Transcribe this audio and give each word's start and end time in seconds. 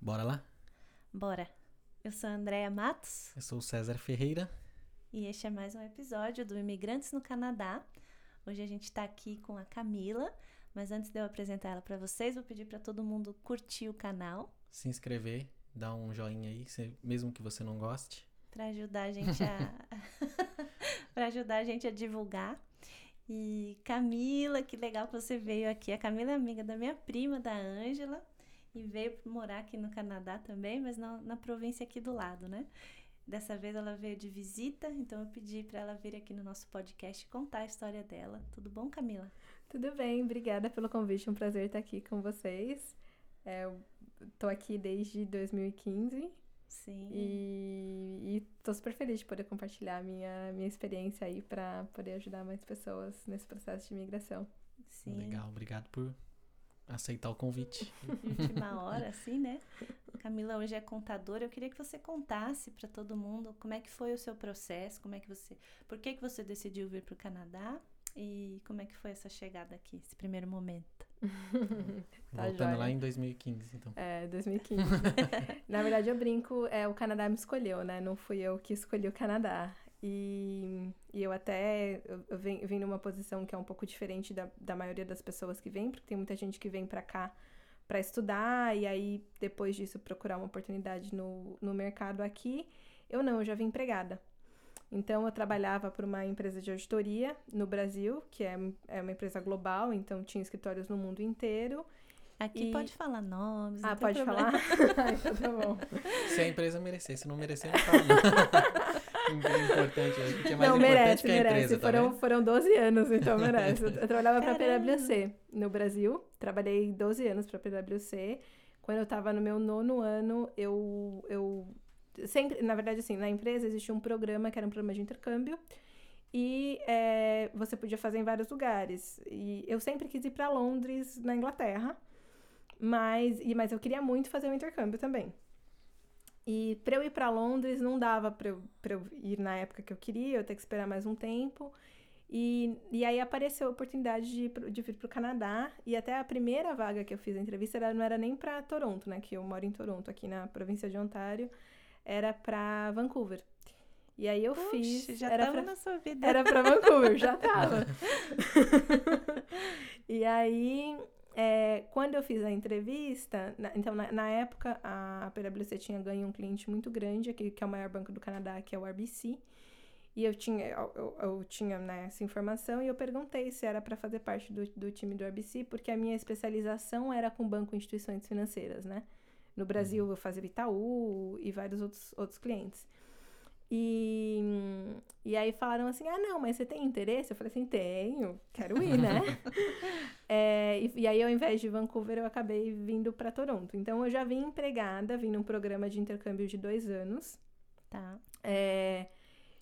Bora 0.00 0.22
lá? 0.22 0.42
Bora! 1.12 1.48
Eu 2.02 2.10
sou 2.12 2.30
a 2.30 2.32
Andrea 2.32 2.70
Matos 2.70 3.34
Eu 3.36 3.42
sou 3.42 3.58
o 3.58 3.62
César 3.62 3.98
Ferreira. 3.98 4.50
e 5.12 5.26
este 5.26 5.46
é 5.46 5.50
mais 5.50 5.74
um 5.74 5.82
episódio 5.82 6.44
do 6.46 6.58
Imigrantes 6.58 7.12
no 7.12 7.20
Canadá. 7.20 7.82
Hoje 8.46 8.62
a 8.62 8.66
gente 8.66 8.84
está 8.84 9.04
aqui 9.04 9.36
com 9.38 9.56
a 9.56 9.64
Camila, 9.64 10.32
mas 10.74 10.90
antes 10.90 11.10
de 11.10 11.18
eu 11.20 11.24
apresentar 11.24 11.70
ela 11.70 11.82
para 11.82 11.96
vocês, 11.98 12.34
vou 12.34 12.44
pedir 12.44 12.64
para 12.64 12.78
todo 12.78 13.02
mundo 13.04 13.34
curtir 13.42 13.88
o 13.88 13.94
canal 13.94 14.54
Se 14.70 14.88
inscrever, 14.88 15.46
dá 15.74 15.94
um 15.94 16.12
joinha 16.14 16.48
aí, 16.48 16.64
mesmo 17.02 17.32
que 17.32 17.42
você 17.42 17.62
não 17.62 17.78
goste. 17.78 18.26
para 18.50 18.66
ajudar 18.66 19.02
a 19.04 19.12
gente 19.12 19.42
a 19.44 19.74
para 21.14 21.26
ajudar 21.26 21.56
a 21.56 21.64
gente 21.64 21.86
a 21.86 21.90
divulgar. 21.90 22.58
E 23.28 23.78
Camila, 23.84 24.60
que 24.62 24.76
legal 24.76 25.06
que 25.06 25.12
você 25.12 25.38
veio 25.38 25.70
aqui. 25.70 25.92
A 25.92 25.98
Camila 25.98 26.32
é 26.32 26.34
amiga 26.34 26.64
da 26.64 26.76
minha 26.76 26.94
prima, 26.94 27.38
da 27.38 27.54
Ângela, 27.54 28.24
e 28.74 28.82
veio 28.82 29.18
morar 29.24 29.58
aqui 29.58 29.76
no 29.76 29.90
Canadá 29.90 30.38
também, 30.38 30.80
mas 30.80 30.96
na, 30.96 31.18
na 31.22 31.36
província 31.36 31.84
aqui 31.84 32.00
do 32.00 32.12
lado, 32.12 32.48
né? 32.48 32.66
Dessa 33.26 33.56
vez 33.56 33.76
ela 33.76 33.96
veio 33.96 34.16
de 34.16 34.28
visita, 34.28 34.88
então 34.90 35.20
eu 35.20 35.26
pedi 35.26 35.62
para 35.62 35.80
ela 35.80 35.94
vir 35.94 36.16
aqui 36.16 36.32
no 36.32 36.42
nosso 36.42 36.66
podcast 36.68 37.26
contar 37.26 37.60
a 37.60 37.64
história 37.64 38.02
dela. 38.02 38.42
Tudo 38.52 38.68
bom, 38.68 38.88
Camila? 38.88 39.30
Tudo 39.68 39.94
bem, 39.94 40.22
obrigada 40.22 40.68
pelo 40.68 40.88
convite, 40.88 41.30
um 41.30 41.34
prazer 41.34 41.66
estar 41.66 41.78
aqui 41.78 42.00
com 42.00 42.20
vocês. 42.20 42.96
É, 43.44 43.64
eu 43.64 43.80
tô 44.38 44.48
aqui 44.48 44.76
desde 44.76 45.24
2015 45.24 46.30
Sim. 46.66 47.08
e, 47.12 48.36
e 48.36 48.40
tô 48.62 48.74
super 48.74 48.92
feliz 48.92 49.20
de 49.20 49.26
poder 49.26 49.44
compartilhar 49.44 49.98
a 49.98 50.02
minha, 50.02 50.52
minha 50.52 50.66
experiência 50.66 51.26
aí 51.26 51.40
para 51.40 51.84
poder 51.92 52.12
ajudar 52.14 52.44
mais 52.44 52.64
pessoas 52.64 53.24
nesse 53.26 53.46
processo 53.46 53.88
de 53.88 53.94
imigração. 53.94 54.46
Sim. 54.88 55.16
Legal, 55.16 55.48
obrigado 55.48 55.88
por 55.90 56.12
aceitar 56.90 57.30
o 57.30 57.34
convite. 57.34 57.92
de 58.22 58.42
última 58.42 58.80
hora, 58.84 59.08
assim, 59.08 59.38
né? 59.38 59.60
Camila 60.20 60.58
hoje 60.58 60.74
é 60.74 60.80
contadora. 60.80 61.44
Eu 61.44 61.48
queria 61.48 61.70
que 61.70 61.78
você 61.78 61.98
contasse 61.98 62.70
para 62.70 62.88
todo 62.88 63.16
mundo 63.16 63.54
como 63.58 63.72
é 63.74 63.80
que 63.80 63.90
foi 63.90 64.12
o 64.12 64.18
seu 64.18 64.34
processo, 64.34 65.00
como 65.00 65.14
é 65.14 65.20
que 65.20 65.28
você, 65.28 65.56
por 65.88 65.98
que 65.98 66.14
que 66.14 66.20
você 66.20 66.44
decidiu 66.44 66.88
vir 66.88 67.02
para 67.02 67.14
o 67.14 67.16
Canadá 67.16 67.80
e 68.14 68.60
como 68.66 68.82
é 68.82 68.86
que 68.86 68.96
foi 68.96 69.12
essa 69.12 69.28
chegada 69.28 69.74
aqui, 69.74 69.96
esse 69.96 70.14
primeiro 70.14 70.46
momento. 70.46 71.06
Tá 72.32 72.44
Voltando 72.44 72.68
joia. 72.68 72.78
lá 72.78 72.88
em 72.90 72.96
2015, 72.96 73.70
então. 73.74 73.92
É, 73.96 74.24
2015. 74.28 74.84
Na 75.68 75.82
verdade, 75.82 76.08
eu 76.08 76.16
brinco, 76.16 76.64
é, 76.66 76.86
o 76.86 76.94
Canadá 76.94 77.28
me 77.28 77.34
escolheu, 77.34 77.82
né? 77.82 78.00
Não 78.00 78.14
fui 78.14 78.38
eu 78.38 78.56
que 78.56 78.72
escolhi 78.72 79.08
o 79.08 79.12
Canadá. 79.12 79.74
E, 80.02 80.90
e 81.12 81.22
eu 81.22 81.30
até 81.30 82.00
eu, 82.06 82.38
vim 82.38 82.78
numa 82.78 82.98
posição 82.98 83.44
que 83.44 83.54
é 83.54 83.58
um 83.58 83.64
pouco 83.64 83.84
diferente 83.84 84.32
da, 84.32 84.48
da 84.58 84.74
maioria 84.74 85.04
das 85.04 85.20
pessoas 85.20 85.60
que 85.60 85.68
vem, 85.68 85.90
porque 85.90 86.06
tem 86.06 86.16
muita 86.16 86.34
gente 86.34 86.58
que 86.58 86.68
vem 86.70 86.86
pra 86.86 87.02
cá 87.02 87.30
pra 87.86 87.98
estudar 87.98 88.76
e 88.76 88.86
aí 88.86 89.22
depois 89.40 89.74
disso 89.76 89.98
procurar 89.98 90.36
uma 90.36 90.46
oportunidade 90.46 91.14
no, 91.14 91.58
no 91.60 91.74
mercado 91.74 92.22
aqui. 92.22 92.66
Eu 93.10 93.22
não, 93.22 93.40
eu 93.40 93.44
já 93.44 93.54
vim 93.54 93.64
empregada. 93.64 94.20
Então 94.92 95.24
eu 95.26 95.32
trabalhava 95.32 95.90
para 95.90 96.06
uma 96.06 96.24
empresa 96.24 96.60
de 96.60 96.70
auditoria 96.70 97.36
no 97.52 97.66
Brasil, 97.66 98.22
que 98.30 98.42
é, 98.42 98.56
é 98.88 99.02
uma 99.02 99.12
empresa 99.12 99.40
global, 99.40 99.92
então 99.92 100.24
tinha 100.24 100.40
escritórios 100.40 100.88
no 100.88 100.96
mundo 100.96 101.20
inteiro. 101.20 101.84
Aqui 102.38 102.70
E- 102.70 102.72
pode 102.72 102.92
falar 102.94 103.20
nomes. 103.20 103.84
Ah, 103.84 103.90
não 103.90 103.96
tem 103.96 104.00
pode 104.14 104.24
problema. 104.24 104.52
falar? 104.58 105.12
então 105.12 105.34
tá 105.36 105.48
bom. 105.50 105.78
Se 106.28 106.40
a 106.40 106.48
empresa 106.48 106.80
merecer, 106.80 107.18
se 107.18 107.28
não 107.28 107.36
merecer, 107.36 107.70
não 107.70 107.78
fala. 107.80 108.00
não. 109.34 109.64
importante, 109.64 110.20
acho 110.20 110.42
que 110.42 110.52
é 110.52 110.56
mais 110.56 110.70
não, 110.70 110.76
importante 110.76 110.80
merece, 110.80 111.22
que 111.22 111.30
a 111.30 111.34
merece. 111.34 111.54
empresa, 111.56 111.78
tá 111.78 111.86
foram, 111.86 112.08
vendo? 112.10 112.18
foram 112.18 112.42
12 112.42 112.76
anos, 112.76 113.10
então 113.12 113.38
merece. 113.38 113.84
Eu 113.84 114.08
trabalhava 114.08 114.40
para 114.40 114.54
Caramba. 114.54 114.84
PwC 114.84 115.30
no 115.52 115.70
Brasil. 115.70 116.24
Trabalhei 116.38 116.92
12 116.92 117.26
anos 117.28 117.46
para 117.46 117.58
PwC. 117.58 118.40
Quando 118.82 118.98
eu 118.98 119.04
estava 119.04 119.32
no 119.32 119.40
meu 119.40 119.58
nono 119.58 120.00
ano, 120.00 120.48
eu, 120.56 121.24
eu 121.28 121.66
sempre, 122.26 122.62
na 122.62 122.74
verdade, 122.74 123.00
assim, 123.00 123.16
na 123.16 123.28
empresa 123.28 123.66
existia 123.66 123.94
um 123.94 124.00
programa 124.00 124.50
que 124.50 124.58
era 124.58 124.66
um 124.66 124.70
programa 124.70 124.94
de 124.94 125.00
intercâmbio. 125.00 125.58
E 126.32 126.78
é, 126.86 127.50
você 127.54 127.76
podia 127.76 127.98
fazer 127.98 128.18
em 128.18 128.24
vários 128.24 128.48
lugares. 128.48 129.20
E 129.30 129.64
eu 129.66 129.80
sempre 129.80 130.08
quis 130.08 130.24
ir 130.24 130.30
para 130.30 130.48
Londres, 130.48 131.18
na 131.18 131.34
Inglaterra. 131.34 131.96
Mas, 132.78 133.38
e, 133.42 133.54
mas 133.54 133.72
eu 133.72 133.78
queria 133.78 134.00
muito 134.00 134.30
fazer 134.30 134.48
o 134.48 134.54
intercâmbio 134.54 134.98
também. 134.98 135.32
E 136.46 136.80
para 136.84 136.96
eu 136.96 137.02
ir 137.02 137.10
para 137.10 137.30
Londres 137.30 137.80
não 137.80 137.98
dava 137.98 138.30
para 138.30 138.48
eu, 138.48 138.62
pra 138.82 138.94
eu 138.94 139.02
ir 139.22 139.38
na 139.38 139.56
época 139.56 139.82
que 139.82 139.92
eu 139.92 139.96
queria, 139.96 140.38
eu 140.38 140.44
ter 140.44 140.54
que 140.54 140.60
esperar 140.60 140.86
mais 140.86 141.06
um 141.06 141.14
tempo. 141.14 141.72
E, 142.32 142.76
e 142.92 143.04
aí 143.04 143.18
apareceu 143.20 143.66
a 143.66 143.70
oportunidade 143.70 144.30
de, 144.30 144.48
de 144.70 144.82
vir 144.82 144.94
para 144.94 145.06
o 145.06 145.08
Canadá. 145.08 145.70
E 145.86 145.96
até 145.96 146.16
a 146.18 146.24
primeira 146.24 146.74
vaga 146.74 147.04
que 147.04 147.12
eu 147.12 147.18
fiz 147.18 147.36
a 147.36 147.40
entrevista 147.40 147.78
era, 147.78 147.92
não 147.92 148.04
era 148.04 148.16
nem 148.16 148.36
para 148.36 148.62
Toronto, 148.62 149.08
né? 149.10 149.20
Que 149.20 149.36
eu 149.36 149.42
moro 149.42 149.64
em 149.64 149.70
Toronto, 149.70 150.10
aqui 150.10 150.26
na 150.28 150.46
província 150.46 150.88
de 150.88 150.96
Ontário. 150.96 151.50
Era 152.04 152.32
para 152.32 152.90
Vancouver. 152.92 153.42
E 154.16 154.28
aí 154.28 154.44
eu 154.44 154.54
fiz. 154.54 155.06
Puxa, 155.06 155.16
já 155.16 155.30
era 155.30 155.50
pra- 155.50 155.62
na 155.62 155.76
sua 155.76 155.98
vida. 155.98 156.26
era 156.26 156.44
pra 156.44 156.62
Vancouver, 156.62 157.16
já 157.16 157.36
tava. 157.36 157.86
e 160.08 160.24
aí, 160.24 160.98
é, 161.34 161.84
quando 161.92 162.14
eu 162.16 162.22
fiz 162.22 162.42
a 162.44 162.50
entrevista, 162.50 163.54
na- 163.58 163.72
então 163.76 163.94
na, 163.94 164.10
na 164.12 164.28
época 164.28 164.80
a 164.82 165.30
PwC 165.34 165.78
tinha 165.78 165.98
ganho 166.00 166.26
um 166.28 166.32
cliente 166.32 166.68
muito 166.70 166.90
grande 166.90 167.32
que 167.32 167.54
é 167.62 167.66
o 167.66 167.68
maior 167.70 167.88
banco 167.88 168.12
do 168.12 168.20
Canadá, 168.20 168.60
que 168.62 168.74
é 168.74 168.78
o 168.78 168.86
RBC. 168.86 169.38
E 170.16 170.24
eu 170.24 170.34
tinha, 170.34 170.66
eu, 170.68 170.92
eu- 170.96 171.16
eu 171.22 171.44
tinha 171.44 171.78
né, 171.78 172.06
essa 172.06 172.24
informação 172.24 172.82
e 172.82 172.88
eu 172.88 172.94
perguntei 172.94 173.50
se 173.52 173.64
era 173.66 173.80
para 173.80 173.96
fazer 173.96 174.20
parte 174.20 174.52
do, 174.52 174.64
do 174.76 174.90
time 174.90 175.14
do 175.14 175.24
RBC, 175.24 175.64
porque 175.64 175.90
a 175.90 175.96
minha 175.96 176.16
especialização 176.16 177.12
era 177.12 177.30
com 177.30 177.48
banco 177.48 177.74
e 177.74 177.78
instituições 177.78 178.26
financeiras, 178.26 178.84
né? 178.84 179.04
No 179.56 179.64
Brasil 179.66 180.08
eu 180.08 180.16
fazia 180.16 180.44
Itaú 180.44 181.38
e 181.40 181.52
vários 181.52 181.80
outros, 181.80 182.12
outros 182.16 182.38
clientes. 182.38 182.86
E, 183.70 184.42
e 185.24 185.36
aí 185.36 185.52
falaram 185.52 185.86
assim: 185.86 186.08
ah, 186.08 186.18
não, 186.18 186.40
mas 186.40 186.56
você 186.56 186.66
tem 186.66 186.84
interesse? 186.84 187.32
Eu 187.32 187.36
falei 187.36 187.50
assim: 187.50 187.64
tenho, 187.64 188.40
quero 188.52 188.82
ir, 188.82 188.98
né? 188.98 189.20
É, 190.32 190.78
e, 190.80 191.00
e 191.00 191.06
aí, 191.08 191.20
ao 191.20 191.28
invés 191.28 191.60
de 191.60 191.68
Vancouver, 191.68 192.18
eu 192.18 192.24
acabei 192.24 192.72
vindo 192.72 193.12
para 193.12 193.32
Toronto. 193.32 193.76
Então, 193.76 194.04
eu 194.04 194.10
já 194.12 194.22
vim 194.22 194.44
empregada, 194.44 195.16
vim 195.16 195.28
num 195.28 195.42
programa 195.42 195.90
de 195.90 196.00
intercâmbio 196.00 196.46
de 196.46 196.56
dois 196.56 196.88
anos. 196.88 197.36
Tá. 197.90 198.16
É, 198.44 199.08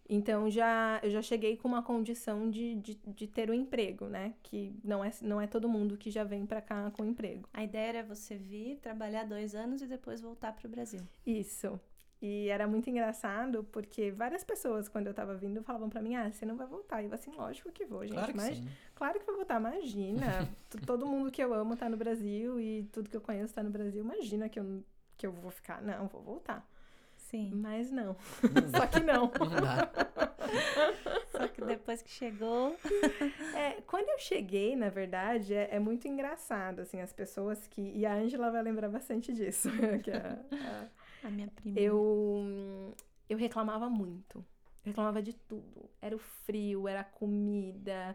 então, 0.09 0.51
já, 0.51 1.01
eu 1.03 1.09
já 1.11 1.23
cheguei 1.23 1.57
com 1.57 1.69
uma 1.69 1.83
condição 1.83 2.51
de, 2.51 2.75
de, 2.77 2.95
de 2.95 3.27
ter 3.27 3.51
um 3.51 3.55
emprego, 3.55 4.09
né? 4.09 4.35
Que 4.43 4.75
não 4.85 5.03
é, 5.03 5.11
não 5.23 5.41
é 5.41 5.47
todo 5.47 5.71
mundo 5.71 5.97
que 5.97 6.11
já 6.11 6.23
vem 6.23 6.45
para 6.45 6.61
cá 6.61 6.91
com 6.91 7.03
emprego. 7.03 7.49
A 7.53 7.65
ideia 7.65 7.89
era 7.89 8.03
você 8.03 8.37
vir, 8.37 8.77
trabalhar 8.79 9.25
dois 9.25 9.55
anos 9.55 9.81
e 9.81 9.87
depois 9.87 10.21
voltar 10.21 10.53
para 10.53 10.67
o 10.67 10.71
Brasil. 10.71 11.01
Isso. 11.27 11.81
E 12.21 12.49
era 12.49 12.67
muito 12.67 12.91
engraçado, 12.91 13.62
porque 13.71 14.11
várias 14.11 14.43
pessoas, 14.43 14.89
quando 14.89 15.06
eu 15.06 15.15
tava 15.15 15.37
vindo, 15.37 15.62
falavam 15.62 15.89
pra 15.89 16.03
mim, 16.03 16.17
ah, 16.17 16.31
você 16.31 16.45
não 16.45 16.56
vai 16.56 16.67
voltar. 16.67 17.01
E 17.01 17.06
eu 17.06 17.15
assim, 17.15 17.31
lógico 17.31 17.71
que 17.71 17.84
vou, 17.84 18.03
gente. 18.03 18.15
Claro 18.15 18.33
que 18.33 18.37
mas 18.37 18.56
sim. 18.56 18.69
Claro 18.95 19.21
que 19.21 19.27
vou 19.27 19.37
voltar, 19.37 19.61
imagina. 19.61 20.49
Todo 20.84 21.07
mundo 21.07 21.31
que 21.31 21.43
eu 21.43 21.55
amo 21.55 21.77
tá 21.77 21.89
no 21.89 21.97
Brasil 21.97 22.59
e 22.61 22.83
tudo 22.93 23.09
que 23.09 23.17
eu 23.17 23.21
conheço 23.21 23.55
tá 23.55 23.62
no 23.62 23.71
Brasil. 23.71 24.03
Imagina 24.03 24.49
que 24.49 24.59
eu, 24.59 24.83
que 25.17 25.27
eu 25.27 25.33
vou 25.33 25.51
ficar. 25.53 25.81
Não, 25.81 26.09
vou 26.09 26.21
voltar. 26.21 26.69
Sim. 27.17 27.53
Mas 27.55 27.91
não. 27.91 28.17
Só 28.75 28.87
que 28.87 29.01
não. 29.01 29.31
Não 29.39 29.61
dá. 29.61 29.89
Só 31.31 31.47
que 31.47 31.62
depois 31.65 32.03
que 32.03 32.11
chegou. 32.11 32.77
É, 33.55 33.81
quando 33.87 34.09
eu 34.09 34.19
cheguei, 34.19 34.75
na 34.75 34.89
verdade, 34.89 35.55
é, 35.55 35.69
é 35.73 35.78
muito 35.78 36.09
engraçado, 36.09 36.81
assim, 36.81 37.01
as 37.01 37.12
pessoas 37.12 37.67
que... 37.69 37.81
E 37.95 38.05
a 38.07 38.15
Ângela 38.15 38.51
vai 38.51 38.62
lembrar 38.62 38.89
bastante 38.89 39.33
disso. 39.33 39.69
que 40.03 40.11
é 40.11 40.17
a- 40.17 40.89
A 41.25 41.31
minha 41.31 41.49
prima. 41.49 41.79
eu, 41.79 42.95
eu 43.29 43.37
reclamava 43.39 43.89
muito. 43.89 44.39
Eu 44.84 44.91
reclamava 44.93 45.21
de 45.23 45.33
tudo. 45.33 45.89
Era 46.01 46.15
o 46.15 46.19
frio, 46.19 46.87
era 46.89 47.01
a 47.01 47.05
comida. 47.05 48.15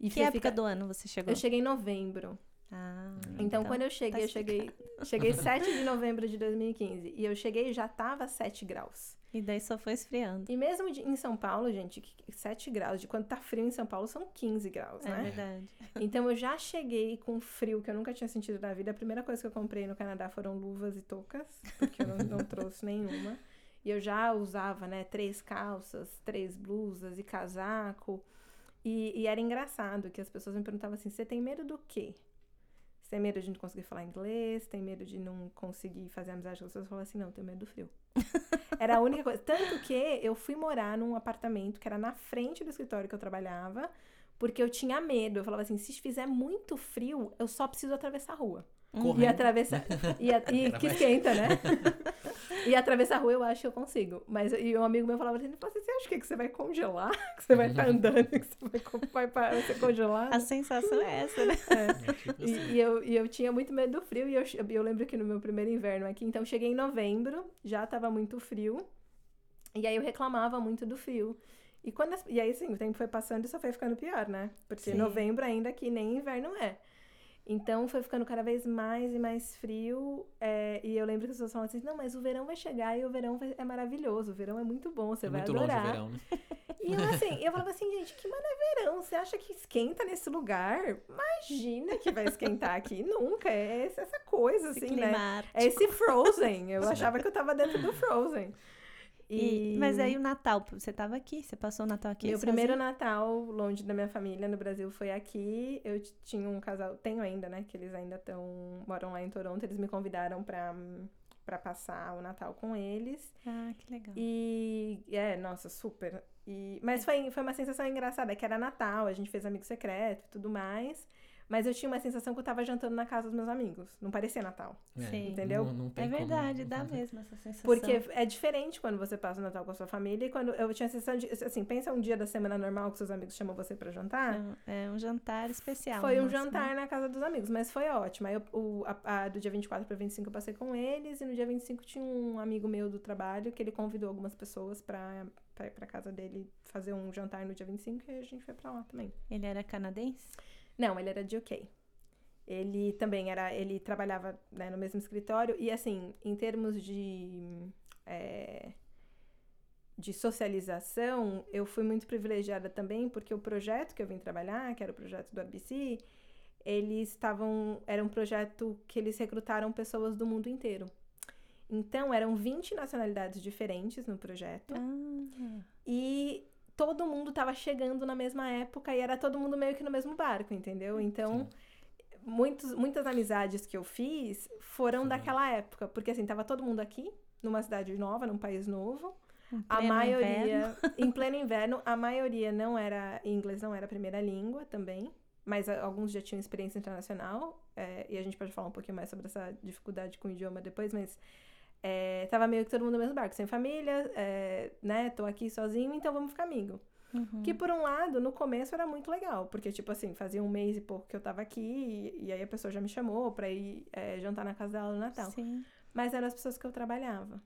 E 0.00 0.08
Que 0.10 0.20
época 0.20 0.32
fica- 0.38 0.50
do 0.52 0.62
ano 0.62 0.86
você 0.86 1.06
chegou? 1.08 1.32
Eu 1.32 1.36
cheguei 1.36 1.58
em 1.58 1.62
novembro. 1.62 2.38
Ah, 2.70 3.14
Então, 3.38 3.64
quando 3.64 3.82
eu 3.82 3.90
cheguei, 3.90 4.20
tá 4.20 4.24
eu 4.24 4.28
cheguei, 4.28 4.70
cheguei 5.04 5.32
7 5.64 5.64
de 5.72 5.84
novembro 5.84 6.28
de 6.28 6.36
2015. 6.38 7.14
E 7.16 7.24
eu 7.24 7.34
cheguei 7.34 7.70
e 7.70 7.72
já 7.72 7.88
tava 7.88 8.26
7 8.28 8.64
graus. 8.64 9.16
E 9.32 9.42
daí 9.42 9.60
só 9.60 9.76
foi 9.76 9.92
esfriando. 9.92 10.50
E 10.50 10.56
mesmo 10.56 10.90
de- 10.90 11.02
em 11.02 11.14
São 11.14 11.36
Paulo, 11.36 11.70
gente, 11.70 12.00
que- 12.00 12.32
7 12.32 12.70
graus, 12.70 13.00
de 13.00 13.06
quando 13.06 13.26
tá 13.26 13.36
frio 13.36 13.66
em 13.66 13.70
São 13.70 13.84
Paulo, 13.84 14.06
são 14.08 14.26
15 14.32 14.70
graus, 14.70 15.04
É 15.04 15.10
né? 15.10 15.22
verdade. 15.24 15.66
Então 16.00 16.30
eu 16.30 16.36
já 16.36 16.56
cheguei 16.56 17.18
com 17.18 17.38
frio 17.40 17.82
que 17.82 17.90
eu 17.90 17.94
nunca 17.94 18.14
tinha 18.14 18.28
sentido 18.28 18.58
na 18.60 18.72
vida. 18.72 18.90
A 18.90 18.94
primeira 18.94 19.22
coisa 19.22 19.40
que 19.42 19.46
eu 19.46 19.50
comprei 19.50 19.86
no 19.86 19.94
Canadá 19.94 20.28
foram 20.30 20.56
luvas 20.56 20.96
e 20.96 21.02
toucas, 21.02 21.46
porque 21.78 22.02
eu 22.02 22.06
não, 22.08 22.16
não 22.18 22.38
trouxe 22.46 22.84
nenhuma. 22.86 23.38
E 23.84 23.90
eu 23.90 24.00
já 24.00 24.32
usava, 24.32 24.86
né, 24.86 25.04
três 25.04 25.42
calças, 25.42 26.08
três 26.24 26.56
blusas 26.56 27.18
e 27.18 27.22
casaco. 27.22 28.24
E, 28.84 29.12
e 29.20 29.26
era 29.26 29.40
engraçado 29.40 30.10
que 30.10 30.20
as 30.20 30.28
pessoas 30.30 30.56
me 30.56 30.62
perguntavam 30.62 30.94
assim: 30.94 31.10
você 31.10 31.24
tem 31.24 31.40
medo 31.42 31.64
do 31.64 31.78
quê? 31.86 32.14
Você 33.08 33.12
tem 33.12 33.20
medo 33.20 33.40
de 33.40 33.48
não 33.48 33.58
conseguir 33.58 33.84
falar 33.84 34.04
inglês? 34.04 34.66
Tem 34.66 34.82
medo 34.82 35.02
de 35.02 35.18
não 35.18 35.50
conseguir 35.54 36.10
fazer 36.10 36.30
amizade 36.30 36.58
com 36.58 36.66
as 36.66 36.72
pessoas? 36.72 36.84
Eu 36.84 36.88
falava 36.90 37.08
assim: 37.08 37.16
não, 37.16 37.32
tenho 37.32 37.46
medo 37.46 37.60
do 37.60 37.66
frio. 37.66 37.88
Era 38.78 38.98
a 38.98 39.00
única 39.00 39.24
coisa. 39.24 39.38
Tanto 39.38 39.80
que 39.80 39.94
eu 39.94 40.34
fui 40.34 40.54
morar 40.54 40.98
num 40.98 41.16
apartamento 41.16 41.80
que 41.80 41.88
era 41.88 41.96
na 41.96 42.12
frente 42.12 42.62
do 42.62 42.68
escritório 42.68 43.08
que 43.08 43.14
eu 43.14 43.18
trabalhava, 43.18 43.90
porque 44.38 44.62
eu 44.62 44.68
tinha 44.68 45.00
medo. 45.00 45.38
Eu 45.38 45.44
falava 45.44 45.62
assim: 45.62 45.78
se 45.78 45.98
fizer 45.98 46.26
muito 46.26 46.76
frio, 46.76 47.32
eu 47.38 47.48
só 47.48 47.66
preciso 47.66 47.94
atravessar 47.94 48.34
a 48.34 48.36
rua. 48.36 48.66
Correndo. 48.92 49.22
E 49.22 49.26
atravessar. 49.26 49.84
E, 50.18 50.32
a- 50.32 50.42
e 50.50 50.72
que 50.72 50.86
esquenta, 50.86 51.34
né? 51.34 51.48
e 52.66 52.74
atravessar 52.74 53.16
a 53.16 53.18
rua 53.18 53.32
eu 53.32 53.42
acho 53.42 53.60
que 53.60 53.66
eu 53.66 53.72
consigo. 53.72 54.22
Mas 54.26 54.52
e 54.52 54.76
um 54.76 54.82
amigo 54.82 55.06
meu 55.06 55.18
falava 55.18 55.36
assim: 55.36 55.46
assim, 55.46 55.80
você 55.80 55.90
acha 55.90 56.08
que, 56.08 56.18
que 56.18 56.26
você 56.26 56.36
vai 56.36 56.48
congelar? 56.48 57.10
Que 57.36 57.44
você 57.44 57.54
vai 57.54 57.66
estar 57.68 57.88
andando, 57.88 58.26
que 58.28 58.46
você 58.46 59.06
vai, 59.12 59.26
vai, 59.26 59.62
ser 59.62 59.78
congelado? 59.78 60.32
A 60.34 60.40
sensação 60.40 61.00
é 61.00 61.20
essa, 61.20 61.44
né? 61.44 61.54
É, 61.68 62.12
tipo 62.12 62.42
assim. 62.42 62.66
E, 62.68 62.72
e 62.74 62.80
eu, 62.80 63.04
e 63.04 63.16
eu 63.16 63.28
tinha 63.28 63.52
muito 63.52 63.72
medo 63.72 64.00
do 64.00 64.02
frio, 64.04 64.28
e 64.28 64.34
eu, 64.34 64.42
eu 64.68 64.82
lembro 64.82 65.06
que 65.06 65.16
no 65.16 65.24
meu 65.24 65.40
primeiro 65.40 65.70
inverno 65.70 66.06
aqui, 66.06 66.24
então 66.24 66.42
eu 66.42 66.46
cheguei 66.46 66.70
em 66.70 66.74
novembro, 66.74 67.44
já 67.64 67.86
tava 67.86 68.10
muito 68.10 68.40
frio, 68.40 68.78
e 69.74 69.86
aí 69.86 69.96
eu 69.96 70.02
reclamava 70.02 70.60
muito 70.60 70.84
do 70.84 70.96
frio. 70.96 71.38
E, 71.82 71.92
quando 71.92 72.16
e 72.26 72.40
aí, 72.40 72.52
sim, 72.54 72.72
o 72.72 72.76
tempo 72.76 72.98
foi 72.98 73.06
passando 73.06 73.44
e 73.44 73.48
só 73.48 73.58
foi 73.58 73.72
ficando 73.72 73.96
pior, 73.96 74.28
né? 74.28 74.50
Porque 74.66 74.90
Sim. 74.90 74.96
novembro 74.96 75.44
ainda 75.44 75.68
aqui 75.68 75.90
nem 75.90 76.16
inverno 76.16 76.54
é. 76.56 76.76
Então 77.50 77.88
foi 77.88 78.02
ficando 78.02 78.26
cada 78.26 78.42
vez 78.42 78.66
mais 78.66 79.12
e 79.14 79.18
mais 79.18 79.56
frio. 79.56 80.26
é, 80.38 80.80
e 80.84 80.96
eu 80.98 81.06
lembro 81.06 81.24
que 81.26 81.30
as 81.30 81.36
pessoas 81.38 81.52
falavam 81.52 81.66
assim: 81.78 81.84
não, 81.86 81.96
mas 81.96 82.14
o 82.14 82.20
verão 82.20 82.44
vai 82.44 82.54
chegar 82.56 82.98
e 82.98 83.04
o 83.06 83.10
verão 83.10 83.38
vai- 83.38 83.54
é 83.56 83.64
maravilhoso, 83.64 84.32
o 84.32 84.34
verão 84.34 84.58
é 84.58 84.64
muito 84.64 84.90
bom, 84.90 85.08
você 85.16 85.26
É 85.26 85.30
vai 85.30 85.40
muito 85.40 85.52
longe 85.54 85.64
adorar. 85.72 85.84
o 85.84 85.90
verão, 85.90 86.08
né? 86.10 86.20
E 86.80 86.92
eu 86.92 87.04
assim, 87.10 87.44
eu 87.44 87.50
falava 87.52 87.70
assim, 87.70 87.90
gente, 87.98 88.14
que 88.14 88.28
mano 88.28 88.42
é 88.44 88.74
verão? 88.76 89.02
Você 89.02 89.14
acha 89.14 89.36
que 89.36 89.52
esquenta 89.52 90.04
nesse 90.04 90.30
lugar? 90.30 90.96
Imagina 91.08 91.98
que 91.98 92.10
vai 92.10 92.24
esquentar 92.26 92.76
aqui. 92.76 93.02
Nunca. 93.04 93.50
É 93.50 93.84
essa 93.86 94.02
essa 94.02 94.18
coisa, 94.20 94.70
Esse 94.70 94.84
assim, 94.86 94.94
né? 94.96 95.12
ártico. 95.14 95.58
É 95.58 95.64
esse 95.66 95.88
Frozen. 95.88 96.70
Eu 96.70 96.88
achava 96.88 97.18
que 97.18 97.26
eu 97.26 97.32
tava 97.32 97.54
dentro 97.54 97.82
do 97.82 97.92
Frozen. 97.92 98.54
E- 99.30 99.76
Mas 99.78 99.98
aí 99.98 100.16
o 100.16 100.20
Natal, 100.20 100.64
você 100.72 100.92
tava 100.92 101.16
aqui? 101.16 101.42
Você 101.42 101.54
passou 101.56 101.84
o 101.84 101.88
Natal 101.88 102.10
aqui? 102.12 102.28
Meu 102.28 102.38
sozinha? 102.38 102.52
primeiro 102.54 102.76
Natal 102.78 103.34
longe 103.44 103.82
da 103.84 103.92
minha 103.94 104.08
família 104.08 104.48
no 104.48 104.56
Brasil 104.56 104.90
foi 104.90 105.10
aqui. 105.12 105.80
Eu 105.84 106.00
tinha 106.24 106.48
um 106.48 106.60
casal, 106.60 106.96
tenho 106.96 107.20
ainda, 107.20 107.48
né? 107.48 107.64
Que 107.68 107.76
eles 107.76 107.94
ainda 107.94 108.16
estão 108.16 108.82
moram 108.86 109.12
lá 109.12 109.22
em 109.22 109.28
Toronto. 109.30 109.62
Eles 109.62 109.78
me 109.78 109.86
convidaram 109.88 110.42
pra, 110.42 110.74
pra 111.44 111.58
passar 111.58 112.14
o 112.16 112.22
Natal 112.22 112.54
com 112.54 112.74
eles. 112.74 113.32
Ah, 113.46 113.72
que 113.76 113.90
legal. 113.90 114.14
E 114.16 115.02
é, 115.12 115.36
nossa, 115.36 115.68
super. 115.68 116.22
E, 116.46 116.80
mas 116.82 117.04
foi, 117.04 117.30
foi 117.30 117.42
uma 117.42 117.52
sensação 117.52 117.86
engraçada, 117.86 118.34
que 118.34 118.44
era 118.44 118.56
Natal, 118.58 119.06
a 119.06 119.12
gente 119.12 119.30
fez 119.30 119.44
amigo 119.44 119.64
secreto 119.64 120.24
e 120.26 120.30
tudo 120.30 120.48
mais. 120.48 121.06
Mas 121.48 121.66
eu 121.66 121.72
tinha 121.72 121.90
uma 121.90 121.98
sensação 121.98 122.34
que 122.34 122.40
eu 122.40 122.44
tava 122.44 122.62
jantando 122.62 122.94
na 122.94 123.06
casa 123.06 123.28
dos 123.28 123.34
meus 123.34 123.48
amigos. 123.48 123.88
Não 124.02 124.10
parecia 124.10 124.42
Natal. 124.42 124.76
É, 124.98 125.02
Sim. 125.02 125.30
Entendeu? 125.30 125.64
Não, 125.64 125.72
não 125.72 125.90
tem 125.90 126.04
É 126.04 126.06
como- 126.08 126.18
verdade, 126.18 126.64
dá 126.64 126.84
mesmo 126.84 127.20
essa 127.20 127.36
sensação. 127.36 127.62
Porque 127.64 128.02
é 128.10 128.24
diferente 128.26 128.80
quando 128.80 128.98
você 128.98 129.16
passa 129.16 129.40
o 129.40 129.42
Natal 129.42 129.64
com 129.64 129.70
a 129.70 129.74
sua 129.74 129.86
família 129.86 130.26
e 130.26 130.30
quando 130.30 130.50
eu 130.54 130.72
tinha 130.74 130.86
a 130.86 130.90
sensação 130.90 131.16
de. 131.16 131.26
Assim, 131.42 131.64
pensa 131.64 131.90
um 131.92 132.00
dia 132.00 132.16
da 132.18 132.26
semana 132.26 132.58
normal 132.58 132.92
que 132.92 132.98
seus 132.98 133.10
amigos 133.10 133.34
chamam 133.34 133.54
você 133.56 133.74
pra 133.74 133.90
jantar. 133.90 134.34
É 134.36 134.38
um- 134.38 134.54
é 134.66 134.90
um 134.90 134.98
jantar 134.98 135.48
especial. 135.48 136.00
Foi 136.02 136.18
um 136.20 136.24
nosso, 136.24 136.34
né? 136.36 136.42
jantar 136.44 136.76
na 136.76 136.86
casa 136.86 137.08
dos 137.08 137.22
amigos, 137.22 137.48
mas 137.48 137.70
foi 137.72 137.88
ótimo. 137.88 138.28
Aí 138.28 138.34
eu- 138.34 138.42
o, 138.52 138.84
a, 138.86 139.24
a 139.24 139.28
do 139.28 139.40
dia 139.40 139.50
24 139.50 139.86
para 139.86 139.96
25 139.96 140.28
eu 140.28 140.32
passei 140.32 140.52
com 140.52 140.74
eles, 140.74 141.20
e 141.20 141.24
no 141.24 141.34
dia 141.34 141.46
25 141.46 141.82
tinha 141.84 142.04
um 142.04 142.38
amigo 142.38 142.68
meu 142.68 142.90
do 142.90 142.98
trabalho 142.98 143.50
que 143.52 143.62
ele 143.62 143.72
convidou 143.72 144.08
algumas 144.10 144.34
pessoas 144.34 144.80
ir 144.80 144.82
pra 144.82 145.86
casa 145.86 146.12
dele 146.12 146.46
fazer 146.66 146.92
um 146.92 147.10
jantar 147.12 147.46
no 147.46 147.54
dia 147.54 147.64
25 147.64 148.10
e 148.10 148.18
a 148.18 148.22
gente 148.22 148.44
foi 148.44 148.52
pra 148.54 148.70
lá 148.70 148.82
também. 148.82 149.10
Ele 149.30 149.46
era 149.46 149.64
canadense? 149.64 150.28
Não, 150.78 150.98
ele 150.98 151.10
era 151.10 151.24
de 151.24 151.36
UK. 151.36 151.68
Ele 152.46 152.92
também 152.94 153.30
era. 153.30 153.52
Ele 153.54 153.78
trabalhava 153.80 154.40
né, 154.50 154.70
no 154.70 154.78
mesmo 154.78 154.98
escritório, 154.98 155.54
e 155.58 155.70
assim, 155.70 156.14
em 156.24 156.34
termos 156.36 156.82
de. 156.82 157.68
é, 158.06 158.72
de 159.98 160.12
socialização, 160.12 161.44
eu 161.52 161.66
fui 161.66 161.82
muito 161.82 162.06
privilegiada 162.06 162.70
também, 162.70 163.08
porque 163.08 163.34
o 163.34 163.38
projeto 163.38 163.94
que 163.94 164.00
eu 164.00 164.06
vim 164.06 164.18
trabalhar, 164.18 164.74
que 164.76 164.82
era 164.82 164.92
o 164.92 164.94
projeto 164.94 165.28
do 165.32 165.40
RBC, 165.40 165.98
eles 166.64 167.10
estavam. 167.10 167.82
Era 167.86 168.02
um 168.02 168.08
projeto 168.08 168.78
que 168.86 168.98
eles 168.98 169.18
recrutaram 169.18 169.72
pessoas 169.72 170.16
do 170.16 170.24
mundo 170.24 170.48
inteiro. 170.48 170.86
Então, 171.68 172.14
eram 172.14 172.34
20 172.34 172.74
nacionalidades 172.74 173.42
diferentes 173.42 174.06
no 174.06 174.16
projeto. 174.16 174.72
Ah, 174.74 175.60
E 175.86 176.46
todo 176.78 177.04
mundo 177.08 177.32
tava 177.32 177.52
chegando 177.52 178.06
na 178.06 178.14
mesma 178.14 178.48
época 178.48 178.94
e 178.94 179.00
era 179.00 179.16
todo 179.16 179.36
mundo 179.36 179.56
meio 179.56 179.74
que 179.74 179.82
no 179.82 179.90
mesmo 179.90 180.14
barco, 180.14 180.54
entendeu? 180.54 181.00
Então, 181.00 181.48
muitos, 182.24 182.72
muitas 182.72 183.04
amizades 183.04 183.66
que 183.66 183.76
eu 183.76 183.82
fiz 183.82 184.48
foram 184.60 185.02
Sim. 185.02 185.08
daquela 185.08 185.50
época. 185.50 185.88
Porque 185.88 186.12
assim, 186.12 186.24
tava 186.24 186.44
todo 186.44 186.62
mundo 186.62 186.78
aqui, 186.78 187.12
numa 187.42 187.60
cidade 187.62 187.98
nova, 187.98 188.28
num 188.28 188.38
país 188.38 188.68
novo. 188.68 189.16
em 189.52 189.64
A 189.68 189.82
maioria, 189.82 190.44
inverno. 190.44 190.76
em 190.96 191.10
pleno 191.10 191.36
inverno, 191.36 191.82
a 191.84 191.96
maioria 191.96 192.52
não 192.52 192.78
era, 192.78 193.20
inglês 193.24 193.60
não 193.60 193.74
era 193.74 193.86
a 193.86 193.88
primeira 193.88 194.20
língua 194.20 194.64
também, 194.66 195.12
mas 195.44 195.68
alguns 195.68 196.12
já 196.12 196.20
tinham 196.20 196.38
experiência 196.38 196.78
internacional, 196.78 197.66
é, 197.74 198.06
e 198.08 198.16
a 198.18 198.22
gente 198.22 198.36
pode 198.36 198.52
falar 198.52 198.68
um 198.68 198.70
pouquinho 198.70 198.94
mais 198.94 199.08
sobre 199.08 199.26
essa 199.26 199.52
dificuldade 199.62 200.16
com 200.18 200.28
o 200.28 200.30
idioma 200.30 200.60
depois, 200.60 200.92
mas 200.92 201.18
é, 201.82 202.26
tava 202.30 202.46
meio 202.46 202.64
que 202.64 202.70
todo 202.70 202.84
mundo 202.84 202.94
no 202.94 202.98
mesmo 202.98 203.14
barco, 203.14 203.34
sem 203.34 203.46
família, 203.46 204.10
é, 204.14 204.72
né, 204.82 205.10
tô 205.10 205.24
aqui 205.24 205.48
sozinho, 205.50 205.94
então 205.94 206.12
vamos 206.12 206.30
ficar 206.30 206.44
amigo. 206.44 206.80
Uhum. 207.14 207.42
Que 207.42 207.54
por 207.54 207.70
um 207.70 207.82
lado, 207.82 208.20
no 208.20 208.32
começo 208.32 208.74
era 208.74 208.86
muito 208.86 209.10
legal, 209.10 209.46
porque, 209.46 209.72
tipo 209.72 209.90
assim, 209.90 210.14
fazia 210.14 210.42
um 210.42 210.48
mês 210.48 210.76
e 210.76 210.80
pouco 210.80 211.06
que 211.06 211.16
eu 211.16 211.20
tava 211.20 211.40
aqui, 211.40 211.60
e, 211.60 212.26
e 212.26 212.32
aí 212.32 212.42
a 212.42 212.46
pessoa 212.46 212.70
já 212.70 212.80
me 212.80 212.88
chamou 212.88 213.32
pra 213.32 213.48
ir 213.48 213.86
é, 213.92 214.18
jantar 214.18 214.44
na 214.44 214.54
casa 214.54 214.74
dela 214.74 214.92
no 214.92 214.98
Natal 214.98 215.30
Sim. 215.30 215.64
mas 215.94 216.12
eram 216.12 216.26
as 216.26 216.34
pessoas 216.34 216.58
que 216.58 216.66
eu 216.66 216.72
trabalhava. 216.72 217.40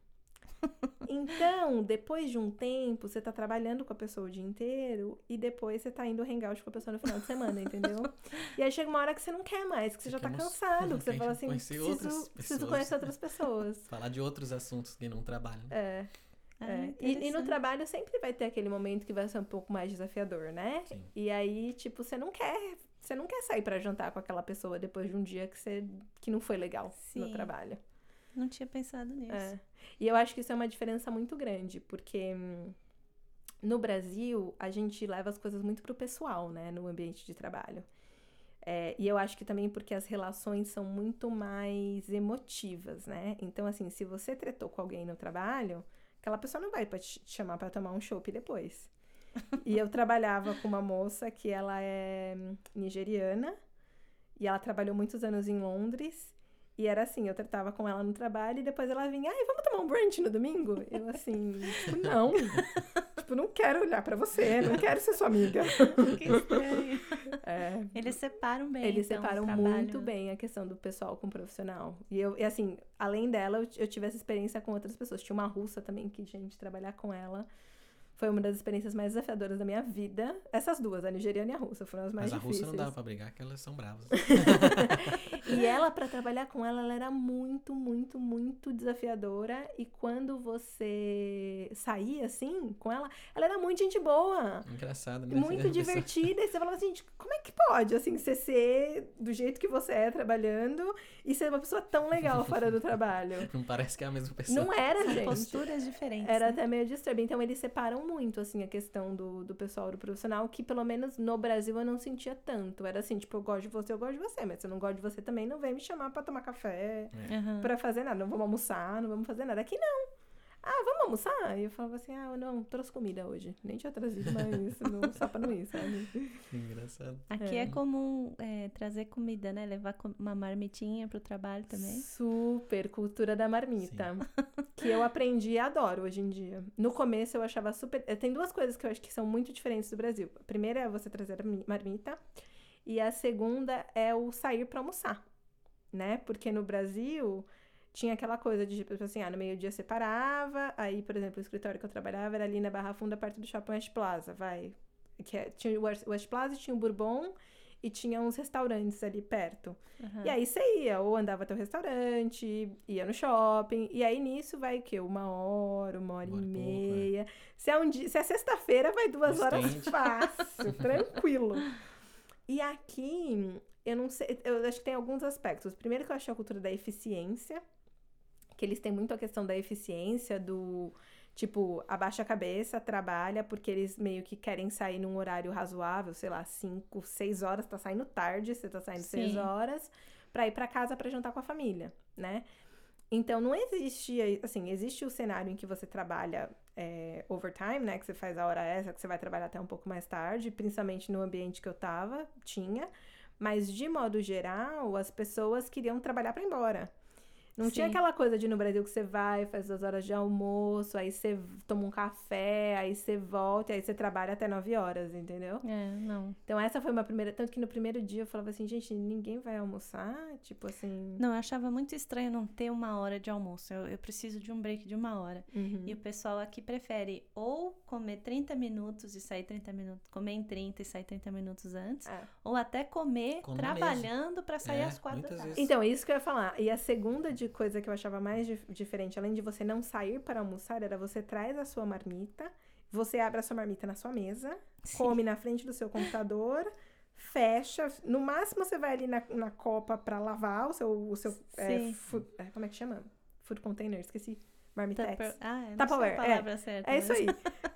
Então, 1.08 1.82
depois 1.82 2.30
de 2.30 2.38
um 2.38 2.50
tempo, 2.50 3.06
você 3.08 3.20
tá 3.20 3.30
trabalhando 3.30 3.84
com 3.84 3.92
a 3.92 3.96
pessoa 3.96 4.26
o 4.26 4.30
dia 4.30 4.42
inteiro 4.42 5.18
e 5.28 5.36
depois 5.36 5.82
você 5.82 5.90
tá 5.90 6.06
indo 6.06 6.22
hangout 6.22 6.62
com 6.62 6.70
a 6.70 6.72
pessoa 6.72 6.92
no 6.92 6.98
final 6.98 7.18
de 7.18 7.26
semana, 7.26 7.60
entendeu? 7.60 8.02
E 8.56 8.62
aí 8.62 8.70
chega 8.70 8.88
uma 8.88 8.98
hora 8.98 9.14
que 9.14 9.20
você 9.22 9.32
não 9.32 9.42
quer 9.42 9.64
mais, 9.66 9.96
que 9.96 10.02
você 10.02 10.10
já 10.10 10.18
tá 10.18 10.30
cansado, 10.30 10.98
que 10.98 11.04
você 11.04 11.14
fala 11.14 11.32
assim, 11.32 11.46
conhecer 11.46 11.74
preciso, 11.74 11.90
outras 11.90 12.28
preciso 12.28 12.54
pessoas." 12.60 12.70
conhecer 12.70 12.94
outras 12.94 13.16
pessoas. 13.16 13.78
Falar 13.88 14.08
de 14.08 14.20
outros 14.20 14.52
assuntos 14.52 14.94
que 14.94 15.08
não 15.08 15.22
trabalham. 15.22 15.64
É, 15.70 16.06
Ah, 16.60 16.66
é. 16.70 16.94
E, 17.00 17.28
e 17.28 17.30
no 17.30 17.42
trabalho 17.42 17.86
sempre 17.86 18.18
vai 18.18 18.32
ter 18.32 18.44
aquele 18.46 18.68
momento 18.68 19.04
que 19.06 19.12
vai 19.12 19.26
ser 19.28 19.38
um 19.38 19.44
pouco 19.44 19.72
mais 19.72 19.90
desafiador, 19.90 20.52
né? 20.52 20.82
Sim. 20.86 21.02
E 21.16 21.30
aí, 21.30 21.72
tipo, 21.74 22.04
você 22.04 22.16
não 22.16 22.30
quer, 22.30 22.76
você 23.00 23.14
não 23.14 23.26
quer 23.26 23.42
sair 23.42 23.62
pra 23.62 23.78
jantar 23.78 24.12
com 24.12 24.18
aquela 24.18 24.42
pessoa 24.42 24.78
depois 24.78 25.08
de 25.10 25.16
um 25.16 25.22
dia 25.22 25.46
que 25.48 25.58
você 25.58 25.84
que 26.20 26.30
não 26.30 26.40
foi 26.40 26.56
legal 26.56 26.94
no 27.14 27.26
Sim. 27.26 27.32
trabalho. 27.32 27.76
Não 28.34 28.48
tinha 28.48 28.66
pensado 28.66 29.14
nisso. 29.14 29.34
É. 29.34 29.60
E 29.98 30.08
eu 30.08 30.16
acho 30.16 30.34
que 30.34 30.40
isso 30.40 30.52
é 30.52 30.54
uma 30.54 30.68
diferença 30.68 31.10
muito 31.10 31.36
grande, 31.36 31.80
porque 31.80 32.34
hum, 32.34 32.72
no 33.60 33.78
Brasil 33.78 34.54
a 34.58 34.70
gente 34.70 35.06
leva 35.06 35.30
as 35.30 35.38
coisas 35.38 35.62
muito 35.62 35.82
pro 35.82 35.94
pessoal, 35.94 36.50
né, 36.50 36.70
no 36.70 36.86
ambiente 36.86 37.24
de 37.24 37.34
trabalho. 37.34 37.84
É, 38.64 38.94
e 38.98 39.08
eu 39.08 39.18
acho 39.18 39.36
que 39.36 39.44
também 39.44 39.68
porque 39.68 39.92
as 39.92 40.06
relações 40.06 40.68
são 40.68 40.84
muito 40.84 41.28
mais 41.30 42.08
emotivas, 42.08 43.06
né? 43.06 43.36
Então, 43.40 43.66
assim, 43.66 43.90
se 43.90 44.04
você 44.04 44.36
tretou 44.36 44.68
com 44.68 44.80
alguém 44.80 45.04
no 45.04 45.16
trabalho, 45.16 45.84
aquela 46.20 46.38
pessoa 46.38 46.62
não 46.62 46.70
vai 46.70 46.86
pra 46.86 46.98
te 46.98 47.20
chamar 47.26 47.58
pra 47.58 47.70
tomar 47.70 47.90
um 47.92 48.00
chopp 48.00 48.30
depois. 48.30 48.88
e 49.66 49.76
eu 49.76 49.88
trabalhava 49.88 50.54
com 50.54 50.68
uma 50.68 50.80
moça 50.82 51.30
que 51.30 51.50
ela 51.50 51.80
é 51.80 52.34
hum, 52.36 52.56
nigeriana 52.74 53.56
e 54.38 54.46
ela 54.46 54.58
trabalhou 54.58 54.94
muitos 54.94 55.24
anos 55.24 55.48
em 55.48 55.58
Londres. 55.58 56.32
E 56.78 56.86
era 56.86 57.02
assim, 57.02 57.28
eu 57.28 57.34
tratava 57.34 57.70
com 57.70 57.86
ela 57.86 58.02
no 58.02 58.12
trabalho 58.14 58.60
e 58.60 58.62
depois 58.62 58.88
ela 58.88 59.06
vinha, 59.06 59.30
ai, 59.30 59.44
vamos 59.46 59.62
tomar 59.62 59.82
um 59.82 59.86
brunch 59.86 60.20
no 60.22 60.30
domingo? 60.30 60.82
Eu 60.90 61.08
assim, 61.10 61.52
tipo, 61.84 61.98
não. 62.02 62.32
tipo, 63.18 63.34
não 63.34 63.46
quero 63.48 63.82
olhar 63.82 64.02
pra 64.02 64.16
você, 64.16 64.62
não 64.62 64.76
quero 64.76 64.98
ser 64.98 65.12
sua 65.12 65.26
amiga. 65.26 65.62
Que 66.18 66.28
estranho. 66.32 67.00
É, 67.44 67.84
Eles 67.94 68.14
separam 68.16 68.72
bem. 68.72 68.84
eles 68.84 69.06
então, 69.10 69.22
separam 69.22 69.44
trabalho. 69.44 69.68
muito 69.68 70.00
bem 70.00 70.30
a 70.30 70.36
questão 70.36 70.66
do 70.66 70.74
pessoal 70.74 71.16
com 71.16 71.26
o 71.26 71.30
profissional. 71.30 71.98
E 72.10 72.18
eu, 72.18 72.36
e 72.38 72.44
assim, 72.44 72.78
além 72.98 73.30
dela, 73.30 73.58
eu, 73.58 73.68
eu 73.76 73.86
tive 73.86 74.06
essa 74.06 74.16
experiência 74.16 74.60
com 74.60 74.72
outras 74.72 74.96
pessoas. 74.96 75.22
Tinha 75.22 75.34
uma 75.34 75.46
russa 75.46 75.82
também 75.82 76.08
que, 76.08 76.24
gente, 76.24 76.56
trabalhar 76.56 76.94
com 76.94 77.12
ela 77.12 77.46
foi 78.14 78.28
uma 78.28 78.40
das 78.40 78.54
experiências 78.54 78.94
mais 78.94 79.14
desafiadoras 79.14 79.58
da 79.58 79.64
minha 79.64 79.82
vida. 79.82 80.36
Essas 80.52 80.78
duas, 80.78 81.04
a 81.04 81.10
nigeriana 81.10 81.52
e 81.52 81.54
a 81.54 81.58
russa, 81.58 81.84
foram 81.84 82.04
as 82.04 82.12
mais 82.12 82.30
Mas 82.30 82.34
a 82.34 82.36
difíceis. 82.40 82.60
russa 82.68 82.76
não 82.76 82.84
dava 82.84 82.92
pra 82.92 83.02
brigar, 83.02 83.32
que 83.32 83.42
elas 83.42 83.60
são 83.60 83.74
bravas. 83.74 84.06
E 85.46 85.64
ela, 85.66 85.90
pra 85.90 86.06
trabalhar 86.06 86.46
com 86.46 86.64
ela, 86.64 86.82
ela 86.82 86.94
era 86.94 87.10
muito, 87.10 87.74
muito, 87.74 88.18
muito 88.18 88.72
desafiadora. 88.72 89.68
E 89.76 89.84
quando 89.84 90.38
você 90.38 91.70
saía 91.74 92.26
assim 92.26 92.74
com 92.78 92.92
ela, 92.92 93.08
ela 93.34 93.46
era 93.46 93.58
muito 93.58 93.78
gente 93.78 93.98
boa. 93.98 94.60
Engraçado, 94.70 95.26
né? 95.26 95.34
Muito 95.34 95.68
divertida. 95.70 96.42
E 96.42 96.48
você 96.48 96.58
falava 96.58 96.76
assim, 96.76 96.88
gente, 96.88 97.04
como 97.18 97.32
é 97.34 97.38
que 97.38 97.52
pode, 97.52 97.94
assim, 97.94 98.16
você 98.16 98.34
ser 98.34 99.12
do 99.18 99.32
jeito 99.32 99.60
que 99.60 99.68
você 99.68 99.92
é 99.92 100.10
trabalhando 100.10 100.94
e 101.24 101.34
ser 101.34 101.48
uma 101.48 101.58
pessoa 101.58 101.80
tão 101.80 102.08
legal 102.08 102.44
fora 102.44 102.70
do 102.70 102.80
trabalho? 102.80 103.48
Não 103.52 103.62
parece 103.62 103.96
que 103.98 104.04
é 104.04 104.06
a 104.06 104.10
mesma 104.10 104.34
pessoa. 104.34 104.64
Não 104.64 104.72
era, 104.72 105.04
São 105.04 105.12
gente. 105.12 105.24
posturas 105.24 105.84
diferentes. 105.84 106.28
Era 106.28 106.46
né? 106.46 106.50
até 106.52 106.66
meio 106.66 106.86
disturbing. 106.86 107.22
Então, 107.22 107.40
eles 107.42 107.58
separam 107.58 108.06
muito, 108.06 108.40
assim, 108.40 108.62
a 108.62 108.68
questão 108.68 109.14
do, 109.14 109.44
do 109.44 109.54
pessoal 109.54 109.90
do 109.90 109.98
profissional, 109.98 110.48
que 110.48 110.62
pelo 110.62 110.84
menos 110.84 111.18
no 111.18 111.36
Brasil 111.36 111.78
eu 111.78 111.84
não 111.84 111.98
sentia 111.98 112.34
tanto. 112.34 112.86
Era 112.86 113.00
assim, 113.00 113.18
tipo, 113.18 113.36
eu 113.36 113.42
gosto 113.42 113.62
de 113.62 113.68
você, 113.68 113.92
eu 113.92 113.98
gosto 113.98 114.12
de 114.12 114.18
você, 114.18 114.44
mas 114.44 114.60
se 114.60 114.66
eu 114.66 114.70
não 114.70 114.78
gosto 114.78 114.96
de 114.96 115.02
você 115.02 115.20
também, 115.20 115.31
não 115.46 115.58
vem 115.58 115.74
me 115.74 115.80
chamar 115.80 116.10
pra 116.10 116.22
tomar 116.22 116.42
café, 116.42 117.10
Aham. 117.30 117.60
pra 117.60 117.76
fazer 117.78 118.04
nada. 118.04 118.18
Não 118.20 118.26
vamos 118.28 118.42
almoçar, 118.42 119.00
não 119.02 119.08
vamos 119.08 119.26
fazer 119.26 119.44
nada. 119.44 119.60
Aqui 119.60 119.76
não. 119.78 120.06
ah, 120.64 120.82
vamos 120.84 121.00
almoçar? 121.02 121.58
E 121.58 121.64
eu 121.64 121.70
falava 121.70 121.96
assim, 121.96 122.14
ah, 122.14 122.36
não, 122.36 122.62
trouxe 122.62 122.92
comida 122.92 123.26
hoje. 123.26 123.52
Nem 123.64 123.76
tinha 123.76 123.90
trazido, 123.92 124.30
mas 124.32 124.78
não, 124.80 125.00
só 125.12 125.26
pra 125.26 125.40
não 125.40 125.50
ir, 125.52 125.66
sabe? 125.66 126.06
Que 126.48 126.56
engraçado. 126.56 127.18
Aqui 127.28 127.56
é, 127.56 127.62
É. 127.62 127.66
comum 127.66 128.32
é, 128.38 128.68
trazer 128.68 129.06
comida, 129.06 129.52
né? 129.52 129.66
Levar 129.66 129.96
uma 130.18 130.34
marmitinha 130.36 131.08
pro 131.08 131.18
trabalho 131.18 131.64
também. 131.64 132.00
Super 132.00 132.88
cultura 132.90 133.34
da 133.34 133.48
marmita. 133.48 134.16
Que 134.74 134.88
eu 134.88 135.02
aprendi 135.02 135.50
e 135.50 135.58
adoro 135.60 136.02
hoje 136.02 136.20
em 136.20 136.28
dia. 136.28 136.64
No 136.76 136.90
começo 136.92 137.36
eu 137.36 137.42
achava 137.42 137.72
super. 137.72 138.02
eh, 138.06 138.16
Tem 138.16 138.32
duas 138.32 138.50
coisas 138.50 138.76
que 138.76 138.84
eu 138.86 138.90
acho 138.90 139.00
que 139.00 139.12
são 139.12 139.24
muito 139.24 139.52
diferentes 139.52 139.88
do 139.90 139.96
Brasil. 139.96 140.28
A 140.40 140.42
primeira 140.44 140.80
é 140.80 140.88
você 140.88 141.08
trazer 141.10 141.40
a 141.40 141.44
mi- 141.44 141.62
marmita. 141.68 142.18
E 142.84 143.00
a 143.00 143.10
segunda 143.12 143.84
é 143.94 144.14
o 144.14 144.30
sair 144.32 144.64
pra 144.66 144.80
almoçar. 144.80 145.24
Né? 145.92 146.18
Porque 146.24 146.50
no 146.50 146.62
Brasil 146.62 147.44
tinha 147.92 148.14
aquela 148.14 148.38
coisa 148.38 148.64
de 148.66 148.78
tipo 148.78 149.04
assim, 149.04 149.22
ah, 149.22 149.30
no 149.30 149.36
meio-dia 149.36 149.70
você 149.70 149.82
parava. 149.82 150.72
Aí, 150.76 151.02
por 151.02 151.16
exemplo, 151.16 151.38
o 151.38 151.40
escritório 151.42 151.78
que 151.78 151.84
eu 151.86 151.90
trabalhava 151.90 152.36
era 152.36 152.44
ali 152.44 152.60
na 152.60 152.70
Barra 152.70 152.94
Funda, 152.94 153.16
perto 153.16 153.40
do 153.40 153.46
Shopping 153.46 153.72
West 153.72 153.90
Plaza. 153.92 154.32
Vai. 154.32 154.72
Que 155.24 155.36
é- 155.36 155.50
tinha 155.50 155.78
o 155.78 155.82
West 155.84 156.28
Plaza, 156.28 156.56
tinha 156.56 156.74
o 156.74 156.78
Bourbon 156.78 157.34
e 157.82 157.90
tinha 157.90 158.20
uns 158.20 158.36
restaurantes 158.36 159.02
ali 159.02 159.20
perto. 159.20 159.76
Aham. 160.02 160.24
E 160.24 160.30
aí 160.30 160.46
você 160.46 160.60
ia, 160.78 161.00
ou 161.00 161.16
andava 161.16 161.42
até 161.42 161.52
o 161.52 161.56
restaurante, 161.56 162.70
ia 162.88 163.04
no 163.04 163.12
shopping, 163.12 163.88
e 163.92 164.02
aí 164.04 164.18
nisso 164.20 164.58
vai 164.58 164.78
o 164.78 164.82
quê? 164.82 165.00
Uma 165.00 165.28
hora, 165.30 165.98
uma 165.98 166.14
hora 166.14 166.28
Uma 166.28 166.36
hora 166.38 166.46
e 166.46 166.52
pouco, 166.52 166.68
meia. 166.68 167.26
Se 167.56 167.70
é, 167.70 167.78
um 167.78 167.90
dia, 167.90 168.08
se 168.08 168.18
é 168.18 168.22
sexta-feira, 168.22 168.92
vai 168.92 169.08
duas 169.08 169.40
horas 169.40 169.64
fácil, 169.84 170.72
tranquilo. 170.78 171.56
E 172.48 172.60
aqui, 172.60 173.60
eu 173.84 173.96
não 173.96 174.08
sei, 174.08 174.40
eu 174.44 174.64
acho 174.66 174.78
que 174.78 174.84
tem 174.84 174.94
alguns 174.94 175.22
aspectos. 175.22 175.74
Primeiro 175.74 176.04
que 176.04 176.12
eu 176.12 176.16
acho 176.16 176.30
a 176.30 176.34
cultura 176.34 176.60
da 176.60 176.70
eficiência, 176.70 177.62
que 178.56 178.64
eles 178.64 178.80
têm 178.80 178.92
muito 178.92 179.14
a 179.14 179.18
questão 179.18 179.46
da 179.46 179.56
eficiência, 179.56 180.38
do 180.38 180.92
tipo, 181.34 181.82
abaixa 181.88 182.22
a 182.22 182.24
cabeça, 182.24 182.78
trabalha, 182.80 183.42
porque 183.42 183.70
eles 183.70 183.96
meio 183.96 184.22
que 184.22 184.36
querem 184.36 184.68
sair 184.70 184.98
num 184.98 185.16
horário 185.16 185.50
razoável, 185.50 186.12
sei 186.12 186.28
lá, 186.28 186.44
5, 186.44 187.02
6 187.06 187.42
horas, 187.42 187.66
tá 187.66 187.78
saindo 187.78 188.04
tarde, 188.04 188.54
você 188.54 188.68
tá 188.68 188.80
saindo 188.80 189.02
6 189.02 189.32
Sim. 189.32 189.38
horas, 189.38 189.90
pra 190.32 190.46
ir 190.46 190.52
pra 190.52 190.68
casa 190.68 190.96
pra 190.96 191.08
jantar 191.08 191.32
com 191.32 191.38
a 191.38 191.42
família, 191.42 191.92
né? 192.16 192.44
Então, 193.10 193.40
não 193.40 193.54
existia, 193.54 194.40
assim, 194.42 194.70
existe 194.70 195.04
o 195.04 195.10
cenário 195.10 195.50
em 195.50 195.56
que 195.56 195.66
você 195.66 195.86
trabalha 195.86 196.50
é, 196.76 197.24
overtime, 197.28 197.80
né? 197.80 197.98
Que 197.98 198.06
você 198.06 198.14
faz 198.14 198.38
a 198.38 198.46
hora 198.46 198.62
extra, 198.62 198.92
que 198.92 199.00
você 199.00 199.06
vai 199.06 199.18
trabalhar 199.18 199.46
até 199.46 199.60
um 199.60 199.66
pouco 199.66 199.88
mais 199.88 200.06
tarde, 200.06 200.50
principalmente 200.50 201.10
no 201.10 201.20
ambiente 201.20 201.60
que 201.60 201.68
eu 201.68 201.74
tava, 201.74 202.26
tinha. 202.44 202.88
Mas, 203.38 203.72
de 203.72 203.88
modo 203.88 204.20
geral, 204.20 204.96
as 204.96 205.10
pessoas 205.10 205.68
queriam 205.68 205.98
trabalhar 206.00 206.32
ir 206.42 206.46
embora. 206.46 206.92
Não 207.56 207.70
tinha 207.70 207.86
Sim. 207.86 207.90
aquela 207.90 208.12
coisa 208.12 208.38
de 208.38 208.48
no 208.48 208.56
Brasil 208.56 208.82
que 208.82 208.90
você 208.90 209.02
vai, 209.02 209.46
faz 209.46 209.66
duas 209.68 209.82
horas 209.82 210.04
de 210.04 210.12
almoço, 210.12 210.96
aí 210.96 211.10
você 211.12 211.38
toma 211.66 211.82
um 211.84 211.90
café, 211.90 212.76
aí 212.78 212.94
você 212.94 213.16
volta, 213.16 213.72
e 213.72 213.76
aí 213.76 213.82
você 213.82 213.92
trabalha 213.94 214.32
até 214.32 214.48
nove 214.48 214.74
horas, 214.76 215.14
entendeu? 215.14 215.60
É, 215.64 215.90
não. 216.00 216.34
Então 216.44 216.58
essa 216.58 216.80
foi 216.80 216.90
uma 216.92 217.04
primeira. 217.04 217.32
Tanto 217.32 217.52
que 217.52 217.60
no 217.60 217.66
primeiro 217.66 218.00
dia 218.00 218.22
eu 218.22 218.26
falava 218.26 218.50
assim, 218.50 218.66
gente, 218.66 218.94
ninguém 218.94 219.38
vai 219.38 219.56
almoçar? 219.58 220.16
Tipo 220.42 220.66
assim. 220.68 221.16
Não, 221.18 221.28
eu 221.30 221.34
achava 221.38 221.70
muito 221.70 221.94
estranho 221.94 222.30
não 222.30 222.46
ter 222.46 222.70
uma 222.70 222.98
hora 222.98 223.18
de 223.20 223.30
almoço. 223.30 223.72
Eu, 223.72 223.86
eu 223.88 223.98
preciso 223.98 224.40
de 224.40 224.50
um 224.52 224.60
break 224.60 224.86
de 224.86 224.94
uma 224.94 225.20
hora. 225.20 225.44
Uhum. 225.54 225.82
E 225.86 225.92
o 225.92 225.96
pessoal 225.96 226.38
aqui 226.38 226.60
prefere 226.62 227.26
ou 227.34 227.72
comer 227.86 228.18
30 228.18 228.54
minutos 228.54 229.14
e 229.14 229.20
sair 229.20 229.44
30 229.44 229.72
minutos, 229.72 230.02
comer 230.10 230.32
em 230.32 230.42
30 230.42 230.82
e 230.82 230.84
sair 230.84 231.04
30 231.04 231.30
minutos 231.30 231.74
antes, 231.74 232.06
É. 232.08 232.20
ou 232.42 232.56
até 232.56 232.82
comer 232.84 233.42
Come 233.42 233.60
na 233.60 233.74
trabalhando 233.74 234.42
pra 234.42 234.58
sair 234.58 234.78
É, 234.80 234.84
às 234.84 234.98
quatro 234.98 235.22
da 235.22 235.28
muitas 235.28 235.38
tarde. 235.38 235.54
vezes. 235.54 235.64
Então, 235.70 235.82
isso 235.82 236.04
que 236.06 236.12
eu 236.12 236.16
ia 236.16 236.20
falar. 236.20 236.58
E 236.58 236.70
a 236.70 236.76
segunda 236.76 237.32
de 237.32 237.41
coisa 237.48 237.80
que 237.80 237.88
eu 237.88 237.92
achava 237.94 238.20
mais 238.20 238.46
dif- 238.46 238.64
diferente, 238.72 239.18
além 239.18 239.34
de 239.34 239.40
você 239.40 239.62
não 239.64 239.82
sair 239.82 240.18
para 240.20 240.40
almoçar, 240.40 240.82
era 240.82 240.96
você 240.98 241.22
traz 241.22 241.58
a 241.58 241.64
sua 241.64 241.84
marmita, 241.86 242.50
você 242.90 243.18
abre 243.18 243.40
a 243.40 243.42
sua 243.42 243.56
marmita 243.56 243.86
na 243.86 243.94
sua 243.94 244.12
mesa, 244.12 244.56
Sim. 244.84 244.98
come 244.98 245.22
na 245.22 245.36
frente 245.36 245.64
do 245.66 245.72
seu 245.72 245.88
computador, 245.88 246.70
fecha. 247.16 247.88
No 248.04 248.20
máximo 248.20 248.64
você 248.64 248.76
vai 248.78 248.92
ali 248.92 249.06
na, 249.06 249.22
na 249.30 249.50
copa 249.50 249.96
para 249.96 250.18
lavar 250.18 250.68
o 250.68 250.72
seu. 250.72 250.90
O 251.10 251.16
seu 251.16 251.34
é, 251.56 251.92
food- 251.92 252.26
é, 252.38 252.44
como 252.46 252.64
é 252.64 252.68
que 252.68 252.76
chama? 252.76 253.02
Food 253.42 253.60
container, 253.60 254.00
esqueci. 254.00 254.38
Marmitex. 254.74 255.10
Tupper- 255.12 255.36
Ah, 255.40 255.64
sei 255.66 255.76
Tupperware, 255.76 256.48
é. 256.48 256.56
certa. 256.56 256.90
É 256.90 256.98
isso 256.98 257.08
mas- 257.08 257.18
aí. 257.20 257.26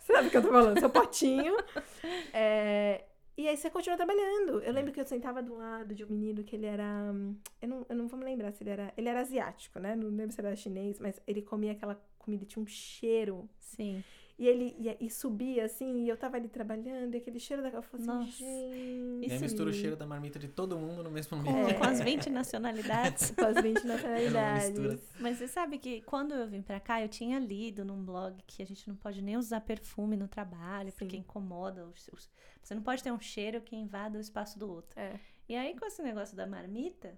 Você 0.00 0.12
sabe 0.14 0.28
o 0.28 0.30
que 0.30 0.36
eu 0.38 0.42
tô 0.42 0.48
falando? 0.50 0.78
Seu 0.80 0.90
potinho. 0.90 1.54
É, 2.32 3.04
E 3.36 3.46
aí 3.46 3.56
você 3.56 3.68
continua 3.68 3.96
trabalhando. 3.96 4.62
Eu 4.62 4.72
lembro 4.72 4.92
que 4.92 5.00
eu 5.00 5.04
sentava 5.04 5.42
do 5.42 5.54
lado 5.56 5.94
de 5.94 6.04
um 6.04 6.08
menino 6.08 6.42
que 6.42 6.56
ele 6.56 6.66
era. 6.66 6.84
hum, 7.12 7.36
Eu 7.60 7.68
não, 7.68 7.86
eu 7.88 7.96
não 7.96 8.08
vou 8.08 8.18
me 8.18 8.24
lembrar 8.24 8.52
se 8.52 8.62
ele 8.62 8.70
era. 8.70 8.92
Ele 8.96 9.08
era 9.08 9.20
asiático, 9.20 9.78
né? 9.78 9.94
Não 9.94 10.08
lembro 10.08 10.32
se 10.32 10.40
ele 10.40 10.48
era 10.48 10.56
chinês, 10.56 10.98
mas 10.98 11.20
ele 11.26 11.42
comia 11.42 11.72
aquela 11.72 12.00
comida 12.18 12.44
e 12.44 12.46
tinha 12.46 12.62
um 12.62 12.66
cheiro. 12.66 13.48
Sim. 13.60 14.02
E 14.38 14.46
ele 14.46 14.76
ia, 14.78 14.96
e 15.00 15.08
subia 15.10 15.64
assim, 15.64 16.04
e 16.04 16.08
eu 16.10 16.16
tava 16.16 16.36
ali 16.36 16.46
trabalhando, 16.48 17.14
e 17.14 17.16
aquele 17.16 17.38
cheiro 17.40 17.62
daquela. 17.62 17.82
Eu 17.82 17.88
falei 17.88 18.06
assim, 18.06 18.18
Nossa. 18.18 18.30
gente. 18.32 19.28
E 19.28 19.32
aí 19.32 19.38
mistura 19.38 19.70
o 19.70 19.72
cheiro 19.72 19.96
da 19.96 20.06
marmita 20.06 20.38
de 20.38 20.46
todo 20.48 20.78
mundo 20.78 21.02
no 21.02 21.10
mesmo 21.10 21.42
Com, 21.42 21.48
ambiente. 21.50 21.78
com 21.78 21.84
as 21.84 22.00
20 22.02 22.28
nacionalidades. 22.28 23.30
Com 23.36 23.44
as 23.46 23.54
20 23.54 23.64
mistura. 23.72 23.94
nacionalidades. 23.94 25.00
Mas 25.20 25.38
você 25.38 25.48
sabe 25.48 25.78
que 25.78 26.02
quando 26.02 26.32
eu 26.34 26.46
vim 26.46 26.60
pra 26.60 26.78
cá, 26.78 27.00
eu 27.00 27.08
tinha 27.08 27.38
lido 27.38 27.82
num 27.84 28.04
blog 28.04 28.36
que 28.46 28.62
a 28.62 28.66
gente 28.66 28.86
não 28.88 28.94
pode 28.96 29.22
nem 29.22 29.36
usar 29.38 29.60
perfume 29.62 30.16
no 30.16 30.28
trabalho, 30.28 30.92
porque 30.92 31.16
Sim. 31.16 31.22
incomoda. 31.22 31.86
Os, 31.86 32.08
os- 32.12 32.30
você 32.62 32.74
não 32.74 32.82
pode 32.82 33.02
ter 33.02 33.12
um 33.12 33.20
cheiro 33.20 33.60
que 33.62 33.74
invada 33.74 34.18
o 34.18 34.20
espaço 34.20 34.58
do 34.58 34.68
outro. 34.70 35.00
É. 35.00 35.18
E 35.48 35.56
aí, 35.56 35.74
com 35.78 35.86
esse 35.86 36.02
negócio 36.02 36.36
da 36.36 36.46
marmita, 36.46 37.16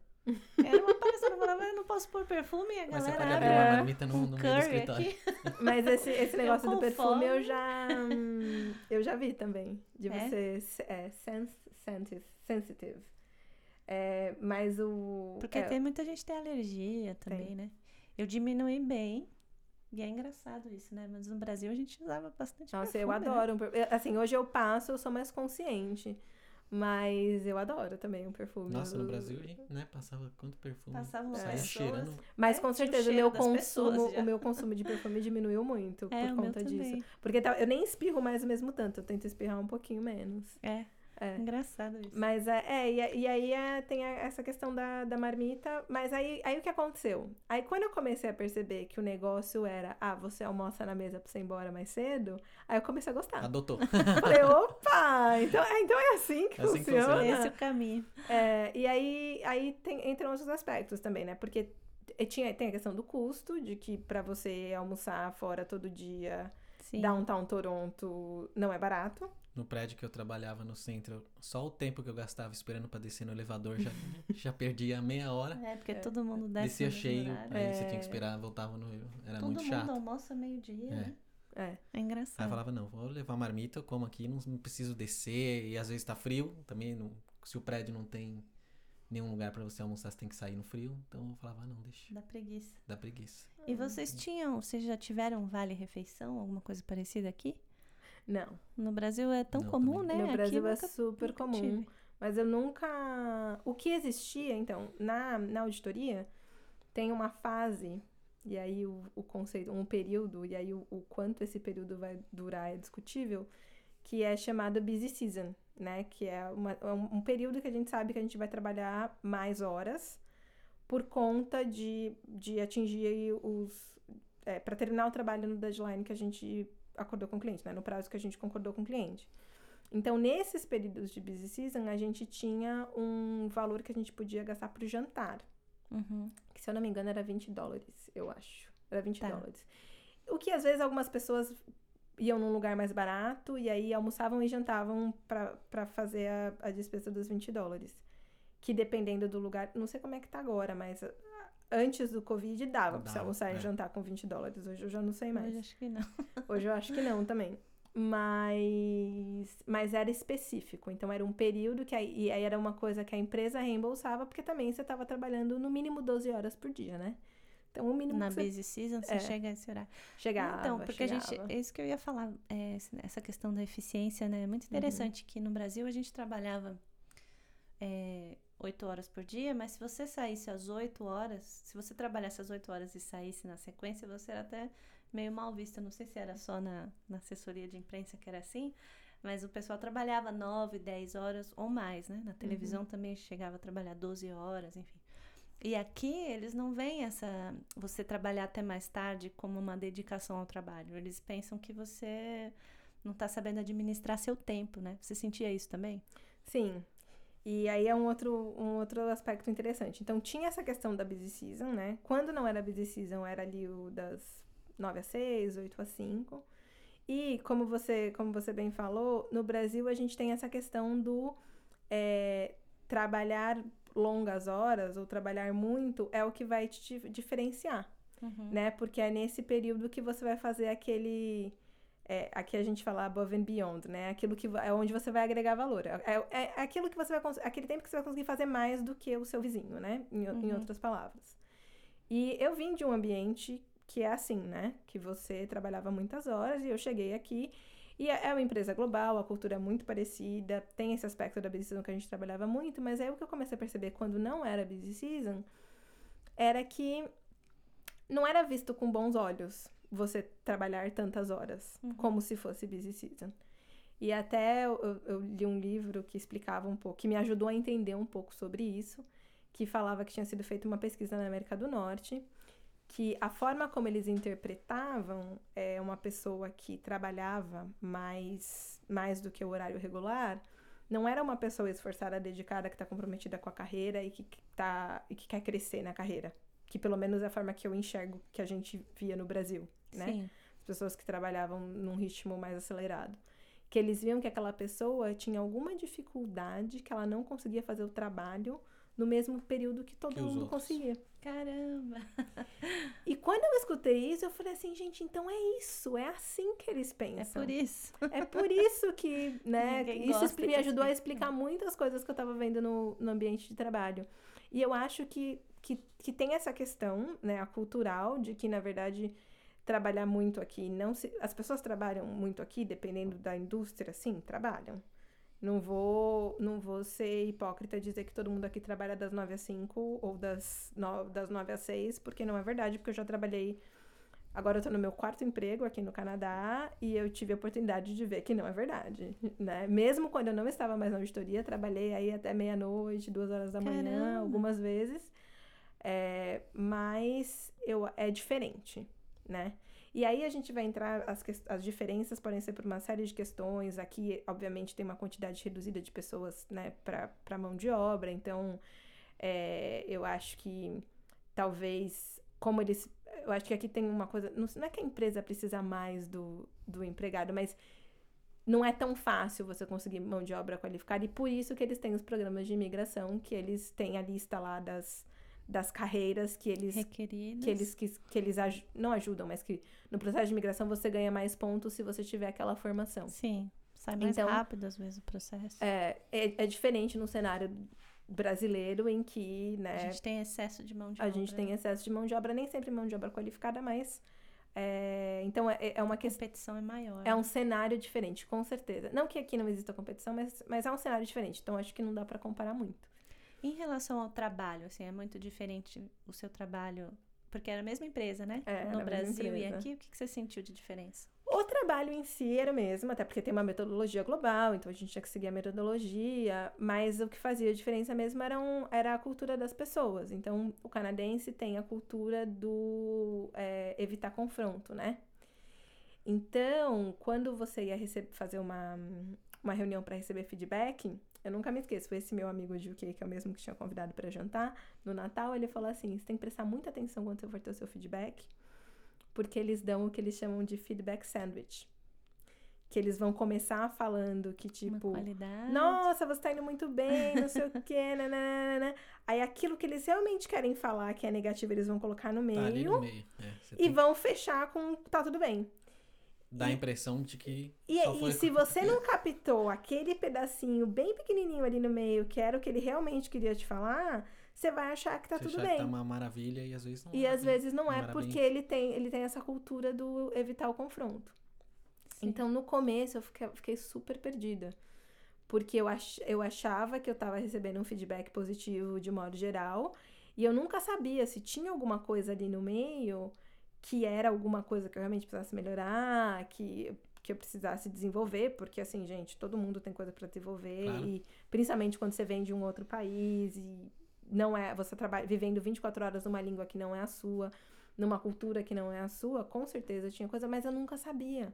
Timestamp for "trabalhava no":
70.08-70.76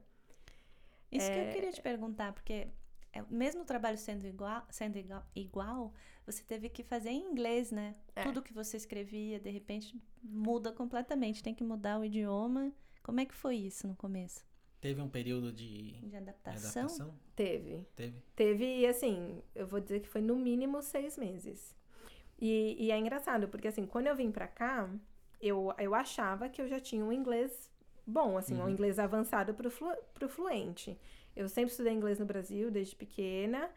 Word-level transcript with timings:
Isso 1.13 1.31
é... 1.31 1.33
que 1.33 1.39
eu 1.39 1.45
é, 1.45 1.53
queria 1.53 1.71
te 1.71 1.81
perguntar, 1.81 2.33
porque 2.33 2.67
é, 3.13 3.23
mesmo 3.31 3.63
o 3.63 3.65
trabalho 3.65 3.97
sendo 3.97 4.27
igual, 4.27 4.65
sendo 4.71 4.99
igual, 4.99 5.25
igual, 5.37 5.93
você 6.27 6.43
teve 6.43 6.69
que 6.69 6.83
fazer 6.83 7.11
em 7.11 7.31
inglês, 7.31 7.71
né? 7.71 7.95
É. 8.17 8.23
Tudo 8.23 8.43
que 8.43 8.53
você 8.53 8.77
escrevia, 8.77 9.39
de 9.39 9.51
repente, 9.51 10.01
muda 10.23 10.73
completamente. 10.73 11.43
Tem 11.43 11.55
que 11.55 11.65
mudar 11.65 11.99
o 11.99 12.05
idioma. 12.05 12.73
Como 13.03 13.21
é 13.21 13.25
que 13.25 13.35
foi 13.35 13.57
isso 13.57 13.87
no 13.87 13.95
começo? 13.95 14.45
Teve 14.81 15.01
um 15.01 15.09
período 15.09 15.53
de, 15.53 15.93
de 15.93 16.17
adaptação? 16.17 16.83
adaptação? 16.83 17.15
Teve. 17.35 17.87
Teve. 17.95 18.23
Teve, 18.35 18.81
e 18.81 18.87
assim, 18.87 19.43
eu 19.55 19.67
vou 19.67 19.81
dizer 19.81 20.01
que 20.01 20.09
foi 20.09 20.21
no 20.21 20.37
mínimo 20.37 20.83
seis 20.83 21.17
meses. 21.17 21.75
E, 22.39 22.77
e 22.79 22.91
é 22.91 22.99
engraçado, 22.99 23.49
porque 23.49 23.69
assim, 23.69 23.87
quando 23.87 24.07
eu 24.09 24.17
vim 24.17 24.31
pra 24.31 24.47
cá, 24.47 24.91
eu, 25.41 25.73
eu 25.79 25.95
achava 25.95 26.49
que 26.49 26.61
eu 26.61 26.69
já 26.69 26.81
tinha 26.81 27.05
um 27.05 27.13
inglês 27.13 27.71
bom, 28.07 28.37
assim, 28.37 28.55
uhum. 28.57 28.65
um 28.65 28.69
inglês 28.69 28.99
avançado 28.99 29.55
pro, 29.55 29.71
flu, 29.71 29.91
pro 30.13 30.29
fluente. 30.29 30.99
Eu 31.35 31.49
sempre 31.49 31.71
estudei 31.71 31.93
inglês 31.93 32.19
no 32.19 32.27
Brasil, 32.27 32.71
desde 32.71 32.95
pequena. 32.95 33.71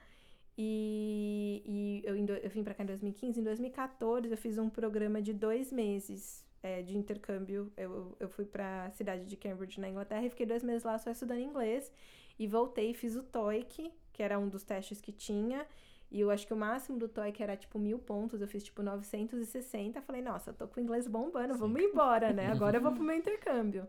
E, 0.58 1.62
e 1.66 2.02
eu, 2.04 2.16
eu 2.16 2.50
vim 2.50 2.64
para 2.64 2.74
cá 2.74 2.84
em 2.84 2.88
2015. 2.88 3.40
Em 3.40 3.44
2014, 3.44 4.32
eu 4.32 4.38
fiz 4.38 4.58
um 4.58 4.70
programa 4.70 5.22
de 5.22 5.32
dois 5.32 5.72
meses 5.72 6.44
é, 6.64 6.82
de 6.82 6.98
intercâmbio. 6.98 7.72
Eu, 7.78 8.16
eu 8.20 8.28
fui 8.28 8.46
para 8.46 8.86
a 8.86 8.92
cidade 8.92 9.26
de 9.26 9.36
Cambridge, 9.36 9.80
na 9.80 9.88
Inglaterra, 9.88 10.26
e 10.26 10.30
fiquei 10.30 10.46
dois 10.46 10.64
meses 10.64 10.84
lá 10.84 10.98
só 10.98 11.12
estudando 11.12 11.42
inglês. 11.42 11.92
E 12.40 12.48
voltei 12.48 12.92
e 12.92 12.94
fiz 12.94 13.16
o 13.16 13.22
TOEIC, 13.22 13.92
que 14.12 14.24
era 14.24 14.40
um 14.40 14.50
dos 14.50 14.64
testes 14.64 15.00
que 15.00 15.12
tinha. 15.12 15.66
E 16.10 16.20
eu 16.22 16.32
acho 16.32 16.48
que 16.48 16.54
o 16.54 16.58
máximo 16.58 16.98
do 16.98 17.08
TOEIC 17.08 17.44
era 17.44 17.56
tipo 17.56 17.78
mil 17.78 18.00
pontos, 18.00 18.42
eu 18.42 18.48
fiz 18.48 18.64
tipo 18.64 18.82
960. 18.82 20.02
Falei, 20.02 20.22
nossa, 20.24 20.54
tô 20.54 20.68
com 20.68 20.80
o 20.80 20.84
inglês 20.84 21.08
bombando, 21.08 21.54
Sim. 21.54 21.60
vamos 21.60 21.82
embora, 21.82 22.34
né? 22.34 22.48
Agora 22.48 22.78
eu 22.78 22.82
vou 22.82 22.94
pro 22.94 23.04
meu 23.04 23.16
intercâmbio. 23.16 23.88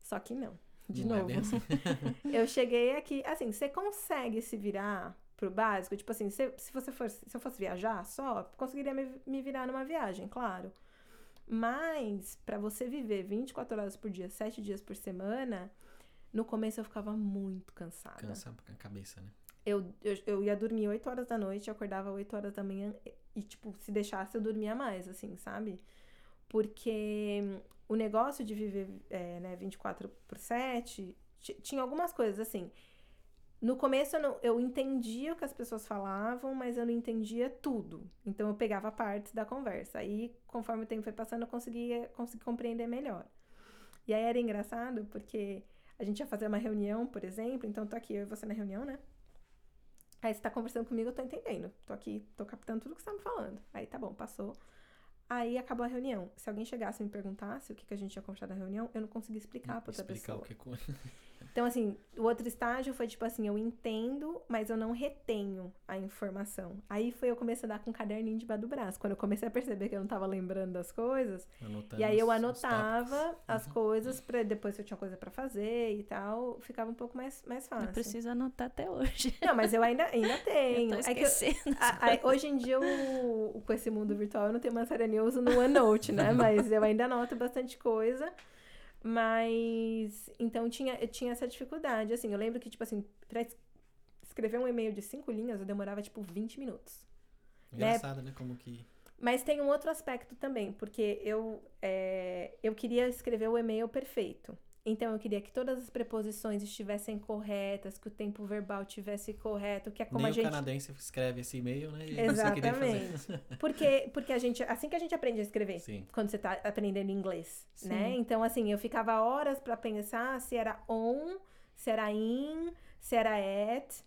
Só 0.00 0.18
que 0.18 0.34
não. 0.34 0.58
De 0.88 1.04
não 1.04 1.16
é 1.16 1.18
novo. 1.18 1.32
É 1.32 1.36
assim. 1.38 1.60
eu 2.32 2.46
cheguei 2.46 2.96
aqui, 2.96 3.22
assim, 3.26 3.50
você 3.50 3.68
consegue 3.68 4.40
se 4.40 4.56
virar 4.56 5.18
pro 5.36 5.50
básico? 5.50 5.96
Tipo 5.96 6.12
assim, 6.12 6.30
se, 6.30 6.52
se 6.56 6.72
você 6.72 6.90
fosse, 6.90 7.28
se 7.28 7.36
eu 7.36 7.40
fosse 7.40 7.58
viajar 7.58 8.04
só, 8.04 8.44
conseguiria 8.56 8.94
me, 8.94 9.20
me 9.26 9.42
virar 9.42 9.66
numa 9.66 9.84
viagem, 9.84 10.26
claro. 10.28 10.72
Mas 11.46 12.36
para 12.44 12.58
você 12.58 12.88
viver 12.88 13.22
24 13.22 13.78
horas 13.78 13.96
por 13.96 14.10
dia, 14.10 14.28
7 14.28 14.60
dias 14.60 14.80
por 14.80 14.96
semana, 14.96 15.70
no 16.32 16.44
começo 16.44 16.80
eu 16.80 16.84
ficava 16.84 17.12
muito 17.12 17.72
cansada. 17.72 18.16
Cansa 18.16 18.54
a 18.68 18.74
cabeça, 18.74 19.20
né? 19.20 19.30
Eu, 19.64 19.92
eu, 20.02 20.16
eu 20.26 20.44
ia 20.44 20.56
dormir 20.56 20.88
8 20.88 21.08
horas 21.08 21.26
da 21.26 21.36
noite, 21.36 21.68
eu 21.68 21.74
acordava 21.74 22.10
8 22.10 22.36
horas 22.36 22.52
da 22.54 22.62
manhã 22.62 22.94
e, 23.34 23.42
tipo, 23.42 23.74
se 23.80 23.90
deixasse 23.90 24.36
eu 24.36 24.40
dormia 24.40 24.74
mais, 24.74 25.08
assim, 25.08 25.36
sabe? 25.36 25.80
Porque 26.48 27.60
o 27.88 27.96
negócio 27.96 28.44
de 28.44 28.54
viver 28.54 28.88
é, 29.10 29.40
né, 29.40 29.56
24 29.56 30.08
por 30.26 30.38
7 30.38 31.16
tinha 31.62 31.82
algumas 31.82 32.12
coisas 32.12 32.40
assim. 32.40 32.70
No 33.60 33.76
começo 33.76 34.16
eu, 34.16 34.20
não, 34.20 34.38
eu 34.42 34.60
entendia 34.60 35.32
o 35.32 35.36
que 35.36 35.44
as 35.44 35.52
pessoas 35.52 35.86
falavam, 35.86 36.54
mas 36.54 36.76
eu 36.76 36.84
não 36.84 36.92
entendia 36.92 37.48
tudo. 37.48 38.08
Então 38.24 38.48
eu 38.48 38.54
pegava 38.54 38.92
partes 38.92 39.32
da 39.32 39.44
conversa. 39.44 39.98
Aí, 39.98 40.36
conforme 40.46 40.84
o 40.84 40.86
tempo 40.86 41.02
foi 41.02 41.12
passando, 41.12 41.42
eu 41.42 41.48
conseguia, 41.48 42.08
consegui 42.08 42.44
compreender 42.44 42.86
melhor. 42.86 43.26
E 44.06 44.12
aí 44.14 44.22
era 44.22 44.38
engraçado 44.38 45.06
porque 45.06 45.64
a 45.98 46.04
gente 46.04 46.20
ia 46.20 46.26
fazer 46.26 46.46
uma 46.46 46.58
reunião, 46.58 47.06
por 47.06 47.24
exemplo, 47.24 47.68
então 47.68 47.86
tô 47.86 47.96
aqui, 47.96 48.14
eu 48.14 48.22
e 48.22 48.26
você 48.26 48.44
na 48.44 48.54
reunião, 48.54 48.84
né? 48.84 48.98
Aí 50.22 50.34
você 50.34 50.40
tá 50.40 50.50
conversando 50.50 50.86
comigo, 50.86 51.08
eu 51.08 51.14
tô 51.14 51.22
entendendo. 51.22 51.72
Tô 51.86 51.92
aqui, 51.92 52.26
tô 52.36 52.44
captando 52.44 52.80
tudo 52.80 52.94
que 52.94 53.02
você 53.02 53.10
tá 53.10 53.16
me 53.16 53.20
falando. 53.20 53.60
Aí 53.72 53.86
tá 53.86 53.98
bom, 53.98 54.12
passou. 54.14 54.56
Aí 55.28 55.58
acabou 55.58 55.84
a 55.84 55.88
reunião. 55.88 56.30
Se 56.36 56.48
alguém 56.48 56.64
chegasse 56.64 57.02
e 57.02 57.06
me 57.06 57.10
perguntasse 57.10 57.72
o 57.72 57.74
que, 57.74 57.84
que 57.84 57.94
a 57.94 57.96
gente 57.96 58.12
tinha 58.12 58.22
conversado 58.22 58.52
na 58.54 58.58
reunião, 58.58 58.90
eu 58.94 59.00
não 59.00 59.08
conseguia 59.08 59.38
explicar 59.38 59.80
pra 59.80 59.90
outra 59.90 60.02
explicar 60.02 60.38
pessoa. 60.38 60.72
O 60.72 60.76
que... 60.76 60.92
então, 61.56 61.64
assim, 61.64 61.96
o 62.18 62.24
outro 62.24 62.46
estágio 62.46 62.92
foi 62.92 63.06
tipo 63.06 63.24
assim: 63.24 63.48
eu 63.48 63.56
entendo, 63.56 64.42
mas 64.46 64.68
eu 64.68 64.76
não 64.76 64.92
retenho 64.92 65.72
a 65.88 65.96
informação. 65.96 66.76
Aí 66.86 67.10
foi 67.10 67.30
eu 67.30 67.36
comecei 67.36 67.66
a 67.66 67.72
dar 67.72 67.78
com 67.78 67.88
um 67.88 67.94
caderninho 67.94 68.36
debaixo 68.36 68.60
do 68.60 68.68
braço. 68.68 69.00
Quando 69.00 69.12
eu 69.12 69.16
comecei 69.16 69.48
a 69.48 69.50
perceber 69.50 69.88
que 69.88 69.96
eu 69.96 70.00
não 70.00 70.06
tava 70.06 70.26
lembrando 70.26 70.72
das 70.72 70.92
coisas. 70.92 71.48
Anotando 71.62 71.98
e 71.98 72.04
aí 72.04 72.18
eu 72.18 72.30
anotava 72.30 73.34
as 73.48 73.66
uhum. 73.66 73.72
coisas 73.72 74.20
para 74.20 74.42
depois 74.42 74.74
se 74.74 74.82
eu 74.82 74.84
tinha 74.84 74.98
coisa 74.98 75.16
para 75.16 75.30
fazer 75.30 75.96
e 75.98 76.02
tal, 76.02 76.60
ficava 76.60 76.90
um 76.90 76.94
pouco 76.94 77.16
mais, 77.16 77.42
mais 77.46 77.66
fácil. 77.66 77.88
Eu 77.88 77.92
preciso 77.94 78.28
anotar 78.28 78.66
até 78.66 78.90
hoje. 78.90 79.34
Não, 79.42 79.54
mas 79.54 79.72
eu 79.72 79.82
ainda, 79.82 80.04
ainda 80.12 80.36
tenho. 80.40 80.90
eu 80.92 81.02
tô 81.02 81.10
esquecendo. 81.10 81.56
É 81.56 81.62
que 81.62 81.68
eu, 81.70 81.74
a, 81.80 82.28
a, 82.28 82.28
hoje 82.28 82.48
em 82.48 82.58
dia, 82.58 82.74
eu, 82.74 83.62
com 83.64 83.72
esse 83.72 83.88
mundo 83.88 84.14
virtual, 84.14 84.48
eu 84.48 84.52
não 84.52 84.60
tenho 84.60 84.74
mais 84.74 84.90
caderninho 84.90 85.20
eu 85.20 85.24
uso 85.24 85.40
no 85.40 85.58
OneNote, 85.58 86.12
né? 86.12 86.32
Mas 86.36 86.70
eu 86.70 86.84
ainda 86.84 87.06
anoto 87.06 87.34
bastante 87.34 87.78
coisa. 87.78 88.30
Mas, 89.08 90.28
então, 90.36 90.68
tinha, 90.68 90.96
tinha 91.06 91.30
essa 91.30 91.46
dificuldade, 91.46 92.12
assim. 92.12 92.32
Eu 92.32 92.38
lembro 92.38 92.58
que, 92.58 92.68
tipo 92.68 92.82
assim, 92.82 93.04
pra 93.28 93.46
escrever 94.20 94.58
um 94.58 94.66
e-mail 94.66 94.92
de 94.92 95.00
cinco 95.00 95.30
linhas, 95.30 95.60
eu 95.60 95.64
demorava, 95.64 96.02
tipo, 96.02 96.20
20 96.22 96.58
minutos. 96.58 97.06
Engraçado, 97.72 98.16
né? 98.16 98.30
né? 98.30 98.34
Como 98.36 98.56
que... 98.56 98.84
Mas 99.20 99.44
tem 99.44 99.62
um 99.62 99.68
outro 99.68 99.90
aspecto 99.90 100.34
também, 100.34 100.72
porque 100.72 101.20
eu, 101.22 101.62
é, 101.80 102.58
eu 102.64 102.74
queria 102.74 103.06
escrever 103.08 103.48
o 103.48 103.56
e-mail 103.56 103.88
perfeito. 103.88 104.58
Então 104.88 105.12
eu 105.12 105.18
queria 105.18 105.40
que 105.40 105.50
todas 105.50 105.78
as 105.78 105.90
preposições 105.90 106.62
estivessem 106.62 107.18
corretas, 107.18 107.98
que 107.98 108.06
o 108.06 108.10
tempo 108.10 108.44
verbal 108.46 108.82
estivesse 108.82 109.34
correto, 109.34 109.90
que 109.90 110.00
é 110.00 110.06
como 110.06 110.20
Nem 110.20 110.28
a 110.28 110.30
gente. 110.30 110.46
o 110.46 110.48
canadense 110.48 110.92
escreve 110.92 111.40
esse 111.40 111.56
e-mail, 111.56 111.90
né? 111.90 112.06
E 112.06 112.20
Exatamente. 112.20 113.26
porque, 113.58 114.08
porque 114.14 114.32
a 114.32 114.38
gente. 114.38 114.62
Assim 114.62 114.88
que 114.88 114.94
a 114.94 114.98
gente 115.00 115.12
aprende 115.12 115.40
a 115.40 115.42
escrever. 115.42 115.80
Sim. 115.80 116.06
Quando 116.12 116.30
você 116.30 116.36
está 116.36 116.52
aprendendo 116.62 117.10
inglês. 117.10 117.66
Sim. 117.74 117.88
né? 117.88 118.10
Então, 118.16 118.44
assim, 118.44 118.70
eu 118.70 118.78
ficava 118.78 119.20
horas 119.20 119.58
para 119.58 119.76
pensar 119.76 120.40
se 120.40 120.54
era 120.56 120.80
on, 120.88 121.36
se 121.74 121.90
era 121.90 122.10
in, 122.12 122.72
se 123.00 123.16
era 123.16 123.34
at. 123.36 124.04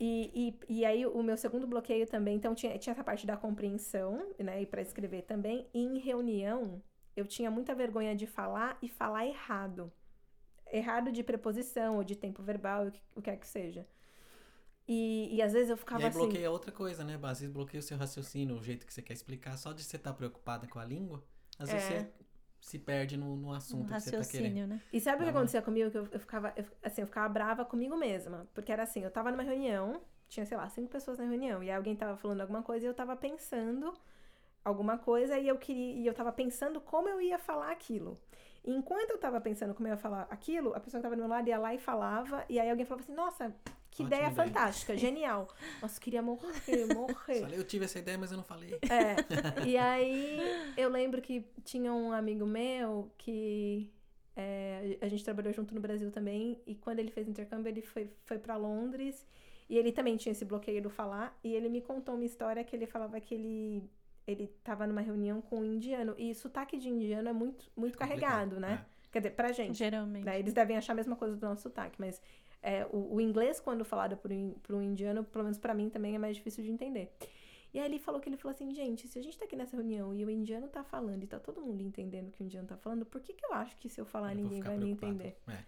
E, 0.00 0.54
e, 0.68 0.78
e 0.78 0.84
aí 0.84 1.04
o 1.04 1.22
meu 1.24 1.36
segundo 1.36 1.66
bloqueio 1.66 2.06
também, 2.06 2.36
então 2.36 2.54
tinha, 2.54 2.78
tinha 2.78 2.92
essa 2.92 3.02
parte 3.02 3.26
da 3.26 3.36
compreensão, 3.36 4.32
né? 4.38 4.62
E 4.62 4.66
para 4.66 4.80
escrever 4.80 5.22
também. 5.22 5.66
E 5.74 5.80
em 5.80 5.98
reunião, 5.98 6.80
eu 7.18 7.26
tinha 7.26 7.50
muita 7.50 7.74
vergonha 7.74 8.14
de 8.14 8.26
falar 8.26 8.78
e 8.80 8.88
falar 8.88 9.26
errado. 9.26 9.92
Errado 10.70 11.10
de 11.10 11.22
preposição 11.22 11.96
ou 11.96 12.04
de 12.04 12.14
tempo 12.14 12.42
verbal, 12.42 12.86
o 12.86 12.90
que, 12.90 13.00
o 13.16 13.22
que 13.22 13.30
quer 13.30 13.36
que 13.36 13.46
seja. 13.46 13.86
E, 14.86 15.34
e 15.34 15.42
às 15.42 15.52
vezes 15.52 15.68
eu 15.68 15.76
ficava 15.76 16.00
e 16.00 16.04
aí 16.04 16.08
assim. 16.08 16.18
bloqueia 16.18 16.50
outra 16.50 16.72
coisa, 16.72 17.04
né? 17.04 17.18
Às 17.22 17.40
vezes 17.40 17.52
bloqueia 17.52 17.80
o 17.80 17.82
seu 17.82 17.98
raciocínio, 17.98 18.56
o 18.56 18.62
jeito 18.62 18.86
que 18.86 18.92
você 18.92 19.02
quer 19.02 19.12
explicar, 19.12 19.56
só 19.58 19.72
de 19.72 19.82
você 19.82 19.96
estar 19.96 20.12
tá 20.12 20.16
preocupada 20.16 20.66
com 20.66 20.78
a 20.78 20.84
língua. 20.84 21.22
Às 21.58 21.70
vezes 21.70 21.90
é. 21.90 21.98
você 22.00 22.12
se 22.60 22.78
perde 22.78 23.16
no, 23.16 23.36
no 23.36 23.48
Um 23.48 23.52
assunto 23.52 23.92
que 23.92 24.00
você 24.00 24.16
tá 24.16 24.24
querendo. 24.24 24.68
né? 24.68 24.82
E 24.92 25.00
sabe 25.00 25.16
o 25.16 25.18
que 25.20 25.32
não. 25.32 25.38
acontecia 25.38 25.60
comigo? 25.60 25.90
Que 25.90 25.98
eu, 25.98 26.08
eu 26.10 26.20
ficava, 26.20 26.52
eu, 26.56 26.64
assim, 26.82 27.02
eu 27.02 27.06
ficava 27.06 27.28
brava 27.28 27.64
comigo 27.64 27.96
mesma. 27.96 28.48
Porque 28.54 28.72
era 28.72 28.84
assim, 28.84 29.02
eu 29.02 29.10
tava 29.10 29.30
numa 29.30 29.42
reunião, 29.42 30.00
tinha, 30.28 30.46
sei 30.46 30.56
lá, 30.56 30.68
cinco 30.68 30.88
pessoas 30.88 31.18
na 31.18 31.24
reunião, 31.24 31.62
e 31.62 31.70
aí 31.70 31.76
alguém 31.76 31.96
tava 31.96 32.16
falando 32.16 32.40
alguma 32.40 32.62
coisa 32.62 32.86
e 32.86 32.88
eu 32.88 32.94
tava 32.94 33.16
pensando 33.16 33.92
alguma 34.68 34.98
coisa 34.98 35.38
e 35.38 35.48
eu 35.48 35.56
queria. 35.58 35.94
E 35.94 36.06
eu 36.06 36.14
tava 36.14 36.32
pensando 36.32 36.80
como 36.80 37.08
eu 37.08 37.20
ia 37.20 37.38
falar 37.38 37.70
aquilo. 37.70 38.18
E 38.64 38.72
enquanto 38.72 39.10
eu 39.10 39.18
tava 39.18 39.40
pensando 39.40 39.74
como 39.74 39.88
eu 39.88 39.92
ia 39.92 39.96
falar 39.96 40.26
aquilo, 40.30 40.74
a 40.74 40.80
pessoa 40.80 41.00
que 41.00 41.02
tava 41.02 41.16
do 41.16 41.20
meu 41.20 41.28
lado 41.28 41.48
ia 41.48 41.58
lá 41.58 41.74
e 41.74 41.78
falava, 41.78 42.44
e 42.48 42.60
aí 42.60 42.68
alguém 42.68 42.84
falava 42.84 43.04
assim, 43.04 43.14
nossa, 43.14 43.54
que 43.90 44.02
Ótima 44.02 44.08
ideia 44.08 44.30
ideia. 44.30 44.46
fantástica, 44.46 44.96
genial. 44.98 45.48
Nossa, 45.80 45.96
eu 45.96 46.02
queria 46.02 46.22
morrer, 46.22 46.94
morrer. 46.94 47.40
Falei, 47.40 47.58
eu 47.58 47.64
tive 47.64 47.84
essa 47.86 47.98
ideia, 47.98 48.18
mas 48.18 48.30
eu 48.30 48.36
não 48.36 48.44
falei. 48.44 48.74
É. 48.74 49.66
E 49.66 49.76
aí 49.76 50.38
eu 50.76 50.88
lembro 50.90 51.22
que 51.22 51.46
tinha 51.64 51.92
um 51.92 52.12
amigo 52.12 52.46
meu 52.46 53.10
que 53.16 53.90
é, 54.36 54.96
a 55.00 55.08
gente 55.08 55.24
trabalhou 55.24 55.52
junto 55.52 55.74
no 55.74 55.80
Brasil 55.80 56.10
também. 56.12 56.60
E 56.66 56.74
quando 56.74 57.00
ele 57.00 57.10
fez 57.10 57.26
intercâmbio, 57.26 57.68
ele 57.68 57.82
foi, 57.82 58.08
foi 58.24 58.38
para 58.38 58.56
Londres. 58.56 59.26
E 59.68 59.76
ele 59.76 59.92
também 59.92 60.16
tinha 60.16 60.32
esse 60.32 60.44
bloqueio 60.44 60.80
do 60.80 60.88
falar. 60.88 61.36
E 61.42 61.52
ele 61.52 61.68
me 61.68 61.80
contou 61.80 62.14
uma 62.14 62.24
história 62.24 62.62
que 62.62 62.74
ele 62.74 62.86
falava 62.86 63.20
que 63.20 63.34
ele. 63.34 63.90
Ele 64.30 64.46
tava 64.62 64.86
numa 64.86 65.00
reunião 65.00 65.40
com 65.40 65.60
um 65.60 65.64
indiano. 65.64 66.14
E 66.18 66.34
sotaque 66.34 66.76
de 66.76 66.88
indiano 66.88 67.28
é 67.28 67.32
muito, 67.32 67.64
muito 67.76 67.96
carregado, 67.96 68.50
Complicado, 68.56 68.60
né? 68.60 68.84
Quer 69.10 69.20
dizer, 69.20 69.30
pra 69.30 69.50
gente. 69.52 69.76
Geralmente. 69.78 70.24
né? 70.24 70.38
Eles 70.38 70.52
devem 70.52 70.76
achar 70.76 70.92
a 70.92 70.96
mesma 70.96 71.16
coisa 71.16 71.34
do 71.34 71.46
nosso 71.46 71.62
sotaque, 71.62 71.98
mas 71.98 72.20
é, 72.62 72.84
o, 72.92 73.14
o 73.14 73.20
inglês, 73.22 73.58
quando 73.58 73.84
falado 73.86 74.16
por, 74.18 74.30
um- 74.30 74.52
por 74.62 74.74
um 74.74 74.82
indiano, 74.82 75.24
pelo 75.24 75.44
menos 75.44 75.58
pra 75.58 75.72
mim 75.72 75.88
também 75.88 76.14
é 76.14 76.18
mais 76.18 76.36
difícil 76.36 76.62
de 76.62 76.70
entender. 76.70 77.10
E 77.72 77.78
aí 77.78 77.86
ele 77.86 77.98
falou 77.98 78.20
que 78.20 78.28
ele 78.28 78.36
falou 78.36 78.54
assim, 78.54 78.70
gente, 78.74 79.08
se 79.08 79.18
a 79.18 79.22
gente 79.22 79.38
tá 79.38 79.44
aqui 79.46 79.56
nessa 79.56 79.76
reunião 79.76 80.14
e 80.14 80.24
o 80.24 80.30
indiano 80.30 80.68
tá 80.68 80.82
falando 80.84 81.22
e 81.22 81.26
tá 81.26 81.38
todo 81.38 81.60
mundo 81.60 81.82
entendendo 81.82 82.28
o 82.28 82.30
que 82.30 82.42
o 82.42 82.44
indiano 82.44 82.66
tá 82.68 82.76
falando, 82.76 83.04
por 83.06 83.20
que, 83.20 83.32
que 83.32 83.44
eu 83.44 83.52
acho 83.54 83.76
que 83.78 83.88
se 83.88 84.00
eu 84.00 84.04
falar 84.06 84.32
Eu 84.32 84.36
ninguém 84.36 84.60
vai 84.62 84.76
me 84.76 84.94
preocupado. 84.94 85.12
entender? 85.14 85.36
É. 85.48 85.64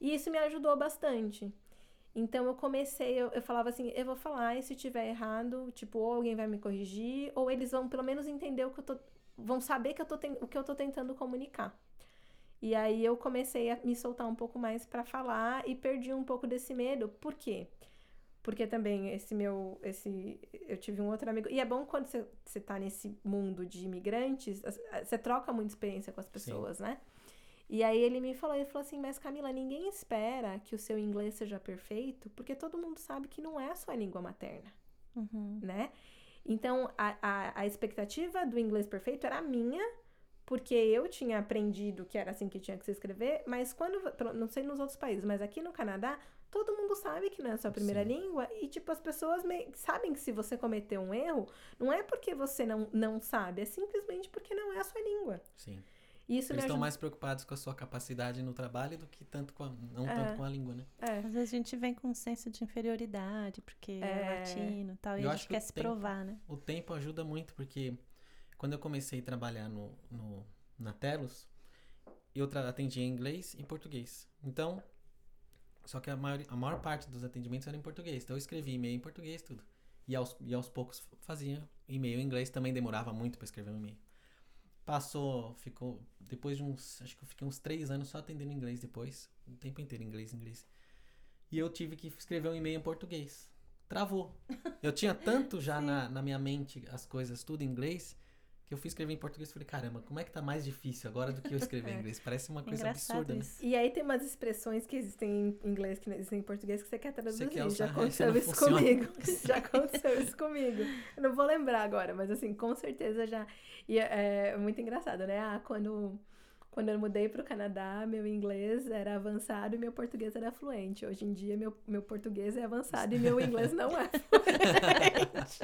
E 0.00 0.14
isso 0.14 0.30
me 0.30 0.38
ajudou 0.38 0.76
bastante. 0.76 1.52
Então 2.14 2.46
eu 2.46 2.54
comecei, 2.54 3.14
eu, 3.14 3.28
eu 3.30 3.42
falava 3.42 3.68
assim, 3.68 3.90
eu 3.94 4.04
vou 4.04 4.16
falar 4.16 4.56
e 4.56 4.62
se 4.62 4.74
tiver 4.74 5.08
errado, 5.08 5.70
tipo, 5.74 5.98
ou 5.98 6.14
alguém 6.14 6.34
vai 6.34 6.46
me 6.48 6.58
corrigir, 6.58 7.32
ou 7.34 7.50
eles 7.50 7.70
vão 7.70 7.88
pelo 7.88 8.02
menos 8.02 8.26
entender 8.26 8.64
o 8.64 8.70
que 8.70 8.80
eu 8.80 8.84
tô. 8.84 8.98
vão 9.36 9.60
saber 9.60 9.94
que 9.94 10.02
eu 10.02 10.06
tô 10.06 10.16
o 10.40 10.48
que 10.48 10.58
eu 10.58 10.64
tô 10.64 10.74
tentando 10.74 11.14
comunicar. 11.14 11.78
E 12.60 12.74
aí 12.74 13.04
eu 13.04 13.16
comecei 13.16 13.70
a 13.70 13.78
me 13.84 13.94
soltar 13.94 14.26
um 14.26 14.34
pouco 14.34 14.58
mais 14.58 14.84
pra 14.86 15.04
falar 15.04 15.68
e 15.68 15.74
perdi 15.74 16.12
um 16.12 16.24
pouco 16.24 16.46
desse 16.46 16.74
medo. 16.74 17.08
Por 17.08 17.34
quê? 17.34 17.68
Porque 18.42 18.66
também 18.66 19.10
esse 19.14 19.34
meu. 19.34 19.78
esse 19.82 20.40
Eu 20.68 20.76
tive 20.78 21.00
um 21.02 21.08
outro 21.10 21.28
amigo. 21.30 21.48
E 21.50 21.60
é 21.60 21.64
bom 21.64 21.84
quando 21.86 22.06
você, 22.06 22.26
você 22.44 22.60
tá 22.60 22.78
nesse 22.78 23.16
mundo 23.24 23.66
de 23.66 23.84
imigrantes, 23.84 24.62
você 25.04 25.18
troca 25.18 25.52
muita 25.52 25.72
experiência 25.72 26.12
com 26.12 26.20
as 26.20 26.28
pessoas, 26.28 26.78
né? 26.80 26.98
E 27.68 27.84
aí 27.84 27.98
ele 28.02 28.20
me 28.20 28.34
falou, 28.34 28.56
ele 28.56 28.64
falou 28.66 28.80
assim, 28.86 28.98
mas 28.98 29.18
Camila, 29.18 29.52
ninguém 29.52 29.88
espera 29.88 30.58
que 30.60 30.74
o 30.74 30.78
seu 30.78 30.98
inglês 30.98 31.34
seja 31.34 31.60
perfeito, 31.60 32.30
porque 32.30 32.54
todo 32.54 32.78
mundo 32.78 32.98
sabe 32.98 33.28
que 33.28 33.42
não 33.42 33.60
é 33.60 33.70
a 33.70 33.76
sua 33.76 33.94
língua 33.94 34.22
materna, 34.22 34.72
Uhum. 35.16 35.60
né? 35.62 35.92
Então, 36.46 36.90
a, 36.98 37.16
a, 37.22 37.60
a 37.62 37.66
expectativa 37.66 38.46
do 38.46 38.58
inglês 38.58 38.86
perfeito 38.86 39.26
era 39.26 39.38
a 39.38 39.42
minha, 39.42 39.84
porque 40.46 40.74
eu 40.74 41.08
tinha 41.08 41.38
aprendido 41.38 42.04
que 42.06 42.18
era 42.18 42.30
assim 42.30 42.48
que 42.48 42.58
tinha 42.60 42.76
que 42.78 42.84
se 42.84 42.92
escrever, 42.92 43.42
mas 43.46 43.72
quando, 43.72 44.00
não 44.34 44.48
sei 44.48 44.62
nos 44.62 44.80
outros 44.80 44.96
países, 44.98 45.24
mas 45.24 45.42
aqui 45.42 45.60
no 45.62 45.72
Canadá, 45.72 46.18
todo 46.50 46.76
mundo 46.76 46.94
sabe 46.96 47.30
que 47.30 47.42
não 47.42 47.50
é 47.50 47.54
a 47.54 47.58
sua 47.58 47.70
primeira 47.70 48.02
Sim. 48.02 48.06
língua, 48.06 48.48
e 48.62 48.68
tipo, 48.68 48.90
as 48.90 49.00
pessoas 49.00 49.44
meio- 49.44 49.70
sabem 49.74 50.12
que 50.14 50.20
se 50.20 50.32
você 50.32 50.56
cometeu 50.56 51.02
um 51.02 51.14
erro, 51.14 51.48
não 51.78 51.92
é 51.92 52.02
porque 52.02 52.34
você 52.34 52.64
não, 52.66 52.88
não 52.92 53.20
sabe, 53.20 53.62
é 53.62 53.64
simplesmente 53.66 54.30
porque 54.30 54.54
não 54.54 54.72
é 54.74 54.78
a 54.80 54.84
sua 54.84 55.00
língua. 55.02 55.40
Sim. 55.56 55.84
Isso 56.28 56.52
Eles 56.52 56.62
estão 56.64 56.74
ajuda. 56.74 56.78
mais 56.78 56.96
preocupados 56.96 57.44
com 57.44 57.54
a 57.54 57.56
sua 57.56 57.74
capacidade 57.74 58.42
no 58.42 58.52
trabalho 58.52 58.98
do 58.98 59.06
que 59.06 59.24
tanto 59.24 59.54
com 59.54 59.64
a, 59.64 59.70
não 59.70 60.06
É. 60.06 60.14
tanto 60.14 60.36
com 60.36 60.44
a 60.44 60.48
língua, 60.48 60.74
né? 60.74 60.84
É. 60.98 61.18
Às 61.20 61.32
vezes 61.32 61.48
a 61.54 61.56
gente 61.56 61.74
vem 61.76 61.94
com 61.94 62.08
um 62.08 62.14
senso 62.14 62.50
de 62.50 62.62
inferioridade, 62.62 63.62
porque 63.62 63.92
é, 63.92 64.00
É. 64.04 64.38
latino 64.40 64.92
e 64.92 64.96
tal, 64.98 65.18
e 65.18 65.22
Eu 65.22 65.30
a 65.30 65.32
acho 65.32 65.44
gente 65.44 65.48
que 65.48 65.54
quer 65.54 65.60
se 65.60 65.72
tempo- 65.72 65.88
provar, 65.88 66.24
né? 66.24 66.38
O 66.46 66.56
tempo 66.56 66.92
ajuda 66.92 67.24
muito, 67.24 67.54
porque 67.54 67.96
quando 68.58 68.74
eu 68.74 68.78
comecei 68.78 69.20
a 69.20 69.22
trabalhar 69.22 69.68
no, 69.70 69.96
no, 70.10 70.46
na 70.78 70.92
Telos, 70.92 71.48
eu 72.34 72.44
atendia 72.68 73.02
em 73.02 73.08
inglês 73.08 73.54
e 73.58 73.64
português. 73.64 74.28
Então, 74.44 74.82
só 75.86 75.98
que 75.98 76.10
a 76.10 76.16
maior, 76.16 76.40
a 76.48 76.56
maior 76.56 76.80
parte 76.82 77.08
dos 77.08 77.24
atendimentos 77.24 77.66
era 77.66 77.76
em 77.76 77.80
português. 77.80 78.22
Então 78.22 78.34
eu 78.34 78.38
escrevia 78.38 78.74
e-mail 78.74 78.94
em 78.94 79.00
português, 79.00 79.40
tudo. 79.40 79.64
E 80.06 80.14
aos, 80.14 80.36
e 80.40 80.52
aos 80.54 80.68
poucos 80.68 81.02
fazia 81.20 81.66
e-mail 81.88 82.20
em 82.20 82.22
inglês, 82.24 82.50
também 82.50 82.72
demorava 82.72 83.12
muito 83.14 83.38
para 83.38 83.44
escrever 83.46 83.70
um 83.70 83.76
e-mail. 83.76 83.96
Passou, 84.88 85.52
ficou, 85.56 86.02
depois 86.18 86.56
de 86.56 86.62
uns, 86.62 87.02
acho 87.02 87.14
que 87.14 87.22
eu 87.22 87.28
fiquei 87.28 87.46
uns 87.46 87.58
três 87.58 87.90
anos 87.90 88.08
só 88.08 88.16
atendendo 88.16 88.50
inglês 88.50 88.80
depois, 88.80 89.28
o 89.46 89.54
tempo 89.56 89.82
inteiro 89.82 90.02
inglês, 90.02 90.32
inglês. 90.32 90.66
E 91.52 91.58
eu 91.58 91.68
tive 91.68 91.94
que 91.94 92.06
escrever 92.06 92.48
um 92.48 92.54
e-mail 92.54 92.78
em 92.78 92.82
português. 92.82 93.50
Travou. 93.86 94.34
Eu 94.82 94.90
tinha 94.90 95.14
tanto 95.14 95.60
já 95.60 95.78
na, 95.82 96.08
na 96.08 96.22
minha 96.22 96.38
mente 96.38 96.82
as 96.90 97.04
coisas 97.04 97.44
tudo 97.44 97.60
em 97.60 97.66
inglês, 97.66 98.16
que 98.68 98.74
eu 98.74 98.78
fui 98.78 98.88
escrever 98.88 99.14
em 99.14 99.16
português 99.16 99.48
e 99.48 99.52
falei, 99.54 99.66
caramba, 99.66 100.02
como 100.02 100.20
é 100.20 100.24
que 100.24 100.30
tá 100.30 100.42
mais 100.42 100.62
difícil 100.62 101.08
agora 101.08 101.32
do 101.32 101.40
que 101.40 101.54
eu 101.54 101.56
escrever 101.56 101.90
em 101.90 101.96
inglês? 102.00 102.20
Parece 102.20 102.50
uma 102.50 102.62
coisa 102.62 102.82
Engraçado 102.82 103.16
absurda, 103.16 103.32
né? 103.34 103.40
isso. 103.40 103.64
E 103.64 103.74
aí 103.74 103.90
tem 103.90 104.02
umas 104.02 104.22
expressões 104.22 104.86
que 104.86 104.94
existem 104.94 105.58
em 105.64 105.68
inglês 105.70 105.98
que 105.98 106.10
não 106.10 106.16
existem 106.16 106.38
em 106.40 106.42
português 106.42 106.82
que 106.82 106.88
você 106.88 106.98
quer 106.98 107.12
traduzir. 107.12 107.48
quer 107.48 107.60
Já 107.60 107.66
usar, 107.66 107.84
aconteceu 107.86 108.36
isso 108.36 108.50
funciona. 108.50 108.76
comigo. 108.76 109.06
Já 109.46 109.56
aconteceu 109.56 110.22
isso 110.22 110.36
comigo. 110.36 110.82
Eu 111.16 111.22
não 111.22 111.34
vou 111.34 111.46
lembrar 111.46 111.82
agora, 111.82 112.14
mas 112.14 112.30
assim, 112.30 112.52
com 112.52 112.74
certeza 112.74 113.26
já. 113.26 113.46
E 113.88 113.98
é, 113.98 114.50
é 114.50 114.56
muito 114.58 114.78
engraçado, 114.82 115.26
né? 115.26 115.38
Ah, 115.40 115.62
quando, 115.64 116.20
quando 116.70 116.90
eu 116.90 116.98
mudei 116.98 117.26
pro 117.26 117.42
Canadá, 117.42 118.04
meu 118.06 118.26
inglês 118.26 118.86
era 118.90 119.14
avançado 119.14 119.76
e 119.76 119.78
meu 119.78 119.92
português 119.92 120.36
era 120.36 120.52
fluente. 120.52 121.06
Hoje 121.06 121.24
em 121.24 121.32
dia, 121.32 121.56
meu, 121.56 121.74
meu 121.86 122.02
português 122.02 122.54
é 122.54 122.64
avançado 122.64 123.14
e 123.14 123.18
meu 123.18 123.40
inglês 123.40 123.72
não 123.72 123.88
é 123.98 124.08
fluente. 124.08 125.58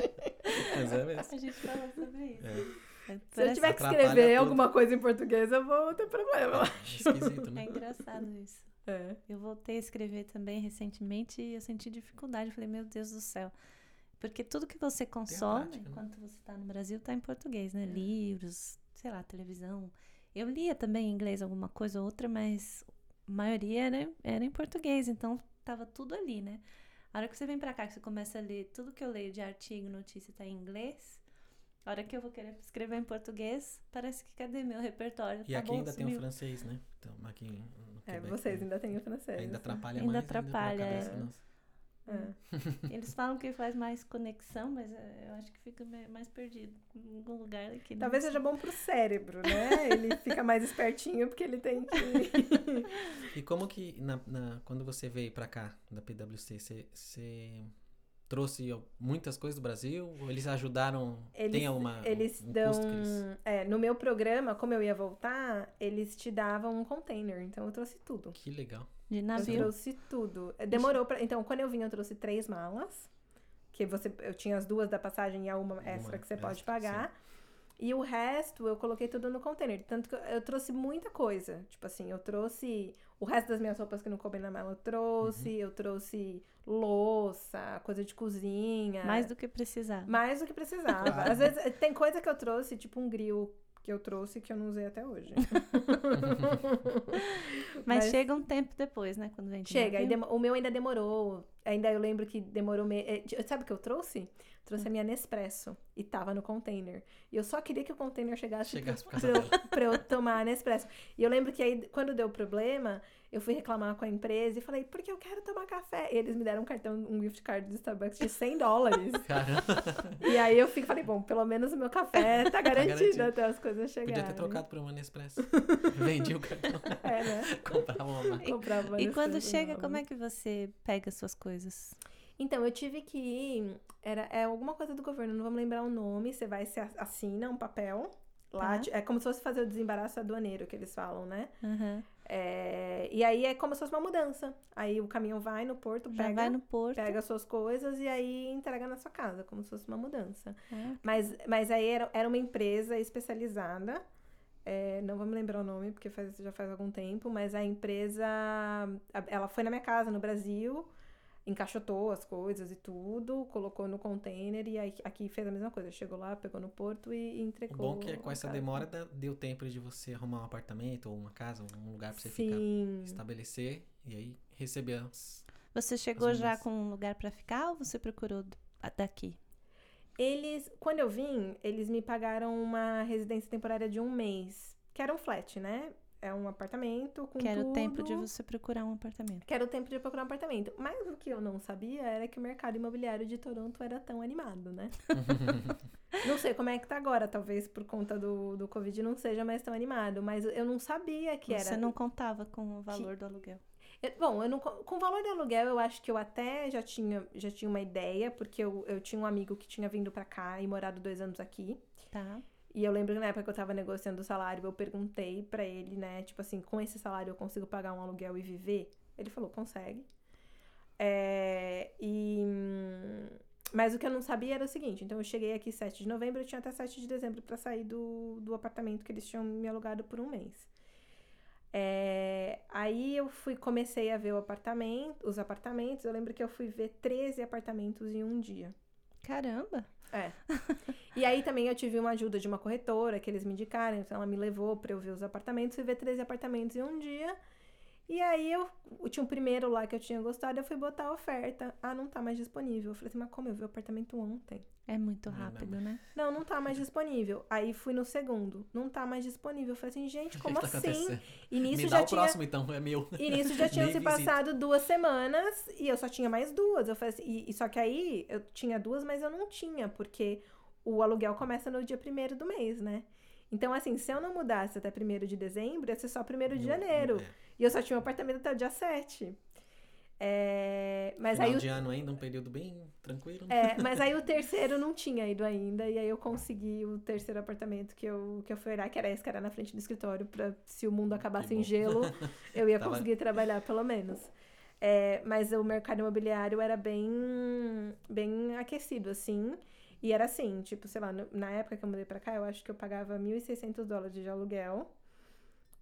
Mas 0.77 0.93
é 0.93 1.05
mesmo. 1.05 1.21
A 1.21 1.37
gente 1.37 1.53
fala 1.53 1.93
sobre 1.95 2.25
isso. 2.25 2.47
É, 2.47 2.84
É, 3.09 3.19
Se 3.31 3.43
eu 3.43 3.55
tiver 3.55 3.73
que 3.75 3.83
escrever 3.83 4.29
tudo. 4.31 4.39
alguma 4.39 4.69
coisa 4.69 4.95
em 4.95 4.99
português, 4.99 5.53
eu 5.53 5.65
vou 5.65 5.95
ter 5.95 6.07
problema, 6.07 6.57
eu 6.57 6.61
é 6.61 6.63
acho. 6.63 7.09
esquisito, 7.09 7.49
é 7.49 7.51
né? 7.51 7.65
engraçado 7.65 8.31
isso. 8.43 8.63
É. 8.87 9.17
Eu 9.29 9.39
voltei 9.39 9.77
a 9.77 9.79
escrever 9.79 10.25
também 10.25 10.61
recentemente 10.61 11.41
e 11.41 11.55
eu 11.55 11.61
senti 11.61 11.91
dificuldade. 11.91 12.51
Eu 12.51 12.55
falei, 12.55 12.69
meu 12.69 12.85
Deus 12.85 13.13
do 13.13 13.21
céu. 13.21 13.51
Porque 14.21 14.43
tudo 14.43 14.67
que 14.67 14.79
você 14.79 15.05
consome 15.05 15.67
prática, 15.67 15.83
né? 15.83 15.91
enquanto 15.91 16.21
você 16.21 16.37
está 16.37 16.57
no 16.57 16.65
Brasil 16.65 16.97
está 16.97 17.13
em 17.13 17.21
português, 17.21 17.75
né? 17.75 17.85
Livros, 17.85 18.79
sei 18.95 19.11
lá, 19.11 19.23
televisão. 19.23 19.91
Eu 20.35 20.49
lia 20.49 20.75
também 20.75 21.09
em 21.09 21.13
inglês 21.13 21.43
alguma 21.43 21.69
coisa 21.69 22.01
ou 22.01 22.07
outra, 22.07 22.29
mas 22.29 22.85
a 23.29 23.31
maioria 23.31 23.85
era, 23.85 24.11
era 24.23 24.45
em 24.45 24.51
português, 24.51 25.09
então 25.09 25.39
tava 25.65 25.87
tudo 25.87 26.15
ali, 26.15 26.41
né? 26.41 26.61
A 27.13 27.19
hora 27.19 27.29
que 27.29 27.37
você 27.37 27.47
vem 27.47 27.59
pra 27.59 27.73
cá, 27.73 27.87
que 27.87 27.95
você 27.95 28.01
começa 28.01 28.39
a 28.39 28.43
ler 28.43 28.71
tudo 28.75 28.93
que 28.93 29.05
eu 29.05 29.11
leio 29.11 29.33
de 29.33 29.41
artigo, 29.41 29.89
notícia 29.89 30.33
tá 30.37 30.45
em 30.45 30.57
inglês, 30.57 31.21
a 31.85 31.91
hora 31.91 32.05
que 32.05 32.17
eu 32.17 32.21
vou 32.21 32.31
querer 32.31 32.55
escrever 32.61 32.97
em 32.97 33.05
português, 33.05 33.81
parece 33.93 34.25
que 34.25 34.31
cadê 34.37 34.63
meu 34.63 34.81
repertório? 34.81 35.45
E 35.49 35.53
Tá 35.53 35.59
aqui 35.61 35.69
bom, 35.69 35.79
ainda 35.79 35.93
tem 35.93 36.05
o 36.05 36.09
sumiu. 36.09 36.21
francês, 36.21 36.63
né? 36.65 36.81
Então, 36.99 37.13
aqui 37.25 37.45
no 37.45 38.01
É, 38.07 38.13
Quebec, 38.13 38.31
vocês 38.31 38.59
né? 38.59 38.65
ainda 38.65 38.79
têm 38.79 38.97
o 38.97 39.01
francês. 39.01 39.41
Ainda 39.41 39.57
atrapalha 39.59 40.01
Ainda 40.01 40.13
mais 40.13 40.25
atrapalha, 40.25 40.85
ainda 40.85 40.85
cabeça, 40.85 41.11
é. 41.11 41.45
É. 42.07 42.35
Eles 42.95 43.15
falam 43.15 43.39
que 43.39 43.51
faz 43.53 43.75
mais 43.75 44.05
conexão, 44.05 44.71
mas 44.71 44.93
é, 44.93 45.27
eu 45.29 45.35
acho 45.35 45.51
que 45.51 45.59
fica 45.61 45.85
mais 46.11 46.29
perdido 46.29 46.73
em 46.95 47.17
algum 47.17 47.37
lugar 47.39 47.73
aqui. 47.73 47.97
Talvez 47.97 48.25
seja 48.25 48.39
bom 48.39 48.57
pro 48.57 48.71
cérebro, 48.73 49.41
né? 49.43 49.91
Ele 49.91 50.15
fica 50.19 50.43
mais 50.45 50.63
espertinho 50.63 51.29
porque 51.29 51.45
ele 51.45 51.59
tem 51.59 51.83
que. 51.83 51.97
E 53.35 53.43
como 53.43 53.67
que, 53.67 53.95
na, 54.01 54.21
na- 54.27 54.61
quando 54.65 54.85
você 54.85 55.09
veio 55.09 55.33
pra 55.33 55.47
cá, 55.49 55.75
da 55.91 56.01
PwC, 56.03 56.59
você, 56.59 56.87
você 56.93 57.65
trouxe 58.29 58.75
muitas 58.99 59.37
coisas 59.37 59.59
do 59.59 59.63
Brasil? 59.63 60.15
Ou 60.21 60.31
eles 60.31 60.47
ajudaram? 60.47 61.19
Eles, 61.35 61.53
tem 61.53 61.67
alguma 61.67 62.01
eles 62.05 62.43
um 62.43 62.53
dão. 62.53 62.69
custo 62.69 62.87
que 62.87 62.95
eles... 62.95 63.39
É, 63.45 63.65
no 63.65 63.79
meu 63.79 63.95
programa, 63.95 64.55
como 64.55 64.75
eu 64.75 64.83
ia 64.83 64.95
voltar, 64.95 65.75
eles 65.79 66.17
te 66.17 66.31
davam 66.31 66.81
um 66.81 66.85
container. 66.85 67.41
Então 67.43 67.67
eu 67.67 67.73
trouxe 67.73 67.99
tudo. 68.05 68.33
Que 68.33 68.51
legal. 68.51 68.87
De 69.11 69.19
Eu 69.19 69.23
navio. 69.23 69.59
trouxe 69.59 69.93
tudo. 70.09 70.55
Demorou 70.69 71.05
pra. 71.05 71.23
Então, 71.23 71.45
quando 71.45 71.61
eu 71.61 71.69
vim, 71.69 71.83
eu 71.83 71.91
trouxe 71.91 72.15
três 72.15 72.49
malas. 72.49 73.09
Que 73.71 73.85
você, 73.85 74.13
eu 74.21 74.33
tinha 74.35 74.57
as 74.57 74.65
duas 74.67 74.89
da 74.89 74.99
passagem 74.99 75.47
e 75.47 75.49
a 75.51 75.57
uma 75.57 75.83
extra 75.85 76.17
que 76.19 76.27
você 76.27 76.37
pode 76.37 76.59
extra, 76.59 76.73
pagar. 76.75 77.21
E 77.79 77.93
o 77.93 78.01
resto 78.01 78.67
eu 78.69 78.77
coloquei 78.77 79.09
tudo 79.09 79.29
no 79.31 79.41
container. 79.41 79.83
Tanto 79.85 80.09
que 80.09 80.15
eu- 80.15 80.41
trouxe 80.43 80.73
muita 80.73 81.11
coisa. 81.11 81.65
Tipo 81.69 81.87
assim, 81.87 82.11
eu 82.11 82.19
trouxe 82.19 82.95
o 83.21 83.25
resto 83.25 83.49
das 83.49 83.61
minhas 83.61 83.79
roupas 83.79 84.01
que 84.03 84.09
não 84.09 84.17
coubem 84.17 84.41
na 84.41 84.51
mala, 84.51 84.73
eu 84.73 84.77
trouxe. 84.77 85.49
Uhum. 85.51 85.57
Eu 85.57 85.71
trouxe 85.73 86.43
louça, 86.67 87.81
coisa 87.85 88.05
de 88.05 88.15
cozinha. 88.15 89.05
Mais 89.05 89.27
do 89.27 89.37
que 89.37 89.47
precisar. 89.49 90.07
Mais 90.07 90.41
do 90.41 90.47
que 90.47 90.53
precisava. 90.55 91.11
Claro. 91.11 91.33
Às 91.33 91.39
vezes 91.39 91.75
tem 91.79 91.93
coisa 91.93 92.21
que 92.21 92.29
eu 92.29 92.35
trouxe, 92.37 92.77
tipo 92.77 93.01
um 93.01 93.09
grill 93.09 93.53
que 93.83 93.93
eu 93.93 93.99
trouxe 93.99 94.41
que 94.41 94.51
eu 94.51 94.57
não 94.57 94.69
usei 94.69 94.87
até 94.87 95.07
hoje. 95.07 95.35
Mas, 97.85 98.05
Mas- 98.05 98.11
chega 98.11 98.35
um 98.35 98.43
tempo 98.43 98.73
depois, 98.77 99.17
né? 99.17 99.31
Quando 99.35 99.51
vem 99.51 99.63
de 99.63 99.71
Chega, 99.71 99.99
o 100.31 100.39
meu 100.39 100.55
ainda 100.55 100.71
demorou. 100.71 101.45
ainda 101.65 101.91
eu 101.93 102.01
lembro 102.01 102.27
que 102.27 102.41
demorou 102.41 102.85
meio. 102.87 103.05
Sabe 103.47 103.63
o 103.63 103.67
que 103.67 103.73
eu 103.73 103.79
trouxe? 103.79 104.29
Trouxe 104.65 104.89
a 104.89 104.91
minha 104.91 105.05
Nespresso 105.05 105.77
e 105.95 106.03
tava 106.03 106.33
no 106.33 106.41
container. 106.41 107.03
E 107.31 107.37
eu 107.37 107.45
só 107.45 107.61
queria 107.61 107.85
que 107.85 107.93
o 107.93 107.97
container 107.97 108.35
chegasse, 108.37 108.71
Chegasse 108.71 109.05
pra, 109.05 109.21
eu, 109.29 109.43
pra 109.69 109.85
eu 109.85 109.99
tomar 109.99 110.41
a 110.41 110.45
Nespresso. 110.45 110.87
E 111.19 111.23
eu 111.23 111.29
lembro 111.29 111.53
que 111.53 111.63
aí, 111.63 111.87
quando 111.93 112.15
deu 112.15 112.31
problema, 112.31 113.03
eu 113.31 113.43
fui 113.43 113.53
reclamar 113.53 113.95
com 113.97 114.05
a 114.07 114.09
empresa 114.09 114.59
e 114.59 114.63
falei, 114.63 114.85
porque 114.85 115.11
eu 115.11 115.19
quero 115.19 115.43
tomar 115.43 115.67
café. 115.67 116.09
E 116.13 116.17
eles 116.17 116.35
me 116.35 116.45
deram 116.45 116.63
um 116.63 116.65
cartão, 116.65 116.95
um 117.11 117.21
gift 117.21 117.43
card 117.43 117.69
do 117.69 117.75
Starbucks 117.75 118.19
de 118.19 118.29
100 118.29 118.59
dólares. 118.59 119.13
Caramba. 119.29 119.83
e 120.21 120.39
aí 120.39 120.59
eu 120.59 120.67
fico, 120.67 120.87
falei, 120.87 121.03
bom, 121.05 121.21
pelo 121.21 121.45
menos 121.45 121.73
o 121.75 121.77
meu 121.77 121.91
café 121.91 122.45
tá 122.51 122.63
garantido, 122.63 122.97
garantido. 122.97 123.23
até 123.25 123.45
as 123.45 123.59
coisas 123.59 123.91
chegarem. 123.91 124.15
Podia 124.15 124.33
ter 124.33 124.37
trocado 124.37 124.67
por 124.69 124.79
uma 124.79 124.93
Nespresso. 124.93 125.43
Vendi 125.97 126.35
o 126.35 126.41
cartão. 126.41 126.81
É, 127.03 127.23
né? 127.23 127.43
Comprava 127.69 128.05
uma. 128.05 128.39
Comprava 128.39 128.89
uma 128.89 129.01
E 129.01 129.13
quando 129.13 129.39
chega, 129.43 129.77
como 129.77 129.97
é 129.97 130.05
que 130.05 130.15
você 130.15 130.71
pega 130.85 131.11
suas 131.11 131.35
coisas? 131.35 131.93
Então, 132.39 132.65
eu 132.65 132.71
tive 132.71 133.03
que 133.03 133.19
ir. 133.19 133.77
Era, 134.03 134.23
é 134.31 134.45
alguma 134.45 134.75
coisa 134.75 134.95
do 134.95 135.03
governo, 135.03 135.35
não 135.35 135.45
vamos 135.45 135.59
lembrar 135.59 135.83
o 135.83 135.91
nome. 135.91 136.33
Você 136.33 136.47
vai, 136.47 136.67
se 136.67 136.81
assina 136.99 137.49
um 137.51 137.57
papel. 137.57 138.11
Lá, 138.53 138.79
Tá. 138.79 138.91
é 138.93 139.01
como 139.03 139.19
se 139.19 139.25
fosse 139.25 139.41
fazer 139.41 139.63
o 139.63 139.67
desembaraço 139.67 140.21
aduaneiro 140.21 140.67
que 140.67 140.77
eles 140.77 140.95
falam, 140.95 141.27
né? 141.27 141.49
Aham. 141.63 142.03
É, 142.27 143.09
e 143.13 143.23
aí 143.23 143.45
é 143.45 143.55
como 143.55 143.75
se 143.75 143.81
fosse 143.81 143.93
uma 143.95 144.01
mudança. 144.01 144.55
Aí 144.75 145.01
o 145.01 145.07
caminhão 145.09 145.41
vai 145.41 145.65
no 145.65 145.75
porto, 145.77 146.09
Já 146.11 146.25
pega, 146.25 146.35
vai 146.35 146.51
no 146.51 146.61
porto. 146.61 146.95
pega 146.97 147.21
suas 147.21 147.45
coisas 147.45 147.99
e 148.01 148.09
aí 148.09 148.47
entrega 148.53 148.87
na 148.87 148.97
sua 148.97 149.11
casa, 149.11 149.43
como 149.45 149.63
se 149.63 149.69
fosse 149.71 149.87
uma 149.89 149.97
mudança. 149.97 150.55
Ah, 150.73 150.95
Mas, 151.03 151.35
mas 151.47 151.71
aí 151.71 151.87
era, 151.87 152.09
era 152.13 152.29
uma 152.29 152.39
empresa 152.39 152.99
especializada. 152.99 154.01
é, 154.65 155.01
não 155.03 155.17
vou 155.19 155.27
me 155.27 155.35
lembrar 155.35 155.61
o 155.61 155.65
nome, 155.65 155.93
porque 155.93 156.09
faz- 156.09 156.37
já 156.39 156.53
faz 156.53 156.71
algum 156.71 156.91
tempo, 156.91 157.29
mas 157.29 157.55
a 157.55 157.63
empresa. 157.63 158.25
Ela 159.27 159.49
foi 159.49 159.63
na 159.65 159.71
minha 159.71 159.83
casa 159.83 160.11
no 160.11 160.19
Brasil, 160.21 160.87
encaixotou 161.47 162.11
as 162.11 162.25
coisas 162.25 162.71
e 162.73 162.77
tudo, 162.77 163.45
colocou 163.47 163.87
no 163.87 163.99
container 163.99 164.67
e 164.67 164.79
aí 164.79 164.95
aqui 165.05 165.29
fez 165.29 165.47
a 165.47 165.51
mesma 165.51 165.71
coisa. 165.71 165.91
Chegou 165.91 166.19
lá, 166.19 166.35
pegou 166.37 166.61
no 166.61 166.69
porto 166.69 167.13
e 167.13 167.39
O 167.41 167.43
entregou. 167.43 167.77
bom 167.77 167.97
é 167.97 167.99
que 167.99 168.17
com 168.17 168.29
a 168.31 168.33
essa 168.33 168.49
casa. 168.49 168.59
demora 168.59 168.87
deu 169.13 169.37
tempo 169.37 169.69
de 169.69 169.79
você 169.79 170.15
arrumar 170.15 170.41
um 170.41 170.45
apartamento 170.45 171.11
ou 171.11 171.17
uma 171.17 171.31
casa, 171.31 171.65
um 171.77 171.93
lugar 171.93 172.13
pra 172.13 172.21
você 172.21 172.29
ficar, 172.31 172.57
Sim. 172.57 173.03
estabelecer 173.05 173.85
e 174.07 174.15
aí 174.17 174.39
receber 174.57 174.95
as. 174.95 175.45
Você 175.75 175.99
chegou 175.99 176.29
As 176.29 176.39
já 176.39 176.57
com 176.57 176.71
um 176.71 176.91
lugar 176.91 177.15
pra 177.17 177.31
ficar 177.31 177.71
ou 177.71 177.77
você 177.77 177.99
procurou 177.99 178.45
daqui? 178.97 179.37
Eles, 180.17 180.71
quando 180.79 181.01
eu 181.01 181.11
vim, 181.11 181.57
eles 181.63 181.89
me 181.89 182.01
pagaram 182.01 182.63
uma 182.63 183.03
residência 183.03 183.51
temporária 183.51 183.89
de 183.89 183.99
um 183.99 184.09
mês, 184.11 184.77
que 184.93 185.03
era 185.03 185.13
um 185.13 185.19
flat, 185.19 185.59
né? 185.59 185.93
É 186.25 186.33
um 186.33 186.49
apartamento 186.49 187.27
com 187.27 187.39
Que 187.39 187.47
era 187.47 187.61
o 187.61 187.73
tempo 187.75 187.97
tudo. 187.97 188.07
de 188.07 188.15
você 188.17 188.43
procurar 188.43 188.83
um 188.85 188.95
apartamento. 188.95 189.45
Que 189.45 189.53
era 189.53 189.63
o 189.63 189.67
tempo 189.67 189.91
de 189.91 189.99
procurar 189.99 190.23
um 190.23 190.27
apartamento. 190.27 190.73
Mas 190.79 191.07
o 191.07 191.17
que 191.19 191.29
eu 191.29 191.39
não 191.39 191.61
sabia 191.61 192.01
era 192.03 192.27
que 192.27 192.39
o 192.39 192.41
mercado 192.43 192.77
imobiliário 192.77 193.27
de 193.27 193.37
Toronto 193.37 193.83
era 193.83 194.01
tão 194.01 194.23
animado, 194.23 194.73
né? 194.73 194.91
não 196.27 196.39
sei 196.39 196.55
como 196.55 196.71
é 196.71 196.79
que 196.79 196.87
tá 196.87 196.97
agora, 196.97 197.29
talvez 197.29 197.69
por 197.69 197.85
conta 197.85 198.19
do, 198.19 198.57
do 198.57 198.67
Covid 198.69 199.03
não 199.03 199.15
seja 199.15 199.45
mais 199.45 199.61
tão 199.61 199.75
animado, 199.75 200.23
mas 200.23 200.45
eu 200.47 200.65
não 200.65 200.79
sabia 200.79 201.37
que 201.37 201.53
você 201.59 201.69
era. 201.69 201.77
não 201.77 201.93
contava 201.93 202.45
com 202.47 202.79
o 202.79 202.83
valor 202.83 203.17
do 203.17 203.27
aluguel. 203.27 203.59
Eu- 204.03 204.13
bom, 204.19 204.43
eu 204.43 204.49
não, 204.49 204.59
co- 204.59 204.83
com 204.85 204.97
o 204.97 204.99
valor 204.99 205.23
de 205.23 205.29
aluguel, 205.29 205.67
eu 205.67 205.79
acho 205.79 206.01
que 206.03 206.11
eu 206.11 206.17
até 206.17 206.71
já 206.71 206.83
tinha, 206.83 207.27
já 207.35 207.51
tinha 207.51 207.69
uma 207.69 207.81
ideia, 207.81 208.31
porque 208.31 208.63
eu, 208.65 208.85
eu 208.87 209.01
tinha 209.01 209.21
um 209.21 209.27
amigo 209.27 209.57
que 209.57 209.67
tinha 209.69 209.89
vindo 209.89 210.11
pra 210.11 210.25
cá 210.25 210.61
e 210.61 210.67
morado 210.67 211.01
dois 211.01 211.21
anos 211.21 211.39
aqui. 211.39 211.79
Tá. 212.11 212.41
E 212.75 212.85
eu 212.85 212.93
lembro 212.93 213.15
que 213.15 213.21
na 213.21 213.27
época 213.27 213.45
que 213.45 213.51
eu 213.51 213.55
tava 213.55 213.73
negociando 213.73 214.21
o 214.21 214.25
salário, 214.25 214.65
eu 214.65 214.73
perguntei 214.73 215.43
pra 215.45 215.65
ele, 215.65 215.97
né? 215.97 216.23
Tipo 216.23 216.41
assim, 216.41 216.61
com 216.61 216.81
esse 216.81 216.99
salário 216.99 217.31
eu 217.31 217.35
consigo 217.37 217.67
pagar 217.67 217.93
um 217.93 218.01
aluguel 218.01 218.37
e 218.37 218.43
viver? 218.43 218.91
Ele 219.17 219.31
falou, 219.31 219.49
consegue. 219.49 220.05
É, 220.99 221.91
e, 222.01 222.41
mas 223.73 223.95
o 223.95 223.99
que 223.99 224.07
eu 224.07 224.11
não 224.11 224.23
sabia 224.23 224.55
era 224.55 224.65
o 224.65 224.69
seguinte: 224.69 225.05
então 225.05 225.19
eu 225.19 225.25
cheguei 225.25 225.53
aqui 225.55 225.73
7 225.73 226.03
de 226.05 226.09
novembro, 226.09 226.41
eu 226.41 226.45
tinha 226.47 226.59
até 226.59 226.73
7 226.73 227.01
de 227.01 227.07
dezembro 227.07 227.43
pra 227.43 227.57
sair 227.57 227.85
do, 227.85 228.39
do 228.41 228.55
apartamento 228.55 229.05
que 229.05 229.13
eles 229.13 229.27
tinham 229.27 229.45
me 229.45 229.69
alugado 229.69 230.05
por 230.05 230.21
um 230.21 230.29
mês. 230.29 230.69
É, 231.73 232.61
aí 232.69 233.17
eu 233.17 233.29
fui, 233.29 233.57
comecei 233.57 234.13
a 234.13 234.17
ver 234.17 234.33
o 234.33 234.37
apartamento, 234.39 235.29
os 235.29 235.39
apartamentos. 235.39 236.05
Eu 236.05 236.13
lembro 236.13 236.33
que 236.33 236.43
eu 236.43 236.49
fui 236.49 236.69
ver 236.69 236.91
13 237.03 237.43
apartamentos 237.43 238.15
em 238.15 238.23
um 238.23 238.39
dia. 238.41 238.73
Caramba! 239.23 239.85
É. 240.15 240.31
e 241.17 241.25
aí 241.25 241.43
também 241.43 241.67
eu 241.67 241.75
tive 241.75 241.99
uma 241.99 242.11
ajuda 242.11 242.39
de 242.39 242.47
uma 242.47 242.57
corretora 242.57 243.19
que 243.19 243.29
eles 243.29 243.45
me 243.45 243.53
indicaram, 243.53 243.99
então 243.99 244.17
ela 244.17 244.27
me 244.27 244.37
levou 244.37 244.77
pra 244.77 244.93
eu 244.93 245.01
ver 245.01 245.11
os 245.11 245.25
apartamentos, 245.25 245.75
fui 245.75 245.83
ver 245.83 245.97
13 245.97 246.21
apartamentos 246.21 246.77
em 246.77 246.83
um 246.83 247.01
dia. 247.01 247.37
E 248.07 248.21
aí 248.21 248.53
eu, 248.53 248.69
eu 249.01 249.09
tinha 249.09 249.25
um 249.25 249.27
primeiro 249.27 249.69
lá 249.71 249.87
que 249.87 249.95
eu 249.97 250.01
tinha 250.01 250.21
gostado, 250.21 250.61
eu 250.61 250.65
fui 250.65 250.77
botar 250.77 251.05
a 251.05 251.13
oferta. 251.13 251.75
Ah, 251.83 251.95
não 251.95 252.07
tá 252.07 252.21
mais 252.21 252.37
disponível. 252.37 252.91
Eu 252.91 252.95
falei 252.95 253.09
assim, 253.09 253.19
mas 253.19 253.31
como 253.31 253.49
eu 253.49 253.55
vi 253.55 253.63
o 253.63 253.67
apartamento 253.67 254.19
ontem? 254.19 254.63
É 254.87 254.99
muito 254.99 255.31
Não, 255.31 255.39
não, 255.39 255.45
rápido, 255.45 255.81
né? 255.81 255.99
Não, 256.15 256.31
não 256.31 256.45
tá 256.45 256.61
mais 256.61 256.77
disponível. 256.77 257.47
Aí 257.49 257.73
fui 257.73 257.95
no 257.95 258.05
segundo, 258.05 258.67
não 258.75 258.91
tá 258.91 259.07
mais 259.07 259.25
disponível. 259.25 259.73
Eu 259.73 259.77
falei 259.77 259.89
assim, 259.91 260.09
gente, 260.09 260.37
como 260.39 260.61
que 260.61 260.69
tá 260.69 260.79
assim? 260.79 261.19
E 261.51 261.59
nisso 261.59 261.85
Me 261.85 261.89
já 261.89 261.99
dá 261.99 262.03
o 262.03 262.07
tinha 262.07 262.21
próximo 262.21 262.43
então, 262.43 262.67
é 262.75 262.79
meu. 262.79 263.09
e 263.19 263.31
nisso 263.31 263.55
já 263.55 263.69
tinham 263.71 263.89
se 263.89 264.01
passado 264.03 264.53
duas 264.53 264.83
semanas 264.83 265.67
e 265.79 265.89
eu 265.89 265.97
só 265.97 266.07
tinha 266.07 266.29
mais 266.29 266.53
duas. 266.53 266.89
Eu 266.89 266.97
falei 266.97 267.15
assim, 267.15 267.25
e, 267.25 267.49
e 267.49 267.53
só 267.55 267.69
que 267.69 267.79
aí 267.79 268.27
eu 268.29 268.41
tinha 268.53 268.79
duas, 268.79 269.03
mas 269.03 269.23
eu 269.23 269.31
não 269.31 269.49
tinha, 269.49 269.89
porque 269.89 270.43
o 270.85 271.03
aluguel 271.03 271.35
começa 271.37 271.71
no 271.71 271.83
dia 271.83 271.97
primeiro 271.97 272.37
do 272.37 272.45
mês, 272.45 272.83
né? 272.83 273.03
Então, 273.51 273.73
assim, 273.73 273.97
se 273.97 274.13
eu 274.13 274.21
não 274.21 274.35
mudasse 274.35 274.77
até 274.79 274.91
primeiro 274.91 275.27
de 275.27 275.37
dezembro, 275.37 275.91
ia 275.91 275.97
ser 275.97 276.09
só 276.09 276.23
primeiro 276.23 276.59
de 276.59 276.67
janeiro. 276.67 277.21
é. 277.21 277.44
E 277.59 277.65
eu 277.65 277.71
só 277.71 277.83
tinha 277.83 277.97
um 277.97 278.01
apartamento 278.01 278.37
até 278.39 278.53
o 278.53 278.57
dia 278.57 278.71
7. 278.71 279.37
É, 280.21 281.15
mas 281.19 281.39
Final 281.39 281.51
aí 281.51 281.57
o 281.57 281.61
de 281.61 281.69
ano 281.69 281.91
ainda, 281.91 282.13
um 282.13 282.17
período 282.17 282.49
bem 282.51 282.75
tranquilo. 283.03 283.47
é, 283.49 283.77
mas 283.79 284.01
aí 284.01 284.15
o 284.15 284.23
terceiro 284.23 284.79
não 284.79 284.95
tinha 284.95 285.27
ido 285.29 285.45
ainda, 285.45 285.89
e 285.89 285.99
aí 285.99 286.09
eu 286.09 286.17
consegui 286.17 286.85
o 286.87 286.99
terceiro 286.99 287.41
apartamento 287.41 287.95
que 287.95 288.07
eu, 288.07 288.43
que 288.47 288.53
eu 288.53 288.57
fui 288.57 288.73
olhar, 288.73 288.89
que 288.89 288.99
era 288.99 289.09
esse 289.11 289.23
que 289.23 289.29
era 289.29 289.41
na 289.41 289.51
frente 289.51 289.73
do 289.73 289.79
escritório, 289.79 290.27
pra 290.27 290.55
se 290.65 290.87
o 290.87 290.93
mundo 290.93 291.13
acabasse 291.13 291.49
Que 291.49 291.55
em 291.55 291.63
gelo, 291.63 292.01
eu 292.55 292.69
ia 292.69 292.79
Tava- 292.79 292.91
conseguir 292.91 293.17
trabalhar 293.17 293.61
pelo 293.63 293.85
menos. 293.85 294.31
É, 294.81 295.23
mas 295.25 295.53
o 295.53 295.63
mercado 295.65 296.01
imobiliário 296.01 296.61
era 296.61 296.77
bem, 296.77 297.03
bem 298.09 298.57
aquecido, 298.57 299.11
assim. 299.11 299.55
E 300.03 300.13
era 300.13 300.25
assim, 300.25 300.61
tipo, 300.63 300.87
sei 300.89 301.01
lá, 301.01 301.13
na 301.33 301.51
época 301.51 301.77
que 301.77 301.85
eu 301.85 301.89
mudei 301.89 302.05
pra 302.05 302.21
cá, 302.21 302.35
eu 302.35 302.45
acho 302.45 302.63
que 302.65 302.71
eu 302.71 302.75
pagava 302.75 303.19
1.600 303.19 303.87
dólares 303.87 304.13
de 304.15 304.29
aluguel. 304.29 304.91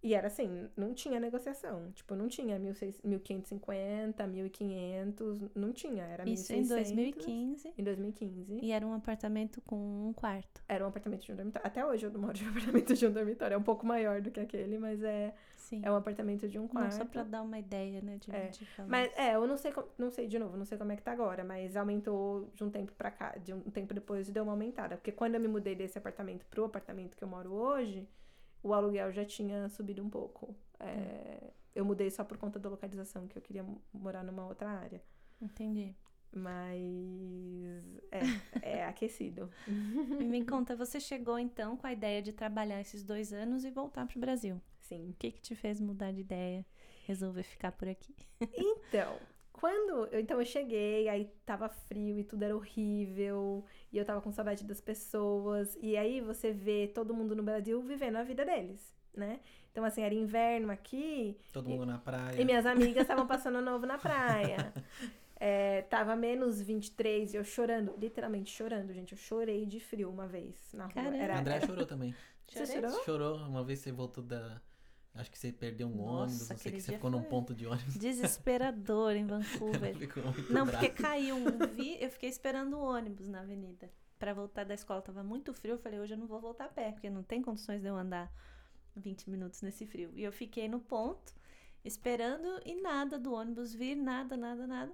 E 0.02 0.14
era 0.14 0.26
assim, 0.26 0.68
não 0.76 0.92
tinha 0.92 1.20
negociação. 1.20 1.92
Tipo, 1.92 2.14
não 2.16 2.26
tinha 2.28 2.58
1.600 2.58 3.00
1.550, 3.04 4.14
1.500, 4.16 5.50
não 5.54 5.72
tinha. 5.72 6.02
Era 6.04 6.24
1.600. 6.24 6.32
Isso 6.32 6.52
em 6.52 6.66
2015. 6.66 7.74
Em 7.78 7.84
2015. 7.84 8.58
E 8.62 8.72
era 8.72 8.86
um 8.86 8.92
apartamento 8.94 9.60
com 9.62 9.76
um 10.08 10.12
quarto. 10.12 10.62
Era 10.68 10.84
um 10.84 10.88
apartamento 10.88 11.24
de 11.24 11.32
um 11.32 11.36
dormitório. 11.36 11.66
Até 11.66 11.84
hoje 11.86 12.06
eu 12.06 12.12
moro 12.18 12.32
de 12.34 12.44
um 12.44 12.48
apartamento 12.50 12.94
de 12.94 13.06
um 13.06 13.12
dormitório. 13.12 13.54
É 13.54 13.58
um 13.58 13.62
pouco 13.62 13.86
maior 13.86 14.20
do 14.20 14.30
que 14.30 14.40
aquele, 14.40 14.78
mas 14.78 15.02
é, 15.02 15.34
Sim. 15.56 15.80
é 15.84 15.90
um 15.90 15.96
apartamento 15.96 16.48
de 16.48 16.58
um 16.58 16.62
Não, 16.62 16.68
quarto. 16.68 16.92
só 16.94 17.04
pra 17.04 17.22
dar 17.22 17.42
uma 17.42 17.58
ideia, 17.58 18.00
né? 18.02 18.16
De, 18.18 18.30
É. 18.34 18.48
de. 18.48 18.66
Mas 18.88 19.10
é, 19.16 19.34
eu 19.36 19.46
não 19.46 19.56
sei, 19.56 19.72
não 19.96 20.10
sei 20.10 20.26
de 20.26 20.38
novo, 20.38 20.56
não 20.56 20.64
sei 20.64 20.76
como 20.78 20.92
é 20.92 20.96
que 20.96 21.02
tá 21.02 21.12
agora, 21.12 21.44
mas 21.44 21.76
aumentou 21.76 22.48
de 22.54 22.64
um 22.64 22.70
tempo 22.70 22.92
pra 22.92 23.10
cá, 23.10 23.36
de 23.38 23.52
um 23.52 23.60
tempo 23.60 23.94
depois 23.94 24.28
deu 24.28 24.42
uma 24.42 24.52
aumentada. 24.52 24.96
Porque 24.96 25.12
quando 25.12 25.34
eu 25.36 25.40
me 25.40 25.48
mudei 25.48 25.74
desse 25.74 25.96
apartamento 25.98 26.44
pro 26.46 26.64
apartamento 26.64 27.16
que 27.16 27.22
eu 27.22 27.28
moro 27.28 27.52
hoje, 27.52 28.06
o 28.62 28.72
aluguel 28.74 29.12
já 29.12 29.24
tinha 29.24 29.68
subido 29.68 30.02
um 30.02 30.10
pouco. 30.10 30.54
É, 30.80 31.50
Eu 31.74 31.84
mudei 31.84 32.10
só 32.10 32.22
por 32.24 32.36
conta 32.36 32.58
da 32.58 32.68
localização, 32.68 33.26
que 33.26 33.36
eu 33.38 33.42
queria 33.42 33.62
mo- 33.62 33.80
morar 33.92 34.22
numa 34.22 34.46
outra 34.46 34.68
área. 34.70 35.02
Entendi. 35.40 35.94
Mas 36.34 36.80
é, 38.10 38.20
é 38.80 38.86
aquecido. 38.86 39.50
Me 39.66 40.44
conta, 40.44 40.74
você 40.76 40.98
chegou 41.00 41.38
então 41.38 41.76
com 41.76 41.86
a 41.86 41.92
ideia 41.92 42.22
de 42.22 42.32
trabalhar 42.32 42.80
esses 42.80 43.02
dois 43.02 43.32
anos 43.32 43.64
e 43.64 43.70
voltar 43.70 44.06
pro 44.06 44.20
Brasil. 44.20 44.60
Sim. 44.80 45.10
O 45.10 45.14
que 45.14 45.30
que 45.30 45.40
te 45.40 45.54
fez 45.54 45.80
mudar 45.80 46.12
de 46.12 46.20
ideia, 46.20 46.64
resolver 47.06 47.42
ficar 47.42 47.72
por 47.72 47.88
aqui? 47.88 48.14
Então, 48.56 49.18
quando. 49.52 50.06
eu- 50.12 50.20
Então 50.20 50.38
eu 50.40 50.44
cheguei, 50.44 51.08
aí 51.08 51.30
tava 51.46 51.68
frio 51.68 52.18
e 52.18 52.24
tudo 52.24 52.42
era 52.44 52.56
horrível. 52.56 53.64
E 53.92 53.98
eu 53.98 54.04
tava 54.04 54.20
com 54.20 54.32
saudade 54.32 54.64
das 54.64 54.80
pessoas. 54.80 55.76
E 55.80 55.96
aí 55.96 56.20
você 56.20 56.52
vê 56.52 56.88
todo 56.88 57.14
mundo 57.14 57.36
no 57.36 57.42
Brasil 57.42 57.80
vivendo 57.82 58.16
a 58.16 58.22
vida 58.22 58.44
deles, 58.44 58.94
né? 59.14 59.40
Então, 59.70 59.84
assim, 59.84 60.02
era 60.02 60.14
inverno 60.14 60.70
aqui. 60.70 61.38
Todo 61.52 61.68
mundo 61.70 61.86
na 61.86 61.98
praia. 61.98 62.40
E 62.40 62.44
minhas 62.44 62.66
amigas 62.66 63.02
estavam 63.02 63.26
passando 63.28 63.60
novo 63.62 63.86
na 63.86 63.96
praia. 63.98 64.72
É, 65.44 65.82
tava 65.82 66.14
menos 66.14 66.60
23 66.62 67.34
e 67.34 67.36
eu 67.36 67.42
chorando, 67.44 67.94
literalmente 67.98 68.50
chorando, 68.50 68.92
gente. 68.92 69.12
Eu 69.12 69.18
chorei 69.18 69.66
de 69.66 69.80
frio 69.80 70.08
uma 70.10 70.26
vez 70.26 70.72
na 70.72 70.84
rua. 70.84 70.92
Caramba. 70.94 71.16
Era, 71.16 71.38
André 71.40 71.60
chorou 71.66 71.86
também. 71.86 72.14
Você 72.46 72.66
chorou? 72.66 72.90
Chorou 73.04 73.36
uma 73.38 73.64
vez 73.64 73.78
você 73.80 73.90
voltou 73.90 74.22
da. 74.22 74.60
Acho 75.14 75.30
que 75.30 75.38
você 75.38 75.52
perdeu 75.52 75.88
um 75.88 75.96
Nossa, 75.96 76.22
ônibus, 76.22 76.48
não 76.48 76.56
sei 76.56 76.72
que 76.72 76.80
você 76.80 76.92
ficou 76.92 77.10
num 77.10 77.22
ponto 77.22 77.54
de 77.54 77.66
ônibus. 77.66 77.94
Desesperador 77.96 79.12
em 79.12 79.26
Vancouver. 79.26 79.94
Não, 80.50 80.66
porque 80.66 80.88
caiu 80.88 81.36
um 81.36 81.74
vi, 81.74 82.02
eu 82.02 82.10
fiquei 82.10 82.30
esperando 82.30 82.78
o 82.78 82.82
ônibus 82.82 83.28
na 83.28 83.40
avenida. 83.40 83.90
Pra 84.18 84.32
voltar 84.32 84.64
da 84.64 84.72
escola, 84.72 85.02
tava 85.02 85.22
muito 85.22 85.52
frio. 85.52 85.74
Eu 85.74 85.78
falei, 85.78 86.00
hoje 86.00 86.14
eu 86.14 86.18
não 86.18 86.26
vou 86.26 86.40
voltar 86.40 86.66
a 86.66 86.68
pé, 86.68 86.92
porque 86.92 87.10
não 87.10 87.22
tem 87.22 87.42
condições 87.42 87.82
de 87.82 87.88
eu 87.88 87.96
andar 87.96 88.32
20 88.96 89.28
minutos 89.28 89.60
nesse 89.62 89.84
frio. 89.84 90.10
E 90.14 90.22
eu 90.22 90.32
fiquei 90.32 90.68
no 90.68 90.80
ponto, 90.80 91.34
esperando 91.84 92.60
e 92.64 92.80
nada 92.80 93.18
do 93.18 93.34
ônibus 93.34 93.74
vir, 93.74 93.96
nada, 93.96 94.36
nada, 94.36 94.66
nada. 94.66 94.92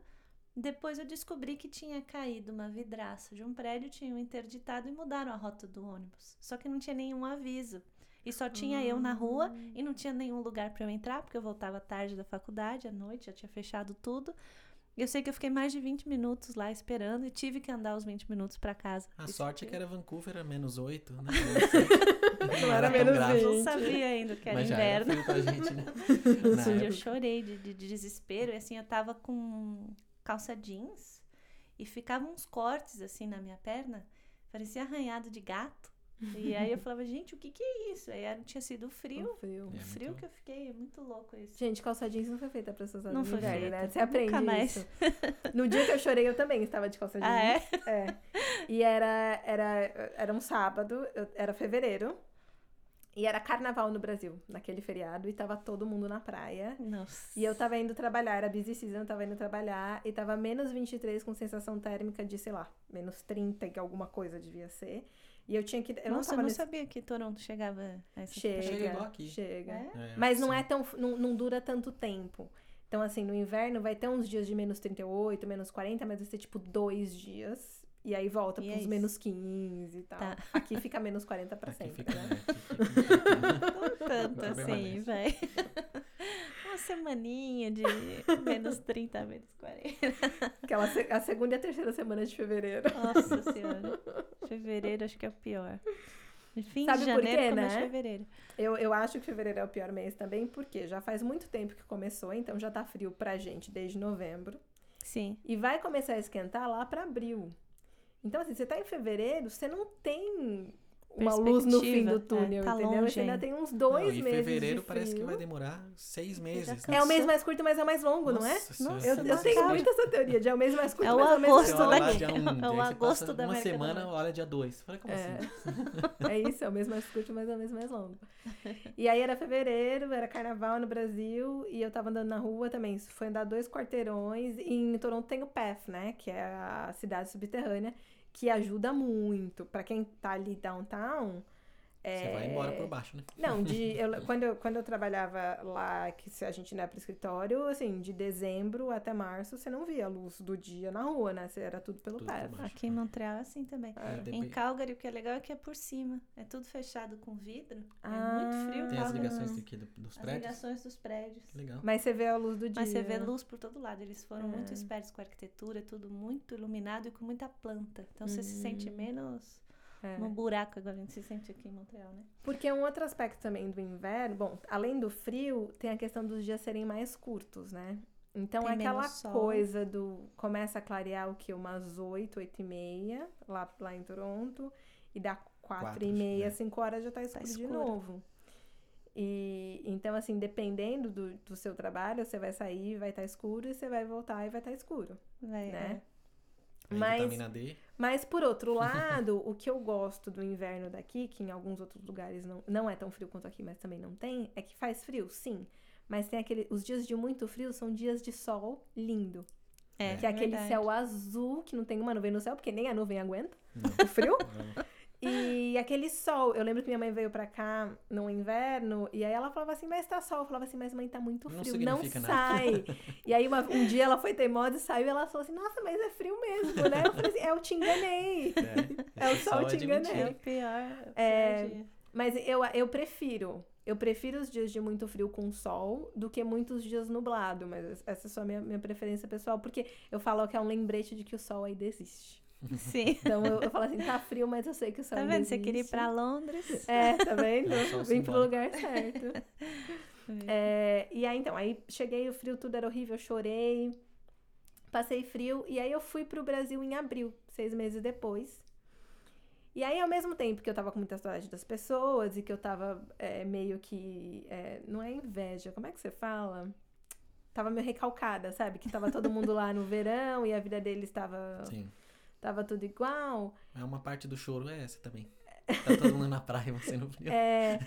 Depois 0.56 0.98
eu 0.98 1.04
descobri 1.04 1.56
que 1.56 1.68
tinha 1.68 2.02
caído 2.02 2.50
uma 2.50 2.68
vidraça 2.68 3.32
de 3.32 3.44
um 3.44 3.54
prédio, 3.54 3.88
tinham 3.88 4.18
interditado 4.18 4.88
e 4.88 4.92
mudaram 4.92 5.32
a 5.32 5.36
rota 5.36 5.68
do 5.68 5.86
ônibus. 5.86 6.36
Só 6.40 6.56
que 6.56 6.68
não 6.68 6.80
tinha 6.80 6.96
nenhum 6.96 7.24
aviso. 7.24 7.80
E 8.28 8.32
só 8.32 8.48
tinha 8.48 8.84
eu 8.84 9.00
na 9.00 9.12
rua 9.12 9.54
e 9.74 9.82
não 9.82 9.94
tinha 9.94 10.12
nenhum 10.12 10.40
lugar 10.40 10.70
para 10.72 10.84
eu 10.84 10.90
entrar, 10.90 11.22
porque 11.22 11.36
eu 11.36 11.42
voltava 11.42 11.80
tarde 11.80 12.14
da 12.16 12.24
faculdade, 12.24 12.86
à 12.88 12.92
noite, 12.92 13.26
já 13.26 13.32
tinha 13.32 13.48
fechado 13.48 13.94
tudo. 13.94 14.34
Eu 14.96 15.06
sei 15.06 15.22
que 15.22 15.30
eu 15.30 15.34
fiquei 15.34 15.48
mais 15.48 15.70
de 15.72 15.78
20 15.80 16.08
minutos 16.08 16.56
lá 16.56 16.72
esperando 16.72 17.24
e 17.24 17.30
tive 17.30 17.60
que 17.60 17.70
andar 17.70 17.96
os 17.96 18.04
20 18.04 18.28
minutos 18.28 18.56
para 18.58 18.74
casa. 18.74 19.08
A 19.16 19.28
sorte 19.28 19.64
é 19.64 19.68
que 19.68 19.76
era 19.76 19.86
Vancouver, 19.86 20.34
era 20.36 20.42
menos 20.44 20.76
8, 20.76 21.12
né? 21.12 21.22
Não 22.60 22.72
era 22.72 22.90
tão 22.90 22.98
menos 22.98 23.14
grave. 23.14 23.40
Eu 23.40 23.50
20. 23.52 23.56
não 23.58 23.64
sabia 23.64 24.06
ainda 24.06 24.36
que 24.36 24.48
era 24.48 24.58
Mas 24.58 24.68
já 24.68 24.78
era 24.78 25.04
inverno. 25.04 25.22
frio 25.22 25.42
pra 25.44 25.52
gente, 25.52 25.74
né? 25.74 25.84
Eu 26.86 26.92
chorei 26.92 27.42
de, 27.42 27.58
de- 27.58 27.74
de 27.74 27.86
desespero. 27.88 28.50
E 28.52 28.56
assim, 28.56 28.76
eu 28.76 28.84
tava 28.84 29.14
com 29.14 29.86
calça 30.24 30.56
jeans 30.56 31.22
e 31.78 31.86
ficavam 31.86 32.32
uns 32.32 32.44
cortes 32.44 33.00
assim 33.00 33.26
na 33.28 33.40
minha 33.40 33.56
perna. 33.58 34.04
Parecia 34.50 34.82
arranhado 34.82 35.30
de 35.30 35.40
gato. 35.40 35.92
E 36.36 36.54
aí 36.56 36.72
eu 36.72 36.78
falava, 36.78 37.04
gente, 37.04 37.34
o 37.34 37.38
que 37.38 37.50
que 37.50 37.62
é 37.62 37.92
isso? 37.92 38.10
Aí 38.10 38.22
era- 38.22 38.40
tinha 38.40 38.60
sido 38.60 38.88
frio. 38.90 39.32
O 39.32 39.36
frio. 39.36 39.68
O 39.72 39.76
É, 39.76 39.78
frio 39.80 40.06
muito- 40.08 40.18
que 40.20 40.24
eu 40.26 40.30
fiquei, 40.30 40.68
é 40.68 40.72
muito 40.72 41.00
louco 41.00 41.36
isso. 41.36 41.56
Gente, 41.58 41.80
calça 41.82 42.08
jeans 42.10 42.28
não 42.28 42.38
foi 42.38 42.48
feita 42.48 42.72
pra 42.72 42.84
usada 42.84 43.12
Não 43.12 43.24
foi 43.24 43.38
feita. 43.38 43.70
né? 43.70 43.88
Você 43.88 43.98
aprende 44.00 44.32
Nunca 44.32 44.40
mais. 44.44 44.76
isso. 44.76 44.86
No 45.54 45.68
dia 45.68 45.84
que 45.86 45.92
eu 45.92 45.98
chorei, 45.98 46.28
eu 46.28 46.34
também 46.34 46.62
estava 46.62 46.88
de 46.88 46.98
calça 46.98 47.20
jeans. 47.20 47.30
Ah, 47.30 47.44
é? 47.44 47.62
É. 47.86 48.16
E 48.68 48.82
era, 48.82 49.40
era, 49.44 50.12
era 50.16 50.32
um 50.32 50.40
sábado, 50.40 51.06
era 51.34 51.52
fevereiro. 51.54 52.16
E 53.16 53.26
era 53.26 53.40
carnaval 53.40 53.90
no 53.90 53.98
Brasil, 53.98 54.40
naquele 54.48 54.80
feriado, 54.80 55.28
e 55.28 55.32
tava 55.32 55.56
todo 55.56 55.84
mundo 55.84 56.08
na 56.08 56.20
praia. 56.20 56.76
Nossa. 56.78 57.36
E 57.36 57.42
eu 57.44 57.52
tava 57.52 57.76
indo 57.76 57.92
trabalhar, 57.92 58.36
era 58.36 58.48
busy 58.48 58.76
season, 58.76 58.98
eu 58.98 59.06
tava 59.06 59.24
indo 59.24 59.34
trabalhar, 59.34 60.00
e 60.04 60.12
tava 60.12 60.36
menos 60.36 60.70
23 60.70 61.24
com 61.24 61.34
sensação 61.34 61.80
térmica 61.80 62.24
de, 62.24 62.38
sei 62.38 62.52
lá, 62.52 62.70
menos 62.88 63.20
30, 63.22 63.68
que 63.70 63.78
alguma 63.78 64.06
coisa 64.06 64.38
devia 64.38 64.68
ser. 64.68 65.04
E 65.48 65.56
eu 65.56 65.64
tinha 65.64 65.82
que. 65.82 65.92
Eu 65.92 66.10
não 66.10 66.16
Nossa, 66.18 66.30
tava 66.30 66.40
eu 66.40 66.42
não 66.42 66.48
nesse... 66.48 66.56
sabia 66.56 66.86
que 66.86 67.00
Toronto 67.00 67.40
chegava 67.40 67.80
a 68.14 68.20
essa 68.20 68.38
Chega, 68.38 68.62
Chega 68.62 68.84
igual 68.86 69.04
aqui. 69.06 69.28
chega. 69.28 69.72
É? 69.72 69.90
É, 69.94 70.14
Mas 70.16 70.38
não 70.38 70.48
sim. 70.50 70.56
é 70.56 70.62
tão. 70.62 70.86
Não, 70.98 71.16
não 71.16 71.34
dura 71.34 71.60
tanto 71.60 71.90
tempo. 71.90 72.50
Então, 72.86 73.00
assim, 73.02 73.24
no 73.24 73.34
inverno 73.34 73.80
vai 73.80 73.96
ter 73.96 74.08
uns 74.08 74.28
dias 74.28 74.46
de 74.46 74.54
menos 74.54 74.78
38, 74.78 75.46
menos 75.46 75.70
40, 75.70 76.04
mas 76.06 76.18
vai 76.18 76.26
ser 76.26 76.38
tipo 76.38 76.58
dois 76.58 77.14
dias. 77.16 77.82
E 78.04 78.14
aí 78.14 78.28
volta 78.28 78.60
E 78.62 78.66
é 78.68 78.70
pros 78.70 78.80
isso. 78.82 78.88
menos 78.88 79.18
15 79.18 79.98
e 79.98 80.02
tal. 80.04 80.18
Tá. 80.18 80.36
Aqui 80.52 80.80
fica 80.80 80.98
menos 81.00 81.24
40 81.24 81.56
pra 81.56 81.70
Aqui 81.72 81.78
sempre, 81.84 81.96
fica, 82.04 82.14
né? 82.14 82.28
né? 82.28 82.38
Aqui 82.48 83.02
fica- 83.02 83.70
Não 83.72 83.96
tanto 84.08 84.44
assim, 84.44 85.02
permanece. 85.02 85.38
Uma 86.78 86.86
semaninha 86.86 87.70
de 87.70 87.82
menos 88.44 88.78
30, 88.86 89.24
menos 89.26 89.48
40. 89.58 90.16
Aquela 90.62 90.86
se- 90.88 91.06
a 91.10 91.20
segunda 91.20 91.54
e 91.54 91.58
a 91.58 91.60
terceira 91.60 91.92
semana 91.92 92.24
de 92.24 92.34
fevereiro. 92.36 92.88
Nossa 92.94 93.42
senhora. 93.52 94.00
Fevereiro 94.46 95.04
acho 95.04 95.18
que 95.18 95.26
é 95.26 95.28
o 95.28 95.32
pior. 95.32 95.78
Fim 96.72 96.86
Sabe 96.86 96.98
de 97.00 97.04
por 97.04 97.22
janeiro, 97.22 97.42
quê, 97.42 97.50
né? 97.52 97.68
fevereiro. 97.82 98.26
Eu, 98.56 98.76
eu 98.76 98.92
acho 98.92 99.20
que 99.20 99.24
fevereiro 99.26 99.60
é 99.60 99.64
o 99.64 99.68
pior 99.68 99.92
mês 99.92 100.14
também, 100.14 100.44
porque 100.46 100.88
já 100.88 101.00
faz 101.00 101.22
muito 101.22 101.46
tempo 101.48 101.74
que 101.74 101.84
começou, 101.84 102.32
então 102.32 102.58
já 102.58 102.68
tá 102.70 102.84
frio 102.84 103.12
pra 103.12 103.36
gente 103.38 103.70
desde 103.70 103.96
novembro. 103.98 104.58
Sim. 105.04 105.36
E 105.44 105.54
vai 105.56 105.80
começar 105.80 106.14
a 106.14 106.18
esquentar 106.18 106.68
lá 106.68 106.84
pra 106.84 107.04
abril. 107.04 107.54
Então, 108.24 108.40
assim, 108.40 108.54
você 108.54 108.66
tá 108.66 108.76
em 108.78 108.84
fevereiro, 108.84 109.48
você 109.48 109.68
não 109.68 109.86
tem 110.02 110.66
uma 111.18 111.34
luz 111.34 111.64
no 111.64 111.80
fim 111.80 112.04
do 112.04 112.16
é, 112.16 112.18
túnel, 112.20 112.64
tá 112.64 112.74
entendeu? 112.74 113.00
longe 113.00 113.20
ainda 113.20 113.38
tem 113.38 113.54
uns 113.54 113.72
Não, 113.72 113.78
dois 113.78 114.16
e 114.16 114.22
meses 114.22 114.38
fevereiro 114.38 114.80
de 114.80 114.86
parece 114.86 115.14
que 115.14 115.22
vai 115.22 115.36
demorar 115.36 115.82
seis 115.96 116.38
meses. 116.38 116.68
né? 116.86 116.96
É 116.96 117.02
o 117.02 117.06
mês 117.06 117.24
mais 117.26 117.42
curto, 117.42 117.62
mas 117.64 117.78
é 117.78 117.82
o 117.82 117.86
mais 117.86 118.02
longo, 118.02 118.32
não 118.32 118.44
é? 118.46 118.54
Nossa. 118.54 119.06
Eu, 119.06 119.14
eu 119.16 119.38
tenho 119.38 119.60
Nossa. 119.60 119.68
muito 119.68 119.90
essa 119.90 120.08
teoria 120.08 120.40
de 120.40 120.48
é 120.48 120.54
o 120.54 120.58
mês 120.58 120.74
mais 120.74 120.94
curto, 120.94 121.08
É 121.08 121.14
o 121.14 121.18
mas 121.18 121.30
é 121.30 121.34
o 121.36 121.40
mês 121.40 121.52
mais 121.54 121.72
agosto 121.72 121.82
longo. 121.82 122.60
um, 122.60 122.64
É 122.64 122.70
o 122.70 122.80
agosto 122.82 123.26
da 123.34 123.44
Uma 123.44 123.52
América 123.52 123.70
semana, 123.70 124.08
olha 124.08 124.32
dia 124.32 124.46
dois. 124.46 124.80
Falei, 124.82 125.00
como 125.00 125.12
É. 125.14 125.16
assim? 125.38 125.48
É 126.30 126.38
isso, 126.38 126.64
é 126.64 126.68
o 126.68 126.72
mês 126.72 126.86
mais 126.88 127.04
curto, 127.06 127.32
mas 127.32 127.48
é 127.48 127.54
o 127.54 127.58
mês 127.58 127.72
mais 127.72 127.90
longo. 127.90 128.18
E 128.96 129.08
aí 129.08 129.20
era 129.20 129.36
fevereiro, 129.36 130.12
era 130.12 130.26
carnaval 130.28 130.78
no 130.80 130.86
Brasil, 130.86 131.64
e 131.68 131.80
eu 131.82 131.90
tava 131.90 132.10
andando 132.10 132.28
na 132.28 132.38
rua 132.38 132.68
também. 132.68 132.94
Isso 132.94 133.10
foi 133.10 133.28
andar 133.28 133.44
dois 133.44 133.68
quarteirões. 133.68 134.58
E 134.58 134.74
em 134.74 134.98
Toronto 134.98 135.26
tem 135.26 135.42
o 135.42 135.46
PATH, 135.46 135.88
né? 135.88 136.14
Que 136.18 136.30
é 136.30 136.42
a 136.44 136.92
cidade 136.94 137.30
subterrânea, 137.30 137.94
que 138.38 138.48
ajuda 138.48 138.92
muito. 138.92 139.64
Pra 139.66 139.82
quem 139.82 140.04
tá 140.04 140.30
ali 140.30 140.54
downtown. 140.54 141.42
Você 142.02 142.08
é, 142.08 142.32
vai 142.32 142.50
embora 142.50 142.72
por 142.72 142.86
baixo, 142.86 143.16
né? 143.16 143.22
Não, 143.36 143.62
de, 143.62 143.74
eu- 143.98 144.22
quando, 144.24 144.42
eu, 144.44 144.56
quando 144.56 144.76
eu 144.76 144.82
trabalhava 144.82 145.60
lá, 145.62 146.10
que 146.12 146.30
se 146.30 146.44
a 146.44 146.50
gente 146.50 146.74
não 146.74 146.82
ia 146.84 146.88
pro 146.88 146.96
escritório, 146.98 147.66
assim, 147.66 148.00
de 148.00 148.12
dezembro 148.12 148.90
até 148.90 149.12
março, 149.12 149.58
você 149.58 149.68
não 149.68 149.84
via 149.84 150.06
a 150.06 150.08
luz 150.08 150.40
do 150.40 150.56
dia 150.56 150.90
na 150.92 151.02
rua, 151.02 151.32
né? 151.32 151.48
Você 151.48 151.60
era 151.60 151.80
tudo 151.80 151.98
pelo 151.98 152.22
baixo. 152.24 152.54
Aqui 152.62 152.86
em 152.86 152.90
Montreal 152.90 153.36
é 153.36 153.40
assim 153.40 153.64
também. 153.64 153.94
É, 153.96 154.30
Em 154.30 154.48
Calgary, 154.48 154.92
o 154.92 154.96
que 154.96 155.06
é 155.06 155.10
legal 155.10 155.34
é 155.34 155.40
que 155.40 155.52
é 155.52 155.56
por 155.56 155.74
cima. 155.74 156.20
É 156.36 156.44
tudo 156.44 156.64
fechado 156.66 157.16
com 157.18 157.34
vidro. 157.34 157.82
Ah, 158.02 158.14
é 158.14 158.44
muito 158.44 158.72
frio, 158.72 158.88
Tem 158.88 158.98
as 158.98 159.10
ligações 159.10 159.58
aqui 159.58 159.76
do- 159.76 159.86
dos 159.96 160.12
As 160.16 160.18
prédios. 160.22 160.42
ligações 160.44 160.82
dos 160.82 160.96
prédios. 160.96 161.44
Que 161.46 161.58
legal. 161.58 161.80
Mas 161.82 162.02
você 162.02 162.12
vê 162.12 162.26
a 162.28 162.36
luz 162.36 162.58
do 162.58 162.68
dia. 162.70 162.80
Mas 162.80 162.90
você 162.90 163.02
vê 163.02 163.18
luz 163.18 163.42
por 163.42 163.58
todo 163.58 163.78
lado. 163.80 164.00
Eles 164.02 164.22
foram 164.24 164.46
É. 164.46 164.48
muito 164.56 164.72
espertos 164.72 165.10
com 165.10 165.20
a 165.20 165.24
arquitetura, 165.24 165.80
é 165.80 165.82
tudo 165.82 166.08
muito 166.08 166.54
iluminado 166.54 167.08
e 167.08 167.10
com 167.10 167.24
muita 167.24 167.48
planta. 167.48 168.06
Então 168.14 168.26
você 168.28 168.42
se 168.42 168.60
sente 168.62 168.88
menos 168.88 169.60
É. 170.02 170.16
buraco, 170.18 170.78
igual 170.78 170.94
a 170.94 170.96
gente 170.98 171.12
se 171.12 171.22
sente 171.22 171.50
aqui 171.50 171.68
em 171.68 171.72
Montreal, 171.72 172.12
né? 172.12 172.22
Porque 172.42 172.70
um 172.72 172.82
outro 172.82 173.04
aspecto 173.04 173.40
também 173.40 173.70
do 173.70 173.80
inverno, 173.80 174.36
bom, 174.36 174.58
além 174.68 174.98
do 175.00 175.10
frio, 175.10 175.72
tem 175.78 175.90
a 175.90 175.96
questão 175.96 176.24
dos 176.24 176.44
dias 176.44 176.60
serem 176.60 176.84
mais 176.84 177.16
curtos, 177.16 177.72
né? 177.72 177.98
Então 178.34 178.62
Tem 178.62 178.72
aquela 178.74 179.00
menos 179.02 179.12
sol. 179.16 179.32
coisa 179.32 179.84
do. 179.84 180.30
Começa 180.36 180.78
a 180.78 180.82
clarear 180.82 181.28
o 181.30 181.34
que? 181.34 181.52
Umas 181.52 181.98
8, 181.98 182.38
8 182.38 182.60
e 182.60 182.64
meia, 182.64 183.28
lá, 183.48 183.68
lá 183.80 183.94
em 183.94 184.02
Toronto, 184.02 184.72
e 185.14 185.18
dá 185.18 185.34
4 185.62 185.84
Quatro, 185.86 186.04
e 186.04 186.12
meia, 186.12 186.44
né? 186.46 186.50
5 186.50 186.80
horas 186.80 187.02
já 187.04 187.10
tá 187.10 187.22
escuro, 187.22 187.44
de 187.44 187.50
escuro. 187.50 187.72
novo. 187.72 188.22
E 189.16 189.82
então, 189.84 190.14
assim, 190.14 190.38
dependendo 190.38 191.10
do, 191.10 191.36
do 191.38 191.56
seu 191.56 191.74
trabalho, 191.74 192.24
você 192.24 192.38
vai 192.38 192.52
sair, 192.52 192.96
vai 192.98 193.10
estar 193.10 193.24
escuro, 193.24 193.68
e 193.68 193.74
você 193.74 193.88
vai 193.88 194.04
voltar 194.04 194.46
e 194.46 194.50
vai 194.50 194.60
estar 194.60 194.70
escuro. 194.72 195.18
Vai, 195.42 195.72
Né? 195.72 195.90
Aí, 195.94 196.02
Mas- 196.90 197.18
vitamina 197.22 197.48
D. 197.48 197.76
Mas, 197.96 198.24
por 198.24 198.42
outro 198.44 198.72
lado, 198.74 199.42
o 199.44 199.54
que 199.54 199.68
eu 199.68 199.78
gosto 199.80 200.30
do 200.30 200.42
inverno 200.42 200.88
daqui, 200.88 201.26
que 201.26 201.42
em 201.42 201.50
alguns 201.50 201.80
outros 201.80 202.02
lugares 202.04 202.44
não, 202.44 202.62
não 202.66 202.88
é 202.88 202.94
tão 202.94 203.10
frio 203.10 203.26
quanto 203.28 203.46
aqui, 203.46 203.60
mas 203.62 203.76
também 203.78 203.98
não 203.98 204.14
tem, 204.14 204.50
é 204.54 204.62
que 204.62 204.76
faz 204.76 205.04
frio, 205.04 205.28
sim. 205.28 205.66
Mas 206.08 206.28
tem 206.28 206.38
aquele. 206.38 206.66
Os 206.70 206.84
dias 206.84 207.06
de 207.06 207.14
muito 207.16 207.46
frio 207.48 207.72
são 207.72 207.92
dias 207.92 208.22
de 208.22 208.32
sol 208.32 208.86
lindo. 208.96 209.44
É, 209.98 210.14
que 210.14 210.24
é 210.24 210.28
aquele 210.28 210.52
verdade. 210.52 210.68
céu 210.68 210.88
azul, 210.88 211.62
que 211.64 211.74
não 211.74 211.84
tem 211.84 212.00
uma 212.00 212.14
nuvem 212.14 212.30
no 212.30 212.40
céu, 212.40 212.54
porque 212.54 212.70
nem 212.70 212.86
a 212.88 212.94
nuvem 212.94 213.18
aguenta 213.18 213.56
Não. 213.74 213.90
o 214.04 214.08
frio. 214.08 214.38
Não. 214.76 214.84
E 215.20 215.76
aquele 215.76 216.08
sol. 216.08 216.54
Eu 216.54 216.62
lembro 216.62 216.82
que 216.82 216.88
minha 216.88 216.98
mãe 216.98 217.10
veio 217.12 217.28
pra 217.30 217.46
cá 217.46 217.90
no 218.08 218.30
inverno, 218.30 219.08
e 219.12 219.24
aí 219.24 219.32
ela 219.32 219.50
falava 219.50 219.72
assim, 219.72 219.86
mas 219.86 220.06
tá 220.06 220.20
sol. 220.20 220.38
Eu 220.38 220.44
falava 220.46 220.64
assim, 220.64 220.76
mas 220.76 220.92
mãe, 220.94 221.08
tá 221.08 221.18
muito 221.18 221.48
Não 221.50 221.64
frio, 221.64 221.78
não, 221.80 221.96
nada. 221.98 222.20
sai. 222.20 222.84
e 223.26 223.34
aí 223.34 223.48
uma- 223.48 223.62
um 223.68 223.84
dia 223.86 224.04
ela 224.04 224.16
foi 224.18 224.32
teimosa 224.34 224.76
e 224.76 224.80
saiu, 224.80 225.06
e 225.06 225.08
ela 225.08 225.26
falou 225.26 225.42
assim, 225.42 225.52
nossa, 225.54 225.80
mas 225.82 226.00
é 226.00 226.10
frio 226.10 226.40
mesmo, 226.40 226.74
né? 226.88 227.02
Eu 227.06 227.12
falei 227.12 227.30
assim, 227.30 227.40
é, 227.40 227.50
eu 227.50 227.60
te 227.60 227.74
enganei. 227.74 228.54
É, 229.16 229.26
É 229.26 229.32
o 229.32 229.36
sol 229.36 229.64
te 229.66 229.76
de 229.76 229.84
enganei. 229.86 230.12
É 230.12 230.14
mentira. 230.14 230.30
o 230.30 230.34
pior. 230.34 231.12
É... 231.16 231.64
o 231.66 231.70
pior 231.70 231.80
É. 231.82 231.84
Mas 232.12 232.36
eu, 232.48 232.64
eu 232.74 232.88
prefiro. 232.88 233.64
Eu 233.84 233.96
prefiro 233.96 234.38
os 234.40 234.50
dias 234.50 234.70
de 234.70 234.80
muito 234.80 235.08
frio 235.08 235.28
com 235.28 235.50
sol 235.50 236.12
do 236.14 236.28
que 236.28 236.42
muitos 236.44 236.82
dias 236.84 237.08
nublado. 237.08 237.66
Mas 237.66 238.02
essa 238.06 238.26
é 238.26 238.30
só 238.30 238.42
a 238.42 238.44
minha, 238.44 238.60
minha 238.60 238.78
preferência 238.78 239.26
pessoal, 239.26 239.58
porque 239.58 239.86
eu 240.10 240.20
falo 240.20 240.46
que 240.46 240.56
é 240.56 240.60
um 240.60 240.66
lembrete 240.66 241.14
de 241.16 241.24
que 241.24 241.34
o 241.34 241.38
sol 241.38 241.64
ainda 241.64 241.84
existe. 241.84 242.42
Sim. 242.78 243.16
Então 243.22 243.44
eu, 243.46 243.62
eu 243.62 243.70
falo 243.70 243.84
assim, 243.84 244.00
tá 244.00 244.18
frio, 244.18 244.46
mas 244.46 244.66
eu 244.66 244.74
sei 244.74 244.92
que 244.92 245.00
o 245.00 245.04
sol 245.04 245.18
Tá 245.18 245.24
vendo? 245.24 245.42
existe. 245.42 245.48
Você 245.50 245.58
queria 245.58 245.80
ir 245.80 245.84
pra 245.84 246.10
Londres? 246.10 246.66
É, 246.88 247.12
tá 247.14 247.34
vendo? 247.34 247.72
É 247.74 248.02
Vim 248.04 248.22
pro 248.22 248.38
lugar 248.38 248.70
certo. 248.74 249.26
É, 250.46 251.08
e 251.10 251.24
aí, 251.26 251.38
então, 251.38 251.56
aí 251.56 251.78
cheguei, 251.88 252.28
o 252.28 252.32
frio 252.34 252.56
tudo 252.56 252.74
era 252.76 252.86
horrível, 252.86 253.14
eu 253.14 253.18
chorei, 253.18 253.98
passei 254.90 255.22
frio, 255.24 255.64
e 255.68 255.80
aí 255.80 255.90
eu 255.90 256.00
fui 256.00 256.24
pro 256.24 256.42
Brasil 256.42 256.82
em 256.84 256.94
abril, 256.94 257.32
seis 257.48 257.74
meses 257.74 258.02
depois. 258.02 258.62
E 259.74 259.84
aí, 259.84 260.00
ao 260.00 260.08
mesmo 260.08 260.34
tempo 260.34 260.60
que 260.60 260.68
eu 260.68 260.74
tava 260.74 260.90
com 260.90 260.98
muita 260.98 261.16
saudade 261.16 261.48
das 261.48 261.62
pessoas 261.62 262.36
e 262.36 262.42
que 262.42 262.52
eu 262.52 262.58
tava 262.58 263.02
é, 263.18 263.44
meio 263.44 263.78
que. 263.78 264.44
é, 264.50 264.80
não 264.88 265.02
é 265.02 265.12
inveja, 265.12 265.70
como 265.72 265.86
é 265.86 265.92
que 265.92 266.00
você 266.00 266.10
fala? 266.10 266.68
Tava 267.54 267.70
meio 267.70 267.86
recalcada, 267.86 268.52
sabe? 268.52 268.78
Que 268.78 268.88
tava 268.90 269.10
todo 269.10 269.30
mundo 269.30 269.52
lá 269.52 269.72
no 269.72 269.84
verão 269.84 270.46
e 270.46 270.52
a 270.54 270.60
vida 270.60 270.80
deles 270.80 271.10
tava, 271.10 271.64
Sim. 271.64 271.90
Tava 272.40 272.64
tudo 272.64 272.84
igual. 272.84 273.54
É 273.74 273.82
uma 273.82 274.00
parte 274.00 274.26
do 274.26 274.36
choro 274.36 274.68
é 274.68 274.82
essa 274.82 274.98
também. 275.00 275.30
Tá 275.66 275.96
todo 275.96 276.14
mundo 276.14 276.28
na 276.28 276.40
praia, 276.40 276.72
você 276.72 276.96
no 276.96 277.08
frio. 277.10 277.30
É, 277.32 277.78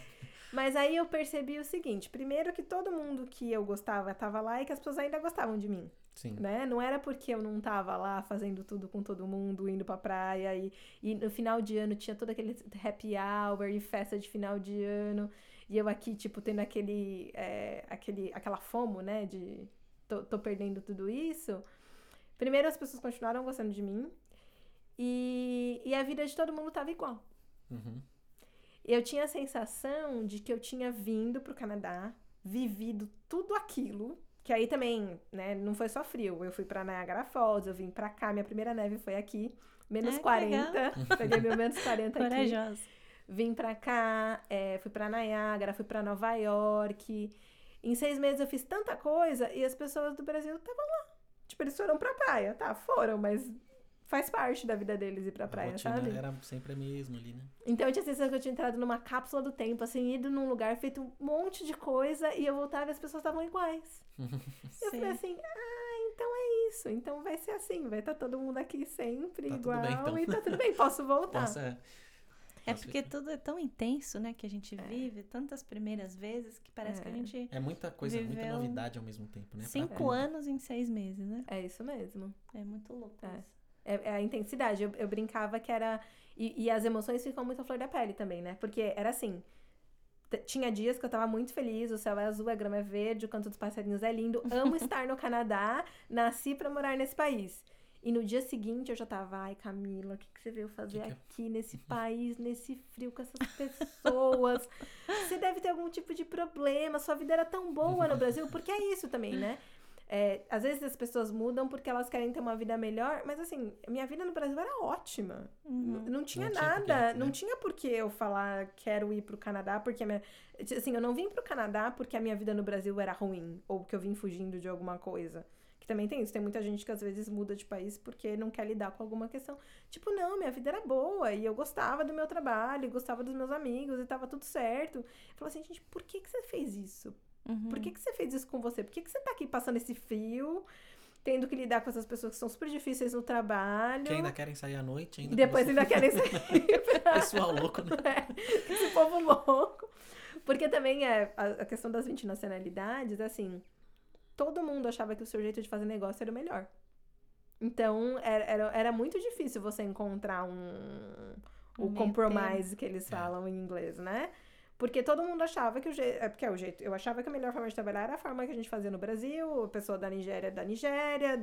mas 0.54 0.76
aí 0.76 0.96
eu 0.96 1.06
percebi 1.06 1.58
o 1.60 1.64
seguinte: 1.64 2.10
primeiro, 2.10 2.54
que 2.54 2.62
todo 2.62 2.92
mundo 2.92 3.26
que 3.26 3.52
eu 3.52 3.64
gostava 3.66 4.14
tava 4.14 4.40
lá 4.42 4.62
e 4.62 4.66
que 4.66 4.74
as 4.74 4.80
pessoas 4.80 4.98
ainda 4.98 5.20
gostavam 5.20 5.58
de 5.58 5.68
mim. 5.68 5.90
Sim. 6.14 6.36
né? 6.40 6.66
Não 6.66 6.82
era 6.82 7.00
porque 7.00 7.34
eu 7.34 7.42
não 7.42 7.60
tava 7.62 7.96
lá 7.96 8.22
fazendo 8.22 8.66
tudo 8.66 8.88
com 8.88 9.02
todo 9.02 9.26
mundo, 9.26 9.70
indo 9.70 9.86
pra 9.86 9.96
praia 9.96 10.54
e, 10.54 10.72
e 11.02 11.16
no 11.16 11.32
final 11.32 11.62
de 11.62 11.78
ano 11.78 11.96
tinha 11.96 12.14
todo 12.14 12.30
aquele 12.30 12.56
happy 12.84 13.14
hour 13.16 13.70
e 13.70 13.80
festa 13.80 14.20
de 14.20 14.30
final 14.30 14.60
de 14.60 14.84
ano 14.84 15.32
e 15.72 15.78
eu 15.78 15.88
aqui, 15.88 16.14
tipo, 16.14 16.42
tendo 16.42 16.60
aquele, 16.60 17.32
é, 17.34 17.86
aquele 17.90 18.30
aquela 18.34 18.58
fomo, 18.58 19.02
né? 19.02 19.26
De 19.26 19.66
tô, 20.06 20.22
tô 20.22 20.38
perdendo 20.38 20.82
tudo 20.82 21.10
isso. 21.10 21.64
Primeiro, 22.38 22.68
as 22.68 22.76
pessoas 22.76 23.02
continuaram 23.02 23.46
gostando 23.46 23.72
de 23.72 23.82
mim. 23.82 24.12
E, 24.98 25.82
e 25.86 25.94
a 25.96 26.04
vida 26.04 26.26
de 26.26 26.36
todo 26.36 26.54
mundo 26.54 26.72
tava 26.72 26.92
igual. 26.92 27.24
Uhum. 27.70 28.02
Eu 28.84 29.04
tinha 29.04 29.24
a 29.24 29.28
sensação 29.28 30.26
de 30.26 30.40
que 30.40 30.52
eu 30.52 30.60
tinha 30.60 30.92
vindo 30.92 31.40
pro 31.40 31.54
Canadá, 31.54 32.12
vivido 32.44 33.10
tudo 33.30 33.54
aquilo. 33.56 34.18
Que 34.44 34.52
aí 34.52 34.66
também, 34.68 35.20
né, 35.32 35.54
não 35.54 35.76
foi 35.76 35.88
só 35.88 36.04
frio. 36.04 36.44
Eu 36.44 36.52
fui 36.52 36.66
pra 36.66 36.84
Niagara 36.84 37.24
Falls, 37.24 37.68
eu 37.68 37.74
vim 37.76 37.92
pra 37.92 38.10
cá, 38.10 38.34
minha 38.34 38.44
primeira 38.44 38.74
neve 38.74 38.98
foi 38.98 39.16
aqui. 39.16 39.54
Menos 39.90 40.16
Ah, 40.16 40.18
que 40.18 40.24
40. 40.24 40.92
Peguei 41.18 41.42
meu 41.42 41.56
menos 41.56 41.78
40 41.82 42.20
aqui. 42.20 42.30
Corajosa. 42.30 42.82
Vim 43.28 43.54
pra 43.54 43.76
cá, 43.76 44.44
é, 44.50 44.80
fui 44.80 44.90
pra 44.92 45.10
Niagara, 45.10 45.74
fui 45.74 45.86
pra 45.86 46.02
Nova 46.02 46.34
York. 46.36 47.32
Em 47.84 47.96
seis 47.96 48.18
meses 48.20 48.40
eu 48.40 48.48
fiz 48.48 48.64
tanta 48.64 48.96
coisa 48.96 49.52
e 49.54 49.64
as 49.64 49.76
pessoas 49.76 50.16
do 50.16 50.24
Brasil 50.24 50.56
estavam 50.56 50.86
lá. 50.86 51.06
Tipo, 51.48 51.64
eles 51.64 51.78
foram 51.78 51.98
pra 51.98 52.14
praia. 52.14 52.54
Tá, 52.56 52.74
foram, 52.74 53.18
mas 53.18 53.50
faz 54.12 54.30
parte 54.30 54.68
da 54.68 54.76
vida 54.76 54.98
deles 54.98 55.26
ir 55.26 55.32
pra 55.32 55.46
A 55.46 55.48
praia, 55.48 55.72
rotina 55.72 55.96
sabe? 55.96 56.10
era 56.16 56.36
sempre 56.42 56.74
a 56.74 56.76
mesma 56.76 57.18
ali, 57.18 57.34
né? 57.34 57.44
Então 57.66 57.88
eu 57.88 57.94
tinha 57.94 58.04
a 58.04 58.06
sensação 58.06 58.28
que 58.30 58.36
eu 58.36 58.40
tinha 58.40 58.52
entrado 58.52 58.78
numa 58.78 59.00
cápsula 59.00 59.42
do 59.42 59.52
tempo, 59.52 59.84
assim, 59.84 60.14
ido 60.14 60.30
num 60.30 60.50
lugar, 60.50 60.76
feito 60.78 61.02
um 61.02 61.12
monte 61.26 61.66
de 61.66 61.74
coisa 61.74 62.34
e 62.36 62.46
eu 62.46 62.54
voltava 62.56 62.88
e 62.88 62.92
as 62.92 63.00
pessoas 63.00 63.22
estavam 63.22 63.42
iguais. 63.44 64.04
Eu 64.84 64.92
falei 64.92 65.00
Sim. 65.00 65.06
assim, 65.12 65.38
ah, 65.44 66.12
então 66.14 66.28
é 66.28 66.70
isso. 66.70 66.90
Então 66.90 67.24
vai 67.24 67.38
ser 67.38 67.52
assim, 67.52 67.88
vai 67.88 68.00
estar 68.00 68.14
todo 68.14 68.38
mundo 68.38 68.58
aqui 68.58 68.86
sempre 68.86 69.48
Tá 69.50 69.56
tudo 69.56 69.62
igual 69.62 69.82
bem, 69.82 69.94
então. 69.94 70.18
e 70.20 70.26
tá 70.26 70.42
tudo 70.42 70.58
bem, 70.58 70.74
posso 70.76 71.06
voltar. 71.08 71.42
Nossa, 71.42 71.78
É 72.66 72.72
Nossa, 72.72 72.84
porque 72.84 73.02
tudo 73.02 73.32
é 73.32 73.38
tão 73.38 73.58
intenso, 73.58 74.20
né? 74.20 74.34
Que 74.36 74.46
a 74.46 74.50
gente 74.50 74.76
vive 74.76 75.24
tantas 75.24 75.64
primeiras 75.64 76.16
vezes 76.16 76.60
que 76.60 76.70
parece 76.72 77.02
que 77.02 77.08
a 77.08 77.12
É. 77.12 77.14
gente. 77.16 77.48
é 77.52 77.60
muita 77.60 77.90
coisa, 77.90 78.22
muita 78.22 78.52
novidade 78.54 79.00
ao 79.00 79.04
mesmo 79.06 79.26
tempo, 79.28 79.58
né? 79.58 79.64
Cinco 79.64 80.12
anos 80.12 80.48
em 80.48 80.60
seis 80.60 80.88
meses, 80.90 81.26
né? 81.28 81.44
É 81.48 81.62
isso 81.66 81.84
mesmo. 81.84 82.32
É 82.54 82.64
muito 82.64 82.94
louco 82.94 83.26
É. 83.26 83.40
isso. 83.40 83.61
É, 83.84 84.00
é 84.04 84.12
a 84.12 84.22
intensidade. 84.22 84.84
Eu, 84.84 84.92
eu 84.98 85.08
brincava 85.08 85.60
que 85.60 85.72
era. 85.72 86.00
E, 86.38 86.64
e 86.64 86.70
as 86.70 86.86
emoções 86.86 87.24
ficam 87.24 87.44
muito 87.44 87.62
à 87.62 87.64
flor 87.64 87.78
da 87.78 87.88
pele 87.88 88.14
também, 88.14 88.42
né? 88.42 88.58
Porque 88.60 88.94
era 88.96 89.10
assim. 89.10 89.42
Tinha 90.46 90.72
dias 90.72 90.98
que 90.98 91.06
eu 91.06 91.10
tava 91.10 91.28
muito 91.28 91.52
feliz, 91.52 91.92
o 91.92 91.98
céu 91.98 92.18
é 92.18 92.26
azul, 92.26 92.48
a 92.48 92.56
grama 92.56 92.78
é 92.78 92.82
verde, 92.82 93.26
o 93.26 93.30
canto 93.30 93.50
dos 93.50 93.58
passarinhos 93.58 94.02
é 94.02 94.14
lindo. 94.14 94.42
Amo 94.50 94.76
estar 94.78 95.06
no 95.06 95.18
Canadá, 95.18 95.84
nasci 96.10 96.56
pra 96.56 96.70
morar 96.70 96.96
nesse 96.98 97.14
país. 97.14 97.62
E 98.04 98.12
no 98.12 98.24
dia 98.24 98.42
seguinte 98.42 98.90
eu 98.90 98.96
já 98.96 99.06
tava, 99.06 99.38
ai 99.38 99.56
Camila, 99.56 100.16
o 100.16 100.18
que, 100.18 100.28
que 100.34 100.42
você 100.42 100.50
veio 100.50 100.68
fazer 100.70 101.02
Que 101.02 101.06
que 101.06 101.12
é?" 101.12 101.14
aqui 101.14 101.50
nesse 101.50 101.78
país, 101.78 102.38
nesse 102.38 102.76
frio, 102.92 103.12
com 103.12 103.22
essas 103.22 103.48
pessoas? 103.56 104.68
Você 105.08 105.38
deve 105.38 105.60
ter 105.60 105.70
algum 105.70 105.88
tipo 105.88 106.14
de 106.14 106.26
problema, 106.26 106.98
sua 106.98 107.14
vida 107.14 107.34
era 107.34 107.46
tão 107.46 107.72
boa 107.72 108.08
no 108.08 108.18
Brasil, 108.18 108.48
porque 108.48 108.72
é 108.72 108.92
isso 108.92 109.08
também, 109.08 109.36
né? 109.36 109.60
É, 110.14 110.42
às 110.50 110.64
vezes 110.64 110.84
as 110.84 110.94
pessoas 110.94 111.32
mudam 111.32 111.70
porque 111.70 111.90
elas 111.90 112.10
querem 112.10 112.34
ter 112.34 112.42
uma 112.42 112.54
vida 112.54 112.78
melhor, 112.78 113.24
mas 113.26 113.40
assim, 113.40 113.72
minha 113.88 114.06
vida 114.06 114.26
no 114.26 114.34
Brasil 114.34 114.60
era 114.60 114.84
ótima. 114.84 115.50
Uhum. 115.64 116.04
Não 116.06 116.22
tinha 116.26 116.48
Não 116.48 116.52
tinha 116.52 116.70
nada, 116.70 117.14
quê, 117.14 117.18
não 117.18 117.28
né? 117.28 117.32
tinha 117.32 117.56
por 117.56 117.72
que 117.72 117.88
eu 117.88 118.10
falar 118.10 118.74
quero 118.76 119.14
ir 119.14 119.22
pro 119.22 119.38
Canadá, 119.38 119.80
porque 119.80 120.04
a 120.04 120.06
minha. 120.06 120.22
Assim, 120.60 120.94
eu 120.94 121.00
não 121.00 121.16
vim 121.16 121.30
pro 121.30 121.42
Canadá 121.42 121.90
porque 121.90 122.18
a 122.18 122.20
minha 122.20 122.36
vida 122.36 122.54
no 122.54 122.62
Brasil 122.62 123.00
era 123.00 123.14
ruim, 123.14 123.64
ou 123.70 123.86
que 123.86 123.96
eu 123.96 124.02
vim 124.02 124.14
fugindo 124.14 124.60
de 124.60 124.68
alguma 124.68 124.98
coisa. 124.98 125.46
Que 125.80 125.88
também 125.88 126.10
tem 126.10 126.22
isso, 126.22 126.34
tem 126.34 126.42
muita 126.42 126.62
gente 126.62 126.86
que 126.86 126.92
às 126.92 127.00
vezes 127.00 127.30
muda 127.30 127.56
de 127.56 127.64
país 127.64 127.98
porque 127.98 128.36
não 128.36 128.52
quer 128.52 128.68
lidar 128.68 128.92
com 128.92 129.04
alguma 129.04 129.30
questão. 129.30 129.58
Tipo, 129.90 130.12
não, 130.12 130.38
minha 130.38 130.52
vida 130.52 130.72
era 130.72 130.82
boa 130.82 131.32
e 131.32 131.46
eu 131.46 131.56
gostava 131.56 132.04
do 132.04 132.14
meu 132.14 132.28
trabalho, 132.28 132.92
gostava 132.92 133.24
dos 133.24 133.34
meus 133.34 133.50
amigos 133.50 133.98
e 133.98 134.06
tava 134.06 134.28
tudo 134.28 134.44
certo. 134.44 134.98
Eu 134.98 135.06
falava 135.38 135.58
assim, 135.58 135.64
gente, 135.64 135.82
por 135.84 136.04
que, 136.04 136.20
que 136.20 136.30
você 136.30 136.44
fez 136.44 136.76
isso? 136.76 137.16
Uhum. 137.48 137.70
Por 137.70 137.80
que, 137.80 137.92
que 137.92 138.00
você 138.00 138.14
fez 138.14 138.34
isso 138.34 138.48
com 138.48 138.60
você? 138.62 138.84
Por 138.84 138.92
que, 138.92 139.02
que 139.02 139.10
você 139.10 139.20
tá 139.20 139.32
aqui 139.32 139.48
passando 139.48 139.78
esse 139.78 139.96
frio, 139.96 140.64
tendo 141.24 141.48
que 141.48 141.56
lidar 141.56 141.82
com 141.82 141.90
essas 141.90 142.06
pessoas 142.06 142.34
que 142.34 142.40
são 142.40 142.48
super 142.50 142.70
difíceis 142.70 143.14
no 143.14 143.22
trabalho? 143.22 144.06
Que 144.06 144.14
ainda 144.14 144.32
querem 144.32 144.56
sair 144.56 144.76
à 144.76 144.84
noite, 144.84 145.22
ainda 145.22 145.36
depois 145.36 145.68
ainda 145.68 145.86
querem 145.86 146.12
sair 146.12 146.82
pra... 147.02 147.14
Pessoal 147.20 147.52
louco, 147.52 147.82
né? 147.82 147.92
É, 148.06 148.72
esse 148.74 148.94
povo 148.94 149.20
louco. 149.20 149.90
Porque 150.46 150.68
também 150.70 151.06
é 151.06 151.34
a, 151.38 151.66
questão 151.66 151.92
das 151.92 152.06
20 152.06 152.26
nacionalidades, 152.26 153.22
assim, 153.22 153.62
todo 154.36 154.64
mundo 154.64 154.88
achava 154.88 155.16
que 155.16 155.24
o 155.24 155.26
seu 155.26 155.42
jeito 155.42 155.62
de 155.62 155.70
fazer 155.70 155.86
negócio 155.86 156.24
era 156.24 156.32
o 156.32 156.34
melhor. 156.34 156.68
Então, 157.60 158.18
era, 158.20 158.44
era, 158.46 158.72
era 158.74 158.92
muito 158.92 159.20
difícil 159.20 159.62
você 159.62 159.84
encontrar 159.84 160.44
um, 160.44 161.36
Um 161.78 161.86
o 161.86 161.94
compromise 161.94 162.76
que 162.76 162.84
eles 162.84 163.06
É. 163.06 163.16
falam 163.16 163.48
em 163.48 163.56
inglês, 163.56 164.00
né? 164.00 164.32
Porque 164.82 165.04
todo 165.04 165.22
mundo 165.22 165.44
achava 165.44 165.80
que 165.80 165.90
o 165.90 165.94
jeito. 165.94 166.18
É 166.24 166.28
porque 166.28 166.44
é 166.44 166.50
o 166.50 166.58
jeito. 166.58 166.82
Eu 166.84 166.92
achava 166.92 167.22
que 167.22 167.30
a 167.30 167.32
melhor 167.32 167.54
forma 167.54 167.70
de 167.70 167.76
trabalhar 167.76 168.02
era 168.06 168.16
a 168.16 168.18
forma 168.18 168.44
que 168.48 168.52
a 168.52 168.56
gente 168.56 168.68
fazia 168.68 168.90
no 168.90 168.98
Brasil, 168.98 169.66
a 169.66 169.68
pessoa 169.68 169.96
da 169.96 170.10
Nigéria 170.10 170.50
da 170.50 170.64
Nigéria, 170.64 171.38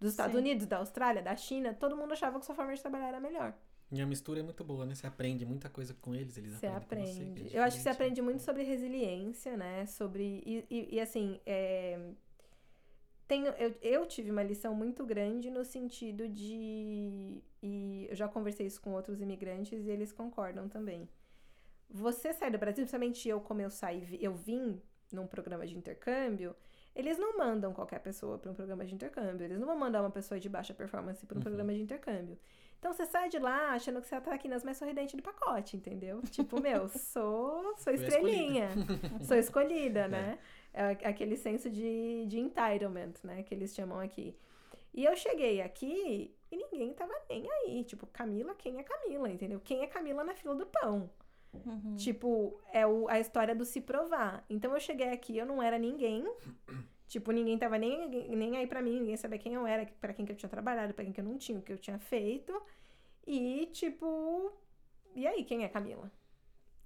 dos 0.00 0.10
Estados 0.12 0.34
Sim. 0.36 0.38
Unidos, 0.42 0.64
da 0.64 0.76
Austrália, 0.76 1.20
da 1.20 1.34
China, 1.34 1.74
todo 1.74 1.96
mundo 1.96 2.12
achava 2.12 2.38
que 2.38 2.46
sua 2.46 2.54
forma 2.54 2.72
de 2.72 2.80
trabalhar 2.80 3.08
era 3.08 3.18
melhor. 3.18 3.52
E 3.90 4.00
a 4.00 4.06
mistura 4.06 4.38
é 4.38 4.42
muito 4.44 4.62
boa, 4.62 4.86
né? 4.86 4.94
Você 4.94 5.08
aprende 5.08 5.44
muita 5.44 5.68
coisa 5.68 5.92
com 6.00 6.14
eles, 6.14 6.38
eles 6.38 6.52
Você 6.52 6.66
aprendem 6.68 7.04
com 7.06 7.06
você. 7.06 7.22
aprende. 7.24 7.40
que 7.50 7.56
é 7.56 7.58
eu 7.58 7.64
acho 7.64 7.76
que 7.78 7.82
você 7.82 7.88
aprende 7.88 8.22
muito 8.22 8.42
sobre 8.44 8.62
resiliência, 8.62 9.56
né? 9.56 9.84
Sobre. 9.86 10.40
E, 10.46 10.64
e- 10.70 10.88
e, 10.94 11.00
assim, 11.00 11.40
é, 11.44 11.98
tenho, 13.26 13.48
eu, 13.58 13.74
eu 13.82 14.06
tive 14.06 14.30
uma 14.30 14.42
lição 14.42 14.72
muito 14.74 15.04
grande 15.04 15.50
no 15.50 15.64
sentido 15.64 16.28
de. 16.28 17.42
E 17.60 18.06
eu 18.08 18.14
já 18.14 18.28
conversei 18.28 18.66
isso 18.66 18.80
com 18.80 18.92
outros 18.92 19.20
imigrantes 19.20 19.84
e 19.84 19.90
eles 19.90 20.12
concordam 20.12 20.68
também. 20.68 21.08
Você 21.90 22.32
sai 22.32 22.50
do 22.50 22.58
Brasil, 22.58 22.82
principalmente 22.84 23.28
eu, 23.28 23.40
como 23.40 23.60
eu 23.60 23.70
saí, 23.70 24.18
eu 24.20 24.34
vim 24.34 24.80
num 25.10 25.26
programa 25.26 25.66
de 25.66 25.76
intercâmbio, 25.76 26.54
eles 26.94 27.16
não 27.18 27.38
mandam 27.38 27.72
qualquer 27.72 28.00
pessoa 28.00 28.38
para 28.38 28.50
um 28.50 28.54
programa 28.54 28.84
de 28.84 28.94
intercâmbio. 28.94 29.44
Eles 29.44 29.58
não 29.58 29.66
vão 29.66 29.76
mandar 29.78 30.02
uma 30.02 30.10
pessoa 30.10 30.38
de 30.38 30.48
baixa 30.48 30.74
performance 30.74 31.24
para 31.24 31.36
um 31.36 31.38
Uhum. 31.38 31.42
programa 31.42 31.72
de 31.72 31.80
intercâmbio. 31.80 32.38
Então 32.78 32.92
você 32.92 33.06
sai 33.06 33.28
de 33.28 33.38
lá 33.38 33.70
achando 33.72 34.00
que 34.00 34.06
você 34.06 34.20
tá 34.20 34.34
aqui 34.34 34.46
nas 34.48 34.62
mais 34.62 34.76
sorridentes 34.76 35.14
do 35.14 35.22
pacote, 35.22 35.76
entendeu? 35.76 36.20
Tipo, 36.30 36.60
meu, 36.60 36.88
sou, 36.88 37.74
sou 37.78 37.92
estrelinha. 37.92 38.68
sou 39.26 39.36
escolhida, 39.36 40.06
né? 40.08 40.38
É 40.72 40.90
aquele 41.08 41.36
senso 41.36 41.70
de, 41.70 42.26
de 42.26 42.38
entitlement, 42.38 43.14
né? 43.24 43.42
Que 43.42 43.54
eles 43.54 43.74
chamam 43.74 43.98
aqui. 44.00 44.36
E 44.92 45.04
eu 45.04 45.16
cheguei 45.16 45.60
aqui 45.62 46.34
e 46.50 46.56
ninguém 46.56 46.92
tava 46.92 47.14
nem 47.28 47.48
aí. 47.50 47.84
Tipo, 47.84 48.06
Camila, 48.08 48.54
quem 48.54 48.78
é 48.78 48.82
Camila, 48.82 49.28
entendeu? 49.30 49.60
Quem 49.60 49.82
é 49.82 49.86
Camila 49.86 50.22
na 50.22 50.34
fila 50.34 50.54
do 50.54 50.66
pão? 50.66 51.10
Uhum. 51.52 51.96
Tipo, 51.96 52.60
é 52.72 52.86
o, 52.86 53.08
a 53.08 53.18
história 53.18 53.54
do 53.54 53.64
se 53.64 53.80
provar. 53.80 54.44
Então 54.48 54.72
eu 54.74 54.80
cheguei 54.80 55.08
aqui, 55.10 55.36
eu 55.36 55.46
não 55.46 55.62
era 55.62 55.78
ninguém. 55.78 56.24
Tipo, 57.08 57.32
ninguém 57.32 57.56
tava 57.56 57.78
nem, 57.78 58.06
nem 58.28 58.58
aí 58.58 58.66
pra 58.66 58.82
mim, 58.82 59.00
ninguém 59.00 59.16
sabia 59.16 59.38
quem 59.38 59.54
eu 59.54 59.66
era, 59.66 59.86
pra 59.98 60.12
quem 60.12 60.26
que 60.26 60.32
eu 60.32 60.36
tinha 60.36 60.50
trabalhado, 60.50 60.92
pra 60.92 61.02
quem 61.02 61.10
que 61.10 61.18
eu 61.18 61.24
não 61.24 61.38
tinha, 61.38 61.58
o 61.58 61.62
que 61.62 61.72
eu 61.72 61.78
tinha 61.78 61.98
feito. 61.98 62.52
E, 63.26 63.64
tipo, 63.72 64.52
e 65.14 65.26
aí, 65.26 65.42
quem 65.42 65.64
é 65.64 65.68
Camila? 65.68 66.12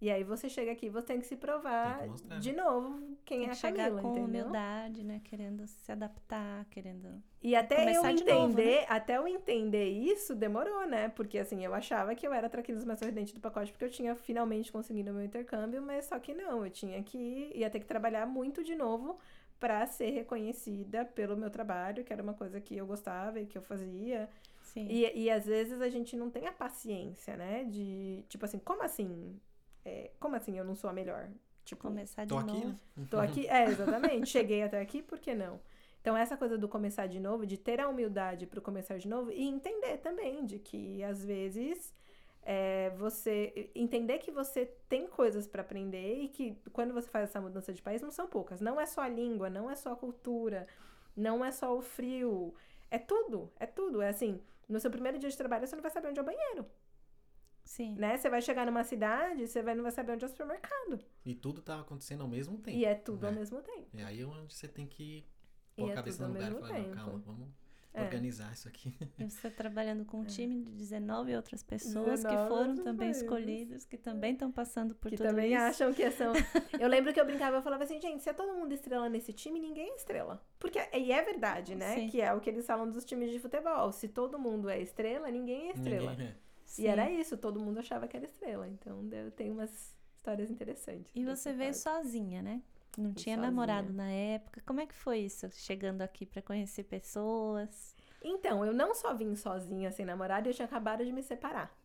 E 0.03 0.11
aí 0.11 0.25
você 0.25 0.49
chega 0.49 0.73
aqui, 0.73 0.89
você 0.91 1.07
tem 1.07 1.21
que 1.21 1.27
se 1.29 1.37
provar 1.37 2.01
que 2.01 2.09
mostrar, 2.09 2.41
de 2.41 2.53
novo 2.53 3.17
quem 3.25 3.39
Tem 3.39 3.43
é 3.43 3.45
que 3.45 3.51
a 3.53 3.55
chegar 3.55 3.85
Camila, 3.85 4.03
com 4.03 4.11
entendeu? 4.11 4.47
humildade, 4.47 5.05
né? 5.05 5.21
Querendo 5.23 5.65
se 5.65 5.93
adaptar, 5.93 6.65
querendo. 6.71 7.23
E 7.41 7.55
até 7.55 7.97
eu 7.97 8.03
de 8.03 8.25
novo, 8.25 8.49
né? 8.57 8.63
entender, 8.65 8.87
até 8.89 9.17
eu 9.17 9.29
entender 9.29 9.89
isso, 9.91 10.35
demorou, 10.35 10.89
né? 10.89 11.09
Porque 11.11 11.39
assim, 11.39 11.65
eu 11.65 11.73
achava 11.73 12.17
que 12.17 12.27
eu 12.27 12.33
era 12.33 12.51
traquinas 12.51 12.85
mais 12.85 12.99
sorridente 12.99 13.33
do 13.33 13.41
pacote 13.41 13.71
porque 13.71 13.85
eu 13.85 13.91
tinha 13.91 14.17
finalmente 14.17 14.73
conseguido 14.73 15.13
o 15.13 15.15
meu 15.15 15.23
intercâmbio, 15.23 15.81
mas 15.81 16.07
só 16.07 16.19
que 16.19 16.35
não, 16.35 16.65
eu 16.67 16.71
tinha 16.73 17.01
que 17.05 17.53
ia 17.55 17.71
ter 17.71 17.79
que 17.79 17.87
trabalhar 17.87 18.27
muito 18.27 18.65
de 18.65 18.75
novo 18.75 19.21
pra 19.61 19.87
ser 19.87 20.11
reconhecida 20.11 21.05
pelo 21.05 21.37
meu 21.37 21.49
trabalho, 21.49 22.03
que 22.03 22.13
era 22.13 22.25
uma 22.25 22.35
coisa 22.35 22.61
que 22.61 22.77
eu 22.77 22.85
gostava 22.89 23.39
e 23.39 23.47
que 23.47 23.57
eu 23.57 23.63
fazia. 23.63 24.29
Sim. 24.63 24.89
E, 24.91 25.27
e 25.27 25.31
às 25.31 25.47
vezes 25.47 25.81
a 25.81 25.89
gente 25.89 26.17
não 26.17 26.29
tem 26.29 26.49
a 26.49 26.53
paciência, 26.53 27.37
né? 27.37 27.63
De, 27.63 28.25
tipo 28.29 28.45
assim, 28.45 28.59
como 28.59 28.83
assim? 28.83 29.39
É, 29.85 30.11
como 30.21 30.37
assim 30.37 30.59
eu 30.59 30.65
não 30.65 30.75
sou 30.75 30.89
a 30.89 30.93
melhor? 30.93 31.29
Tipo, 31.65 31.83
Começar 31.83 32.25
de 32.25 32.29
Tô 32.29 32.41
novo. 32.41 32.59
aqui, 32.59 32.67
né? 32.67 33.07
Tô 33.11 33.19
aqui, 33.19 33.47
é, 33.47 33.65
exatamente. 33.67 34.27
Cheguei 34.31 34.63
até 34.63 34.81
aqui, 34.81 35.03
por 35.03 35.19
que 35.19 35.35
não? 35.35 35.61
Então, 36.01 36.17
essa 36.17 36.37
coisa 36.37 36.59
do 36.59 36.69
começar 36.69 37.07
de 37.07 37.21
novo, 37.21 37.47
de 37.47 37.57
ter 37.57 37.81
a 37.81 37.89
humildade 37.89 38.47
pro 38.47 38.61
começar 38.61 38.99
de 38.99 39.07
novo 39.07 39.31
e 39.31 39.45
entender 39.45 39.99
também 39.99 40.45
de 40.45 40.59
que, 40.59 41.03
às 41.05 41.25
vezes, 41.25 41.95
é, 42.43 42.91
você. 42.97 43.71
Entender 43.75 44.19
que 44.19 44.31
você 44.33 44.67
tem 44.89 45.07
coisas 45.07 45.47
pra 45.47 45.63
aprender 45.63 46.23
e 46.23 46.29
que 46.29 46.57
quando 46.73 46.93
você 46.93 47.09
faz 47.09 47.29
essa 47.29 47.41
mudança 47.41 47.73
de 47.73 47.81
país, 47.81 48.03
não 48.03 48.11
são 48.11 48.27
poucas. 48.27 48.61
Não 48.61 48.81
é 48.81 48.87
só 48.87 49.03
a 49.03 49.09
língua, 49.09 49.49
não 49.49 49.71
é 49.71 49.77
só 49.77 49.93
a 49.93 49.97
cultura, 49.97 50.67
não 51.17 51.45
é 51.45 51.53
só 51.53 51.77
o 51.77 51.81
frio. 51.81 52.53
É 52.91 52.99
tudo, 52.99 53.51
é 53.61 53.67
tudo. 53.67 54.03
É 54.03 54.09
assim, 54.09 54.41
no 54.69 54.81
seu 54.81 54.91
primeiro 54.91 55.19
dia 55.19 55.31
de 55.31 55.37
trabalho, 55.37 55.67
você 55.67 55.77
não 55.77 55.83
vai 55.83 55.91
saber 55.93 56.09
onde 56.09 56.19
é 56.19 56.23
o 56.23 56.27
banheiro, 56.27 56.67
Sim. 57.73 57.95
né? 57.95 58.17
Você 58.19 58.29
vai 58.29 58.43
chegar 58.43 58.67
numa 58.67 58.85
cidade, 58.85 59.49
você 59.49 59.63
vai, 59.63 59.75
não 59.75 59.83
vai 59.83 59.93
saber 59.93 60.13
onde 60.13 60.25
é 60.25 60.27
o 60.27 60.31
supermercado. 60.31 61.01
E 61.25 61.35
tudo 61.35 61.63
tá 61.63 61.81
acontecendo 61.81 62.21
ao 62.23 62.29
mesmo 62.29 62.59
tempo. 62.59 62.77
E 62.77 62.85
é 62.85 62.95
tudo 62.95 63.25
ao 63.27 63.33
né? 63.33 63.39
mesmo 63.39 63.63
tempo. 63.63 63.87
É 63.97 64.05
aí 64.05 64.23
onde 64.25 64.55
você 64.55 64.69
tem 64.69 64.87
que 64.87 65.25
E 65.77 65.81
pôr 65.81 65.89
é 65.89 65.93
a 65.93 65.95
cabeça 65.95 66.25
tudo 66.27 66.39
no 66.39 66.45
ao 66.45 66.51
lugar 66.53 66.69
e 66.69 66.69
falar, 66.69 66.83
não, 66.89 66.95
calma, 66.95 67.19
vamos 67.25 67.49
É. 67.95 68.03
organizar 68.03 68.51
isso 68.53 68.69
aqui. 68.69 68.95
E 69.19 69.25
você 69.31 69.51
trabalhando 69.51 70.05
com 70.05 70.21
um 70.21 70.25
time 70.25 70.61
de 70.63 70.71
19 70.71 71.35
outras 71.37 71.63
pessoas 71.63 72.21
que 72.23 72.29
19 72.29 72.49
foram 72.49 72.69
outros 72.69 72.85
também 72.85 73.07
países. 73.09 73.23
escolhidas, 73.23 73.85
que 73.87 73.97
também 73.99 74.33
estão 74.35 74.51
passando 74.53 74.95
por 74.95 75.11
que 75.11 75.17
tudo 75.17 75.27
também 75.29 75.53
isso. 75.55 75.63
acham 75.63 75.93
que 75.95 76.11
são. 76.11 76.33
Eu 76.81 76.89
lembro 76.89 77.13
que 77.13 77.21
eu 77.21 77.25
brincava, 77.27 77.57
eu 77.59 77.63
falava 77.63 77.85
assim, 77.85 78.01
gente, 78.01 78.23
se 78.23 78.29
é 78.31 78.33
todo 78.33 78.53
mundo 78.55 78.73
estrela 78.73 79.09
nesse 79.09 79.33
time, 79.33 79.59
ninguém 79.61 79.91
é 79.91 79.95
estrela. 79.97 80.43
Porque, 80.59 80.79
e 80.95 81.13
é 81.13 81.23
verdade, 81.23 81.75
né? 81.75 81.95
Sim. 81.95 82.09
Que 82.09 82.21
é 82.21 82.33
o 82.35 82.41
que 82.41 82.49
eles 82.51 82.67
falam 82.67 82.91
dos 82.91 83.05
times 83.05 83.31
de 83.31 83.39
futebol. 83.39 83.93
Se 83.93 84.09
todo 84.09 84.39
mundo 84.39 84.69
é 84.71 84.81
estrela, 84.81 85.31
ninguém 85.31 85.69
é 85.69 85.73
estrela. 85.73 86.11
Ninguém, 86.13 86.27
é. 86.29 86.37
Sim. 86.73 86.83
E 86.85 86.87
era 86.87 87.11
isso, 87.11 87.37
todo 87.37 87.61
mundo 87.61 87.79
achava 87.79 88.09
que 88.09 88.17
era 88.17 88.25
estrela. 88.25 88.67
Então 88.69 89.09
tem 89.37 89.51
umas 89.51 89.95
histórias 90.17 90.51
interessantes. 90.51 91.11
E 91.15 91.25
você 91.25 91.53
veio 91.53 91.75
fase. 91.75 91.83
sozinha, 91.83 92.41
né? 92.43 92.63
Não 92.97 93.13
Fui 93.13 93.23
tinha 93.23 93.37
sozinha. 93.37 93.51
namorado 93.51 93.93
na 93.93 94.11
época. 94.11 94.63
Como 94.67 94.81
é 94.81 94.87
que 94.87 94.95
foi 94.95 95.19
isso? 95.21 95.51
Chegando 95.53 96.03
aqui 96.03 96.25
pra 96.27 96.41
conhecer 96.43 96.85
pessoas? 96.85 97.95
Então, 98.23 98.65
eu 98.65 98.73
não 98.73 98.95
só 98.95 99.15
vim 99.15 99.35
sozinha 99.35 99.91
sem 99.91 100.07
namorado, 100.07 100.49
eu 100.49 100.55
tinha 100.55 100.67
acabado 100.67 101.05
de 101.05 101.13
me 101.13 101.23
separar. 101.23 101.77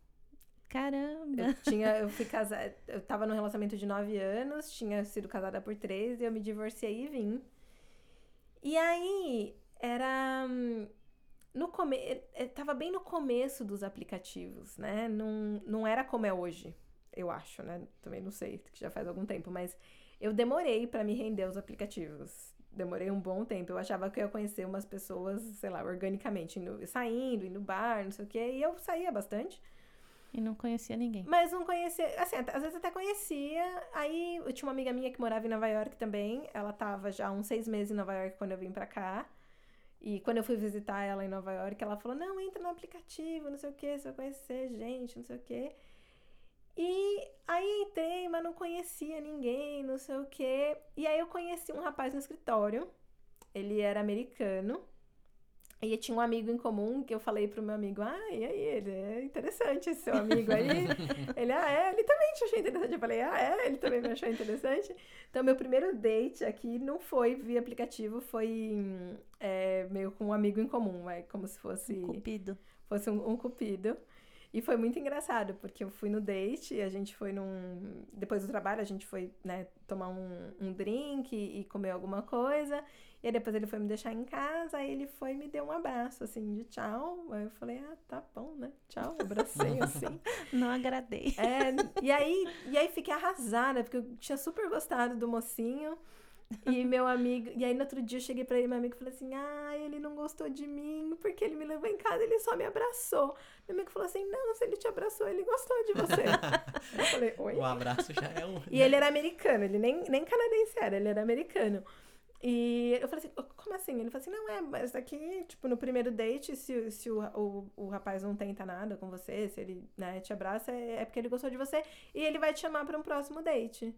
Caramba! 0.70 1.42
Eu 1.42 1.54
tinha, 1.56 1.98
eu 2.00 2.10
fui 2.10 2.26
casada, 2.26 2.76
eu 2.88 3.02
tava 3.02 3.26
num 3.26 3.34
relacionamento 3.34 3.78
de 3.78 3.86
nove 3.86 4.18
anos, 4.18 4.72
tinha 4.72 5.04
sido 5.06 5.28
casada 5.28 5.62
por 5.62 5.76
três, 5.76 6.20
e 6.22 6.26
eu 6.26 6.32
me 6.32 6.40
divorciei 6.42 7.06
e 7.06 7.08
vim. 7.08 7.42
E 8.62 8.78
aí, 8.78 9.56
era. 9.80 10.48
No 11.58 11.68
come... 11.70 11.98
eh, 11.98 12.46
Tava 12.54 12.74
bem 12.74 12.92
no 12.92 13.00
começo 13.00 13.66
dos 13.66 13.82
aplicativos, 13.84 14.78
né? 14.78 15.08
Não, 15.08 15.62
não 15.66 15.88
era 15.88 16.04
como 16.04 16.26
é 16.26 16.34
hoje, 16.34 16.76
eu 17.16 17.32
acho, 17.32 17.64
né? 17.64 17.82
Também 18.02 18.22
não 18.22 18.32
sei, 18.32 18.60
que 18.72 18.80
já 18.80 18.90
faz 18.92 19.08
algum 19.08 19.26
tempo, 19.26 19.50
mas 19.50 19.76
eu 20.22 20.32
demorei 20.34 20.86
pra 20.88 21.04
me 21.04 21.14
render 21.14 21.44
aos 21.44 21.58
aplicativos. 21.58 22.54
Demorei 22.72 23.10
um 23.10 23.20
bom 23.20 23.44
tempo. 23.44 23.72
Eu 23.72 23.78
achava 23.80 24.08
que 24.10 24.20
eu 24.20 24.26
ia 24.26 24.30
conhecer 24.30 24.66
umas 24.68 24.86
pessoas, 24.86 25.42
sei 25.42 25.70
lá, 25.72 25.84
organicamente, 25.84 26.60
indo- 26.60 26.86
saindo, 26.86 27.46
indo 27.46 27.56
no 27.60 27.62
bar, 27.66 28.04
não 28.04 28.12
sei 28.12 28.26
o 28.26 28.28
quê. 28.28 28.52
E 28.54 28.62
eu 28.62 28.78
saía 28.78 29.12
bastante. 29.12 29.60
E 30.32 30.40
não 30.40 30.54
conhecia 30.54 30.96
ninguém. 30.96 31.24
Mas 31.28 31.52
não 31.52 31.66
conhecia, 31.66 32.06
assim, 32.22 32.36
às 32.36 32.62
vezes 32.62 32.76
até 32.76 32.92
conhecia. 32.92 33.64
Aí 33.94 34.36
eu 34.46 34.54
tinha 34.54 34.68
uma 34.68 34.74
amiga 34.74 34.94
minha 34.94 35.12
que 35.12 35.20
morava 35.20 35.48
em 35.48 35.50
Nova 35.50 35.68
York 35.68 35.96
também. 35.96 36.48
Ela 36.54 36.72
tava 36.72 37.12
já 37.12 37.32
uns 37.32 37.48
seis 37.48 37.68
meses 37.68 37.92
em 37.92 37.96
Nova 37.96 38.14
York 38.14 38.38
quando 38.38 38.52
eu 38.52 38.58
vim 38.60 38.72
pra 38.72 38.86
cá. 38.86 39.26
E 40.02 40.20
quando 40.22 40.38
eu 40.38 40.44
fui 40.44 40.56
visitar 40.56 41.02
ela 41.04 41.26
em 41.26 41.28
Nova 41.28 41.52
York, 41.52 41.84
ela 41.84 41.98
falou: 41.98 42.18
Não, 42.18 42.40
entra 42.40 42.62
no 42.62 42.70
aplicativo, 42.70 43.50
não 43.50 43.58
sei 43.58 43.70
o 43.70 43.74
que, 43.74 43.98
você 43.98 44.06
vai 44.06 44.14
conhecer 44.14 44.70
gente, 44.70 45.18
não 45.18 45.24
sei 45.24 45.36
o 45.36 45.40
que. 45.40 45.76
E 46.78 47.32
aí 47.48 47.82
entrei, 47.88 48.30
mas 48.30 48.44
não 48.44 48.54
conhecia 48.54 49.20
ninguém, 49.20 49.84
não 49.84 49.98
sei 49.98 50.18
o 50.18 50.26
que. 50.28 50.78
E 50.96 51.08
aí 51.08 51.20
eu 51.20 51.28
conheci 51.28 51.72
um 51.74 51.82
rapaz 51.82 52.14
no 52.14 52.20
escritório. 52.20 52.88
Ele 53.54 53.82
era 53.82 54.00
americano. 54.00 54.84
E 55.82 55.96
tinha 55.98 56.18
um 56.18 56.22
amigo 56.22 56.50
em 56.50 56.58
comum 56.58 57.04
que 57.04 57.14
eu 57.14 57.20
falei 57.20 57.48
pro 57.48 57.62
meu 57.62 57.76
amigo, 57.76 58.02
ah, 58.02 58.32
e 58.32 58.44
aí, 58.44 58.60
ele 58.60 58.92
é 58.92 59.24
interessante 59.24 59.90
esse 59.92 60.02
seu 60.02 60.16
amigo 60.16 60.52
aí. 60.52 60.68
ele, 61.38 61.52
ah, 61.52 61.70
é, 61.72 61.94
ele 61.94 62.04
também 62.04 62.34
te 62.34 62.44
achou 62.46 62.60
interessante. 62.60 62.94
Eu 62.94 63.00
falei, 63.00 63.22
ah, 63.22 63.40
é, 63.40 63.68
ele 63.68 63.78
também 63.78 64.02
me 64.02 64.10
achou 64.10 64.28
interessante. 64.28 64.96
Então, 65.30 65.44
meu 65.44 65.56
primeiro 65.56 65.96
date 65.96 66.44
aqui 66.44 66.80
não 66.80 67.00
foi 67.00 67.36
via 67.36 67.60
aplicativo, 67.60 68.20
foi 68.22 68.76
é, 69.40 69.88
meio 69.92 70.12
com 70.12 70.28
um 70.28 70.34
amigo 70.34 70.60
em 70.60 70.68
comum, 70.68 71.04
vai, 71.04 71.24
como 71.24 71.48
se 71.48 71.60
fosse 71.60 71.94
Cupido. 72.02 72.58
fosse 72.90 73.10
um, 73.10 73.30
um 73.30 73.38
cupido. 73.38 73.96
E 74.58 74.62
foi 74.62 74.76
muito 74.76 74.98
engraçado, 74.98 75.54
porque 75.62 75.84
eu 75.84 75.92
fui 75.92 76.10
no 76.10 76.20
date, 76.20 76.74
e 76.74 76.82
a 76.82 76.90
gente 76.90 77.16
foi 77.16 77.32
num. 77.32 78.04
Depois 78.12 78.42
do 78.42 78.48
trabalho, 78.48 78.82
a 78.82 78.84
gente 78.84 79.06
foi, 79.06 79.32
né, 79.44 79.68
tomar 79.86 80.08
um, 80.08 80.52
um 80.60 80.74
drink 80.74 81.36
e, 81.36 81.60
e 81.60 81.64
comer 81.66 81.92
alguma 81.92 82.24
coisa. 82.24 82.84
E 83.22 83.28
aí 83.28 83.32
depois 83.32 83.56
ele 83.56 83.68
foi 83.68 83.78
me 83.78 83.88
deixar 83.88 84.12
em 84.12 84.24
casa, 84.24 84.78
aí 84.78 84.90
ele 84.90 85.06
foi 85.06 85.34
e 85.34 85.36
me 85.36 85.48
deu 85.48 85.66
um 85.66 85.72
abraço, 85.72 86.24
assim, 86.24 86.56
de 86.56 86.64
tchau. 86.64 87.28
Aí 87.30 87.44
eu 87.44 87.52
falei, 87.52 87.78
ah, 87.78 87.96
tá 88.08 88.24
bom, 88.34 88.56
né? 88.56 88.72
Tchau, 88.90 89.16
abracei 89.22 89.78
assim. 89.80 90.20
Não 90.52 90.72
agradei. 90.72 91.36
É, 91.38 92.02
e 92.04 92.12
aí, 92.12 92.48
e 92.66 92.76
aí 92.80 92.88
fiquei 92.90 93.14
arrasada, 93.14 93.84
porque 93.84 93.98
eu 93.98 94.16
tinha 94.18 94.40
super 94.40 94.68
gostado 94.70 95.16
do 95.18 95.28
mocinho. 95.28 95.96
E 96.66 96.86
meu 96.86 97.06
amigo, 97.06 97.52
e 97.56 97.66
aí 97.66 97.74
no 97.74 97.82
outro 97.82 98.02
dia 98.02 98.18
eu 98.18 98.22
cheguei 98.22 98.44
pra 98.46 98.58
ele, 98.58 98.68
meu 98.68 98.78
amigo, 98.78 98.96
e 98.96 98.98
falei 98.98 99.14
assim: 99.14 99.34
"Ah, 99.34 99.78
ele 99.78 100.00
não 100.00 100.16
gostou 100.16 100.50
de 100.50 100.66
mim, 100.66 101.18
porque 101.20 101.44
ele 101.44 101.56
me 101.56 101.66
levou 101.66 101.90
em 101.90 101.98
casa, 101.98 102.24
ele 102.24 102.40
só 102.40 102.56
me 102.56 102.66
abraçou". 102.66 103.36
Meu 103.68 103.76
amigo 103.76 103.92
falou 103.92 104.06
assim: 104.06 104.26
"Não, 104.26 104.54
se 104.56 104.64
ele 104.64 104.78
te 104.78 104.88
abraçou, 104.88 105.28
ele 105.28 105.44
gostou 105.44 105.86
de 105.86 105.94
você". 105.94 106.24
eu 106.98 107.06
falei: 107.06 107.34
"Oi". 107.38 107.56
O 107.56 107.64
abraço 107.64 108.14
já 108.14 108.28
é 108.42 108.46
um. 108.46 108.62
E 108.72 108.82
ele 108.82 108.96
era 108.96 109.08
americano, 109.08 109.66
ele 109.66 109.78
nem, 109.78 110.04
nem 110.10 110.24
canadense 110.24 110.74
era, 110.80 110.96
ele 110.96 111.10
era 111.10 111.22
americano. 111.22 111.84
E 112.42 112.98
eu 113.02 113.08
falei 113.08 113.26
assim, 113.26 113.34
como 113.56 113.76
assim? 113.76 114.00
Ele 114.00 114.12
falou 114.12 114.22
assim, 114.22 114.30
não, 114.30 114.50
é, 114.50 114.62
mas 114.62 114.96
aqui, 114.96 115.44
tipo, 115.48 115.68
no 115.68 115.76
primeiro 115.76 116.12
date, 116.12 116.56
se, 116.56 116.92
se 116.92 117.10
o, 117.10 117.20
o, 117.34 117.72
o 117.76 117.90
rapaz 117.90 118.22
não 118.22 118.36
tenta 118.36 118.64
nada 118.66 118.96
com 118.96 119.10
você, 119.10 119.50
se 119.50 119.60
ele, 119.60 119.84
né, 119.98 120.20
te 120.20 120.32
abraça, 120.32 120.72
é, 120.72 120.98
é 121.02 121.06
porque 121.06 121.18
ele 121.20 121.30
gostou 121.30 121.50
de 121.50 121.58
você 121.58 121.82
e 122.14 122.24
ele 122.24 122.38
vai 122.38 122.54
te 122.54 122.60
chamar 122.60 122.86
pra 122.86 122.98
um 122.98 123.02
próximo 123.02 123.42
date. 123.42 123.94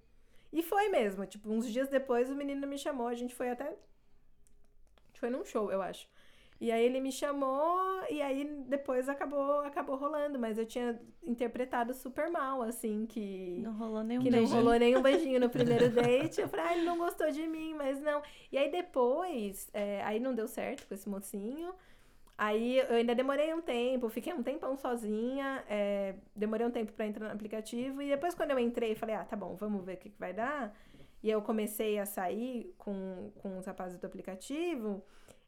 E 0.52 0.64
foi 0.64 0.90
mesmo, 0.90 1.26
tipo, 1.26 1.50
uns 1.52 1.72
dias 1.72 1.88
depois 1.90 2.30
o 2.30 2.36
menino 2.36 2.66
me 2.68 2.78
chamou, 2.78 3.08
a 3.08 3.14
gente 3.16 3.36
foi 3.36 3.50
até... 3.50 3.66
A 3.66 5.08
gente 5.08 5.20
foi 5.20 5.30
num 5.30 5.46
show, 5.46 5.72
eu 5.72 5.82
acho. 5.82 6.08
E 6.62 6.72
aí 6.72 6.84
ele 6.84 7.00
me 7.00 7.12
chamou 7.12 7.80
e 8.10 8.22
aí 8.22 8.44
depois 8.68 9.08
acabou, 9.08 9.60
acabou 9.62 9.96
rolando, 9.96 10.38
mas 10.38 10.58
eu 10.58 10.66
tinha 10.66 11.00
interpretado 11.24 11.94
super 11.94 12.30
mal, 12.30 12.62
assim, 12.62 13.06
que... 13.06 13.60
Não 13.64 13.72
rolou 13.74 14.04
nenhum 14.04 14.22
Que 14.22 14.30
não 14.30 14.40
beijo. 14.40 14.56
rolou 14.56 14.74
nenhum 14.78 15.02
beijinho 15.02 15.40
no 15.40 15.50
primeiro 15.50 15.90
date. 15.90 16.42
Eu 16.42 16.50
falei, 16.50 16.66
ah, 16.66 16.74
ele 16.76 16.86
não 16.86 16.98
gostou 16.98 17.32
de 17.32 17.48
mim, 17.48 17.74
mas 17.76 18.02
não. 18.02 18.22
E 18.52 18.58
aí 18.58 18.70
depois, 18.70 19.70
é, 19.74 20.04
aí 20.04 20.20
não 20.20 20.36
deu 20.36 20.48
certo 20.50 20.86
com 20.88 20.94
esse 20.94 21.08
mocinho. 21.08 21.74
Aí 22.42 22.78
eu 22.78 22.96
ainda 22.96 23.14
demorei 23.14 23.54
um 23.54 23.60
tempo, 23.60 24.08
fiquei 24.08 24.34
um 24.34 24.42
tempão 24.42 24.78
sozinha, 24.78 25.62
é, 25.70 26.16
demorei 26.34 26.66
um 26.66 26.72
tempo 26.72 26.94
pra 26.94 27.06
entrar 27.06 27.28
no 27.28 27.34
aplicativo. 27.34 28.02
E 28.02 28.08
depois, 28.08 28.34
quando 28.34 28.52
eu 28.52 28.60
entrei, 28.60 28.96
falei, 28.96 29.14
ah, 29.14 29.26
tá 29.26 29.36
bom, 29.36 29.58
vamos 29.58 29.84
ver 29.84 29.96
o 29.96 29.98
que, 29.98 30.10
que 30.10 30.18
vai 30.18 30.32
dar. 30.32 30.74
E 31.22 31.30
eu 31.30 31.42
comecei 31.42 32.00
a 32.00 32.06
sair 32.06 32.74
com, 32.78 33.30
com 33.42 33.58
os 33.58 33.66
rapazes 33.66 34.00
do 34.00 34.08
aplicativo. 34.08 35.04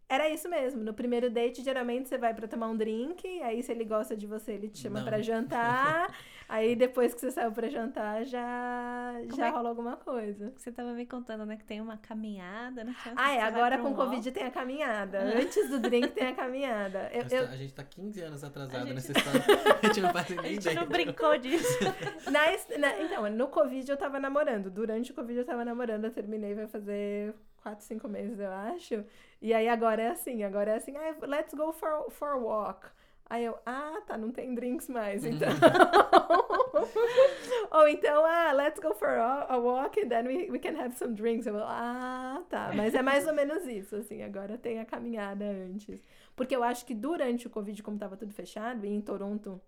Era 0.10 0.28
isso 0.28 0.50
mesmo. 0.50 0.84
No 0.84 0.94
primeiro 0.94 1.32
date, 1.32 1.64
geralmente 1.64 2.10
você 2.10 2.18
vai 2.18 2.34
pra 2.34 2.46
tomar 2.46 2.68
um 2.68 2.76
drink. 2.76 3.26
Aí, 3.42 3.64
se 3.64 3.72
ele 3.72 3.86
gosta 3.86 4.14
de 4.14 4.28
você, 4.28 4.52
ele 4.52 4.68
te 4.68 4.80
chama 4.80 5.02
pra 5.02 5.22
jantar. 5.22 6.14
aí, 6.52 6.76
depois 6.76 7.14
que 7.14 7.22
você 7.22 7.32
saiu 7.32 7.52
pra 7.52 7.70
jantar, 7.70 8.24
já, 8.26 9.14
Como 9.22 9.36
já 9.36 9.48
é- 9.48 9.50
rola 9.50 9.70
alguma 9.70 9.96
coisa. 9.98 10.54
Você 10.56 10.72
tava 10.72 10.94
me 10.94 11.06
contando, 11.06 11.46
né, 11.46 11.56
que 11.58 11.64
tem 11.64 11.80
uma 11.82 11.98
caminhada, 11.98 12.84
né? 12.84 12.96
Ah, 13.16 13.32
é. 13.34 13.42
Agora 13.42 13.78
com 13.78 13.90
um 13.90 13.92
o 13.94 13.96
Covid 13.96 14.32
tem 14.32 14.44
a 14.44 14.52
caminhada. 14.52 15.20
Ah. 15.20 15.40
Antes 15.42 15.70
do 15.70 15.80
drink 15.80 16.10
tem 16.10 16.28
a 16.28 16.36
caminhada. 16.36 17.10
Eu, 17.14 17.26
eu- 17.38 17.44
a 17.46 17.56
gente 17.56 17.74
tá 17.74 17.84
15 17.84 18.22
anos 18.22 18.44
atrasado 18.44 18.76
A 18.76 18.86
gente- 18.86 18.94
nessa 18.96 19.12
história. 19.18 19.42
A 19.82 19.88
gente 19.88 20.02
não 20.02 20.12
faz 20.14 20.32
A 20.32 20.42
nem 20.42 20.52
gente 20.54 20.62
ideia. 20.62 20.80
não 20.80 20.88
brincou 20.88 21.38
disso. 21.38 21.80
na 22.30 22.78
na- 22.78 23.02
então, 23.02 23.30
no 23.30 23.48
Covid 23.48 23.90
eu 23.90 23.98
tava 23.98 24.20
namorando. 24.20 24.70
Durante 24.70 25.12
o 25.12 25.16
Covid 25.16 25.40
eu 25.40 25.46
tava 25.46 25.64
namorando. 25.66 26.06
Eu 26.06 26.12
terminei, 26.12 26.54
vai 26.54 26.68
fazer 26.68 27.34
quatro, 27.64 27.86
cinco 27.86 28.08
meses, 28.08 28.40
eu 28.40 28.52
acho. 28.52 29.04
E 29.42 29.54
aí 29.54 29.68
agora 29.70 30.02
é 30.02 30.08
assim. 30.10 30.44
Agora 30.44 30.72
é 30.72 30.76
assim, 30.76 30.96
ah, 30.98 31.16
let's 31.26 31.54
go 31.54 31.72
for, 31.72 32.10
for 32.12 32.30
a 32.30 32.36
walk. 32.38 32.88
Aí 33.32 33.46
eu, 33.46 33.58
ah, 33.66 34.02
tá, 34.06 34.18
não 34.18 34.30
tem 34.30 34.54
drinks 34.54 34.90
mais, 34.90 35.24
então. 35.24 35.48
Ou 37.72 37.88
então, 37.88 38.26
ah, 38.26 38.52
let's 38.52 38.78
go 38.78 38.94
for 38.94 39.08
a, 39.08 39.58
walk 39.58 39.98
and 40.02 40.10
then 40.10 40.28
we, 40.28 40.52
we 40.52 40.60
can 40.60 40.78
have 40.78 40.94
some 40.98 41.16
drinks. 41.16 41.48
Eu, 41.48 41.58
ah, 41.58 42.44
tá. 42.50 42.74
Mas 42.76 42.94
é 42.94 43.02
mais 43.02 43.26
ou 43.26 43.34
menos 43.34 43.66
isso, 43.66 43.96
assim. 43.96 44.22
Agora 44.22 44.58
tem 44.58 44.82
a 44.82 44.86
caminhada 44.86 45.46
antes. 45.46 46.04
Porque 46.36 46.54
eu 46.54 46.62
acho 46.62 46.86
que 46.86 46.94
durante 46.94 47.48
o 47.48 47.50
Covid, 47.50 47.82
como 47.82 47.98
tava 47.98 48.18
tudo 48.18 48.34
fechado, 48.34 48.86
e 48.86 48.90
em 48.90 49.00
Toronto. 49.00 49.62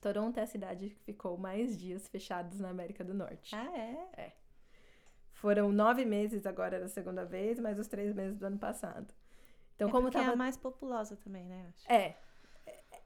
Toronto 0.00 0.36
é 0.38 0.42
a 0.42 0.46
cidade 0.46 0.90
que 0.90 0.98
ficou 1.04 1.38
mais 1.38 1.78
dias 1.78 2.08
fechados 2.08 2.58
na 2.58 2.70
América 2.70 3.04
do 3.04 3.14
Norte. 3.14 3.54
Ah, 3.54 3.70
é? 4.18 4.32
Foram 5.30 5.70
nove 5.70 6.04
meses 6.04 6.44
agora 6.44 6.80
da 6.80 6.88
segunda 6.88 7.24
vez, 7.24 7.60
mais 7.60 7.78
os 7.78 7.86
três 7.86 8.12
meses 8.12 8.36
do 8.36 8.46
ano 8.46 8.58
passado. 8.58 9.14
Então, 9.76 9.88
é 9.88 9.92
como 9.92 10.06
porque 10.06 10.16
é 10.16 10.20
tava 10.22 10.32
a 10.32 10.36
mais 10.36 10.56
populosa 10.56 11.16
também, 11.16 11.44
né? 11.44 11.72
é. 11.88 12.16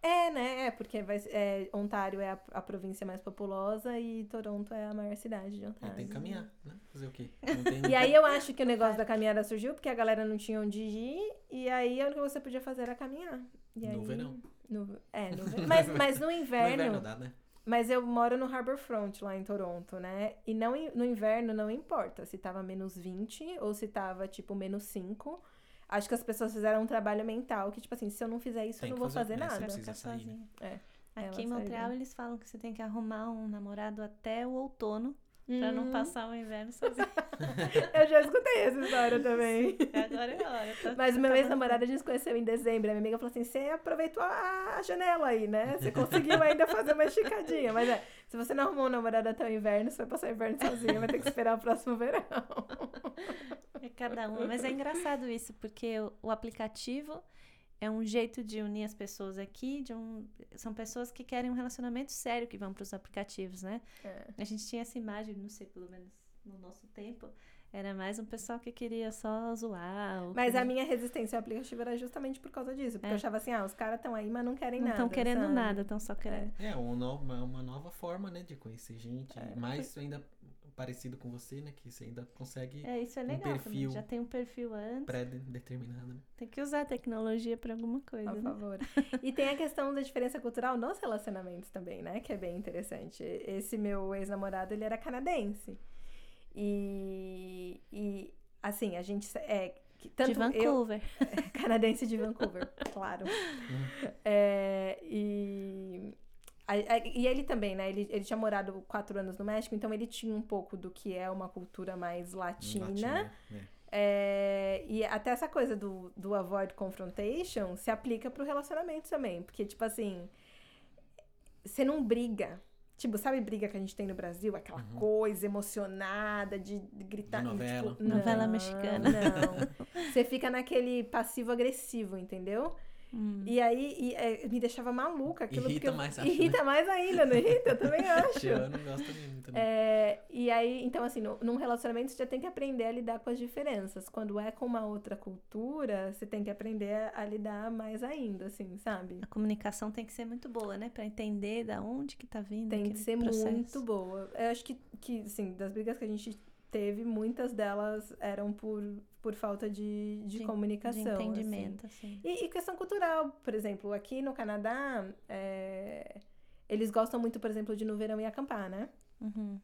É, 0.01 0.31
né? 0.31 0.67
É, 0.67 0.71
porque 0.71 1.03
vai, 1.03 1.17
é, 1.27 1.69
Ontário 1.73 2.21
é 2.21 2.31
a, 2.31 2.39
a 2.53 2.63
província 2.63 3.05
mais 3.07 3.21
populosa 3.21 3.99
e 3.99 4.25
Toronto 4.25 4.73
é 4.73 4.87
a 4.87 4.95
maior 4.95 5.17
cidade 5.17 5.59
de 5.59 5.65
É, 5.65 5.69
Ontário. 5.69 5.97
tem 5.97 6.07
que 6.07 6.13
caminhar, 6.13 6.45
né? 6.65 6.73
Fazer 6.93 7.07
o 7.09 7.11
quê? 7.11 7.31
Tem... 7.65 7.91
E 7.91 7.95
aí 7.95 8.15
eu 8.15 8.25
acho 8.25 8.55
que 8.55 8.63
o 8.63 8.67
negócio 8.67 8.97
da 8.97 9.05
caminhada 9.05 9.43
surgiu 9.43 9.75
porque 9.75 9.89
a 9.89 9.95
galera 9.95 10.25
não 10.25 10.37
tinha 10.37 10.61
onde 10.61 10.81
ir, 10.81 11.33
e 11.51 11.69
aí 11.69 12.01
a 12.01 12.07
única 12.07 12.21
coisa 12.21 12.33
que 12.35 12.39
você 12.39 12.45
podia 12.45 12.61
fazer 12.61 12.83
era 12.83 12.95
caminhar. 12.95 13.41
E 13.75 13.87
No 13.87 13.93
aí- 14.01 14.05
verão. 14.07 14.37
no- 14.71 14.99
é, 15.13 15.31
no 15.35 15.45
verão. 15.47 15.67
Mas, 15.67 15.89
mas 15.89 16.21
no 16.21 16.27
No 16.27 16.33
inverno. 16.33 16.75
inverno 16.75 17.01
dá, 17.01 17.17
né? 17.17 17.33
Mas 17.67 17.91
eu 17.91 18.01
moro 18.01 18.39
no 18.39 18.47
Harbor 18.47 18.79
Front, 18.79 19.21
lá 19.21 19.37
em 19.37 19.45
Toronto, 19.45 19.97
né? 20.01 20.37
E 20.47 20.55
não, 20.55 20.73
no 20.95 21.05
inverno 21.05 21.53
não 21.53 21.71
importa 21.71 22.25
se 22.25 22.39
tava 22.39 22.63
menos 22.63 22.97
20 22.97 23.45
ou 23.61 23.75
se 23.75 23.87
tava, 23.89 24.27
tipo, 24.27 24.55
menos 24.55 24.85
5. 24.85 25.43
Acho 25.89 26.09
que 26.09 26.15
as 26.15 26.23
pessoas 26.23 26.53
fizeram 26.53 26.83
um 26.83 26.87
trabalho 26.87 27.25
mental 27.25 27.73
que, 27.73 27.81
tipo 27.81 27.95
assim, 27.95 28.11
se 28.11 28.23
eu 28.23 28.29
não 28.29 28.39
fizer 28.39 28.67
isso, 28.67 28.81
Tem 28.81 28.91
eu 28.91 28.97
não 28.97 29.01
vou 29.01 29.09
fazer, 29.11 29.39
fazer 29.39 29.41
né? 29.41 29.49
Você 29.49 29.55
nada. 29.61 29.65
precisa 29.65 29.95
Ficar 29.95 29.95
sair, 29.95 30.13
né? 30.13 30.19
sozinha. 30.19 30.49
É. 30.61 30.79
Aqui 31.27 31.43
em 31.43 31.47
Montreal 31.49 31.93
eles 31.93 32.15
falam 32.15 32.37
que 32.39 32.49
você 32.49 32.59
tem 32.59 32.73
que 32.73 32.81
arrumar 32.83 33.31
um 33.31 33.49
namorado 33.49 34.03
até 34.03 34.47
o 34.47 34.51
outono 34.51 35.17
Pra 35.49 35.73
não 35.73 35.85
Hum. 35.85 35.91
passar 35.91 36.29
o 36.29 36.35
inverno 36.35 36.71
sozinho. 36.71 37.09
Eu 37.95 38.07
já 38.07 38.21
escutei 38.21 38.65
essa 38.65 38.79
história 38.81 39.19
também. 39.19 39.79
Agora 39.95 40.31
é 40.33 40.47
hora. 40.47 40.77
Tá, 40.83 40.95
Mas 40.95 41.15
o 41.15 41.17
tá 41.17 41.23
meu 41.23 41.35
ex-namorado 41.35 41.85
a 41.85 41.87
gente 41.87 42.01
se 42.01 42.05
conheceu 42.05 42.37
em 42.37 42.45
dezembro. 42.45 42.91
A 42.91 42.93
minha 42.93 43.01
amiga 43.01 43.17
falou 43.17 43.31
assim: 43.31 43.43
você 43.45 43.71
aproveitou 43.71 44.23
a 44.23 44.79
janela 44.83 45.29
aí, 45.29 45.49
né? 45.49 45.79
Você 45.79 45.91
conseguiu 45.91 46.43
ainda 46.43 46.67
fazer 46.67 46.93
uma 46.93 47.05
esticadinha. 47.07 47.73
Mas 47.73 47.89
é, 47.89 48.05
se 48.27 48.37
você 48.37 48.53
não 48.53 48.65
arrumou 48.65 48.87
um 48.87 48.89
namorado 48.91 49.27
até 49.27 49.43
o 49.47 49.51
inverno, 49.51 49.91
você 49.91 49.97
vai 49.97 50.07
passar 50.07 50.27
o 50.27 50.31
inverno 50.33 50.59
sozinha, 50.61 50.99
vai 51.01 51.09
ter 51.09 51.19
que 51.19 51.29
esperar 51.29 51.57
o 51.57 51.59
próximo 51.59 51.97
verão. 51.97 52.23
É 54.05 54.09
cada 54.09 54.29
uma. 54.29 54.47
Mas 54.47 54.65
é 54.65 54.71
engraçado 54.71 55.29
isso, 55.29 55.53
porque 55.55 55.99
o, 56.01 56.13
o 56.23 56.31
aplicativo 56.31 57.23
é 57.81 57.89
um 57.91 58.05
jeito 58.05 58.43
de 58.43 58.61
unir 58.61 58.85
as 58.85 58.95
pessoas 58.95 59.39
aqui. 59.39 59.83
De 59.83 59.95
um, 59.95 60.27
são 60.57 60.73
pessoas 60.75 61.11
que 61.13 61.23
querem 61.25 61.51
um 61.51 61.55
relacionamento 61.55 62.13
sério 62.13 62.47
que 62.49 62.59
vão 62.59 62.73
para 62.73 62.83
os 62.83 62.93
aplicativos, 62.93 63.63
né? 63.63 63.81
É. 64.05 64.27
A 64.37 64.45
gente 64.45 64.67
tinha 64.67 64.83
essa 64.83 64.99
imagem, 64.99 65.35
não 65.35 65.49
sei, 65.49 65.67
pelo 65.67 65.89
menos 65.91 66.09
no 66.45 66.59
nosso 66.59 66.87
tempo. 66.89 67.29
Era 67.71 67.93
mais 67.93 68.19
um 68.19 68.25
pessoal 68.25 68.59
que 68.59 68.73
queria 68.73 69.13
só 69.13 69.55
zoar. 69.55 70.23
ou 70.25 70.33
Mas 70.35 70.53
que 70.53 70.57
a 70.59 70.65
minha 70.65 70.85
resistência 70.85 71.37
ao 71.37 71.41
aplicativo 71.41 71.83
era 71.83 71.95
justamente 71.99 72.41
por 72.41 72.51
causa 72.51 72.75
disso. 72.75 72.99
Porque 72.99 73.09
É. 73.09 73.11
eu 73.13 73.17
achava 73.17 73.37
assim: 73.37 73.53
ah, 73.53 73.63
os 73.63 73.75
caras 73.75 73.97
estão 73.97 74.15
aí, 74.15 74.31
mas 74.31 74.43
não 74.43 74.55
querem 74.55 74.81
não 74.81 74.87
nada. 74.89 74.97
estão 74.97 75.09
querendo 75.11 75.43
sabe? 75.43 75.53
nada, 75.53 75.81
estão 75.83 76.01
só 76.01 76.15
querendo. 76.15 76.55
É 76.59 76.75
um 76.75 76.97
no- 76.97 77.17
uma, 77.19 77.45
uma 77.45 77.63
nova 77.63 77.91
forma, 77.91 78.31
né, 78.31 78.43
de 78.43 78.57
conhecer 78.57 78.97
gente. 78.99 79.39
É. 79.39 79.55
Mais 79.55 79.97
ainda 79.99 80.25
parecido 80.79 81.17
com 81.17 81.29
você, 81.29 81.61
né, 81.61 81.73
que 81.75 81.83
você 81.85 82.05
ainda 82.05 82.25
consegue 82.35 82.87
É, 82.87 83.01
isso 83.03 83.19
é 83.19 83.23
Um 83.25 83.27
legal 83.27 83.43
também. 83.43 83.59
perfil 83.63 83.91
Já 83.91 84.03
tem 84.03 84.21
um 84.21 84.25
perfil 84.25 84.73
antes. 84.75 85.05
pré-determinado. 85.07 86.15
né? 86.15 86.21
Tem 86.37 86.47
que 86.47 86.61
usar 86.63 86.83
a 86.83 86.85
tecnologia 86.85 87.57
para 87.57 87.75
alguma 87.75 88.01
coisa, 88.01 88.31
Por 88.31 88.37
né? 88.43 88.51
favor. 88.51 88.79
E 89.25 89.33
tem 89.33 89.49
a 89.49 89.57
questão 89.57 89.93
da 89.93 90.01
diferença 90.01 90.39
cultural 90.41 90.77
nos 90.79 90.99
relacionamentos 91.01 91.69
também, 91.71 92.01
né? 92.03 92.21
Que 92.21 92.33
é 92.33 92.37
bem 92.37 92.57
interessante. 92.57 93.23
Esse 93.25 93.77
meu 93.77 94.15
ex-namorado, 94.15 94.73
ele 94.73 94.85
era 94.85 94.97
canadense. 94.97 95.77
E, 96.55 97.81
e 97.93 98.33
assim, 98.63 98.97
a 98.97 99.03
gente 99.03 99.29
é 99.39 99.75
tanto 100.15 100.33
de 100.35 100.39
eu 100.39 100.75
Vancouver. 100.75 101.03
canadense 101.55 102.07
de 102.07 102.17
Vancouver, 102.17 102.69
claro. 102.93 103.25
É, 104.25 104.99
e 105.03 106.15
e 107.15 107.27
ele 107.27 107.43
também, 107.45 107.75
né? 107.75 107.89
Ele, 107.89 108.07
ele 108.11 108.25
tinha 108.25 108.37
morado 108.37 108.85
quatro 108.87 109.19
anos 109.19 109.39
no 109.39 109.45
México, 109.45 109.75
então 109.75 109.93
ele 109.93 110.07
tinha 110.07 110.35
um 110.35 110.43
pouco 110.43 110.77
do 110.77 110.91
que 110.91 111.15
é 111.17 111.31
uma 111.31 111.49
cultura 111.49 111.97
mais 111.97 112.33
latina. 112.35 112.87
Latina, 112.87 113.13
né? 113.25 113.31
É, 113.91 114.85
e 114.87 115.03
até 115.05 115.31
essa 115.31 115.49
coisa 115.49 115.75
do, 115.75 116.13
do 116.15 116.35
avoid 116.35 116.75
confrontation 116.75 117.75
se 117.77 117.91
aplica 117.91 118.31
pro 118.31 118.45
relacionamento 118.45 119.09
também. 119.09 119.43
Porque, 119.43 119.65
tipo 119.65 119.83
assim, 119.85 120.29
você 121.65 121.85
não 121.85 122.03
briga. 122.03 122.61
Tipo, 122.97 123.17
sabe 123.17 123.41
briga 123.41 123.69
que 123.69 123.77
a 123.77 123.81
gente 123.81 123.95
tem 123.95 124.07
no 124.07 124.15
Brasil? 124.15 124.57
Aquela 124.57 124.81
Uhum. 124.81 124.99
coisa 124.99 125.47
emocionada 125.47 126.59
de, 126.59 126.81
de 126.81 127.05
gritar. 127.05 127.43
De 127.43 127.49
novela. 127.49 127.93
Tipo, 127.93 128.03
Novela 128.03 128.45
não, 128.45 128.53
mexicana. 128.53 128.99
Não. 129.09 130.03
Você 130.13 130.25
fica 130.25 130.51
naquele 130.51 131.05
passivo-agressivo, 131.05 132.17
entendeu? 132.19 132.75
Hum. 133.13 133.43
E 133.47 133.61
aí 133.61 133.97
e, 133.99 134.15
é, 134.15 134.47
me 134.49 134.61
deixava 134.61 134.93
maluca 134.93 135.45
aquilo. 135.45 135.69
Irrita 135.71 135.87
eu- 135.89 135.95
mais, 135.95 136.19
acho, 136.19 136.29
Irrita 136.29 136.63
mais 136.63 136.89
ainda, 136.89 137.25
não 137.25 137.37
irrita? 137.37 137.71
Eu 137.71 137.77
também 137.79 138.01
acho. 138.09 138.47
Eu 138.47 138.69
não 138.69 138.79
gosto 138.85 139.13
muito. 139.13 139.51
Né? 139.53 139.61
É, 139.61 140.21
e 140.31 140.51
aí, 140.51 140.85
então, 140.85 141.03
assim, 141.05 141.21
no- 141.23 141.39
num 141.43 141.57
relacionamento 141.57 142.11
você 142.13 142.19
já 142.19 142.27
tem 142.27 142.39
que 142.41 142.47
aprender 142.47 142.85
a 142.85 142.93
lidar 142.93 143.19
com 143.21 143.31
as 143.31 143.39
diferenças. 143.39 144.09
Quando 144.09 144.39
é 144.39 144.51
com 144.51 144.67
uma 144.67 144.85
outra 144.85 145.17
cultura, 145.17 146.13
você 146.13 146.27
tem 146.27 146.45
que 146.45 146.51
aprender 146.51 146.93
a, 147.15 147.23
a 147.23 147.25
lidar 147.25 147.71
mais 147.71 148.03
ainda, 148.03 148.47
assim, 148.47 148.77
sabe? 148.77 149.19
A 149.23 149.27
comunicação 149.27 149.91
tem 149.91 150.05
que 150.05 150.13
ser 150.13 150.25
muito 150.27 150.49
boa, 150.49 150.77
né? 150.77 150.91
Pra 150.93 151.05
entender 151.05 151.65
da 151.65 151.81
onde 151.81 152.17
que 152.17 152.27
tá 152.27 152.41
vindo 152.41 152.69
Tem 152.71 152.91
que 152.91 152.99
ser 152.99 153.17
processo. 153.19 153.51
muito 153.51 153.83
boa. 153.83 154.31
Eu 154.35 154.51
acho 154.51 154.65
que, 154.65 154.77
que, 155.01 155.23
assim, 155.23 155.55
das 155.55 155.73
brigas 155.73 155.97
que 155.97 156.05
a 156.05 156.09
gente 156.09 156.39
teve, 156.71 157.05
muitas 157.05 157.53
delas 157.53 158.13
eram 158.21 158.53
por, 158.53 158.83
por 159.23 159.35
falta 159.35 159.69
de, 159.69 160.23
de, 160.27 160.39
De- 160.39 160.45
comunicação. 160.45 161.03
De 161.03 161.09
assim. 161.11 161.25
entendimento, 161.25 161.87
assim. 161.87 162.21
E, 162.25 162.45
e 162.45 162.49
questão 162.49 162.77
cultural, 162.77 163.31
por 163.43 163.55
exemplo, 163.55 163.93
aqui 163.93 164.21
no 164.23 164.33
Canadá, 164.35 165.07
é, 165.29 166.21
eles 166.69 166.91
gostam 166.91 167.19
muito, 167.21 167.39
por 167.41 167.51
exemplo, 167.51 167.75
de 167.77 167.85
no 167.85 167.97
verão 167.97 168.21
ir 168.21 168.27
acampar, 168.27 168.69
né? 168.71 168.89
Uhum. 169.21 169.59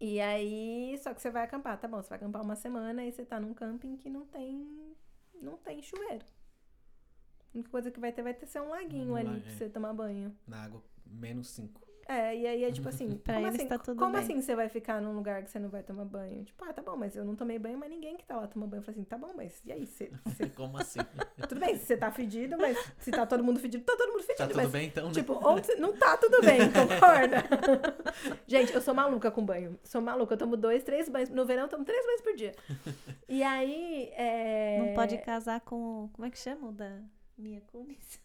E 0.00 0.18
aí, 0.20 0.96
só 1.02 1.12
que 1.12 1.20
você 1.20 1.30
vai 1.30 1.44
acampar, 1.44 1.78
tá 1.78 1.86
bom, 1.86 2.02
você 2.02 2.08
vai 2.08 2.16
acampar 2.16 2.42
uma 2.42 2.56
semana 2.56 3.04
e 3.04 3.12
você 3.12 3.24
tá 3.24 3.38
num 3.38 3.52
camping 3.52 3.96
que 3.96 4.08
não 4.08 4.24
tem 4.26 4.94
não 5.42 5.56
tem 5.58 5.82
chuveiro. 5.82 6.24
A 6.24 7.56
única 7.58 7.70
coisa 7.70 7.90
que 7.90 8.00
vai 8.00 8.12
ter 8.12 8.22
vai 8.22 8.32
ter 8.32 8.46
ser 8.46 8.60
um 8.60 8.68
laguinho 8.70 9.12
Um 9.12 9.16
ali 9.16 9.28
la- 9.28 9.40
pra 9.40 9.50
é. 9.50 9.54
você 9.54 9.68
tomar 9.68 9.92
banho. 9.92 10.34
Na 10.46 10.64
água, 10.64 10.82
menos 11.04 11.48
5. 11.48 11.80
É, 12.12 12.36
e 12.36 12.44
aí 12.44 12.64
é 12.64 12.72
tipo 12.72 12.88
assim, 12.88 13.08
Pra 13.18 13.34
como, 13.34 13.46
assim 13.46 13.68
tá 13.68 13.78
tudo 13.78 13.96
como 13.96 14.10
bem. 14.14 14.20
assim 14.20 14.42
você 14.42 14.56
vai 14.56 14.68
ficar 14.68 15.00
num 15.00 15.12
lugar 15.14 15.44
que 15.44 15.50
você 15.50 15.60
não 15.60 15.68
vai 15.68 15.80
tomar 15.84 16.04
banho? 16.04 16.42
Tipo, 16.42 16.64
ah, 16.64 16.72
tá 16.72 16.82
bom, 16.82 16.96
mas 16.96 17.14
eu 17.14 17.24
não 17.24 17.36
tomei 17.36 17.56
banho, 17.56 17.78
mas 17.78 17.88
ninguém 17.88 18.16
que 18.16 18.24
tá 18.24 18.36
lá 18.36 18.48
toma 18.48 18.66
banho. 18.66 18.82
Eu 18.84 18.90
assim, 18.90 19.04
tá 19.04 19.16
bom, 19.16 19.30
mas 19.36 19.62
e 19.64 19.70
aí? 19.70 19.86
Você, 19.86 20.10
você- 20.24 20.48
Como 20.50 20.76
assim? 20.76 20.98
tudo 21.48 21.60
bem, 21.60 21.76
se 21.76 21.86
você 21.86 21.96
tá 21.96 22.10
fedido, 22.10 22.58
mas 22.58 22.76
se 22.98 23.12
tá 23.12 23.24
todo 23.24 23.44
mundo 23.44 23.60
fedido, 23.60 23.84
tá 23.84 23.94
todo 23.96 24.10
mundo 24.10 24.22
fedido. 24.22 24.38
Tá 24.38 24.46
tudo 24.48 24.56
mas 24.56 24.72
bem 24.72 24.88
então, 24.88 25.06
né? 25.06 25.12
Tipo, 25.14 25.34
ou 25.34 25.56
não 25.78 25.96
tá 25.96 26.16
tudo 26.16 26.40
bem, 26.40 26.58
concorda? 26.72 27.44
Gente, 28.44 28.74
eu 28.74 28.80
sou 28.80 28.92
maluca 28.92 29.30
com 29.30 29.44
banho. 29.44 29.78
Sou 29.84 30.00
maluca. 30.00 30.34
Eu 30.34 30.38
tomo 30.38 30.56
dois, 30.56 30.82
três 30.82 31.08
banhos. 31.08 31.30
No 31.30 31.44
verão, 31.44 31.62
eu 31.62 31.68
tomo 31.68 31.84
três 31.84 32.04
banhos 32.04 32.20
por 32.22 32.34
dia. 32.34 32.52
E 33.28 33.40
aí. 33.44 34.10
É... 34.16 34.78
Não 34.80 34.94
pode 34.94 35.16
casar 35.18 35.60
com. 35.60 36.10
Como 36.12 36.26
é 36.26 36.30
que 36.30 36.38
chama 36.38 36.70
o 36.70 36.72
da 36.72 36.98
Mia 37.40 37.60
Kunis? 37.62 38.20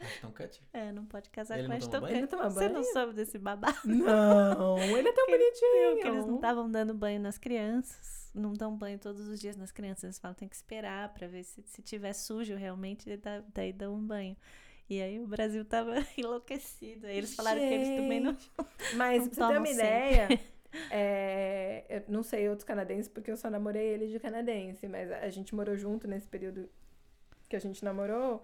Ashton 0.00 0.30
Kutcher? 0.32 0.62
É, 0.72 0.92
não 0.92 1.04
pode 1.06 1.30
casar 1.30 1.58
Ele 1.58 1.68
com 1.68 1.74
Ashton 1.74 1.90
toma 2.28 2.50
Você 2.50 2.68
não 2.68 2.82
soube 2.84 3.12
desse 3.14 3.38
babado? 3.38 3.78
Não, 3.84 4.78
ele 4.96 5.08
é 5.08 5.12
tão 5.12 5.26
bonitinho. 5.26 5.98
Que 6.00 6.08
eles 6.08 6.26
não 6.26 6.36
estavam 6.36 6.70
dando 6.70 6.94
banho 6.94 7.20
nas 7.20 7.38
crianças. 7.38 8.30
Não 8.34 8.52
dão 8.52 8.76
banho 8.76 8.98
todos 8.98 9.26
os 9.28 9.40
dias 9.40 9.56
nas 9.56 9.72
crianças. 9.72 10.04
Eles 10.04 10.18
falam 10.18 10.34
tem 10.34 10.48
que 10.48 10.54
esperar 10.56 11.12
pra 11.12 11.26
ver 11.26 11.44
se, 11.44 11.62
se 11.66 11.82
tiver 11.82 12.12
sujo 12.12 12.54
realmente, 12.54 13.16
dá- 13.16 13.42
daí 13.52 13.72
dão 13.72 13.94
um 13.94 14.06
banho. 14.06 14.36
E 14.88 15.00
aí 15.00 15.20
o 15.20 15.26
Brasil 15.26 15.64
tava 15.64 15.94
enlouquecido. 16.16 17.06
Aí 17.06 17.16
eles 17.18 17.34
falaram 17.34 17.60
que 17.60 17.66
eles 17.74 17.88
também 17.88 18.20
não. 18.20 18.36
Mas 18.96 19.22
não 19.22 19.28
pra 19.30 19.46
você 19.46 19.52
ter 19.52 19.58
uma 19.58 19.66
sempre. 19.66 19.72
ideia, 19.72 20.28
é, 20.90 21.84
eu 21.88 22.04
não 22.08 22.22
sei 22.22 22.48
outros 22.48 22.64
canadenses, 22.64 23.08
porque 23.08 23.30
eu 23.30 23.36
só 23.36 23.50
namorei 23.50 23.86
ele 23.86 24.08
de 24.08 24.18
canadense, 24.18 24.86
mas 24.88 25.10
a 25.10 25.28
gente 25.28 25.54
morou 25.54 25.76
junto 25.76 26.06
nesse 26.08 26.26
período 26.28 26.68
que 27.50 27.56
a 27.56 27.60
gente 27.60 27.84
namorou. 27.84 28.42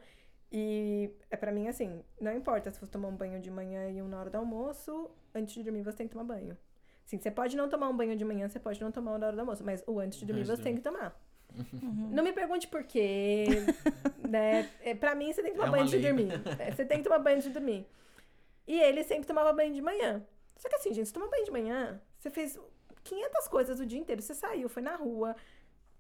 E 0.53 1.11
é 1.31 1.37
pra 1.37 1.51
mim 1.51 1.69
assim, 1.69 2.05
não 2.21 2.33
importa 2.37 2.71
se 2.71 2.79
você 2.79 2.91
tomar 2.91 3.09
um 3.09 3.17
banho 3.17 3.41
de 3.41 3.51
manhã 3.51 3.89
e 3.89 4.03
um 4.03 4.09
na 4.09 4.21
hora 4.21 4.31
do 4.31 4.37
almoço, 4.37 5.11
antes 5.35 5.55
de 5.55 5.63
dormir 5.63 5.83
você 5.83 5.97
tem 5.97 6.07
que 6.07 6.13
tomar 6.13 6.25
banho. 6.35 6.57
Sim, 7.05 7.19
você 7.19 7.31
pode 7.31 7.57
não 7.57 7.69
tomar 7.69 7.89
um 7.89 7.97
banho 7.97 8.17
de 8.17 8.25
manhã, 8.25 8.49
você 8.49 8.59
pode 8.59 8.81
não 8.81 8.91
tomar 8.91 9.15
um 9.15 9.19
na 9.19 9.27
hora 9.29 9.37
do 9.37 9.41
almoço, 9.41 9.65
mas 9.65 9.83
o 9.87 9.99
antes 9.99 10.19
de 10.19 10.27
dormir 10.27 10.45
você 10.45 10.63
tem 10.63 10.75
que 10.75 10.83
tomar. 10.83 11.19
Uhum. 11.55 12.11
Não 12.13 12.23
me 12.23 12.33
pergunte 12.33 12.67
por 12.67 12.83
quê, 12.83 13.47
né? 14.29 14.69
É, 14.81 14.95
pra 14.95 15.15
mim, 15.15 15.33
você 15.33 15.43
tem 15.43 15.53
que 15.53 15.57
tomar 15.57 15.69
É 15.69 15.71
banho 15.71 15.83
antes 15.85 16.01
de 16.01 16.07
dormir. 16.07 16.29
É, 16.59 16.71
você 16.73 16.85
tem 16.85 16.99
que 16.99 17.05
tomar 17.05 17.19
banho 17.21 17.37
antes 17.37 17.49
de 17.49 17.55
dormir. 17.55 17.87
E 18.67 18.79
ele 18.81 19.05
sempre 19.05 19.27
tomava 19.27 19.53
banho 19.53 19.73
de 19.73 19.81
manhã. 19.81 20.23
Só 20.57 20.69
que 20.69 20.75
assim, 20.75 20.93
gente, 20.93 21.07
você 21.07 21.15
toma 21.15 21.29
banho 21.29 21.45
de 21.45 21.51
manhã, 21.51 22.01
você 22.19 22.29
fez 22.31 22.59
500 23.05 23.49
coisas 23.49 23.81
o 23.81 23.87
dia 23.87 24.01
inteiro. 24.01 24.21
Você 24.21 24.35
saiu, 24.35 24.69
foi 24.69 24.83
na 24.83 24.97
rua, 24.97 25.37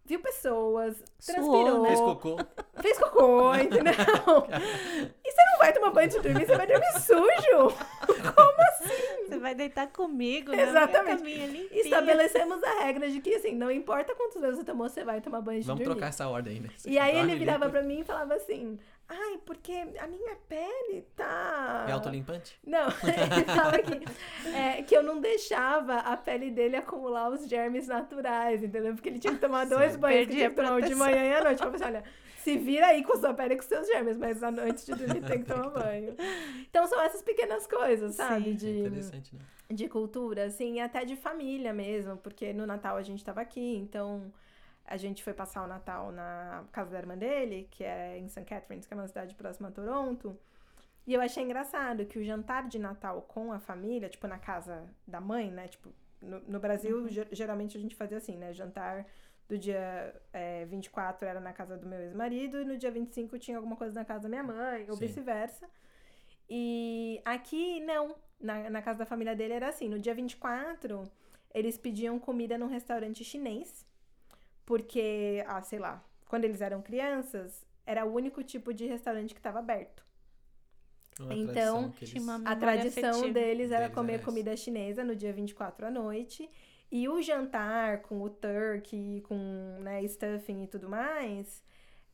viu 0.06 0.20
pessoas, 0.20 0.96
Suou, 1.18 1.34
transpirou, 1.36 1.82
né? 1.82 1.88
Fez 1.88 2.00
cocô. 2.00 2.36
fez 2.80 2.98
cocô, 2.98 3.54
entendeu? 3.56 3.92
e 3.92 5.32
você 5.32 5.44
não 5.52 5.58
vai 5.58 5.72
tomar 5.72 5.90
banho 5.90 6.08
de 6.08 6.20
dormir, 6.20 6.46
você 6.46 6.56
vai 6.56 6.66
dormir 6.66 6.92
sujo. 7.00 7.76
Como 8.34 8.62
assim? 8.68 9.26
Você 9.28 9.38
vai 9.38 9.54
deitar 9.54 9.88
comigo, 9.88 10.52
né? 10.52 10.62
Exatamente. 10.62 11.68
Estabelecemos 11.72 12.62
a 12.62 12.84
regra 12.84 13.08
de 13.10 13.20
que, 13.20 13.34
assim, 13.34 13.54
não 13.54 13.70
importa 13.70 14.14
quantos 14.14 14.40
vezes 14.40 14.58
você 14.58 14.64
tomou, 14.64 14.88
você 14.88 15.04
vai 15.04 15.20
tomar 15.20 15.40
banho 15.40 15.56
antes 15.58 15.66
Vamos 15.66 15.80
de 15.80 15.84
dormir. 15.84 15.98
trocar 16.00 16.08
essa 16.10 16.28
ordem 16.28 16.54
aí, 16.54 16.60
né? 16.60 16.68
E 16.84 16.98
aí 16.98 17.18
ele 17.18 17.34
virava 17.36 17.66
limpa. 17.66 17.78
pra 17.78 17.82
mim 17.86 18.00
e 18.00 18.04
falava 18.04 18.34
assim: 18.34 18.78
Ai, 19.08 19.38
porque 19.44 19.72
a 19.72 20.06
minha 20.06 20.34
pele 20.48 21.02
tá. 21.14 21.86
É 21.88 21.92
autolimpante? 21.92 22.58
Não, 22.66 22.88
ele 23.06 23.44
falava 23.44 23.78
que, 23.78 24.48
é, 24.48 24.82
que 24.82 24.96
eu 24.96 25.02
não 25.02 25.20
deixava 25.20 25.98
a 25.98 26.16
pele 26.16 26.50
dele 26.50 26.76
acumular 26.76 27.30
os 27.30 27.48
germes 27.48 27.86
naturais, 27.86 28.62
entendeu? 28.64 28.94
Porque 28.94 29.08
ele 29.08 29.18
tinha 29.20 29.34
que 29.34 29.40
tomar 29.40 29.64
dois 29.66 29.92
Sim. 29.92 29.98
banhos, 29.98 30.26
que 30.26 30.32
tinha 30.32 30.50
que 30.50 30.56
tomar 30.56 30.74
o 30.74 30.80
de 30.80 30.94
manhã 30.94 31.24
e 31.24 31.34
à 31.34 31.44
noite. 31.44 31.62
Eu 31.62 31.70
falei 31.70 31.86
assim, 31.86 31.96
olha, 31.96 32.04
se 32.38 32.56
vira 32.58 32.86
aí 32.88 33.04
com 33.04 33.12
a 33.12 33.18
sua 33.18 33.32
pele 33.32 33.54
e 33.54 33.56
com 33.56 33.62
seus 33.62 33.86
germes, 33.86 34.16
mas 34.16 34.42
à 34.42 34.50
noite 34.50 34.84
de 34.84 34.94
dormir 34.94 35.24
tem 35.24 35.42
que 35.42 35.52
tomar 35.52 35.70
banho. 35.70 36.16
Então 36.68 36.86
são 36.88 37.00
essas 37.00 37.22
pequenas 37.22 37.66
coisas, 37.66 38.16
sabe? 38.16 38.44
Sim. 38.44 38.54
De, 38.54 38.78
Interessante, 38.80 39.34
né? 39.36 39.40
de 39.70 39.88
cultura, 39.88 40.46
assim, 40.46 40.74
e 40.74 40.80
até 40.80 41.04
de 41.04 41.14
família 41.16 41.72
mesmo, 41.72 42.16
porque 42.16 42.52
no 42.52 42.66
Natal 42.66 42.96
a 42.96 43.02
gente 43.02 43.24
tava 43.24 43.40
aqui, 43.40 43.76
então 43.76 44.32
a 44.86 44.96
gente 44.96 45.22
foi 45.24 45.34
passar 45.34 45.64
o 45.64 45.66
Natal 45.66 46.12
na 46.12 46.64
casa 46.72 46.90
da 46.92 46.98
irmã 46.98 47.16
dele, 47.18 47.66
que 47.70 47.82
é 47.84 48.18
em 48.18 48.28
St. 48.28 48.44
Catharines, 48.44 48.86
que 48.86 48.94
é 48.94 48.96
uma 48.96 49.08
cidade 49.08 49.34
próxima 49.34 49.68
a 49.68 49.70
Toronto. 49.72 50.38
E 51.06 51.14
eu 51.14 51.20
achei 51.20 51.42
engraçado 51.42 52.04
que 52.06 52.18
o 52.18 52.24
jantar 52.24 52.68
de 52.68 52.78
Natal 52.78 53.22
com 53.22 53.52
a 53.52 53.58
família, 53.60 54.08
tipo 54.08 54.26
na 54.26 54.38
casa 54.38 54.84
da 55.06 55.20
mãe, 55.20 55.50
né? 55.50 55.68
Tipo, 55.68 55.88
no, 56.20 56.40
no 56.40 56.58
Brasil, 56.60 57.08
ge- 57.08 57.28
geralmente 57.32 57.76
a 57.76 57.80
gente 57.80 57.94
fazia 57.94 58.16
assim, 58.18 58.36
né? 58.36 58.52
Jantar 58.52 59.06
do 59.48 59.56
dia 59.56 60.12
é, 60.32 60.64
24 60.64 61.26
era 61.28 61.38
na 61.40 61.52
casa 61.52 61.76
do 61.76 61.86
meu 61.86 62.00
ex-marido 62.00 62.60
e 62.60 62.64
no 62.64 62.76
dia 62.76 62.90
25 62.90 63.38
tinha 63.38 63.56
alguma 63.56 63.76
coisa 63.76 63.94
na 63.94 64.04
casa 64.04 64.24
da 64.24 64.28
minha 64.28 64.42
mãe, 64.42 64.86
ou 64.90 64.96
vice-versa. 65.06 65.68
E 66.48 67.20
aqui, 67.24 67.80
não. 67.80 68.14
Na, 68.38 68.68
na 68.68 68.82
casa 68.82 68.98
da 68.98 69.06
família 69.06 69.34
dele 69.34 69.54
era 69.54 69.68
assim, 69.68 69.88
no 69.88 69.98
dia 69.98 70.14
24, 70.14 71.10
eles 71.54 71.78
pediam 71.78 72.18
comida 72.18 72.58
num 72.58 72.66
restaurante 72.66 73.24
chinês, 73.24 73.86
porque, 74.66 75.42
ah, 75.46 75.62
sei 75.62 75.78
lá, 75.78 76.04
quando 76.26 76.44
eles 76.44 76.60
eram 76.60 76.82
crianças, 76.82 77.64
era 77.86 78.04
o 78.04 78.12
único 78.12 78.42
tipo 78.42 78.74
de 78.74 78.84
restaurante 78.84 79.32
que 79.32 79.38
estava 79.40 79.60
aberto. 79.60 80.04
Uma 81.18 81.32
Então, 81.34 81.90
tradição 81.92 82.16
eles- 82.18 82.28
A 82.44 82.56
tradição 82.56 83.32
deles 83.32 83.70
era 83.70 83.84
Deles 83.84 83.94
comer 83.94 84.14
era 84.14 84.22
comida 84.22 84.54
chinesa 84.56 85.02
no 85.02 85.16
dia 85.16 85.32
24 85.32 85.86
à 85.86 85.90
noite. 85.90 86.50
E 86.92 87.08
o 87.08 87.22
jantar 87.22 88.02
com 88.02 88.20
o 88.22 88.28
turkey, 88.28 89.22
com 89.22 89.78
né, 89.80 90.06
stuffing 90.06 90.64
e 90.64 90.66
tudo 90.66 90.88
mais, 90.88 91.62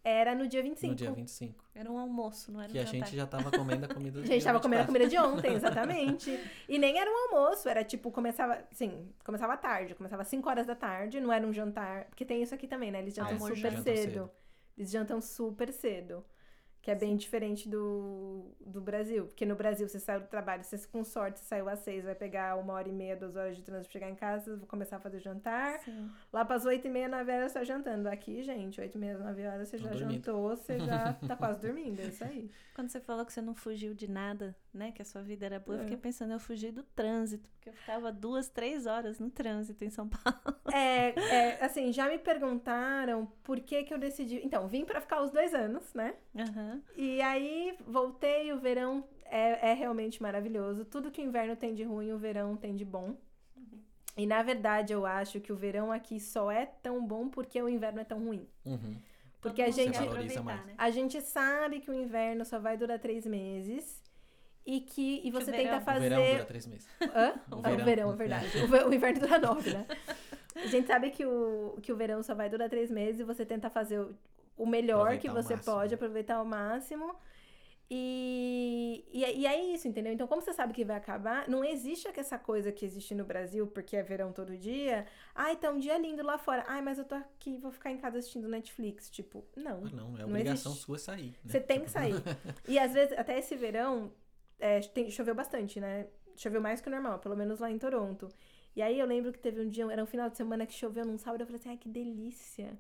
era 0.05 0.35
no 0.35 0.47
dia 0.49 0.63
25. 0.63 0.91
No 0.91 0.97
dia 0.97 1.13
25. 1.13 1.65
Era 1.75 1.91
um 1.91 1.97
almoço, 1.99 2.51
não 2.53 2.61
era 2.61 2.69
um 2.69 2.73
Que 2.73 2.79
a 2.79 2.85
jantar. 2.85 3.07
gente 3.07 3.17
já 3.17 3.27
tava 3.27 3.51
comendo 3.51 3.85
a 3.87 3.89
comida 3.89 4.19
do 4.21 4.25
A 4.25 4.27
gente 4.27 4.41
dia 4.41 4.45
tava 4.45 4.61
comendo 4.61 4.83
a 4.83 4.87
24. 4.87 4.87
comida 4.87 5.09
de 5.09 5.19
ontem, 5.19 5.55
exatamente. 5.57 6.41
e 6.69 6.79
nem 6.79 6.99
era 6.99 7.11
um 7.11 7.17
almoço, 7.35 7.69
era 7.69 7.83
tipo, 7.85 8.11
começava, 8.11 8.63
sim, 8.73 9.09
começava 9.25 9.53
à 9.55 9.57
tarde, 9.57 9.95
começava 9.95 10.23
às 10.23 10.29
5 10.29 10.49
horas 10.49 10.67
da 10.67 10.75
tarde, 10.75 11.21
não 11.21 11.33
era 11.33 11.47
um 11.47 11.53
jantar. 11.53 12.05
Porque 12.07 12.25
tem 12.25 12.43
isso 12.43 12.55
aqui 12.55 12.67
também, 12.67 12.91
né? 12.91 12.99
Eles 13.01 13.15
jantam 13.15 13.33
Almoço, 13.35 13.55
super 13.57 13.71
jantam 13.71 13.83
cedo. 13.85 14.03
cedo. 14.13 14.31
Eles 14.77 14.91
jantam 14.91 15.21
super 15.21 15.73
cedo. 15.73 16.25
Que 16.83 16.91
é 16.91 16.95
bem 16.97 17.15
diferente 17.17 17.69
do, 17.69 18.51
do 18.61 18.81
Brasil. 18.81 19.27
Porque 19.27 19.47
no 19.47 19.55
Brasil, 19.55 19.89
você 19.89 20.01
saiu 20.01 20.21
do 20.21 20.27
trabalho, 20.27 20.65
você 20.65 20.77
com 20.89 21.05
sorte 21.05 21.39
você 21.39 21.45
saiu 21.45 21.69
às 21.69 21.79
seis, 21.79 22.03
vai 22.05 22.15
pegar 22.17 22.57
uma 22.57 22.73
hora 22.73 22.89
e 22.89 22.93
meia, 22.93 23.15
duas 23.17 23.37
horas 23.37 23.57
de 23.57 23.63
trânsito 23.63 23.89
pra 23.89 24.01
chegar 24.01 24.11
em 24.11 24.17
casa, 24.17 24.57
vou 24.57 24.67
começar 24.67 24.97
a 24.97 24.99
fazer 25.01 25.19
o 25.19 25.21
jantar. 25.21 25.79
Sim. 25.85 26.11
Lá 26.33 26.45
pras 26.45 26.65
oito 26.67 26.85
e 26.89 26.91
meia, 26.91 27.09
nove 27.09 27.31
horas, 27.31 27.53
você 27.53 27.59
tá 27.61 27.65
jantando. 27.65 28.09
Aqui, 28.09 28.43
gente, 28.43 28.81
oito 28.81 28.97
e 28.97 28.99
meia, 28.99 29.17
nove 29.17 29.47
horas, 29.47 29.69
você 29.69 29.77
Tô 29.79 29.85
já 29.85 29.91
dormindo. 29.91 30.13
jantou, 30.25 30.49
você 30.57 30.81
já 30.81 31.13
tá 31.29 31.37
quase 31.37 31.61
dormindo. 31.61 32.01
É 32.01 32.07
isso 32.07 32.25
aí. 32.25 32.51
Quando 32.75 32.89
você 32.89 32.99
falou 32.99 33.25
que 33.25 33.33
você 33.33 33.41
não 33.41 33.55
fugiu 33.55 33.95
de 33.95 34.11
nada, 34.11 34.57
né? 34.75 34.91
Que 34.91 35.03
a 35.03 35.05
sua 35.05 35.23
vida 35.23 35.47
era 35.47 35.61
boa, 35.61 35.77
eu 35.77 35.81
É. 35.83 35.85
fiquei 35.85 35.99
pensando, 35.99 36.33
eu 36.33 36.41
fugi 36.41 36.73
do 36.73 36.83
trânsito, 36.83 37.49
porque 37.51 37.69
eu 37.69 37.75
ficava 37.75 38.11
duas, 38.11 38.49
três 38.49 38.87
horas 38.87 39.21
no 39.21 39.31
trânsito 39.31 39.85
em 39.85 39.91
São 39.91 40.09
Paulo. 40.09 40.57
É, 40.75 41.11
é, 41.21 41.63
assim, 41.65 41.93
já 41.93 42.09
me 42.09 42.17
perguntaram 42.19 43.27
por 43.45 43.61
que 43.61 43.85
que 43.85 43.93
eu 43.93 43.99
decidi... 43.99 44.41
Então, 44.43 44.67
vim 44.67 44.87
pra 44.87 45.03
ficar 45.03 45.21
os 45.23 45.31
dois 45.31 45.53
anos, 45.53 45.93
né? 45.93 46.15
E 46.97 47.21
aí, 47.23 47.77
voltei, 47.87 48.53
o 48.53 48.59
verão 48.59 49.05
é, 49.25 49.71
é 49.71 49.75
realmente 49.75 50.21
maravilhoso. 50.23 50.85
Tudo 50.85 51.11
que 51.11 51.21
o 51.21 51.25
inverno 51.25 51.57
tem 51.57 51.75
de 51.75 51.83
ruim, 51.83 52.13
o 52.13 52.19
verão 52.19 52.57
tem 52.57 52.75
de 52.77 52.85
bom. 52.85 53.17
E, 54.17 54.27
na 54.27 54.43
verdade, 54.43 54.93
eu 54.93 55.07
acho 55.07 55.41
que 55.41 55.53
o 55.53 55.57
verão 55.57 55.91
aqui 55.91 56.21
só 56.21 56.51
é 56.51 56.67
tão 56.67 57.05
bom 57.07 57.29
porque 57.29 57.61
o 57.63 57.69
inverno 57.69 58.01
é 58.01 58.05
tão 58.05 58.19
ruim. 58.23 58.47
Uhum. 58.65 58.95
Porque 59.41 59.63
a 59.63 59.71
gente... 59.71 59.99
né? 59.99 60.75
A 60.79 60.91
gente 60.91 61.21
sabe 61.23 61.81
que 61.81 61.91
o 61.91 61.95
inverno 61.95 62.45
só 62.45 62.59
vai 62.59 62.77
durar 62.77 62.99
três 62.99 63.27
meses 63.27 64.03
e 64.67 64.81
que 64.81 65.21
e 65.25 65.31
você 65.31 65.51
o 65.51 65.55
tenta 65.55 65.63
verão- 65.63 65.79
O 65.79 65.85
fazer. 65.85 66.01
verão 66.11 66.31
dura 66.33 66.45
três 66.45 66.67
meses. 66.67 66.89
Hã? 67.01 67.33
O 67.51 67.55
Ah, 67.55 67.59
O 67.59 67.63
verão. 67.63 67.85
verão, 67.85 68.13
é 68.13 68.17
verdade. 68.17 68.47
O, 68.59 68.89
o 68.89 68.95
inverno 68.95 69.21
dura 69.21 69.39
nove, 69.39 69.73
né? 69.73 69.87
A 70.55 70.67
gente 70.67 70.87
sabe 70.87 71.11
que 71.11 71.25
o, 71.25 71.79
que 71.83 71.91
o 71.91 71.97
verão 71.97 72.23
só 72.23 72.35
vai 72.35 72.49
durar 72.51 72.69
três 72.69 72.91
meses 72.91 73.21
e 73.21 73.25
você 73.25 73.45
tenta 73.47 73.71
fazer 73.71 74.07
o, 74.57 74.67
melhor 74.67 75.19
que 75.19 75.29
Aproveitar 75.29 75.31
ao 75.31 75.43
você 75.43 75.57
pode, 75.57 75.95
aproveitar 75.95 76.37
ao 76.37 76.45
máximo. 76.45 77.15
E, 77.95 79.05
e, 79.13 79.23
é- 79.23 79.35
e 79.37 79.47
é 79.47 79.65
isso, 79.75 79.87
entendeu? 79.87 80.13
Então, 80.15 80.27
como 80.27 80.41
você 80.41 80.53
sabe 80.55 80.73
que 80.73 80.83
vai 80.85 80.97
acabar, 80.97 81.47
não 81.47 81.63
existe 81.63 82.09
essa 82.17 82.39
coisa 82.39 82.73
que 82.73 82.87
existe 82.87 83.15
no 83.15 83.23
Brasil, 83.25 83.67
porque 83.67 83.97
é 83.97 84.03
verão 84.03 84.33
todo 84.33 84.57
dia. 84.57 85.07
Ai, 85.35 85.57
tá 85.57 85.71
um 85.71 85.79
dia 85.79 85.99
lindo 85.99 86.23
lá 86.23 86.39
fora. 86.39 86.65
Ai, 86.67 86.81
mas 86.81 86.99
eu 86.99 87.05
tô 87.05 87.15
aqui, 87.15 87.59
vou 87.59 87.71
ficar 87.71 87.91
em 87.91 87.99
casa 87.99 88.17
assistindo 88.19 88.49
Netflix. 88.49 89.11
Tipo, 89.11 89.45
não. 89.55 89.83
Ah, 89.85 89.91
não, 89.93 90.17
é 90.17 90.21
Não 90.21 90.29
obrigação 90.29 90.73
existe. 90.73 90.87
sua 90.87 90.99
sair. 90.99 91.33
né? 91.45 91.51
Você 91.53 91.61
tem 91.61 91.81
que 91.81 91.87
Tipo, 91.87 91.99
sair. 91.99 92.15
E 92.67 92.79
às 92.79 92.95
vezes, 92.95 93.19
até 93.19 93.39
esse 93.39 93.55
verão, 93.57 94.11
é, 94.59 94.81
tem- 94.81 95.11
choveu 95.11 95.35
bastante, 95.35 95.79
né? 95.79 96.07
Choveu 96.35 96.63
mais 96.63 96.81
que 96.81 96.89
o 96.89 96.91
normal, 96.91 97.19
pelo 97.19 97.37
menos 97.37 97.61
lá 97.61 97.71
em 97.71 97.79
Toronto. 97.79 98.29
E 98.75 98.81
aí 98.81 98.99
eu 98.99 99.07
lembro 99.07 99.33
que 99.33 99.39
teve 99.39 99.61
um 99.61 99.69
dia, 99.69 99.85
era 99.93 100.03
um 100.03 100.07
final 100.07 100.31
de 100.31 100.37
semana 100.39 100.65
que 100.65 100.73
choveu 100.73 101.05
num 101.05 101.19
sábado, 101.19 101.43
eu 101.43 101.47
falei 101.47 101.61
assim, 101.61 101.69
ai, 101.69 101.77
que 101.77 101.91
delícia. 101.91 102.73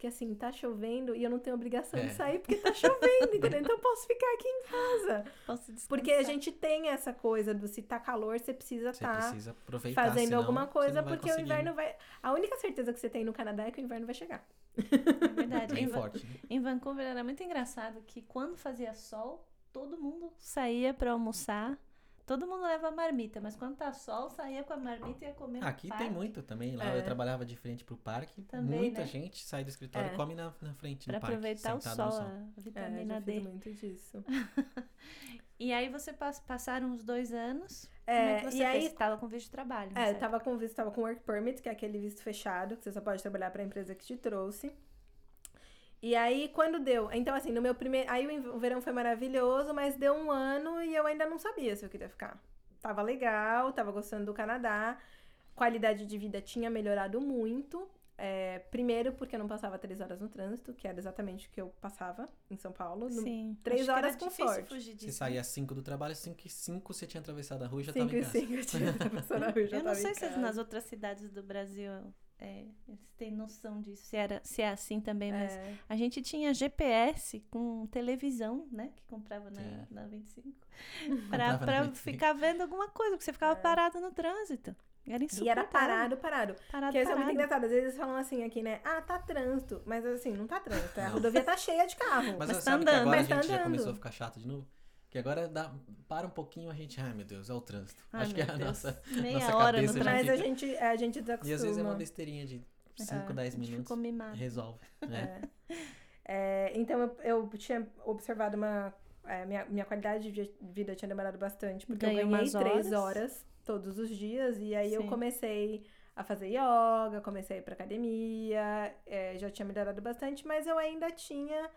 Porque 0.00 0.06
assim, 0.06 0.34
tá 0.34 0.50
chovendo 0.50 1.14
e 1.14 1.22
eu 1.22 1.28
não 1.28 1.38
tenho 1.38 1.54
obrigação 1.54 2.00
É. 2.00 2.06
de 2.06 2.14
sair 2.14 2.38
porque 2.38 2.56
tá 2.56 2.72
chovendo, 2.72 3.34
entendeu? 3.36 3.60
Então 3.60 3.76
eu 3.76 3.80
posso 3.80 4.06
ficar 4.06 4.32
aqui 4.32 4.48
em 4.48 4.62
casa. 4.62 5.24
Posso 5.46 5.70
descansar. 5.72 5.88
Porque 5.90 6.10
a 6.12 6.22
gente 6.22 6.50
tem 6.50 6.88
essa 6.88 7.12
coisa 7.12 7.52
do 7.52 7.68
se 7.68 7.82
tá 7.82 7.98
calor, 8.00 8.38
você 8.40 8.54
precisa 8.54 8.88
estar 8.88 9.14
precisa 9.18 9.50
aproveitar, 9.50 10.02
fazendo 10.08 10.32
alguma 10.36 10.66
coisa, 10.66 11.02
porque 11.02 11.26
o 11.26 11.28
conseguir. 11.28 11.42
inverno 11.42 11.74
vai. 11.74 11.94
A 12.22 12.32
única 12.32 12.56
certeza 12.56 12.94
que 12.94 12.98
você 12.98 13.10
tem 13.10 13.24
no 13.26 13.32
Canadá 13.34 13.64
é 13.66 13.70
que 13.70 13.78
o 13.78 13.84
inverno 13.84 14.06
vai 14.06 14.14
chegar. 14.14 14.42
É 14.78 15.28
verdade. 15.28 15.74
Bem 15.74 15.84
Em, 15.84 15.88
Va- 15.88 15.98
forte. 16.00 16.24
né? 16.24 16.32
em 16.48 16.60
Vancouver 16.60 17.04
era 17.06 17.22
muito 17.22 17.42
engraçado 17.42 18.00
que 18.06 18.22
quando 18.22 18.56
fazia 18.56 18.94
sol, 18.94 19.46
todo 19.70 19.98
mundo 19.98 20.32
saía 20.38 20.94
pra 20.94 21.12
almoçar. 21.12 21.78
Todo 22.30 22.46
mundo 22.46 22.62
leva 22.62 22.92
marmita, 22.92 23.40
mas 23.40 23.56
quando 23.56 23.74
tá 23.74 23.92
sol, 23.92 24.30
saía 24.30 24.62
com 24.62 24.72
a 24.72 24.76
marmita 24.76 25.24
e 25.24 25.28
ia 25.28 25.34
comer 25.34 25.58
no 25.60 25.66
Aqui 25.66 25.88
tem 25.88 25.98
parque 25.98 26.10
muito 26.12 26.40
também. 26.44 26.76
Lá 26.76 26.84
É. 26.94 26.98
eu 27.00 27.04
trabalhava 27.04 27.44
de 27.44 27.56
frente 27.56 27.82
pro 27.84 27.96
parque. 27.96 28.42
Também, 28.42 28.78
muita 28.82 29.00
né? 29.00 29.06
gente 29.08 29.42
sai 29.44 29.64
do 29.64 29.68
escritório 29.68 30.10
É. 30.10 30.14
e 30.14 30.16
come 30.16 30.36
na, 30.36 30.54
na 30.62 30.72
frente, 30.74 31.06
Pra 31.06 31.14
no 31.14 31.20
parque. 31.20 31.34
aproveitar 31.34 31.74
o 31.74 31.80
sol, 31.80 32.12
sol. 32.12 32.20
a 32.22 32.26
É, 32.56 32.60
vitamina 32.60 33.14
já 33.14 33.20
D. 33.20 33.32
fiz 33.32 33.42
muito 33.42 33.72
disso. 33.72 34.24
E 35.58 35.74
aí 35.74 35.90
você 35.90 36.10
pass- 36.10 36.40
passaram 36.40 36.88
uns 36.88 37.02
dois 37.04 37.34
anos. 37.34 37.84
Como 38.06 38.16
É, 38.18 38.32
é 38.36 38.40
que 38.40 38.50
você 38.50 38.56
e 38.58 38.64
aí 38.64 38.80
fez? 38.80 38.92
Tava 38.94 39.18
com 39.18 39.26
visto 39.28 39.44
de 39.46 39.50
trabalho. 39.50 39.90
É, 39.94 40.10
eu 40.12 40.18
tava 40.18 40.40
com 40.40 40.56
visto, 40.56 40.74
tava 40.74 40.90
com 40.90 41.02
work 41.02 41.20
permit, 41.22 41.60
que 41.60 41.68
é 41.68 41.72
aquele 41.72 41.98
visto 41.98 42.22
fechado, 42.22 42.78
que 42.78 42.84
você 42.84 42.92
só 42.92 43.00
pode 43.02 43.20
trabalhar 43.20 43.50
pra 43.50 43.62
empresa 43.62 43.94
que 43.94 44.02
te 44.06 44.16
trouxe. 44.16 44.72
E 46.02 46.16
aí, 46.16 46.48
quando 46.54 46.78
deu? 46.80 47.10
Então, 47.12 47.34
assim, 47.34 47.52
no 47.52 47.60
meu 47.60 47.74
primeiro. 47.74 48.10
Aí 48.10 48.26
o 48.48 48.58
verão 48.58 48.80
foi 48.80 48.92
maravilhoso, 48.92 49.74
mas 49.74 49.96
deu 49.96 50.14
um 50.14 50.30
ano 50.30 50.82
e 50.82 50.94
eu 50.94 51.06
ainda 51.06 51.26
não 51.26 51.38
sabia 51.38 51.76
se 51.76 51.84
eu 51.84 51.90
queria 51.90 52.08
ficar. 52.08 52.42
Tava 52.80 53.02
legal, 53.02 53.72
tava 53.72 53.92
gostando 53.92 54.24
do 54.26 54.32
Canadá. 54.34 54.98
Qualidade 55.54 56.06
de 56.06 56.16
vida 56.16 56.40
tinha 56.40 56.70
melhorado 56.70 57.20
muito. 57.20 57.86
É, 58.22 58.58
primeiro, 58.70 59.12
porque 59.12 59.34
eu 59.34 59.38
não 59.38 59.48
passava 59.48 59.78
três 59.78 59.98
horas 60.00 60.20
no 60.20 60.28
trânsito, 60.28 60.74
que 60.74 60.86
era 60.86 60.98
exatamente 60.98 61.48
o 61.48 61.50
que 61.50 61.60
eu 61.60 61.68
passava 61.80 62.28
em 62.50 62.56
São 62.56 62.70
Paulo. 62.72 63.08
No- 63.08 63.22
Sim. 63.22 63.56
três 63.62 63.80
Acho 63.80 63.86
que 63.86 63.90
era 63.98 64.06
horas 64.08 64.16
com 64.16 64.30
sorte. 64.30 64.68
fugir 64.68 64.90
Você 64.92 64.94
disso. 64.94 65.06
né? 65.06 65.12
saía 65.12 65.40
às 65.40 65.46
5 65.48 65.74
do 65.74 65.82
trabalho, 65.82 66.14
5 66.14 66.38
e 66.46 66.50
5 66.50 66.92
você 66.92 67.06
tinha 67.06 67.20
atravessado 67.20 67.62
a 67.62 67.66
rua 67.66 67.80
e 67.80 67.84
já 67.84 67.92
Cinco 67.94 68.06
tava 68.08 68.16
em 68.16 68.20
e 68.20 68.24
casa. 68.24 68.38
cinco 68.38 68.52
eu 68.54 68.64
tinha 68.66 68.90
atravessado 68.90 69.42
a 69.42 69.50
rua, 69.50 69.64
já 69.68 69.76
Eu 69.78 69.84
não 69.84 69.94
sei 69.94 70.14
se 70.14 70.28
nas 70.38 70.58
outras 70.58 70.84
cidades 70.84 71.30
do 71.30 71.42
Brasil 71.42 71.92
é, 72.40 72.64
eles 72.88 73.06
têm 73.16 73.30
noção 73.32 73.80
disso, 73.80 74.04
se, 74.06 74.16
era, 74.16 74.40
se 74.42 74.62
é 74.62 74.70
assim 74.70 75.00
também, 75.00 75.30
mas 75.32 75.52
É. 75.52 75.74
a 75.88 75.96
gente 75.96 76.22
tinha 76.22 76.52
GPS 76.54 77.40
com 77.50 77.86
televisão, 77.86 78.66
né? 78.72 78.90
Que 78.96 79.04
comprava 79.04 79.50
na, 79.50 79.60
Sim. 79.60 79.86
na 79.90 80.06
25. 80.06 80.48
Comprava 81.06 81.28
Pra, 81.30 81.48
na 81.52 81.58
pra 81.58 81.82
25. 81.82 82.00
ficar 82.12 82.32
vendo 82.32 82.62
alguma 82.62 82.88
coisa, 82.88 83.12
porque 83.12 83.24
você 83.24 83.32
ficava 83.32 83.54
parado 83.56 84.00
no 84.00 84.10
trânsito. 84.10 84.74
Era 85.06 85.24
E 85.42 85.48
era 85.48 85.64
parado, 85.64 86.16
parado. 86.18 86.54
Parado, 86.70 86.92
Porque 86.92 87.02
isso 87.02 87.10
é 87.10 87.14
muito 87.14 87.26
parado. 87.26 87.32
engraçado. 87.32 87.64
Às 87.64 87.70
vezes 87.70 87.84
eles 87.86 87.96
falam 87.96 88.16
assim 88.16 88.44
aqui, 88.44 88.62
né? 88.62 88.80
Ah, 88.84 89.00
tá 89.00 89.18
trânsito. 89.18 89.82
Mas 89.86 90.04
assim, 90.06 90.32
não 90.32 90.46
tá 90.46 90.60
trânsito. 90.60 91.00
A 91.00 91.08
rodovia 91.08 91.42
tá 91.42 91.56
cheia 91.56 91.86
de 91.86 91.96
carro. 91.96 92.36
Mas, 92.38 92.48
Mas 92.48 92.56
você 92.58 92.64
tá 92.64 92.70
que 92.76 92.82
andando. 92.82 93.00
agora 93.00 93.16
Mas 93.16 93.26
a 93.26 93.28
tá 93.28 93.34
gente 93.36 93.46
já 93.48 93.54
andando. 93.54 93.64
começou 93.64 93.90
a 93.90 93.94
ficar 93.94 94.10
chato 94.12 94.38
de 94.38 94.46
novo? 94.46 94.68
Que 95.10 95.18
agora 95.18 95.48
dá, 95.48 95.72
para 96.08 96.26
um 96.26 96.30
pouquinho 96.30 96.70
a 96.70 96.74
gente, 96.74 97.00
ai 97.00 97.12
meu 97.12 97.24
Deus, 97.26 97.50
é 97.50 97.52
o 97.54 97.60
trânsito. 97.60 98.04
Ai, 98.12 98.22
Acho 98.22 98.34
que 98.34 98.40
é 98.40 98.44
a 98.44 98.46
Deus. 98.54 98.60
nossa. 98.60 99.02
Meia 99.20 99.40
nossa 99.40 99.56
hora 99.56 99.82
no 99.82 99.88
cabeça 99.88 99.98
já 99.98 100.04
trânsito. 100.04 100.26
Mas 100.26 100.28
a 100.28 100.36
gente, 100.36 100.76
a 100.76 100.96
gente 100.96 101.18
E 101.18 101.22
desacostuma. 101.22 101.54
às 101.56 101.62
vezes 101.62 101.78
é 101.78 101.82
uma 101.82 101.94
besteirinha 101.94 102.46
de 102.46 102.62
5, 102.96 103.32
10 103.32 103.38
A 103.38 103.44
gente 103.50 103.58
minutos. 103.60 103.82
ficou 103.82 103.96
mimado. 103.96 104.36
Resolve. 104.36 104.78
Né? 105.08 105.42
É, 106.24 106.72
então 106.76 107.00
eu, 107.00 107.16
eu 107.24 107.48
tinha 107.58 107.86
observado 108.04 108.56
uma. 108.56 108.94
é, 109.24 109.44
minha, 109.46 109.64
minha 109.64 109.84
qualidade 109.84 110.30
de 110.30 110.50
vida 110.60 110.94
tinha 110.94 111.08
demorado 111.08 111.36
bastante. 111.38 111.86
Porque 111.86 112.06
Ganhou 112.06 112.20
eu 112.22 112.28
ganhei 112.28 112.42
umas 112.42 112.52
três 112.52 112.92
horas. 112.92 113.16
horas 113.16 113.46
todos 113.64 113.98
os 113.98 114.08
dias. 114.10 114.58
E 114.58 114.74
aí 114.76 114.94
eu 114.94 115.02
Sim. 115.02 115.08
comecei 115.08 115.84
a 116.14 116.22
fazer 116.22 116.48
yoga, 116.48 117.20
comecei 117.20 117.56
a 117.56 117.60
ir 117.60 117.62
pra 117.62 117.74
academia. 117.74 118.94
é, 119.06 119.36
já 119.38 119.50
tinha 119.50 119.66
melhorado 119.66 120.00
bastante, 120.00 120.46
mas 120.46 120.66
eu 120.68 120.78
ainda 120.78 121.10
tinha. 121.10 121.68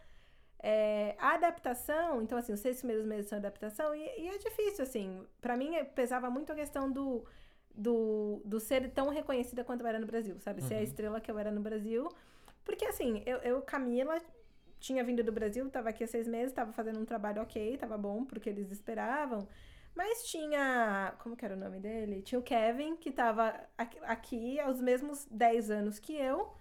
É, 0.64 1.16
a 1.20 1.36
adaptação, 1.36 2.24
então 2.24 2.38
assim, 2.40 2.54
os 2.54 2.62
seis 2.62 2.80
primeiros 2.80 3.06
meses 3.06 3.28
são 3.30 3.40
adaptação, 3.40 3.96
e, 3.96 4.00
e 4.22 4.30
é 4.30 4.40
difícil, 4.40 4.84
assim. 4.86 5.28
Pra 5.42 5.58
mim, 5.58 5.74
pesava 5.96 6.30
muito 6.32 6.52
a 6.54 6.56
questão 6.56 6.92
do, 6.92 7.26
do, 7.76 8.42
do 8.46 8.60
ser 8.62 8.90
tão 8.92 9.10
reconhecida 9.10 9.64
quanto 9.66 9.82
eu 9.82 9.88
era 9.88 10.00
no 10.00 10.08
Brasil, 10.08 10.40
sabe? 10.40 10.62
Ser 10.62 10.76
a 10.76 10.78
Uhum. 10.78 10.84
estrela 10.84 11.22
que 11.22 11.32
eu 11.32 11.40
era 11.40 11.52
no 11.52 11.62
Brasil. 11.62 12.10
Porque 12.66 12.86
assim, 12.86 13.24
eu, 13.26 13.40
eu 13.40 13.62
Camila, 13.64 14.22
tinha 14.80 15.04
vindo 15.04 15.24
do 15.24 15.32
Brasil, 15.32 15.70
tava 15.70 15.90
aqui 15.90 16.04
há 16.04 16.08
seis 16.08 16.28
meses, 16.28 16.54
tava 16.54 16.72
fazendo 16.74 17.00
um 17.00 17.06
trabalho 17.06 17.42
ok, 17.42 17.78
tava 17.78 17.98
bom, 17.98 18.26
porque 18.26 18.50
eles 18.50 18.72
esperavam. 18.72 19.48
Mas 19.96 20.24
tinha. 20.26 21.14
Como 21.20 21.36
que 21.36 21.46
era 21.46 21.56
o 21.56 21.58
nome 21.60 21.80
dele? 21.80 22.22
Tinha 22.24 22.40
o 22.40 22.44
Kevin, 22.44 22.96
que 22.98 23.12
tava 23.12 23.54
aqui- 24.08 24.60
aos 24.60 24.82
mesmos 24.82 25.26
10 25.30 25.70
anos 25.70 26.00
que 26.00 26.16
eu, 26.16 26.52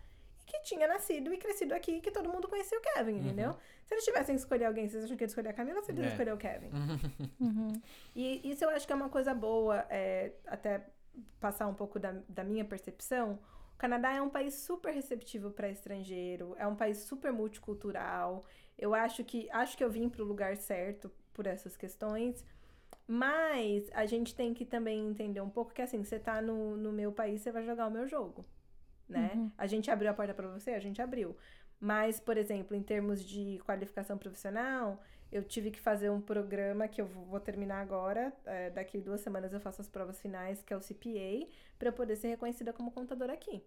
e 0.41 0.45
que 0.45 0.61
tinha 0.63 0.87
nascido 0.87 1.33
e 1.33 1.39
crescido 1.39 1.75
aqui, 1.75 2.01
que 2.01 2.11
todo 2.11 2.29
mundo 2.31 2.49
conhecia 2.49 2.79
o 2.79 2.83
Kevin, 2.83 3.19
entendeu? 3.19 3.57
Se 3.93 3.95
eles 3.97 4.05
tivessem 4.07 4.35
que 4.35 4.41
escolher 4.41 4.65
alguém, 4.65 4.89
vocês 4.89 5.05
acham 5.05 5.17
que 5.17 5.23
eles 5.23 5.33
escolher 5.33 5.51
a 5.51 5.53
Camila 5.53 5.79
ou 5.81 5.85
se 5.85 5.93
eles 5.93 6.05
É. 6.05 6.09
escolher 6.09 6.33
o 6.33 6.39
Kevin? 6.39 6.71
Uhum. 7.39 7.73
E 8.17 8.51
isso 8.51 8.65
eu 8.65 8.71
acho 8.71 8.87
que 8.87 8.93
é 8.93 8.97
uma 8.97 9.11
coisa 9.11 9.35
boa, 9.35 9.85
é, 9.91 10.33
até 10.47 10.87
passar 11.39 11.67
um 11.67 11.75
pouco 11.75 11.99
da, 11.99 12.13
da 12.29 12.43
minha 12.43 12.65
percepção. 12.65 13.39
O 13.75 13.79
Canadá 13.79 14.11
é 14.13 14.23
um 14.23 14.31
país 14.31 14.55
super 14.55 14.95
receptivo 14.95 15.51
para 15.51 15.69
estrangeiro, 15.69 16.55
é 16.59 16.67
um 16.67 16.75
país 16.75 16.99
super 16.99 17.33
multicultural. 17.33 18.47
Eu 18.79 18.95
acho 18.95 19.23
que 19.25 19.51
acho 19.51 19.77
que 19.77 19.85
eu 19.85 19.91
vim 19.91 20.09
para 20.09 20.23
o 20.23 20.25
lugar 20.27 20.57
certo 20.57 21.11
por 21.35 21.47
essas 21.47 21.77
questões. 21.77 22.43
Mas 23.07 23.91
a 23.93 24.07
gente 24.07 24.35
tem 24.35 24.55
que 24.55 24.65
também 24.65 25.07
entender 25.07 25.41
um 25.43 25.51
pouco 25.51 25.75
que 25.75 25.83
assim, 25.83 26.03
você 26.03 26.19
tá 26.19 26.41
no, 26.41 26.77
no 26.79 26.93
meu 26.93 27.13
país, 27.13 27.43
você 27.43 27.53
vai 27.53 27.65
jogar 27.65 27.89
o 27.89 27.91
meu 27.91 28.07
jogo, 28.07 28.47
né? 29.09 29.33
Uhum. 29.35 29.51
A 29.59 29.67
gente 29.67 29.91
abriu 29.91 30.11
a 30.11 30.15
porta 30.15 30.33
pra 30.33 30.49
você, 30.49 30.71
a 30.71 30.81
gente 30.81 31.03
abriu. 31.03 31.37
Mas, 31.83 32.21
por 32.21 32.39
exemplo, 32.39 32.77
em 32.77 32.83
termos 32.83 33.25
de 33.25 33.59
qualificação 33.67 34.17
profissional, 34.17 35.03
eu 35.33 35.43
tive 35.43 35.69
que 35.69 35.81
fazer 35.81 36.11
um 36.11 36.21
programa 36.21 36.87
que 36.87 37.01
eu 37.01 37.07
vou 37.07 37.41
terminar 37.41 37.81
agora. 37.81 38.33
é, 38.47 38.71
daqui 38.71 39.01
duas 39.01 39.21
semanas 39.21 39.53
eu 39.53 39.59
faço 39.59 39.81
as 39.81 39.89
provas 39.89 40.21
finais, 40.21 40.63
que 40.63 40.73
é 40.73 40.77
o 40.77 40.81
CPA, 40.81 41.49
para 41.81 41.89
eu 41.89 41.93
poder 41.93 42.15
ser 42.15 42.29
reconhecida 42.29 42.73
como 42.73 42.93
contadora 42.93 43.33
aqui. 43.33 43.65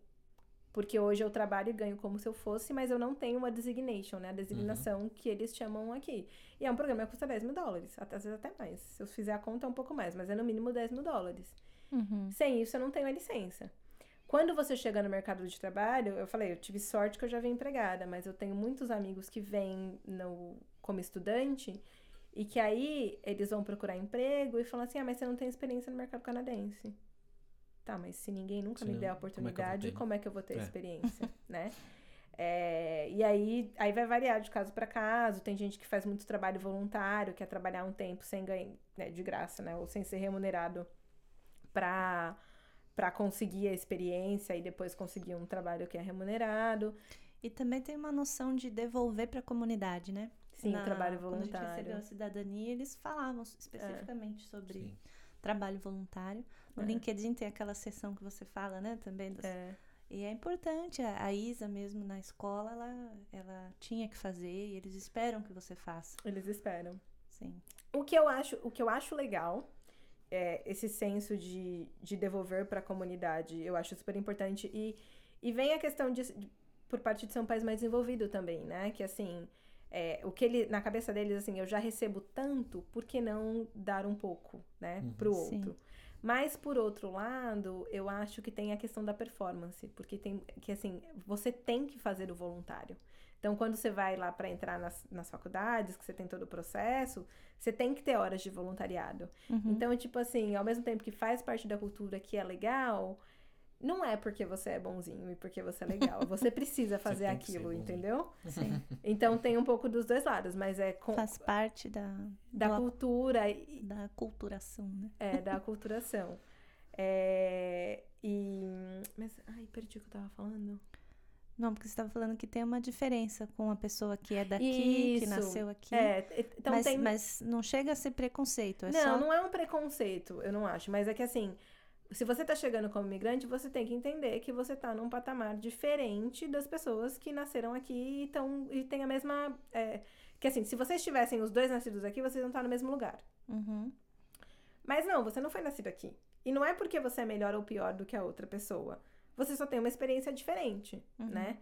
Porque 0.72 0.97
hoje 0.97 1.26
eu 1.26 1.30
trabalho 1.30 1.72
e 1.72 1.74
ganho 1.74 1.97
como 1.97 2.18
se 2.18 2.26
eu 2.26 2.32
fosse, 2.32 2.72
mas 2.72 2.89
eu 2.89 2.97
não 2.97 3.13
tenho 3.13 3.38
uma 3.38 3.51
designation, 3.51 4.18
né? 4.18 4.30
A 4.30 4.34
designação 4.34 5.09
que 5.09 5.28
eles 5.28 5.53
chamam 5.53 5.91
aqui. 5.91 6.26
E 6.57 6.66
é 6.66 6.72
um 6.72 6.76
programa 6.78 7.03
que 7.03 7.11
custa 7.11 7.28
10 7.28 7.43
mil 7.43 7.53
dólares, 7.53 7.97
até, 7.99 8.16
às 8.16 8.24
vezes 8.24 8.39
até 8.39 8.53
mais. 8.57 8.80
Se 8.80 9.03
eu 9.03 9.07
fizer 9.07 9.34
a 9.34 9.39
conta 9.39 9.68
é 9.68 9.70
um 9.70 9.74
pouco 9.74 9.93
mais, 9.93 10.16
mas 10.16 10.30
é 10.30 10.36
no 10.36 10.43
mínimo 10.43 10.72
10 10.72 10.91
mil 10.91 11.03
dólares. 11.03 11.53
Uhum. 11.91 12.32
Sem 12.32 12.61
isso, 12.61 12.78
eu 12.78 12.80
não 12.80 12.91
tenho 12.91 13.07
a 13.07 13.11
licença. 13.11 13.70
Quando 14.28 14.55
você 14.55 14.76
chega 14.76 15.03
no 15.03 15.09
mercado 15.09 15.47
de 15.47 15.59
trabalho, 15.59 16.13
eu 16.17 16.28
falei, 16.28 16.51
eu 16.51 16.57
tive 16.57 16.80
sorte 16.80 17.17
que 17.17 17.26
eu 17.26 17.30
já 17.30 17.39
vim 17.39 17.49
empregada, 17.51 18.07
mas 18.07 18.26
eu 18.26 18.34
tenho 18.34 18.55
muitos 18.55 18.89
amigos 18.89 19.30
que 19.30 19.39
vêm 19.39 19.99
no, 20.05 20.57
como 20.82 20.99
estudante 20.99 21.80
e 22.34 22.43
que 22.43 22.59
aí 22.59 23.19
eles 23.23 23.49
vão 23.51 23.63
procurar 23.63 23.95
emprego 23.95 24.59
e 24.59 24.63
falam 24.65 24.86
assim: 24.86 24.99
ah, 24.99 25.03
mas 25.05 25.17
você 25.17 25.26
não 25.26 25.36
tem 25.36 25.47
experiência 25.47 25.91
no 25.91 25.97
mercado 25.97 26.21
canadense. 26.21 26.93
Tá, 27.86 27.97
mas 27.99 28.15
se 28.15 28.32
ninguém 28.32 28.63
nunca 28.63 28.80
Se 28.80 28.86
me 28.86 28.93
não, 28.93 28.99
der 28.99 29.09
a 29.09 29.15
como 29.34 29.47
é 29.47 29.51
que 29.53 29.61
eu 29.61 29.65
vou 29.65 29.76
oportunidade, 29.76 29.82
ter? 29.88 29.91
como 29.93 30.13
é 30.13 30.19
que 30.19 30.28
eu 30.28 30.32
vou 30.32 30.41
ter 30.41 30.55
É. 30.55 30.57
experiência, 30.57 31.30
né? 31.47 31.71
É, 32.38 33.09
e 33.11 33.23
aí, 33.23 33.73
aí 33.78 33.93
vai 33.93 34.05
variar 34.05 34.41
de 34.41 34.49
caso 34.51 34.73
para 34.73 34.88
caso. 34.88 35.41
Tem 35.41 35.55
gente 35.55 35.80
que 35.80 35.86
faz 35.88 36.05
muito 36.05 36.26
trabalho 36.26 36.59
voluntário, 36.59 37.34
quer 37.34 37.45
trabalhar 37.45 37.86
um 37.86 37.93
tempo 37.93 38.26
sem 38.26 38.43
ganhar, 38.43 38.76
né, 38.97 39.09
de 39.11 39.23
graça, 39.23 39.61
né? 39.63 39.76
Ou 39.78 39.88
sem 39.88 40.03
ser 40.03 40.17
remunerado 40.17 40.86
pra, 41.73 42.38
pra 42.95 43.11
conseguir 43.11 43.67
a 43.67 43.73
experiência 43.73 44.55
e 44.55 44.61
depois 44.61 44.95
conseguir 44.95 45.35
um 45.35 45.45
trabalho 45.45 45.87
que 45.87 45.97
é 45.97 46.01
remunerado. 46.01 46.95
E 47.43 47.49
também 47.49 47.81
tem 47.81 47.95
uma 47.95 48.11
noção 48.11 48.55
de 48.55 48.69
devolver 48.71 49.27
para 49.27 49.39
a 49.39 49.43
comunidade, 49.43 50.11
né? 50.11 50.31
Sim, 50.55 50.71
Na- 50.71 50.83
trabalho 50.85 51.19
Quando 51.19 51.33
a 51.33 51.37
gente 51.37 51.51
recebeu 51.51 51.67
voluntário. 51.67 51.97
a 51.97 52.01
cidadania, 52.01 52.71
eles 52.71 52.95
falavam 52.95 53.43
especificamente 53.43 54.43
sobre 54.47 54.79
Sim. 54.79 54.97
trabalho 55.41 55.77
voluntário. 55.79 56.43
No 56.75 56.83
É. 56.83 56.85
LinkedIn 56.85 57.33
tem 57.33 57.47
aquela 57.47 57.73
seção 57.73 58.15
que 58.15 58.23
você 58.23 58.45
fala, 58.45 58.79
né, 58.81 58.97
também. 59.03 59.33
das- 59.33 59.45
É. 59.45 59.75
E 60.09 60.23
é 60.23 60.31
importante, 60.31 61.01
a 61.01 61.25
a 61.25 61.33
Isa 61.33 61.67
mesmo 61.67 62.05
na 62.05 62.17
escola, 62.19 62.71
ela, 62.71 63.17
ela 63.33 63.73
tinha 63.79 64.07
que 64.07 64.15
fazer 64.15 64.47
e 64.67 64.75
eles 64.77 64.93
esperam 64.95 65.41
que 65.41 65.51
você 65.51 65.75
faça. 65.75 66.15
Eles 66.23 66.47
esperam. 66.47 66.99
Sim. 67.27 67.59
O 67.93 68.03
que 68.03 68.15
eu 68.15 68.27
acho, 68.27 68.55
o 68.63 68.71
que 68.71 68.81
eu 68.81 68.87
acho 68.89 69.13
legal 69.15 69.69
é 70.32 70.61
esse 70.65 70.89
senso 70.89 71.38
de, 71.38 71.88
de 72.01 72.15
devolver 72.17 72.65
para 72.65 72.80
a 72.80 72.84
comunidade. 72.84 73.61
Eu 73.61 73.76
acho 73.76 73.95
super 73.95 74.15
importante. 74.15 74.69
E, 74.73 74.95
e 75.41 75.51
vem 75.51 75.73
a 75.73 75.80
questão 75.80 76.11
de, 76.11 76.23
de- 76.34 76.51
por 76.89 76.99
parte 76.99 77.26
de 77.28 77.34
ser 77.34 77.39
um 77.39 77.45
país 77.45 77.63
mais 77.63 77.80
desenvolvido 77.80 78.30
também, 78.30 78.63
né? 78.65 78.91
Que 78.91 79.03
assim, 79.03 79.47
é, 79.91 80.19
o 80.23 80.32
que 80.32 80.45
ele, 80.45 80.65
na 80.67 80.82
cabeça 80.82 81.13
deles, 81.13 81.38
assim, 81.38 81.59
eu 81.59 81.65
já 81.67 81.80
recebo 81.80 82.21
tanto, 82.21 82.84
por 82.91 83.05
que 83.05 83.21
não 83.21 83.67
dar 83.76 84.05
um 84.05 84.15
pouco, 84.15 84.63
né? 84.80 85.03
Uhum. 85.03 85.13
Pro 85.13 85.34
Sim. 85.34 85.76
Mas, 86.22 86.55
por 86.55 86.78
outro 86.78 87.11
lado, 87.11 87.88
eu 87.91 88.09
acho 88.09 88.41
que 88.41 88.51
tem 88.51 88.74
a 88.74 88.78
questão 88.78 89.05
da 89.05 89.13
performance, 89.13 89.88
porque 89.89 90.18
tem 90.18 90.39
que, 90.59 90.72
assim, 90.72 91.01
você 91.26 91.51
tem 91.51 91.86
que 91.86 91.99
fazer 91.99 92.32
o 92.32 92.36
voluntário. 92.36 92.97
Então, 93.39 93.55
quando 93.55 93.76
você 93.76 93.91
vai 93.91 94.16
lá 94.16 94.32
para 94.32 94.49
entrar 94.49 94.80
nas, 94.80 95.05
nas 95.11 95.30
faculdades, 95.30 95.95
que 95.95 96.03
você 96.03 96.13
tem 96.13 96.28
todo 96.28 96.43
o 96.43 96.47
processo, 96.47 97.28
você 97.59 97.72
tem 97.72 97.93
que 97.93 98.01
ter 98.01 98.16
horas 98.18 98.41
de 98.41 98.49
voluntariado. 98.49 99.30
Uhum. 99.47 99.61
Então, 99.66 99.95
tipo 99.95 100.18
assim, 100.18 100.55
ao 100.55 100.63
mesmo 100.63 100.84
tempo 100.84 101.03
que 101.03 101.11
faz 101.11 101.43
parte 101.43 101.68
da 101.68 101.78
cultura 101.78 102.20
que 102.20 102.38
é 102.38 102.43
legal, 102.43 103.20
não 103.80 104.03
é 104.03 104.15
porque 104.17 104.45
você 104.45 104.71
é 104.71 104.80
bonzinho 104.80 105.30
e 105.30 105.36
porque 105.36 105.61
você 105.61 105.84
é 105.84 105.88
legal. 105.88 106.26
Você 106.28 106.49
precisa 106.49 106.97
fazer 106.99 107.26
que 107.38 107.51
ser 107.51 107.57
aquilo, 107.57 107.73
entendeu? 107.73 108.32
Sim. 108.47 108.82
Então 109.03 109.38
tem 109.38 109.57
um 109.57 109.63
pouco 109.63 109.88
dos 109.88 110.05
dois 110.05 110.23
lados, 110.23 110.55
mas 110.55 110.80
é 110.80 110.93
com, 110.93 111.13
Faz 111.13 111.38
parte 111.38 111.89
da, 111.89 112.15
da 112.51 112.67
do- 112.69 112.78
cultura 112.82 113.49
e 113.49 113.82
da 113.84 114.09
culturação, 114.15 114.88
né? 114.88 115.11
é, 115.19 115.41
da 115.41 115.55
aculturação. 115.57 116.39
É, 116.97 118.03
e. 118.23 118.63
Mas. 119.17 119.39
Ai, 119.47 119.67
perdi 119.71 119.97
o 119.97 120.01
que 120.01 120.07
eu 120.07 120.11
tava 120.11 120.30
falando. 120.30 120.80
Não, 121.57 121.73
porque 121.73 121.88
você 121.88 121.93
estava 121.93 122.09
falando 122.09 122.36
que 122.36 122.45
tem 122.45 122.63
uma 122.63 122.82
diferença 122.82 123.47
com 123.55 123.71
a 123.71 123.76
pessoa 123.78 124.17
que 124.17 124.36
é 124.36 124.43
daqui, 124.43 124.65
que 125.19 125.23
Isso. 125.23 125.30
nasceu 125.30 125.69
aqui. 125.69 125.95
É, 125.95 126.28
então 126.57 126.73
mas, 126.73 126.86
tem. 126.86 126.97
mas 126.97 127.41
não 127.45 127.63
chega 127.63 127.93
a 127.93 127.95
ser 127.95 128.11
preconceito, 128.11 128.86
é 128.88 128.91
não, 128.91 129.01
só... 129.01 129.17
não 129.17 129.32
é 129.32 129.39
um 129.41 129.49
preconceito, 129.49 130.41
eu 130.41 130.51
não 130.51 130.67
acho. 130.67 130.91
Mas 130.91 131.07
é 131.07 131.13
que 131.13 131.23
assim, 131.23 131.55
se 132.11 132.23
você 132.23 132.45
tá 132.45 132.55
chegando 132.55 132.89
como 132.89 133.07
imigrante, 133.07 133.47
você 133.47 133.69
tem 133.69 133.85
que 133.85 133.93
entender 133.93 134.39
que 134.39 134.51
você 134.51 134.75
tá 134.75 134.93
num 134.93 135.09
patamar 135.09 135.57
diferente 135.57 136.47
das 136.47 136.67
pessoas 136.67 137.17
que 137.17 137.31
nasceram 137.31 137.73
aqui 137.73 138.23
e, 138.23 138.27
tão, 138.27 138.67
e 138.71 138.83
tem 138.83 139.03
a 139.03 139.07
mesma. 139.07 139.57
é, 139.71 140.01
que 140.39 140.47
assim, 140.47 140.63
se 140.63 140.75
vocês 140.75 141.03
tivessem 141.03 141.41
os 141.41 141.49
dois 141.49 141.71
nascidos 141.71 142.03
aqui, 142.03 142.21
vocês 142.21 142.41
vão 142.41 142.49
estar 142.49 142.61
no 142.63 142.69
mesmo 142.69 142.91
lugar. 142.91 143.19
Uhum. 143.47 143.91
Mas 144.83 145.05
não, 145.05 145.23
você 145.23 145.41
não 145.41 145.49
foi 145.49 145.61
nascido 145.61 145.87
aqui. 145.87 146.15
E 146.43 146.51
não 146.51 146.63
é 146.63 146.73
porque 146.73 146.99
você 146.99 147.21
é 147.21 147.25
melhor 147.25 147.55
ou 147.55 147.63
pior 147.63 147.93
do 147.93 148.05
que 148.05 148.15
a 148.15 148.23
outra 148.23 148.45
pessoa. 148.45 149.01
Você 149.35 149.55
só 149.55 149.65
tem 149.65 149.79
uma 149.79 149.87
experiência 149.87 150.31
diferente, 150.31 151.03
Uhum. 151.17 151.27
né? 151.27 151.57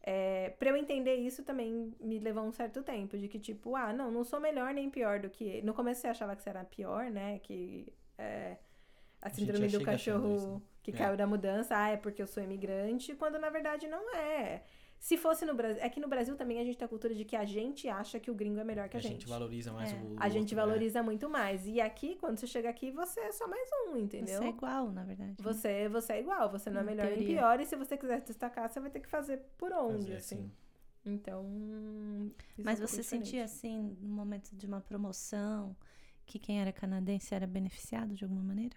É, 0.00 0.50
pra 0.50 0.70
eu 0.70 0.76
entender 0.76 1.16
isso 1.16 1.42
também 1.42 1.92
me 2.00 2.18
levou 2.20 2.44
um 2.44 2.52
certo 2.52 2.82
tempo. 2.82 3.18
De 3.18 3.26
que, 3.28 3.38
tipo, 3.38 3.74
ah, 3.74 3.92
não, 3.92 4.10
não 4.10 4.24
sou 4.24 4.38
melhor 4.40 4.72
nem 4.72 4.88
pior 4.88 5.18
do 5.18 5.28
que. 5.28 5.60
No 5.62 5.74
começo 5.74 6.00
você 6.00 6.06
achava 6.08 6.36
que 6.36 6.42
você 6.42 6.50
era 6.50 6.64
pior, 6.64 7.10
né? 7.10 7.40
Que 7.40 7.92
é, 8.16 8.56
a 9.22 9.28
gente 9.28 9.38
síndrome 9.40 9.68
já 9.68 9.78
do 9.78 9.84
cachorro 9.84 10.36
isso, 10.36 10.48
né? 10.54 10.60
que 10.82 10.90
É. 10.90 10.94
caiu 10.94 11.16
da 11.16 11.26
mudança. 11.26 11.76
Ah, 11.76 11.88
é 11.90 11.96
porque 11.96 12.22
eu 12.22 12.26
sou 12.26 12.42
imigrante. 12.42 13.14
Quando 13.14 13.38
na 13.38 13.50
verdade 13.50 13.86
não 13.88 14.14
é. 14.14 14.62
Se 15.00 15.16
fosse 15.16 15.44
no 15.46 15.54
Brasil. 15.54 15.80
É 15.80 15.88
que 15.88 16.00
no 16.00 16.08
Brasil 16.08 16.34
também 16.34 16.58
a 16.60 16.64
gente 16.64 16.76
tem 16.76 16.84
a 16.84 16.88
cultura 16.88 17.14
de 17.14 17.24
que 17.24 17.36
a 17.36 17.44
gente 17.44 17.88
acha 17.88 18.18
que 18.18 18.32
o 18.32 18.34
gringo 18.34 18.58
é 18.58 18.64
melhor 18.64 18.88
que 18.88 18.96
a, 18.96 19.00
a 19.00 19.02
gente 19.02 19.28
valoriza 19.28 19.72
mais 19.72 19.92
É. 19.92 19.94
o. 19.94 20.16
a 20.18 20.28
gente 20.28 20.40
outro, 20.42 20.56
né? 20.56 20.62
valoriza 20.62 21.02
muito 21.04 21.30
mais. 21.30 21.64
E 21.68 21.80
aqui, 21.80 22.16
quando 22.16 22.36
você 22.36 22.48
chega 22.48 22.68
aqui, 22.68 22.90
você 22.90 23.20
é 23.20 23.30
só 23.30 23.46
mais 23.46 23.68
um, 23.86 23.96
entendeu? 23.96 24.38
Você 24.38 24.44
é 24.44 24.48
igual, 24.48 24.90
na 24.90 25.04
verdade. 25.04 25.30
né? 25.30 25.36
Você, 25.38 25.88
você 25.88 26.14
é 26.14 26.20
igual, 26.20 26.50
você 26.50 26.68
não 26.68 26.80
é 26.80 26.84
melhor 26.84 27.06
nem 27.06 27.24
pior. 27.24 27.60
E 27.60 27.66
se 27.66 27.76
você 27.76 27.96
quiser 27.96 28.22
destacar, 28.22 28.68
você 28.68 28.80
vai 28.80 28.90
ter 28.90 28.98
que 28.98 29.08
fazer 29.08 29.40
por 29.56 29.72
onde, 29.72 29.98
Fazer 30.02 30.16
assim. 30.16 30.34
assim. 30.36 30.50
Então. 31.06 31.44
Mas 32.58 32.80
é 32.80 32.84
um 32.84 32.86
você 32.88 33.02
sentia 33.04 33.44
assim, 33.44 33.96
no 34.00 34.08
momento 34.14 34.50
de 34.54 34.66
uma 34.66 34.80
promoção, 34.80 35.76
que 36.26 36.38
quem 36.40 36.60
era 36.60 36.72
canadense 36.72 37.32
era 37.34 37.46
beneficiado 37.46 38.14
de 38.14 38.24
alguma 38.24 38.42
maneira? 38.42 38.74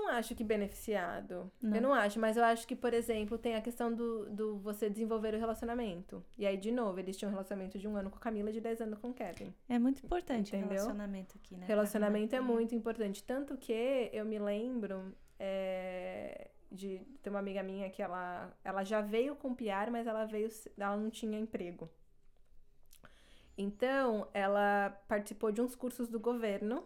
Não 0.00 0.08
acho 0.08 0.34
que 0.34 0.42
beneficiado. 0.42 1.50
Não. 1.60 1.76
Eu 1.76 1.82
não 1.82 1.92
acho, 1.92 2.18
mas 2.18 2.36
eu 2.36 2.44
acho 2.44 2.66
que, 2.66 2.74
por 2.74 2.94
exemplo, 2.94 3.36
tem 3.36 3.54
a 3.54 3.60
questão 3.60 3.92
do, 3.92 4.30
do 4.30 4.58
você 4.58 4.88
desenvolver 4.88 5.34
o 5.34 5.38
relacionamento. 5.38 6.24
E 6.38 6.46
aí, 6.46 6.56
de 6.56 6.72
novo, 6.72 6.98
eles 6.98 7.16
tinham 7.16 7.28
um 7.28 7.32
relacionamento 7.32 7.78
de 7.78 7.86
um 7.86 7.96
ano 7.96 8.10
com 8.10 8.16
a 8.16 8.20
Camila 8.20 8.48
e 8.48 8.52
de 8.54 8.60
10 8.60 8.80
anos 8.80 8.98
com 8.98 9.10
o 9.10 9.14
Kevin. 9.14 9.54
É 9.68 9.78
muito 9.78 10.04
importante 10.04 10.54
o 10.54 10.56
Entendeu? 10.56 10.76
relacionamento 10.76 11.36
aqui, 11.36 11.56
né? 11.56 11.66
Relacionamento 11.66 12.34
é 12.34 12.40
muito 12.40 12.74
importante. 12.74 13.22
Tanto 13.22 13.56
que 13.58 14.10
eu 14.12 14.24
me 14.24 14.38
lembro 14.38 15.14
é, 15.38 16.50
de 16.72 17.02
ter 17.22 17.28
uma 17.28 17.38
amiga 17.38 17.62
minha 17.62 17.90
que 17.90 18.02
ela, 18.02 18.50
ela 18.64 18.82
já 18.82 19.02
veio 19.02 19.36
com 19.36 19.54
piar, 19.54 19.90
mas 19.90 20.06
ela 20.06 20.24
veio, 20.24 20.48
ela 20.78 20.96
não 20.96 21.10
tinha 21.10 21.38
emprego. 21.38 21.90
Então, 23.56 24.26
ela 24.32 24.98
participou 25.06 25.52
de 25.52 25.60
uns 25.60 25.74
cursos 25.74 26.08
do 26.08 26.18
governo 26.18 26.84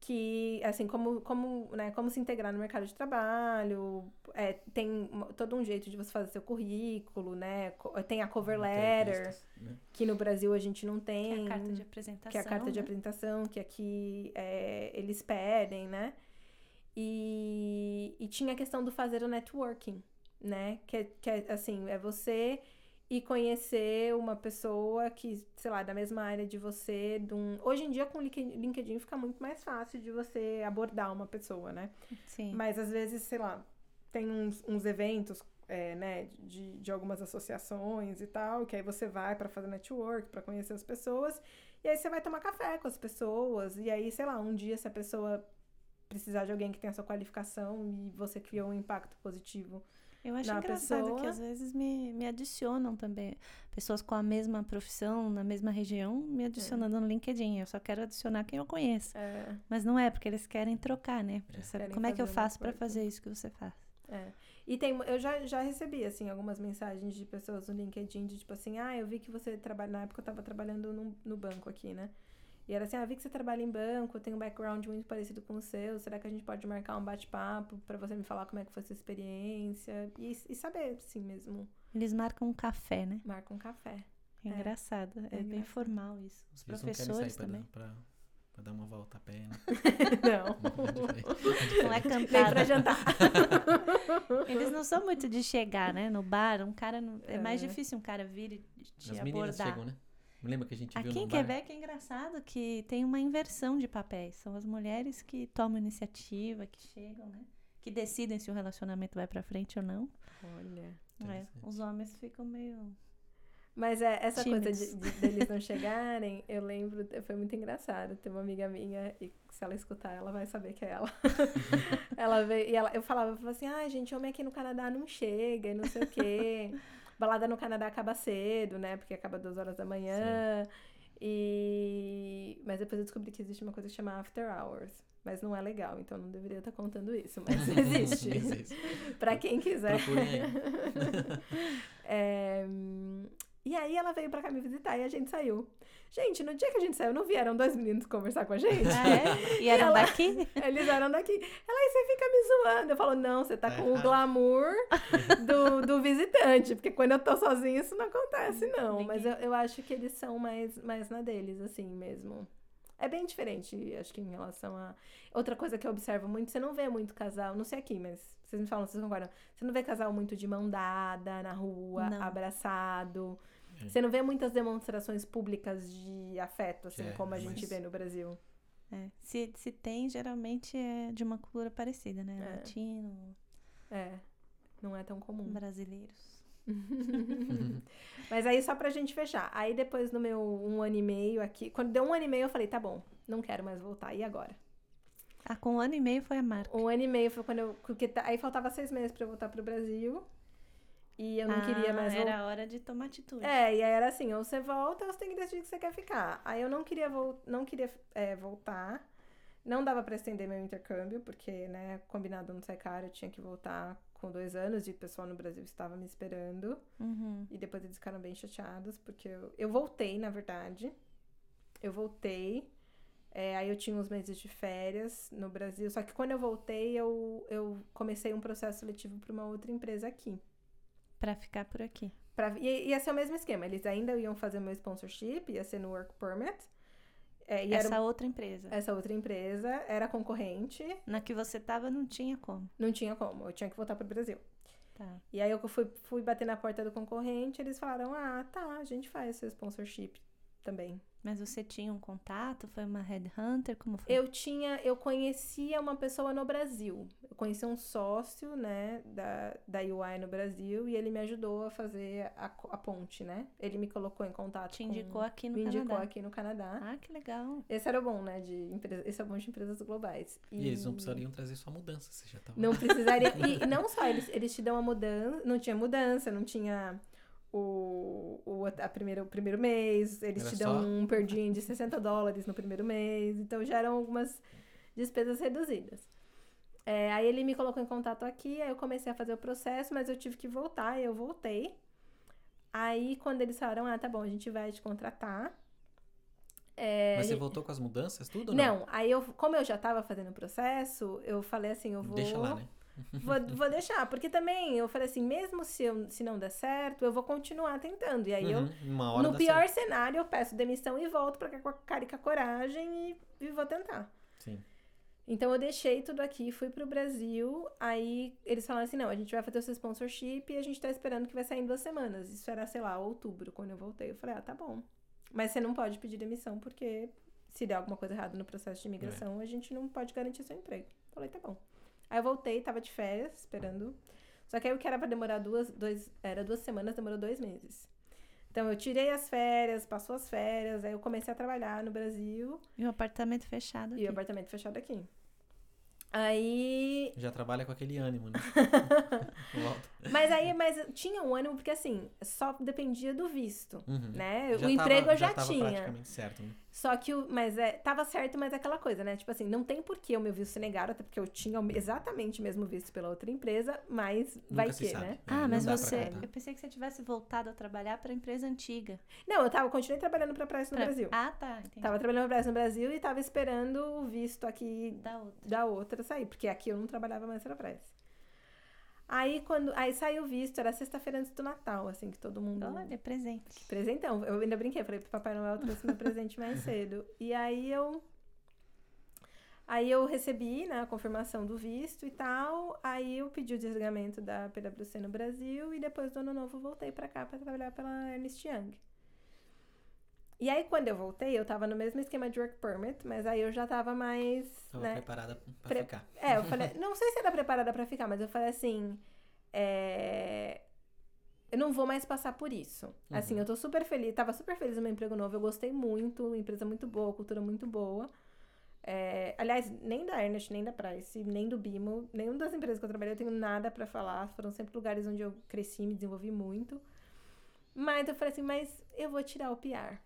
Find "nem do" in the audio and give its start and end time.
421.24-421.58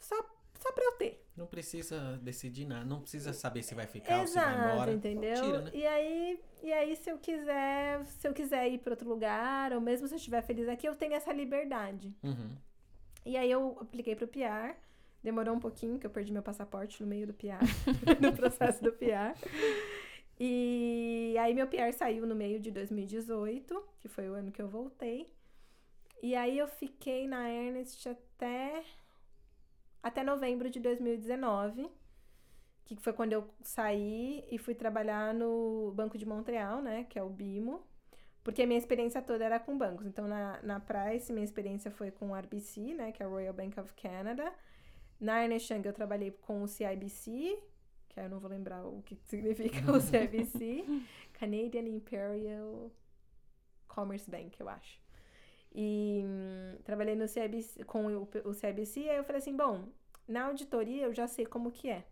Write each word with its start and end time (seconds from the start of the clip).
Só, 0.00 0.16
só 0.58 0.72
pra 0.72 0.84
eu 0.84 0.92
ter. 0.92 1.24
Não 1.36 1.46
precisa 1.46 2.18
decidir 2.22 2.66
nada, 2.66 2.84
não 2.84 3.00
precisa 3.00 3.32
saber 3.32 3.62
se 3.62 3.74
vai 3.74 3.86
ficar 3.86 4.20
ou 4.20 4.26
se 4.26 4.34
vai 4.34 4.52
Exato, 4.52 4.72
embora. 4.72 4.92
entendeu? 4.92 5.42
Tira, 5.42 5.60
né? 5.62 5.70
E 5.72 5.86
aí, 5.86 6.40
e 6.62 6.72
aí 6.72 6.96
se 6.96 7.10
eu 7.10 7.18
quiser, 7.18 8.04
se 8.06 8.26
eu 8.26 8.34
quiser 8.34 8.68
ir 8.68 8.78
para 8.78 8.92
outro 8.92 9.08
lugar, 9.08 9.72
ou 9.72 9.80
mesmo 9.80 10.08
se 10.08 10.14
eu 10.14 10.18
estiver 10.18 10.42
feliz 10.42 10.68
aqui, 10.68 10.88
eu 10.88 10.96
tenho 10.96 11.14
essa 11.14 11.32
liberdade. 11.32 12.14
Uhum. 12.22 12.56
E 13.24 13.36
aí 13.36 13.50
eu 13.50 13.78
apliquei 13.80 14.16
pro 14.16 14.26
PR. 14.26 14.74
Demorou 15.22 15.54
um 15.54 15.60
pouquinho, 15.60 15.98
que 15.98 16.06
eu 16.06 16.10
perdi 16.10 16.32
meu 16.32 16.42
passaporte 16.42 17.02
no 17.02 17.06
meio 17.06 17.26
do 17.26 17.34
PR, 17.34 17.60
no 18.20 18.32
processo 18.32 18.82
do 18.82 18.90
PR. 18.90 19.36
E 20.38 21.36
aí 21.38 21.52
meu 21.52 21.66
PR 21.66 21.92
saiu 21.92 22.26
no 22.26 22.34
meio 22.34 22.58
de 22.58 22.70
2018, 22.70 23.82
que 24.00 24.08
foi 24.08 24.30
o 24.30 24.32
ano 24.32 24.50
que 24.50 24.62
eu 24.62 24.68
voltei. 24.68 25.30
E 26.22 26.34
aí 26.34 26.58
eu 26.58 26.66
fiquei 26.66 27.28
na 27.28 27.50
Ernest 27.50 28.08
até 28.08 28.82
até 30.02 30.22
novembro 30.22 30.70
de 30.70 30.80
2019, 30.80 31.90
que 32.84 32.96
foi 32.96 33.12
quando 33.12 33.32
eu 33.32 33.48
saí 33.62 34.44
e 34.50 34.58
fui 34.58 34.74
trabalhar 34.74 35.32
no 35.34 35.92
Banco 35.94 36.18
de 36.18 36.26
Montreal, 36.26 36.82
né, 36.82 37.04
que 37.04 37.18
é 37.18 37.22
o 37.22 37.28
BIMO. 37.28 37.82
Porque 38.42 38.62
a 38.62 38.66
minha 38.66 38.78
experiência 38.78 39.20
toda 39.20 39.44
era 39.44 39.60
com 39.60 39.76
bancos. 39.76 40.06
Então, 40.06 40.26
na, 40.26 40.60
na 40.62 40.80
Price, 40.80 41.32
minha 41.32 41.44
experiência 41.44 41.90
foi 41.90 42.10
com 42.10 42.30
o 42.30 42.34
RBC, 42.34 42.94
né, 42.94 43.12
que 43.12 43.22
é 43.22 43.26
a 43.26 43.28
Royal 43.28 43.52
Bank 43.52 43.78
of 43.78 43.92
Canada. 43.94 44.52
Na 45.20 45.42
Ernest 45.42 45.72
Young, 45.72 45.82
eu 45.84 45.92
trabalhei 45.92 46.30
com 46.30 46.62
o 46.62 46.68
CIBC, 46.68 47.58
que 48.08 48.18
aí 48.18 48.26
eu 48.26 48.30
não 48.30 48.40
vou 48.40 48.50
lembrar 48.50 48.84
o 48.84 49.02
que 49.02 49.14
significa 49.26 49.92
o 49.92 50.00
CIBC. 50.00 50.84
Canadian 51.34 51.88
Imperial 51.88 52.90
Commerce 53.86 54.30
Bank, 54.30 54.58
eu 54.58 54.68
acho. 54.68 54.99
E 55.72 56.22
hum, 56.24 56.78
trabalhei 56.84 57.14
no 57.14 57.28
CIBC, 57.28 57.84
com 57.84 58.06
o, 58.06 58.28
o 58.44 58.52
CIBC, 58.52 59.00
e 59.00 59.10
aí 59.10 59.16
eu 59.16 59.24
falei 59.24 59.40
assim, 59.40 59.56
bom, 59.56 59.84
na 60.26 60.46
auditoria 60.46 61.04
eu 61.04 61.14
já 61.14 61.26
sei 61.26 61.46
como 61.46 61.70
que 61.70 61.88
é, 61.88 62.04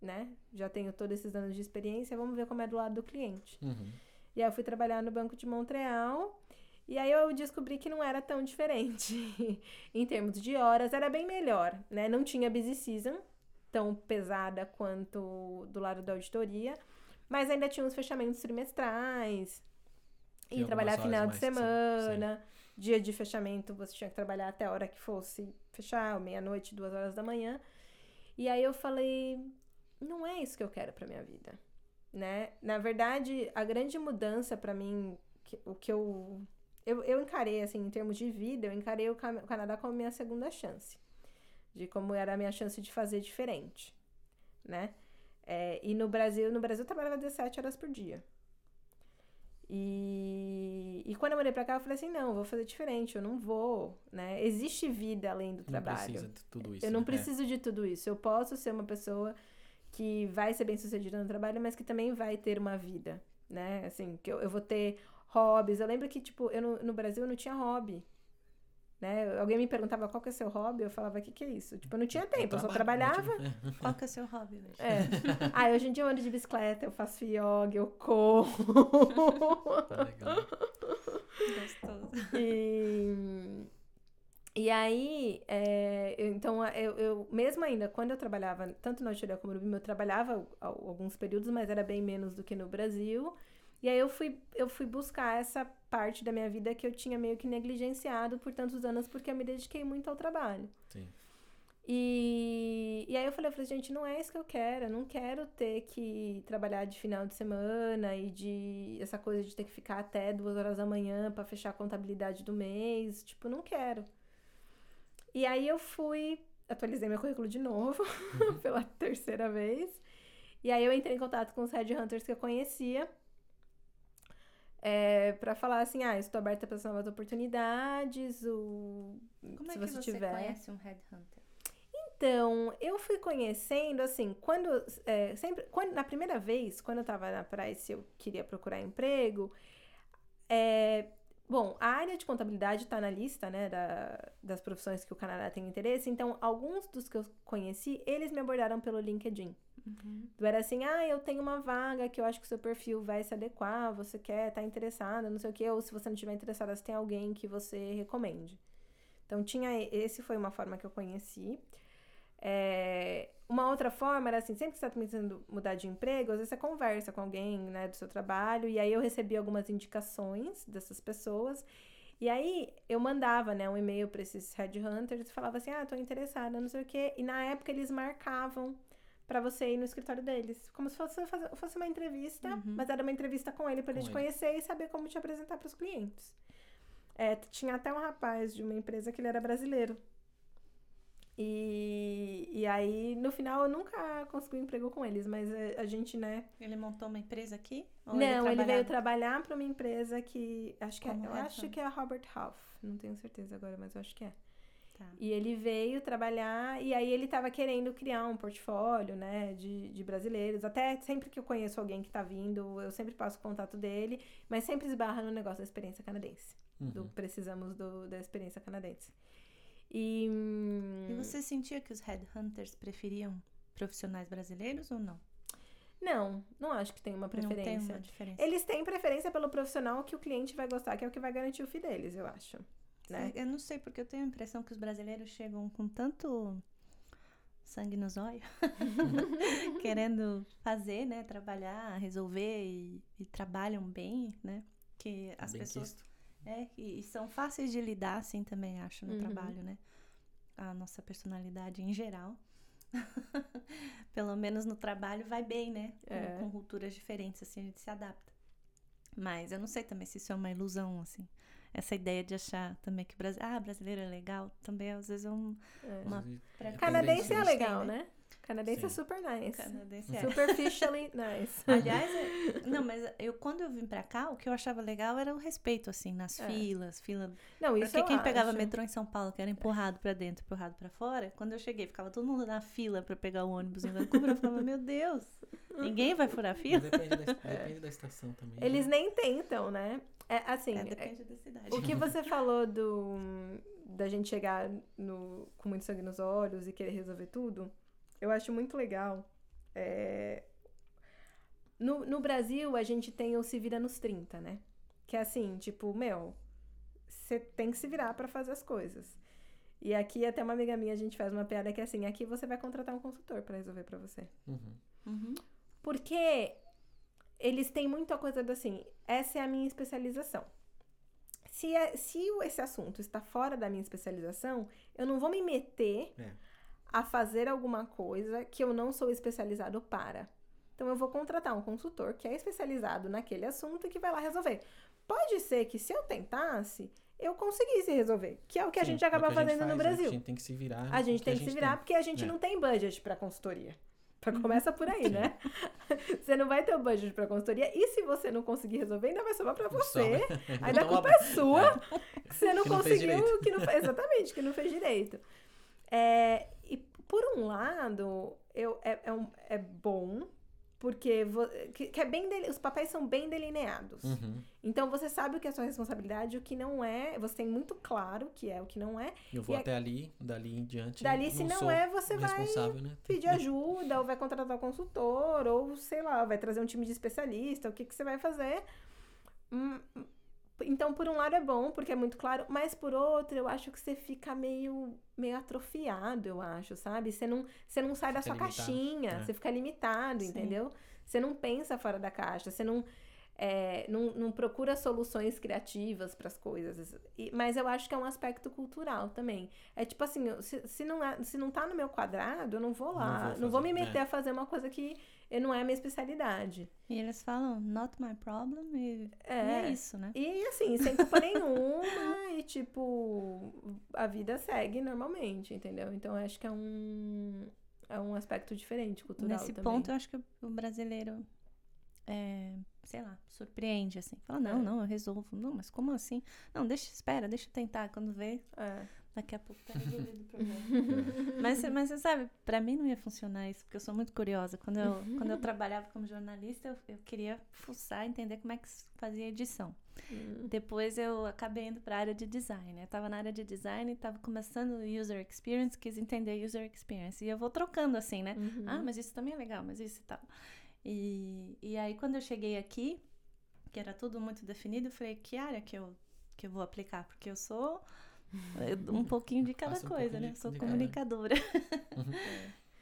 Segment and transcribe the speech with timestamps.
[0.00, 0.28] né?
[0.52, 3.58] Já tenho todos esses anos de experiência, vamos ver como é do lado do cliente.
[3.62, 3.92] Uhum.
[4.34, 6.40] E aí eu fui trabalhar no Banco de Montreal.
[6.86, 9.14] E aí eu descobri que não era tão diferente
[9.94, 12.08] em termos de horas, era bem melhor, né?
[12.08, 13.16] Não tinha busy season
[13.70, 16.74] tão pesada quanto do lado da auditoria,
[17.28, 19.62] mas ainda tinha os fechamentos trimestrais
[20.50, 22.44] e trabalhar final de semana,
[22.80, 26.94] dia de fechamento você tinha que trabalhar até a hora que fosse fechar, meia-noite, duas
[26.94, 27.60] horas da manhã.
[28.38, 29.38] E aí eu falei,
[30.00, 31.58] não é isso que eu quero pra minha vida,
[32.12, 32.50] né?
[32.62, 36.42] Na verdade, a grande mudança pra mim, que- o que eu,
[36.86, 40.12] eu eu encarei assim em termos de vida, eu encarei o o Canadá como minha
[40.12, 40.98] segunda chance,
[41.74, 43.94] de como era a minha chance de fazer diferente,
[44.64, 44.94] né?
[45.46, 48.24] É, e no Brasil, no Brasil eu trabalhava 17 horas por dia.
[49.72, 53.22] E, e quando eu morei pra cá, eu falei assim, não, vou fazer diferente, eu
[53.22, 54.44] não vou, né?
[54.44, 55.96] Existe vida além do Não trabalho.
[56.12, 56.84] precisa de tudo isso.
[56.84, 57.04] Eu não né?
[57.04, 57.06] É.
[57.06, 58.08] preciso de tudo isso.
[58.08, 59.32] Eu posso ser uma pessoa
[59.92, 63.84] que vai ser bem sucedida no trabalho, mas que também vai ter uma vida, né?
[63.86, 64.98] Assim, que eu, eu vou ter
[65.28, 65.78] hobbies.
[65.78, 68.02] Eu lembro que, tipo, eu no, no Brasil eu não tinha hobby.
[69.00, 69.38] Né?
[69.40, 71.78] Alguém me perguntava qual que é seu hobby, eu falava, o que, que é isso?
[71.78, 73.38] Tipo, eu não tinha tempo, eu só trabalho, trabalhava.
[73.38, 73.54] né?
[73.80, 74.82] Qual que é o seu hobby hoje?
[74.82, 74.98] É.
[75.54, 78.62] ah, hoje em dia eu ando de bicicleta, eu faço yoga, eu corro.
[79.90, 80.36] é, legal.
[81.60, 82.10] Gostoso.
[82.34, 83.14] E,
[84.54, 89.36] e aí, é, eu- então, eu, eu, mesmo ainda, quando eu trabalhava, tanto na auditoria
[89.36, 92.68] como no BIM, eu trabalhava al- alguns períodos, mas era bem menos do que no
[92.68, 93.34] Brasil.
[93.82, 97.18] E aí eu fui, eu fui buscar essa parte da minha vida que eu tinha
[97.18, 100.68] meio que negligenciado por tantos anos, porque eu me dediquei muito ao trabalho.
[100.88, 101.06] Sim.
[101.92, 104.84] E, e aí eu falei, eu falei, gente, não é isso que eu quero.
[104.84, 109.56] Eu não quero ter que trabalhar de final de semana e de essa coisa de
[109.56, 113.22] ter que ficar até duas horas da manhã pra fechar a contabilidade do mês.
[113.24, 114.04] Tipo, não quero.
[115.34, 118.04] E aí eu fui, atualizei meu currículo de novo,
[118.62, 119.90] pela terceira vez.
[120.62, 123.08] E aí eu entrei em contato com os headhunters que eu conhecia.
[124.82, 129.18] É, para falar assim, ah, estou aberta para novas oportunidades, o...
[129.56, 130.30] Como se é que você tiver.
[130.30, 131.40] conhece um headhunter?
[132.16, 134.68] Então, eu fui conhecendo, assim, quando.
[135.06, 135.64] é, sempre.
[135.70, 139.52] Quando, na primeira vez, quando eu tava na Price, eu queria procurar emprego.
[140.48, 141.06] é,
[141.48, 145.50] bom, a área de contabilidade tá na lista, né, da- das profissões que o Canadá
[145.50, 146.10] tem interesse.
[146.10, 149.54] Então, alguns dos que eu conheci, eles me abordaram pelo LinkedIn.
[149.86, 150.28] Uhum.
[150.40, 153.22] Era assim, ah, eu tenho uma vaga que eu acho que o seu perfil vai
[153.22, 156.32] se adequar, você quer, tá interessada, não sei o quê, ou se você não estiver
[156.34, 158.58] interessada, se tem alguém que você recomende.
[159.26, 161.60] Então, tinha, esse foi uma forma que eu conheci.
[162.42, 166.38] É, uma outra forma era assim, sempre que você está pensando mudar de emprego, às
[166.38, 170.64] vezes você conversa com alguém, né, do seu trabalho, e aí eu recebi algumas indicações
[170.66, 171.64] dessas pessoas,
[172.20, 175.96] e aí eu mandava, né, um e-mail para esses headhunters e falava assim, ah, tô
[175.96, 178.74] interessada, não sei o quê, e na época eles marcavam
[179.30, 181.20] para você ir no escritório deles, como se fosse,
[181.54, 182.74] fosse uma entrevista, Uhum.
[182.78, 184.18] mas era uma entrevista com ele para ele Com te ele.
[184.18, 186.34] conhecer e saber como te apresentar para os clientes.
[187.14, 189.96] É, tinha até um rapaz de uma empresa que ele era brasileiro.
[191.38, 195.86] E, e aí, no final, eu nunca consegui um emprego com eles, mas a, a
[195.86, 196.44] gente, né?
[196.60, 197.86] Ele montou uma empresa aqui?
[198.04, 200.76] Não, ele, veio trabalhava- trabalhar para uma empresa que.
[200.80, 201.70] Acho que é, eu acho headhunter.
[201.70, 202.56] que é a Robert Half.
[202.82, 204.32] Não tenho certeza agora, mas eu acho que é.
[205.00, 205.06] Tá.
[205.18, 210.04] E ele veio trabalhar, e aí ele tava querendo criar um portfólio, né, de, de
[210.04, 210.62] brasileiros.
[210.62, 214.20] Até sempre que eu conheço alguém que tá vindo, eu sempre passo o contato dele,
[214.46, 216.54] mas sempre esbarra no negócio da experiência canadense.
[216.78, 217.08] Do Uhum.
[217.08, 219.10] precisamos do, da experiência canadense.
[219.90, 220.28] E.
[221.08, 223.42] E você sentia que os headhunters preferiam
[223.74, 225.18] profissionais brasileiros ou não?
[226.00, 227.94] Não, não acho que tem uma Não tem preferência.
[227.94, 228.42] uma diferença.
[228.42, 231.32] Eles têm preferência pelo profissional que o cliente vai gostar, que é o que vai
[231.32, 232.58] garantir o FII deles, eu acho.
[233.10, 233.32] Né?
[233.34, 236.62] Eu não sei, porque eu tenho a impressão que os brasileiros chegam com tanto
[237.64, 238.42] sangue nos olhos,
[239.78, 244.64] querendo fazer, né, trabalhar, resolver e, e trabalham bem, né,
[244.98, 246.04] que as Bem pessoas quisto.
[246.44, 249.20] é e, e são fáceis de lidar, assim também acho no Uhum.
[249.20, 249.78] trabalho, né,
[250.56, 252.36] a nossa personalidade em geral,
[254.14, 256.32] pelo menos no trabalho vai bem, né, com, É.
[256.32, 258.32] com culturas diferentes, assim a gente se adapta.
[259.16, 261.28] Mas eu não sei também se isso é uma ilusão, assim.
[261.72, 265.30] Essa ideia de achar também que Brasil, ah, brasileiro é legal, também às vezes é
[265.30, 266.02] um É.
[266.04, 266.24] Uma
[266.58, 268.06] é Canadense é Tem, legal, né?
[268.36, 268.40] Né?
[268.50, 268.94] Canadense é Sim.
[268.94, 269.56] super nice.
[269.56, 270.16] canadense.
[270.16, 270.20] é.
[270.20, 271.62] Superficially nice.
[271.70, 275.18] Aliás, é- não, mas eu quando eu vim pra cá, o que eu achava legal
[275.18, 276.46] era o respeito, assim, nas É.
[276.46, 277.32] filas, fila.
[277.60, 278.58] Não, isso Porque eu quem pegava acho.
[278.58, 281.86] metrô em São Paulo, que era empurrado pra dentro, empurrado pra fora, quando eu cheguei,
[281.86, 285.24] ficava todo mundo na fila pra pegar o ônibus em Vancouver, eu falava, meu Deus,
[285.78, 286.80] ninguém vai furar a Mas fila?
[286.80, 288.56] Depende da, depende da estação também.
[288.58, 288.66] né?
[288.66, 290.00] Eles nem tentam, né?
[290.28, 291.68] É assim, É, é- depende da cidade.
[291.76, 293.16] o que você falou do
[293.86, 297.70] da gente chegar no, com muito sangue nos olhos e querer resolver tudo,
[298.20, 299.28] eu acho muito legal.
[299.74, 300.42] É,
[301.78, 304.58] No, no Brasil, a gente tem o se vira nos 30, né?
[305.06, 306.34] Que é assim, tipo, meu,
[307.08, 309.18] você tem que se virar pra fazer as coisas.
[309.80, 312.24] E aqui, até uma amiga minha, a gente faz uma piada que é assim, aqui
[312.26, 314.28] você vai contratar um consultor pra resolver pra você.
[314.46, 314.74] Uhum.
[315.06, 315.34] Uhum.
[315.82, 316.54] Porque
[317.38, 320.44] eles têm muita coisa do assim, essa é a minha especialização.
[321.50, 326.12] Se, é- se esse assunto está fora da minha especialização, eu não vou me meter
[326.18, 326.32] É.
[326.92, 330.28] a fazer alguma coisa que eu não sou especializado para.
[330.74, 334.18] Então eu vou contratar um consultor que é especializado naquele assunto e que vai lá
[334.20, 334.60] resolver.
[335.06, 338.92] Pode ser que se eu tentasse, eu conseguisse resolver, que é o que a Sim,
[338.92, 339.84] gente é o acaba que a gente fazendo no faz, né?
[339.84, 340.08] Brasil.
[340.08, 340.88] A gente tem que se virar.
[340.90, 342.26] A gente tem que se virar porque a gente É.
[342.26, 343.76] não tem budget para consultoria.
[344.22, 345.38] Pra começa por aí, né?
[346.22, 349.22] Você não vai ter o budget para consultoria e se você não conseguir resolver, ainda
[349.22, 350.18] vai sobrar para você.
[350.20, 350.40] Sobra.
[350.60, 351.78] Ainda a Então, culpa é sua
[352.28, 353.38] que você não Que não fez conseguiu, direito.
[353.40, 355.18] que não fe- exatamente, que não fez direito.
[355.90, 356.46] É,
[357.10, 360.28] por um lado, eu, é, é, um- é bom
[360.78, 364.02] porque vo- que, que é bem deli- os papéis são bem delineados.
[364.04, 364.42] Uhum.
[364.62, 367.18] Então você sabe o que é sua responsabilidade, o que não é.
[367.18, 369.12] Você tem muito claro o que é, o que não é.
[369.32, 371.02] Eu vou E até ali, dali em diante.
[371.02, 372.38] Dali, se não é, você vai
[372.80, 372.96] né?
[373.06, 376.92] pedir ajuda, ou vai contratar um consultor, ou sei lá, vai trazer um time de
[376.92, 378.62] especialista, o que, que você vai fazer.
[379.52, 379.80] Hum,
[380.64, 383.70] Então, por um lado é bom, porque é muito claro, mas por outro, eu acho
[383.70, 387.12] que você fica meio, meio atrofiado, eu acho, sabe?
[387.12, 389.20] Você não, você não sai da Fica sua limitado, caixinha, é.
[389.20, 390.24] você fica limitado, Sim.
[390.24, 390.72] entendeu?
[391.04, 392.84] Você não pensa fora da caixa, você não.
[393.38, 396.94] é, não, não procura soluções criativas para as coisas.
[397.16, 399.48] E- mas eu acho que é um aspecto cultural também.
[399.74, 402.72] É tipo assim, se, se, não, é, se não tá no meu quadrado, eu não
[402.72, 403.34] vou lá.
[403.38, 404.00] Não Não vou vou, me fazer, meter é.
[404.00, 404.94] a fazer uma coisa que
[405.30, 406.68] eu- não é a minha especialidade.
[406.88, 409.62] E eles falam, not my problem, e e É.
[409.66, 410.10] é, isso, né?
[410.14, 415.92] E assim, sem culpa nenhuma, e tipo, a vida segue normalmente, entendeu?
[415.92, 417.48] Então acho que é um,
[417.88, 419.30] é um aspecto diferente cultural.
[419.38, 419.62] Nesse também.
[419.72, 421.24] ponto, eu acho que o brasileiro,
[422.06, 424.16] é, sei lá, surpreende, assim.
[424.26, 424.62] Fala, não, É.
[424.62, 425.24] não, eu resolvo.
[425.32, 426.22] Não, mas como assim?
[426.52, 427.88] Não, deixa, espera, deixa eu tentar.
[427.90, 428.86] Quando vê, É.
[429.20, 430.60] Daqui a pouco tá resolvido o problema.
[431.42, 434.56] mas, mas você sabe, pra mim não ia funcionar isso, porque eu sou muito curiosa.
[434.56, 438.66] Quando eu, quando eu trabalhava como jornalista, eu, eu queria fuçar, entender como é que
[438.96, 439.74] fazia edição.
[440.10, 440.46] Hum.
[440.48, 442.78] Depois eu acabei indo para a área de design.
[442.78, 447.22] Eu estava na área de design e estava começando user experience, quis entender user experience.
[447.22, 448.36] E eu vou trocando assim, né?
[448.38, 448.64] Uhum.
[448.66, 450.20] Ah, mas isso também é legal, mas isso e tal.
[450.82, 452.98] E, e aí quando eu cheguei aqui,
[453.70, 455.94] que era tudo muito definido, eu falei, que área que eu,
[456.38, 457.04] que eu vou aplicar?
[457.04, 457.82] Porque eu sou
[458.92, 460.30] um pouquinho de cada um coisa, pouquinho né?
[460.30, 461.34] de- sou comunicadora.
[461.96, 462.12] Uhum.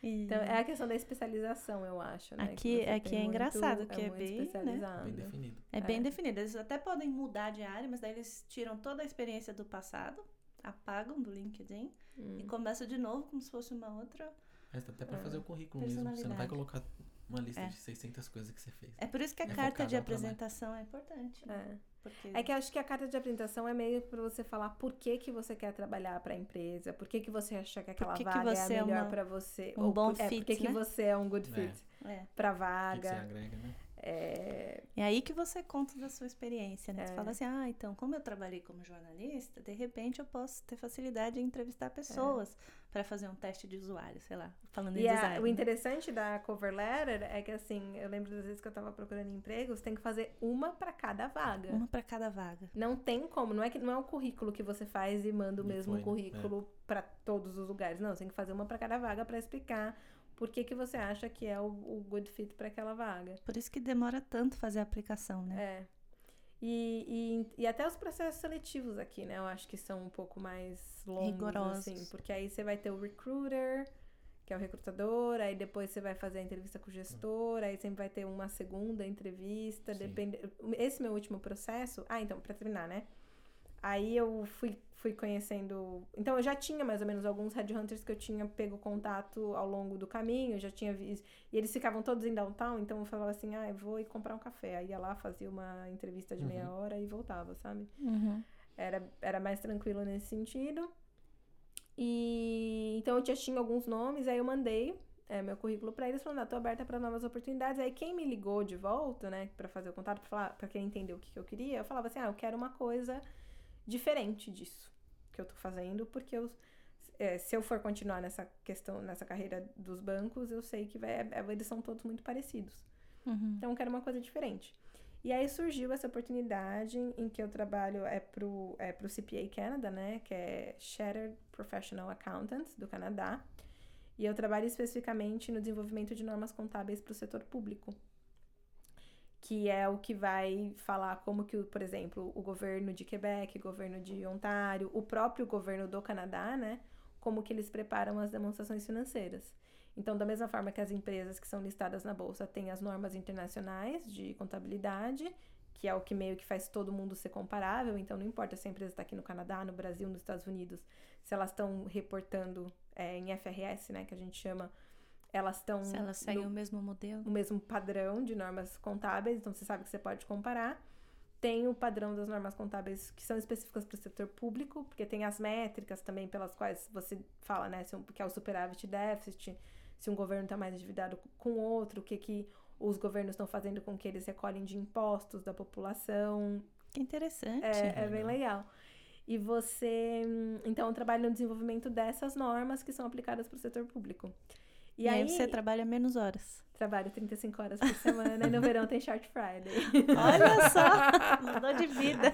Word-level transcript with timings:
E- 0.03 0.23
Então, 0.25 0.39
é 0.39 0.59
a 0.61 0.65
questão 0.65 0.87
da 0.87 0.95
especialização, 0.95 1.85
eu 1.85 2.01
acho, 2.01 2.37
né? 2.37 2.45
Aqui- 2.45 2.83
aqui 2.89 3.11
tem 3.11 3.19
é 3.21 3.25
engraçado, 3.25 3.79
muito- 3.79 3.95
que 3.95 4.01
é 4.01 4.05
muito 4.09 4.19
bem, 4.19 4.37
né? 4.37 4.45
especializado. 4.45 5.05
Bem 5.07 5.15
definido. 5.15 5.57
É 5.73 5.81
bem 5.81 5.97
É. 5.99 6.01
definido. 6.03 6.39
Eles 6.41 6.55
até 6.55 6.79
podem 6.79 7.09
mudar 7.11 7.51
de 7.51 7.63
área, 7.63 7.89
mas 7.89 8.01
daí 8.01 8.13
eles 8.13 8.45
tiram 8.49 8.77
toda 8.77 9.03
a 9.03 9.05
experiência 9.05 9.53
do 9.53 9.65
passado, 9.65 10.23
apagam 10.63 11.21
do 11.21 11.33
LinkedIn 11.33 11.93
Hum. 12.17 12.37
e 12.39 12.45
começam 12.45 12.87
de 12.87 12.97
novo 12.97 13.25
como 13.25 13.41
se 13.43 13.51
fosse 13.51 13.75
uma 13.75 13.89
outra. 13.99 14.33
Dá 14.73 14.79
até 14.79 15.05
pra 15.05 15.19
É. 15.19 15.21
fazer 15.23 15.39
o 15.39 15.43
currículo 15.43 15.83
mesmo. 15.85 16.09
Você 16.15 16.29
não 16.29 16.37
vai 16.37 16.47
colocar 16.47 16.81
uma 17.29 17.41
lista 17.41 17.61
É. 17.63 17.67
de 17.67 17.75
600 17.75 18.29
coisas 18.29 18.53
que 18.53 18.61
você 18.63 18.71
fez. 18.71 18.93
É 18.99 19.07
por 19.07 19.21
isso 19.21 19.35
que 19.35 19.43
a 19.43 19.47
É 19.47 19.49
carta 19.49 19.85
de 19.85 19.91
trabalho. 19.97 19.99
apresentação 19.99 20.75
é 20.77 20.83
importante. 20.83 21.45
né? 21.49 21.77
É. 22.05 22.09
Porque 22.11 22.29
É 22.35 22.43
que 22.43 22.53
eu 22.53 22.57
acho 22.57 22.71
que 22.73 22.79
a 22.79 22.85
carta 22.85 23.07
de 23.09 23.17
apresentação 23.17 23.67
é 23.69 23.75
meio 23.75 24.01
para 24.03 24.21
você 24.23 24.43
falar 24.45 24.71
por 24.71 24.93
que, 24.95 25.19
que 25.19 25.31
você 25.33 25.55
quer 25.57 25.73
trabalhar 25.73 26.19
para 26.21 26.35
a 26.35 26.37
empresa, 26.37 26.93
por 26.93 27.07
que, 27.09 27.21
que 27.21 27.31
você 27.31 27.57
acha 27.57 27.83
que 27.83 27.91
aquela 27.91 28.15
que 28.15 28.25
que 28.25 28.25
vaga 28.25 28.55
você 28.55 28.75
é 28.75 28.77
é 28.77 28.79
a 28.81 28.85
melhor 28.85 29.07
para 29.07 29.25
você, 29.25 29.75
um 29.77 29.85
ou 29.85 29.93
bom 29.93 30.15
por, 30.15 30.19
é, 30.19 30.29
por 30.29 30.29
fit, 30.29 30.45
que, 30.45 30.57
que 30.57 30.69
né? 30.69 30.73
você 30.73 31.05
é 31.05 31.17
um 31.17 31.29
good 31.29 31.49
É. 31.55 31.69
fit 31.69 31.85
é. 32.05 32.27
para 32.37 32.53
O 32.91 32.91
que, 32.91 33.01
que 33.01 33.07
você 33.09 33.15
vaga. 33.15 33.21
agrega, 33.21 33.57
né? 33.59 33.75
É, 34.03 34.83
É 34.97 35.03
aí 35.05 35.21
que 35.23 35.33
você 35.33 35.63
conta 35.63 35.97
da 35.99 36.09
sua 36.09 36.27
experiência, 36.27 36.93
né? 36.93 37.07
Você 37.07 37.13
É. 37.13 37.17
fala 37.17 37.31
assim, 37.31 37.45
ah, 37.45 37.69
então, 37.69 37.95
como 37.95 38.15
eu 38.15 38.21
trabalhei 38.21 38.61
como 38.61 38.85
jornalista, 38.85 39.61
de 39.61 39.73
repente 39.73 40.19
eu 40.19 40.25
posso 40.25 40.63
ter 40.65 40.77
facilidade 40.77 41.39
em 41.39 41.45
entrevistar 41.45 41.91
pessoas 41.91 42.57
para 42.91 43.05
fazer 43.05 43.29
um 43.29 43.35
teste 43.35 43.67
de 43.67 43.77
usuário, 43.77 44.21
sei 44.21 44.37
lá, 44.37 44.51
falando 44.73 44.97
em 44.97 45.03
E 45.03 45.09
a- 45.09 45.15
design. 45.15 45.39
o 45.41 45.43
né? 45.43 45.49
interessante 45.51 46.11
da 46.11 46.39
cover 46.41 46.75
letter 46.75 47.23
é 47.23 47.43
que, 47.43 47.51
assim, 47.53 47.97
eu 47.99 48.09
lembro 48.09 48.31
das 48.31 48.45
vezes 48.45 48.61
que 48.61 48.69
eu 48.69 48.73
tava 48.73 48.91
procurando 48.93 49.29
emprego, 49.31 49.77
você 49.77 49.83
tem 49.83 49.95
que 49.95 50.01
fazer 50.01 50.37
uma 50.41 50.71
para 50.73 50.93
cada 50.93 51.29
vaga. 51.29 51.71
Uma 51.75 51.87
para 51.87 52.03
cada 52.03 52.29
vaga. 52.31 52.69
Não 52.75 52.97
tem 52.97 53.27
como, 53.29 53.53
não 53.55 53.63
é 53.63 53.71
que 53.71 53.79
não 53.79 53.93
é 53.93 53.97
o 53.97 54.03
currículo 54.05 54.51
que 54.53 54.63
você 54.63 54.87
faz 54.87 55.25
e 55.27 55.33
manda 55.33 55.63
o 55.63 55.65
E 55.65 55.69
mesmo 55.69 55.93
foi, 55.93 55.99
né? 56.01 56.05
currículo 56.05 56.69
pra 56.87 57.03
todos 57.03 57.57
os 57.59 57.69
lugares. 57.69 58.01
Não, 58.01 58.11
você 58.15 58.21
tem 58.21 58.29
que 58.29 58.35
fazer 58.35 58.53
uma 58.53 58.65
para 58.65 58.79
cada 58.79 58.99
vaga 58.99 59.25
para 59.25 59.39
explicar 59.39 59.97
por 60.39 60.49
que, 60.49 60.63
que 60.63 60.75
você 60.75 60.97
acha 60.97 61.29
que 61.29 61.45
é 61.47 61.61
o, 61.61 61.67
o 61.67 62.07
good 62.09 62.31
fit 62.31 62.55
para 62.55 62.69
aquela 62.69 62.95
vaga. 62.95 63.35
Por 63.45 63.57
isso 63.57 63.71
que 63.71 63.81
demora 63.81 64.21
tanto 64.21 64.57
fazer 64.57 64.79
a 64.79 64.83
aplicação, 64.83 65.45
né? 65.45 65.61
É. 65.61 65.87
E, 66.63 67.45
e, 67.57 67.63
e 67.63 67.67
até 67.67 67.87
os 67.87 67.97
processos 67.97 68.41
seletivos 68.41 68.99
aqui, 68.99 69.27
né? 69.27 69.39
Eu 69.39 69.47
acho 69.47 69.67
que 69.67 69.77
são 69.77 70.07
um 70.07 70.09
pouco 70.09 70.39
mais 70.41 71.05
longos, 71.05 71.33
Rigorosos. 71.33 71.89
assim. 71.89 72.07
Porque 72.07 72.33
aí 72.33 72.49
você 72.49 72.63
vai 72.63 72.77
ter 72.77 72.93
o 72.93 73.01
recruiter, 73.01 73.93
que 74.47 74.53
é 74.53 74.57
o 74.57 74.61
recrutador, 74.61 75.41
aí 75.41 75.57
depois 75.57 75.91
você 75.91 76.01
vai 76.01 76.15
fazer 76.15 76.39
a 76.39 76.43
entrevista 76.43 76.79
com 76.79 76.89
o 76.89 76.93
gestor, 76.93 77.65
aí 77.65 77.77
sempre 77.77 77.99
vai 77.99 78.09
ter 78.09 78.25
uma 78.25 78.49
segunda 78.49 79.05
entrevista, 79.05 79.93
Sim. 79.93 79.99
depende... 79.99 80.39
Esse 80.77 81.03
meu 81.03 81.13
último 81.13 81.41
processo... 81.41 82.07
Ah, 82.09 82.21
então, 82.21 82.41
pra 82.41 82.55
terminar, 82.55 82.87
né? 82.87 83.09
Aí 83.83 84.17
eu 84.17 84.45
fui, 84.45 84.79
fui 84.97 85.13
conhecendo... 85.13 86.03
Então, 86.17 86.37
eu 86.37 86.43
já 86.43 86.55
tinha 86.55 86.85
mais 86.85 87.01
ou 87.01 87.07
menos 87.07 87.25
alguns 87.25 87.55
headhunters 87.55 88.05
que 88.05 88.13
eu 88.13 88.17
tinha 88.17 88.47
pego 88.47 88.79
contato 88.79 89.55
ao 89.55 89.69
longo 89.69 89.97
do 89.97 90.07
caminho, 90.07 90.59
já 90.59 90.71
tinha 90.71 90.93
visto... 90.93 91.27
E 91.53 91.57
eles 91.57 91.73
ficavam 91.73 92.03
todos 92.03 92.25
em 92.25 92.35
downtown, 92.35 92.79
então 92.79 92.99
eu 92.99 93.05
falava 93.05 93.31
assim, 93.31 93.55
ah, 93.55 93.69
eu 93.69 93.75
vou 93.75 93.99
ir 93.99 94.05
comprar 94.05 94.35
um 94.35 94.39
café. 94.39 94.77
Aí 94.77 94.89
ia 94.89 94.99
lá, 94.99 95.15
fazia 95.15 95.49
uma 95.49 95.89
entrevista 95.89 96.37
de 96.37 96.45
meia 96.45 96.71
hora 96.71 96.99
e 96.99 97.07
voltava, 97.07 97.55
sabe? 97.55 97.89
Uhum. 97.99 98.43
Era, 98.77 99.03
era 99.21 99.41
mais 99.41 99.59
tranquilo 99.61 100.05
nesse 100.05 100.27
sentido. 100.27 100.91
E 101.97 102.97
então 102.99 103.19
eu 103.19 103.27
já 103.27 103.35
tinha 103.35 103.59
alguns 103.59 103.87
nomes, 103.87 104.29
aí 104.29 104.39
eu 104.39 104.45
mandei 104.45 104.95
é, 105.29 105.43
meu 105.43 105.57
currículo 105.57 105.91
pra 105.91 106.09
eles, 106.09 106.23
falando, 106.23 106.39
ah, 106.39 106.47
tô 106.47 106.55
aberta 106.55 106.85
para 106.85 106.99
novas 106.99 107.25
oportunidades. 107.25 107.81
Aí 107.81 107.91
quem 107.91 108.15
me 108.15 108.25
ligou 108.25 108.63
de 108.63 108.77
volta, 108.77 109.29
né, 109.29 109.51
pra 109.57 109.69
fazer 109.69 109.91
o 109.91 109.93
contato, 109.93 110.21
pra, 110.21 110.29
falar, 110.29 110.51
pra 110.57 110.69
quem 110.69 110.87
entender 110.87 111.13
o 111.13 111.19
que, 111.19 111.31
que 111.33 111.39
eu 111.39 111.45
queria, 111.45 111.79
eu 111.79 111.85
falava 111.85 112.07
assim, 112.07 112.21
ah, 112.21 112.27
eu 112.27 112.35
quero 112.35 112.57
uma 112.57 112.71
coisa 112.71 113.21
diferente 113.89 114.51
disso 114.51 114.93
que 115.33 115.41
eu 115.41 115.47
tô 115.47 115.55
fazendo, 115.55 116.05
porque 116.05 116.37
eu, 116.37 116.53
é, 117.19 117.39
se 117.39 117.57
eu 117.57 117.63
for 117.63 117.81
continuar 117.81 118.21
nessa 118.21 118.49
questão, 118.63 119.01
nessa 119.01 119.25
carreira 119.25 119.69
dos 119.77 120.01
bancos, 120.01 120.51
eu 120.51 120.63
sei 120.63 120.87
que 120.87 120.99
vai, 120.99 121.11
é, 121.11 121.45
eles 121.49 121.67
são 121.67 121.81
todos 121.81 122.03
muito 122.05 122.23
parecidos. 122.23 122.85
Uhum. 123.25 123.55
Então 123.57 123.71
eu 123.71 123.77
quero 123.77 123.91
uma 123.91 124.01
coisa 124.01 124.21
diferente. 124.21 124.77
E 125.25 125.33
aí 125.33 125.49
surgiu 125.49 125.93
essa 125.93 126.07
oportunidade 126.07 126.99
em 127.17 127.29
que 127.29 127.43
eu 127.43 127.49
trabalho 127.49 128.07
é 128.07 128.21
pro, 128.21 128.77
é 128.79 128.93
pro 128.93 129.09
CPA 129.09 129.49
Canada, 129.55 129.91
né? 129.91 130.21
Que 130.25 130.33
é 130.33 130.77
Chartered 130.79 131.37
Professional 131.51 132.09
Accountants 132.09 132.77
do 132.77 132.87
Canadá. 132.87 133.43
E 134.17 134.25
eu 134.25 134.35
trabalho 134.35 134.67
especificamente 134.67 135.51
no 135.51 135.61
desenvolvimento 135.61 136.15
de 136.15 136.25
normas 136.25 136.53
contábeis 136.53 137.01
para 137.01 137.13
o 137.13 137.15
setor 137.15 137.43
público. 137.45 137.95
Que 139.41 139.69
é 139.69 139.89
o 139.89 139.99
que 139.99 140.15
vai 140.15 140.75
falar 140.79 141.17
como 141.25 141.45
que, 141.45 141.63
por 141.63 141.81
exemplo, 141.81 142.33
o 142.35 142.43
governo 142.43 142.93
de 142.93 143.05
Quebec, 143.05 143.57
o 143.57 143.63
governo 143.63 144.01
de 144.01 144.27
Ontário, 144.27 144.91
o 144.93 145.03
próprio 145.03 145.47
governo 145.47 145.87
do 145.87 146.03
Canadá, 146.03 146.57
né? 146.57 146.81
Como 147.21 147.43
que 147.43 147.53
eles 147.53 147.71
preparam 147.71 148.19
as 148.19 148.31
demonstrações 148.31 148.85
financeiras. 148.85 149.55
Então, 149.97 150.17
da 150.17 150.25
mesma 150.25 150.47
forma 150.47 150.71
que 150.71 150.81
as 150.81 150.93
empresas 150.93 151.41
que 151.41 151.49
são 151.49 151.61
listadas 151.63 152.05
na 152.05 152.15
bolsa 152.15 152.47
têm 152.47 152.71
as 152.71 152.81
normas 152.81 153.15
internacionais 153.17 154.07
de 154.13 154.33
contabilidade, 154.35 155.29
que 155.75 155.89
é 155.89 155.95
o 155.95 156.01
que 156.01 156.15
meio 156.15 156.37
que 156.37 156.45
faz 156.45 156.69
todo 156.69 156.93
mundo 156.93 157.15
ser 157.15 157.29
comparável, 157.29 157.99
então 157.99 158.17
não 158.17 158.27
importa 158.27 158.57
se 158.57 158.67
a 158.67 158.71
empresa 158.71 158.93
está 158.93 159.03
aqui 159.03 159.17
no 159.17 159.23
Canadá, 159.23 159.65
no 159.65 159.73
Brasil, 159.73 160.09
nos 160.09 160.21
Estados 160.21 160.47
Unidos, 160.47 160.85
se 161.25 161.35
elas 161.35 161.51
estão 161.51 161.85
reportando 161.85 162.73
é, 162.95 163.19
em 163.19 163.37
FRS, 163.37 163.93
né, 163.93 164.05
que 164.05 164.15
a 164.15 164.17
gente 164.17 164.37
chama, 164.37 164.71
elas 165.33 165.57
estão 165.57 165.85
Se 165.85 165.97
elas 165.97 166.17
seguem 166.17 166.43
no 166.43 166.49
o 166.49 166.53
mesmo 166.53 166.81
modelo. 166.83 167.23
o 167.27 167.31
mesmo 167.31 167.61
padrão 167.61 168.25
de 168.25 168.35
normas 168.35 168.77
contábeis, 168.79 169.39
então 169.39 169.53
você 169.53 169.65
sabe 169.65 169.85
que 169.85 169.91
você 169.91 169.99
pode 169.99 170.25
comparar. 170.27 170.83
Tem 171.41 171.69
o 171.69 171.75
padrão 171.75 172.17
das 172.17 172.29
normas 172.29 172.55
contábeis 172.55 173.13
que 173.13 173.23
são 173.23 173.39
específicas 173.39 173.85
para 173.85 173.95
o 173.95 173.99
setor 173.99 174.27
público, 174.27 174.85
porque 174.85 175.07
tem 175.07 175.25
as 175.25 175.39
métricas 175.39 176.01
também 176.01 176.27
pelas 176.27 176.55
quais 176.55 176.89
você 176.93 177.19
fala, 177.43 177.69
né, 177.69 177.85
se 177.85 177.95
um, 177.95 178.03
que 178.03 178.21
é 178.21 178.25
o 178.25 178.31
superávit 178.31 178.87
déficit, 178.87 179.57
se 180.01 180.11
um 180.11 180.15
governo 180.15 180.45
está 180.45 180.57
mais 180.57 180.75
endividado 180.75 181.19
com 181.37 181.51
o 181.51 181.59
outro, 181.59 182.01
o 182.01 182.03
que, 182.03 182.17
que 182.17 182.49
os 182.81 182.97
governos 182.97 183.31
estão 183.31 183.47
fazendo 183.47 183.81
com 183.81 183.97
que 183.97 184.07
eles 184.09 184.27
recolhem 184.27 184.65
de 184.65 184.77
impostos 184.77 185.43
da 185.43 185.53
população. 185.53 186.63
Que 186.91 187.01
interessante. 187.01 187.65
É, 187.65 188.05
é 188.05 188.09
bem 188.09 188.25
legal. 188.25 188.59
legal. 188.59 188.67
E 189.27 189.37
você, 189.37 190.23
hum, 190.27 190.59
então, 190.65 190.93
trabalha 190.95 191.29
no 191.29 191.31
desenvolvimento 191.31 191.91
dessas 191.91 192.35
normas 192.35 192.83
que 192.83 192.93
são 192.93 193.07
aplicadas 193.07 193.47
para 193.47 193.57
o 193.57 193.59
setor 193.59 193.85
público. 193.85 194.33
E, 194.99 195.09
aí, 195.09 195.29
você 195.29 195.47
trabalha 195.47 195.85
menos 195.85 196.17
horas. 196.17 196.63
Trabalho 196.75 197.11
35 197.11 197.63
horas 197.63 197.81
por 197.81 197.95
semana 197.97 198.47
e 198.47 198.51
no 198.51 198.61
verão 198.61 198.87
tem 198.87 199.01
Short 199.01 199.29
Friday. 199.29 199.73
Olha 200.17 200.69
só, 200.71 201.53
mudou 201.53 201.73
de 201.75 201.87
vida. 201.87 202.33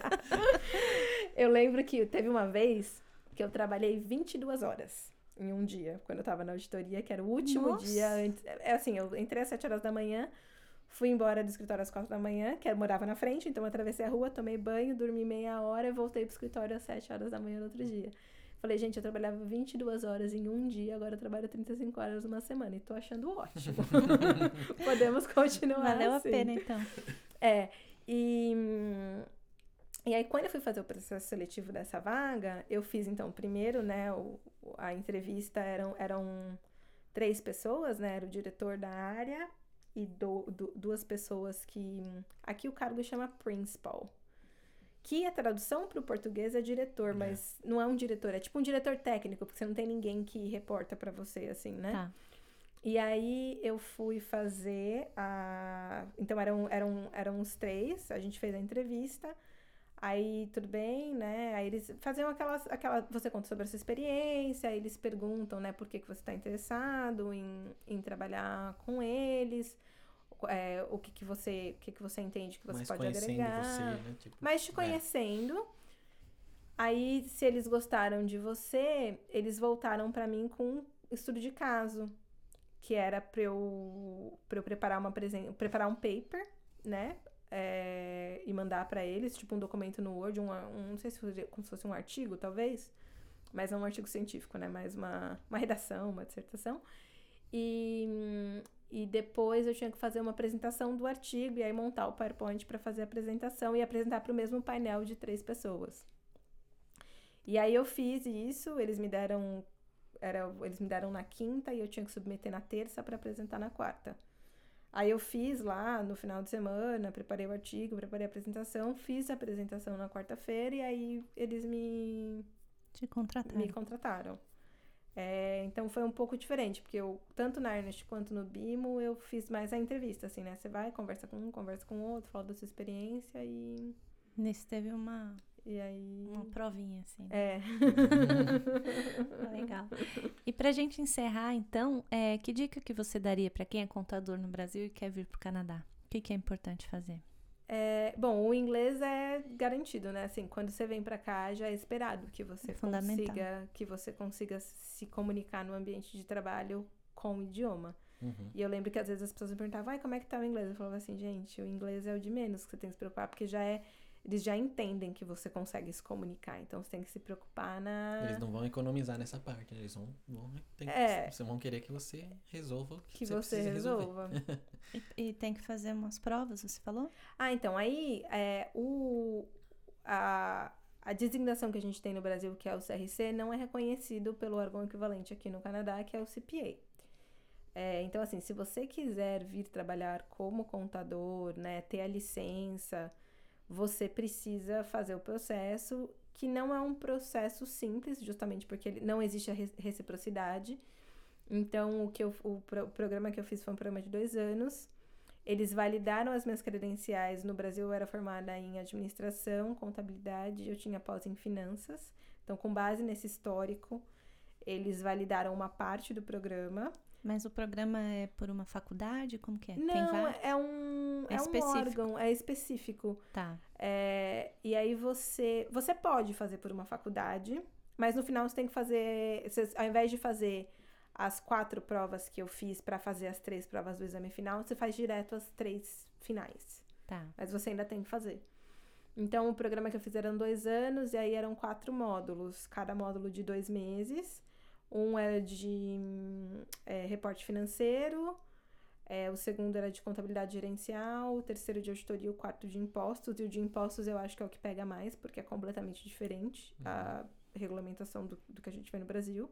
Eu 1.37 1.51
lembro 1.51 1.83
que 1.85 2.05
teve 2.07 2.29
uma 2.29 2.47
vez 2.47 3.03
que 3.35 3.43
eu 3.43 3.51
trabalhei 3.51 3.99
22 3.99 4.63
horas 4.63 5.13
em 5.37 5.53
um 5.53 5.65
dia, 5.65 6.01
quando 6.05 6.19
eu 6.19 6.25
tava 6.25 6.45
na 6.45 6.53
auditoria, 6.53 7.03
que 7.03 7.13
era 7.13 7.21
o 7.23 7.27
último 7.27 7.71
Nossa. 7.71 7.85
dia. 7.85 8.09
antes- 8.13 8.45
É 8.47 8.73
assim, 8.73 8.97
eu 8.97 9.17
entrei 9.17 9.43
às 9.43 9.49
7 9.49 9.67
horas 9.67 9.83
da 9.83 9.91
manhã, 9.91 10.29
fui 10.89 11.09
embora 11.09 11.43
do 11.43 11.49
escritório 11.49 11.83
às 11.83 11.91
4 11.91 12.09
da 12.09 12.19
manhã, 12.19 12.57
que 12.57 12.69
eu 12.69 12.77
morava 12.77 13.05
na 13.05 13.17
frente, 13.17 13.49
então 13.49 13.65
eu 13.65 13.67
atravessei 13.69 14.07
a 14.07 14.09
rua, 14.09 14.31
tomei 14.31 14.57
banho, 14.57 14.95
dormi 14.95 15.25
meia 15.25 15.61
hora 15.61 15.89
e 15.89 15.93
voltei 15.93 16.25
pro 16.25 16.33
escritório 16.33 16.77
às 16.77 16.83
7 16.85 17.13
horas 17.13 17.31
da 17.33 17.41
manhã 17.41 17.59
no 17.59 17.65
outro 17.65 17.85
dia. 17.85 18.11
Falei, 18.65 18.79
gente, 18.79 18.97
eu 18.97 19.03
trabalhava 19.03 19.37
22 19.45 20.05
horas 20.05 20.33
em 20.33 20.49
um 20.49 20.67
dia, 20.67 20.97
agora 20.97 21.17
eu 21.17 21.19
trabalho 21.19 21.47
35 21.47 22.01
horas 22.01 22.25
numa 22.25 22.41
semana 22.41 22.75
e 22.75 22.81
tô 22.81 22.95
achando 22.95 23.29
ótimo. 23.37 23.77
Podemos 24.83 25.27
continuar 25.27 25.83
Valeu 25.83 26.13
a 26.13 26.17
assim. 26.17 26.31
pena, 26.31 26.51
então. 26.55 26.81
É, 27.43 27.69
e, 28.09 28.55
e 30.07 30.15
aí 30.15 30.25
quando 30.25 30.45
eu 30.45 30.51
fui 30.51 30.61
fazer 30.61 30.81
o 30.81 30.85
processo 30.85 31.29
seletivo 31.29 31.73
dessa 31.73 32.01
vaga, 32.01 32.65
eu 32.71 32.83
fiz 32.83 33.07
então 33.07 33.31
primeiro, 33.31 33.83
né, 33.83 34.11
o, 34.15 34.41
a 34.79 34.95
entrevista 34.95 35.61
eram, 35.61 35.95
eram 35.99 36.59
três 37.13 37.43
pessoas, 37.43 37.99
né, 37.99 38.17
era 38.17 38.25
o 38.25 38.31
diretor 38.31 38.79
da 38.79 38.89
área 38.89 39.47
e 39.95 40.07
do- 40.07 40.51
du- 40.51 40.73
duas 40.75 41.05
pessoas 41.05 41.67
que, 41.67 42.03
aqui 42.43 42.67
o 42.67 42.73
cargo 42.73 43.05
chama 43.05 43.29
principal, 43.29 44.11
que 45.05 45.25
a 45.27 45.31
tradução 45.31 45.87
para 45.87 46.01
o 46.01 46.03
português 46.03 46.55
é 46.55 46.61
diretor, 46.63 47.11
É. 47.11 47.13
mas 47.13 47.61
não 47.65 47.81
é 47.81 47.87
um 47.87 47.95
diretor, 47.95 48.35
é 48.35 48.41
tipo 48.41 48.59
um 48.59 48.63
diretor 48.63 48.97
técnico, 48.97 49.45
porque 49.47 49.59
você 49.59 49.67
não 49.67 49.75
tem 49.75 49.87
ninguém 49.87 50.25
que 50.25 50.49
reporta 50.49 50.97
para 50.97 51.13
você, 51.13 51.47
assim, 51.47 51.75
né? 51.77 51.93
Tá. 51.93 52.11
E 52.83 52.99
aí 52.99 53.61
eu 53.63 53.79
fui 53.79 54.19
fazer 54.19 55.09
a. 55.17 56.05
Então 56.19 56.41
eram, 56.41 56.69
eram, 56.71 57.09
eram 57.13 57.41
os 57.41 57.55
três, 57.55 58.11
a 58.11 58.19
gente 58.19 58.39
fez 58.41 58.55
a 58.55 58.59
entrevista. 58.59 59.29
Aí, 59.97 60.51
tudo 60.53 60.69
bem, 60.69 61.15
né? 61.15 61.55
Aí 61.55 61.67
eles 61.67 61.91
faziam 62.01 62.29
aquelas, 62.29 62.67
aquela, 62.71 63.01
você 63.11 63.31
conta 63.31 63.49
sobre 63.49 63.65
a 63.65 63.67
sua 63.67 63.77
experiência, 63.79 64.69
aí 64.69 64.77
eles 64.77 64.99
perguntam, 64.99 65.61
né, 65.61 65.73
por 65.73 65.87
que, 65.87 65.99
que 65.99 66.07
você 66.07 66.21
está 66.21 66.35
interessado 66.35 67.33
em, 67.33 67.75
em 67.87 68.03
trabalhar 68.03 68.75
com 68.85 69.03
eles, 69.03 69.75
é, 70.49 70.87
o 70.91 70.99
que, 70.99 71.11
que 71.11 71.25
você, 71.25 71.75
o 71.77 71.81
que, 71.81 71.93
que 71.93 72.03
você 72.03 72.21
entende 72.21 72.59
que 72.59 72.67
você 72.67 72.79
Mais 72.79 72.89
pode 72.89 72.99
conhecendo 72.99 73.41
agregar. 73.43 73.65
você, 73.65 73.83
né? 73.83 74.17
Tipo, 74.19 74.37
Mas 74.41 74.65
te 74.65 74.71
é. 74.71 74.75
conhecendo, 74.75 75.67
aí 76.77 77.25
se 77.29 77.45
eles 77.45 77.67
gostaram 77.67 78.25
de 78.25 78.39
você, 78.39 79.19
eles 79.29 79.59
voltaram 79.59 80.11
pra 80.13 80.27
mim 80.27 80.49
com 80.49 80.65
um 81.11 81.15
estudo 81.15 81.41
de 81.41 81.51
caso, 81.51 82.11
que 82.81 82.95
era 82.95 83.21
pra 83.21 83.43
eu, 83.43 84.39
pra 84.49 84.59
eu 84.59 84.63
preparar 84.63 84.99
uma 84.99 85.11
presen 85.13 85.53
preparar 85.55 85.89
um 85.89 85.95
paper, 85.95 86.47
né? 86.85 87.17
É, 87.51 88.43
e 88.45 88.53
mandar 88.53 88.89
pra 88.89 89.05
eles, 89.05 89.37
tipo 89.37 89.55
um 89.55 89.59
documento 89.59 90.03
no 90.03 90.13
Word, 90.19 90.41
um, 90.41 90.51
um 90.51 90.89
não 90.91 90.99
sei 90.99 91.11
se 91.11 91.21
fosse, 91.21 91.43
como 91.45 91.63
se 91.63 91.71
fosse 91.71 91.87
um 91.87 91.93
artigo, 91.93 92.37
talvez, 92.37 92.91
mas 93.53 93.71
é 93.71 93.77
um 93.77 93.85
artigo 93.85 94.09
científico, 94.09 94.59
né? 94.59 94.69
Mais 94.69 94.95
uma, 94.97 95.41
uma 95.49 95.59
redação, 95.59 96.11
uma 96.11 96.25
dissertação. 96.25 96.83
E, 97.57 98.09
e 98.91 99.07
depois 99.07 99.65
eu 99.67 99.75
tinha 99.75 99.91
que 99.93 99.99
fazer 99.99 100.21
uma 100.21 100.33
apresentação 100.33 100.97
do 100.97 101.07
artigo 101.07 101.59
e 101.59 101.63
aí 101.63 101.73
montar 101.73 102.09
o 102.09 102.13
PowerPoint 102.15 102.67
para 102.67 102.81
fazer 102.81 103.03
a 103.03 103.05
apresentação 103.05 103.77
e 103.77 103.83
apresentar 103.83 104.21
para 104.23 104.33
o 104.33 104.35
mesmo 104.35 104.61
painel 104.61 105.05
de 105.05 105.15
três 105.15 105.41
pessoas. 105.41 106.05
E 107.47 107.59
aí 107.59 107.75
eu 107.75 107.85
fiz 107.85 108.27
isso, 108.27 108.79
eles 108.81 108.99
me 108.99 109.09
deram 109.09 109.65
era, 110.21 110.51
eles 110.63 110.81
me 110.81 110.89
deram 110.89 111.11
na 111.11 111.23
quinta 111.23 111.73
e 111.75 111.81
eu 111.81 111.89
tinha 111.89 112.05
que 112.05 112.11
submeter 112.13 112.51
na 112.51 112.61
terça 112.61 113.03
para 113.03 113.17
apresentar 113.17 113.59
na 113.59 113.71
quarta. 113.71 114.17
Aí 114.93 115.11
eu 115.11 115.19
fiz 115.19 115.61
lá 115.61 116.03
no 116.03 116.17
final 116.17 116.43
de 116.43 116.51
semana, 116.51 117.13
preparei 117.13 117.47
o 117.47 117.53
artigo, 117.53 117.97
preparei 117.97 118.27
a 118.27 118.31
apresentação, 118.31 118.95
fiz 118.97 119.31
a 119.31 119.35
apresentação 119.35 119.99
na 119.99 120.09
quarta-feira 120.09 120.77
e 120.77 120.83
aí 120.83 121.25
eles 121.37 121.65
me 121.67 122.45
Te 122.95 123.07
contrataram. 123.07 123.59
me 123.59 123.69
contrataram. 123.69 124.39
É, 125.17 125.65
então 125.65 125.89
foi 125.89 126.03
um 126.03 126.11
pouco 126.11 126.37
diferente, 126.37 126.83
porque 126.83 126.97
eu, 126.97 127.21
tanto 127.37 127.61
na 127.61 127.77
Ernest 127.77 128.05
quanto 128.07 128.35
no 128.35 128.45
Bimo, 128.45 129.01
eu 129.01 129.15
fiz 129.15 129.49
mais 129.49 129.73
a 129.73 129.79
entrevista, 129.79 130.27
assim, 130.27 130.43
né? 130.43 130.57
Você 130.57 130.69
vai, 130.69 130.91
conversa 130.91 131.27
com 131.27 131.37
um, 131.37 131.51
conversa 131.53 131.87
com 131.87 131.97
o 131.97 132.03
outro, 132.03 132.31
fala 132.31 132.45
da 132.45 132.55
sua 132.55 132.67
experiência 132.67 133.45
e, 133.45 133.95
Nesse 134.37 134.67
teve 134.67 134.93
uma, 134.93 135.37
e 135.65 135.81
aí. 135.81 136.29
uma 136.29 136.45
provinha, 136.47 137.01
assim. 137.03 137.27
É. 137.31 137.61
Legal. 139.53 139.89
E 140.45 140.53
pra 140.53 140.73
gente 140.73 141.01
encerrar, 141.01 141.55
então, 141.55 142.05
é, 142.11 142.37
que 142.39 142.53
dica 142.53 142.81
que 142.81 142.93
você 142.93 143.21
daria 143.21 143.51
pra 143.51 143.65
quem 143.65 143.83
é 143.83 143.87
contador 143.87 144.37
no 144.37 144.49
Brasil 144.49 144.85
e 144.85 144.91
quer 144.91 145.11
vir 145.11 145.27
pro 145.27 145.39
Canadá? 145.39 145.85
O 146.07 146.09
que, 146.11 146.21
que 146.21 146.33
é 146.33 146.37
importante 146.37 146.89
fazer? 146.89 147.23
É, 147.67 148.15
bom, 148.19 148.47
o 148.47 148.53
inglês 148.53 149.01
é 149.01 149.43
garantido, 149.53 150.13
né? 150.13 150.25
Assim, 150.25 150.47
quando 150.47 150.71
você 150.71 150.87
vem 150.87 151.03
pra 151.03 151.17
cá, 151.17 151.53
já 151.55 151.69
é 151.69 151.73
esperado 151.73 152.27
que 152.31 152.45
você 152.45 152.73
É 152.73 152.75
consiga 152.75 153.69
que 153.73 153.85
você 153.87 154.13
consiga 154.13 154.61
se 154.61 155.07
comunicar 155.07 155.65
no 155.65 155.73
ambiente 155.73 156.17
de 156.17 156.25
trabalho 156.25 156.87
com 157.15 157.37
o 157.37 157.43
idioma. 157.43 157.97
Uhum. 158.21 158.51
E 158.55 158.61
eu 158.63 158.69
lembro 158.69 158.91
que 158.91 158.99
às 158.99 159.09
vezes 159.09 159.23
as 159.23 159.33
pessoas 159.33 159.51
me 159.51 159.57
perguntavam, 159.57 159.93
ai, 159.93 159.99
como 159.99 160.15
é 160.15 160.21
que 160.21 160.27
tá 160.27 160.39
o 160.39 160.45
inglês? 160.45 160.69
Eu 160.69 160.75
falava 160.75 160.97
assim, 160.97 161.17
gente, 161.17 161.61
o 161.61 161.67
inglês 161.67 162.07
é 162.07 162.15
o 162.15 162.21
de 162.21 162.31
menos 162.31 162.65
que 162.65 162.71
você 162.71 162.77
tem 162.77 162.89
que 162.91 162.95
se 162.95 162.99
preocupar, 162.99 163.29
porque 163.29 163.47
já 163.47 163.63
é. 163.63 163.83
Eles 164.25 164.43
já 164.43 164.57
entendem 164.57 165.13
que 165.13 165.25
você 165.25 165.51
consegue 165.51 165.93
se 165.93 166.03
comunicar. 166.03 166.59
Então 166.59 166.83
você 166.83 166.91
tem 166.93 167.03
que 167.03 167.11
se 167.11 167.19
preocupar 167.19 167.81
na. 167.81 168.23
Eles 168.25 168.39
não 168.39 168.51
vão 168.51 168.65
economizar 168.65 169.19
nessa 169.19 169.39
parte, 169.39 169.75
né? 169.75 169.81
eles 169.81 169.95
vão, 169.95 170.09
vão, 170.27 170.51
tem, 170.77 170.89
É. 170.89 171.31
vocês 171.31 171.47
vão 171.47 171.59
querer 171.59 171.81
que 171.83 171.93
você 171.93 172.27
resolva 172.47 172.95
o 172.95 173.01
que, 173.11 173.19
que 173.19 173.27
você, 173.27 173.63
você 173.63 173.71
resolva. 173.71 174.31
E, 175.17 175.29
e 175.31 175.33
tem 175.33 175.53
que 175.53 175.61
fazer 175.61 175.93
umas 175.93 176.19
provas, 176.19 176.61
você 176.61 176.81
falou? 176.81 177.11
Ah, 177.37 177.53
então, 177.53 177.77
aí 177.77 178.23
é, 178.31 178.71
o, 178.75 179.45
a, 180.05 180.73
a 181.03 181.13
designação 181.13 181.73
que 181.73 181.79
a 181.79 181.83
gente 181.83 182.01
tem 182.01 182.15
no 182.15 182.23
Brasil, 182.23 182.55
que 182.55 182.69
é 182.69 182.75
o 182.77 182.81
CRC, 182.81 183.33
não 183.33 183.53
é 183.53 183.57
reconhecido 183.57 184.33
pelo 184.35 184.57
órgão 184.57 184.85
equivalente 184.85 185.33
aqui 185.33 185.51
no 185.51 185.61
Canadá, 185.61 186.03
que 186.05 186.17
é 186.17 186.21
o 186.21 186.27
CPA. 186.27 186.79
É, 187.75 188.03
então, 188.03 188.23
assim, 188.23 188.41
se 188.41 188.53
você 188.53 188.87
quiser 188.87 189.43
vir 189.45 189.69
trabalhar 189.69 190.23
como 190.31 190.65
contador, 190.65 191.59
né, 191.59 191.81
ter 191.81 192.01
a 192.03 192.07
licença, 192.07 193.13
você 193.75 194.09
precisa 194.09 194.77
fazer 194.85 195.15
o 195.15 195.21
processo, 195.29 196.09
que 196.35 196.47
não 196.49 196.67
é 196.75 196.81
um 196.81 196.95
processo 196.95 197.65
simples, 197.67 198.17
justamente 198.29 198.65
porque 198.67 198.89
ele, 198.89 199.01
não 199.01 199.19
existe 199.27 199.51
a 199.51 199.55
re- 199.55 199.71
reciprocidade. 199.79 200.73
Então, 201.51 202.05
o, 202.05 202.11
que 202.11 202.23
eu, 202.25 202.35
o, 202.43 202.61
pro- 202.69 202.85
o 202.85 202.91
programa 202.91 203.31
que 203.33 203.41
eu 203.41 203.45
fiz 203.45 203.63
foi 203.63 203.73
um 203.73 203.77
programa 203.77 204.01
de 204.03 204.09
dois 204.09 204.35
anos. 204.37 204.89
Eles 205.45 205.73
validaram 205.75 206.33
as 206.33 206.45
minhas 206.47 206.63
credenciais. 206.63 207.45
No 207.45 207.53
Brasil, 207.53 207.85
eu 207.87 207.93
era 207.93 208.07
formada 208.07 208.57
em 208.59 208.79
administração, 208.79 209.75
contabilidade, 209.75 210.67
eu 210.69 210.77
tinha 210.77 210.99
pós 210.99 211.27
em 211.27 211.35
finanças. 211.35 212.01
Então, 212.43 212.57
com 212.57 212.73
base 212.73 213.03
nesse 213.03 213.27
histórico, 213.27 214.03
eles 214.67 215.03
validaram 215.03 215.53
uma 215.53 215.69
parte 215.69 216.15
do 216.15 216.23
programa. 216.23 216.93
Mas 217.25 217.45
o 217.47 217.51
programa 217.51 217.99
é 218.01 218.27
por 218.37 218.51
uma 218.51 218.67
faculdade? 218.67 219.39
Como 219.39 219.59
que 219.59 219.73
é? 219.73 219.77
Não, 219.77 220.29
é 220.29 220.55
um, 220.55 221.25
É 221.31 221.35
é 221.37 221.41
um 221.41 221.45
órgão, 221.79 222.19
é 222.19 222.31
específico. 222.31 223.19
Tá. 223.33 223.59
É, 223.79 224.53
e 224.63 224.77
aí 224.77 224.95
você, 224.95 225.67
você 225.71 225.95
pode 225.95 226.35
fazer 226.35 226.59
por 226.59 226.71
uma 226.71 226.85
faculdade, 226.85 227.63
mas 227.97 228.15
no 228.15 228.23
final 228.23 228.47
você 228.47 228.55
tem 228.55 228.67
que 228.67 228.73
fazer, 228.75 229.43
você- 229.49 229.73
ao 229.75 229.87
invés 229.87 230.11
de 230.11 230.19
fazer 230.19 230.71
as 231.15 231.41
quatro 231.41 231.81
provas 231.81 232.29
que 232.29 232.43
eu 232.43 232.47
fiz 232.47 232.81
para 232.83 232.99
fazer 232.99 233.29
as 233.29 233.41
três 233.41 233.67
provas 233.67 233.99
do 233.99 234.05
exame 234.05 234.29
final, 234.29 234.63
você 234.63 234.75
faz 234.75 234.95
direto 234.95 235.35
as 235.35 235.49
três 235.57 236.07
finais. 236.21 236.83
Tá. 237.07 237.27
Mas 237.39 237.51
você 237.51 237.71
ainda 237.71 237.85
tem 237.87 238.03
que 238.03 238.09
fazer. 238.09 238.45
Então, 239.17 239.49
o 239.49 239.55
programa 239.55 239.91
que 239.91 239.97
eu 239.97 240.01
fiz 240.01 240.15
eram 240.17 240.37
dois 240.37 240.67
anos, 240.67 241.13
e 241.15 241.17
aí 241.17 241.35
eram 241.35 241.55
quatro 241.55 241.93
módulos, 241.93 242.67
cada 242.67 242.95
módulo 242.95 243.31
de 243.31 243.43
dois 243.45 243.71
meses. 243.71 244.43
Um 244.95 245.19
era 245.19 245.41
de 245.41 245.99
é, 246.87 247.05
reporte 247.05 247.45
financeiro, 247.45 248.37
é, 249.07 249.31
o 249.31 249.37
segundo 249.37 249.77
era 249.77 249.91
de 249.91 250.01
contabilidade 250.01 250.55
gerencial, 250.55 251.37
o 251.37 251.43
terceiro 251.43 251.81
de 251.81 251.91
auditoria, 251.91 252.31
o 252.31 252.35
quarto 252.35 252.67
de 252.67 252.79
impostos. 252.79 253.39
E 253.39 253.45
o 253.45 253.49
de 253.49 253.61
impostos 253.61 254.07
eu 254.07 254.17
acho 254.17 254.37
que 254.37 254.43
é 254.43 254.47
o 254.47 254.49
que 254.49 254.59
pega 254.59 254.85
mais, 254.87 255.15
porque 255.15 255.41
é 255.41 255.43
completamente 255.43 256.03
diferente 256.09 256.75
a 256.85 257.25
regulamentação 257.55 258.27
do, 258.27 258.39
do 258.49 258.63
que 258.63 258.69
a 258.69 258.73
gente 258.73 258.91
vê 258.91 258.99
no 258.99 259.05
Brasil. 259.05 259.51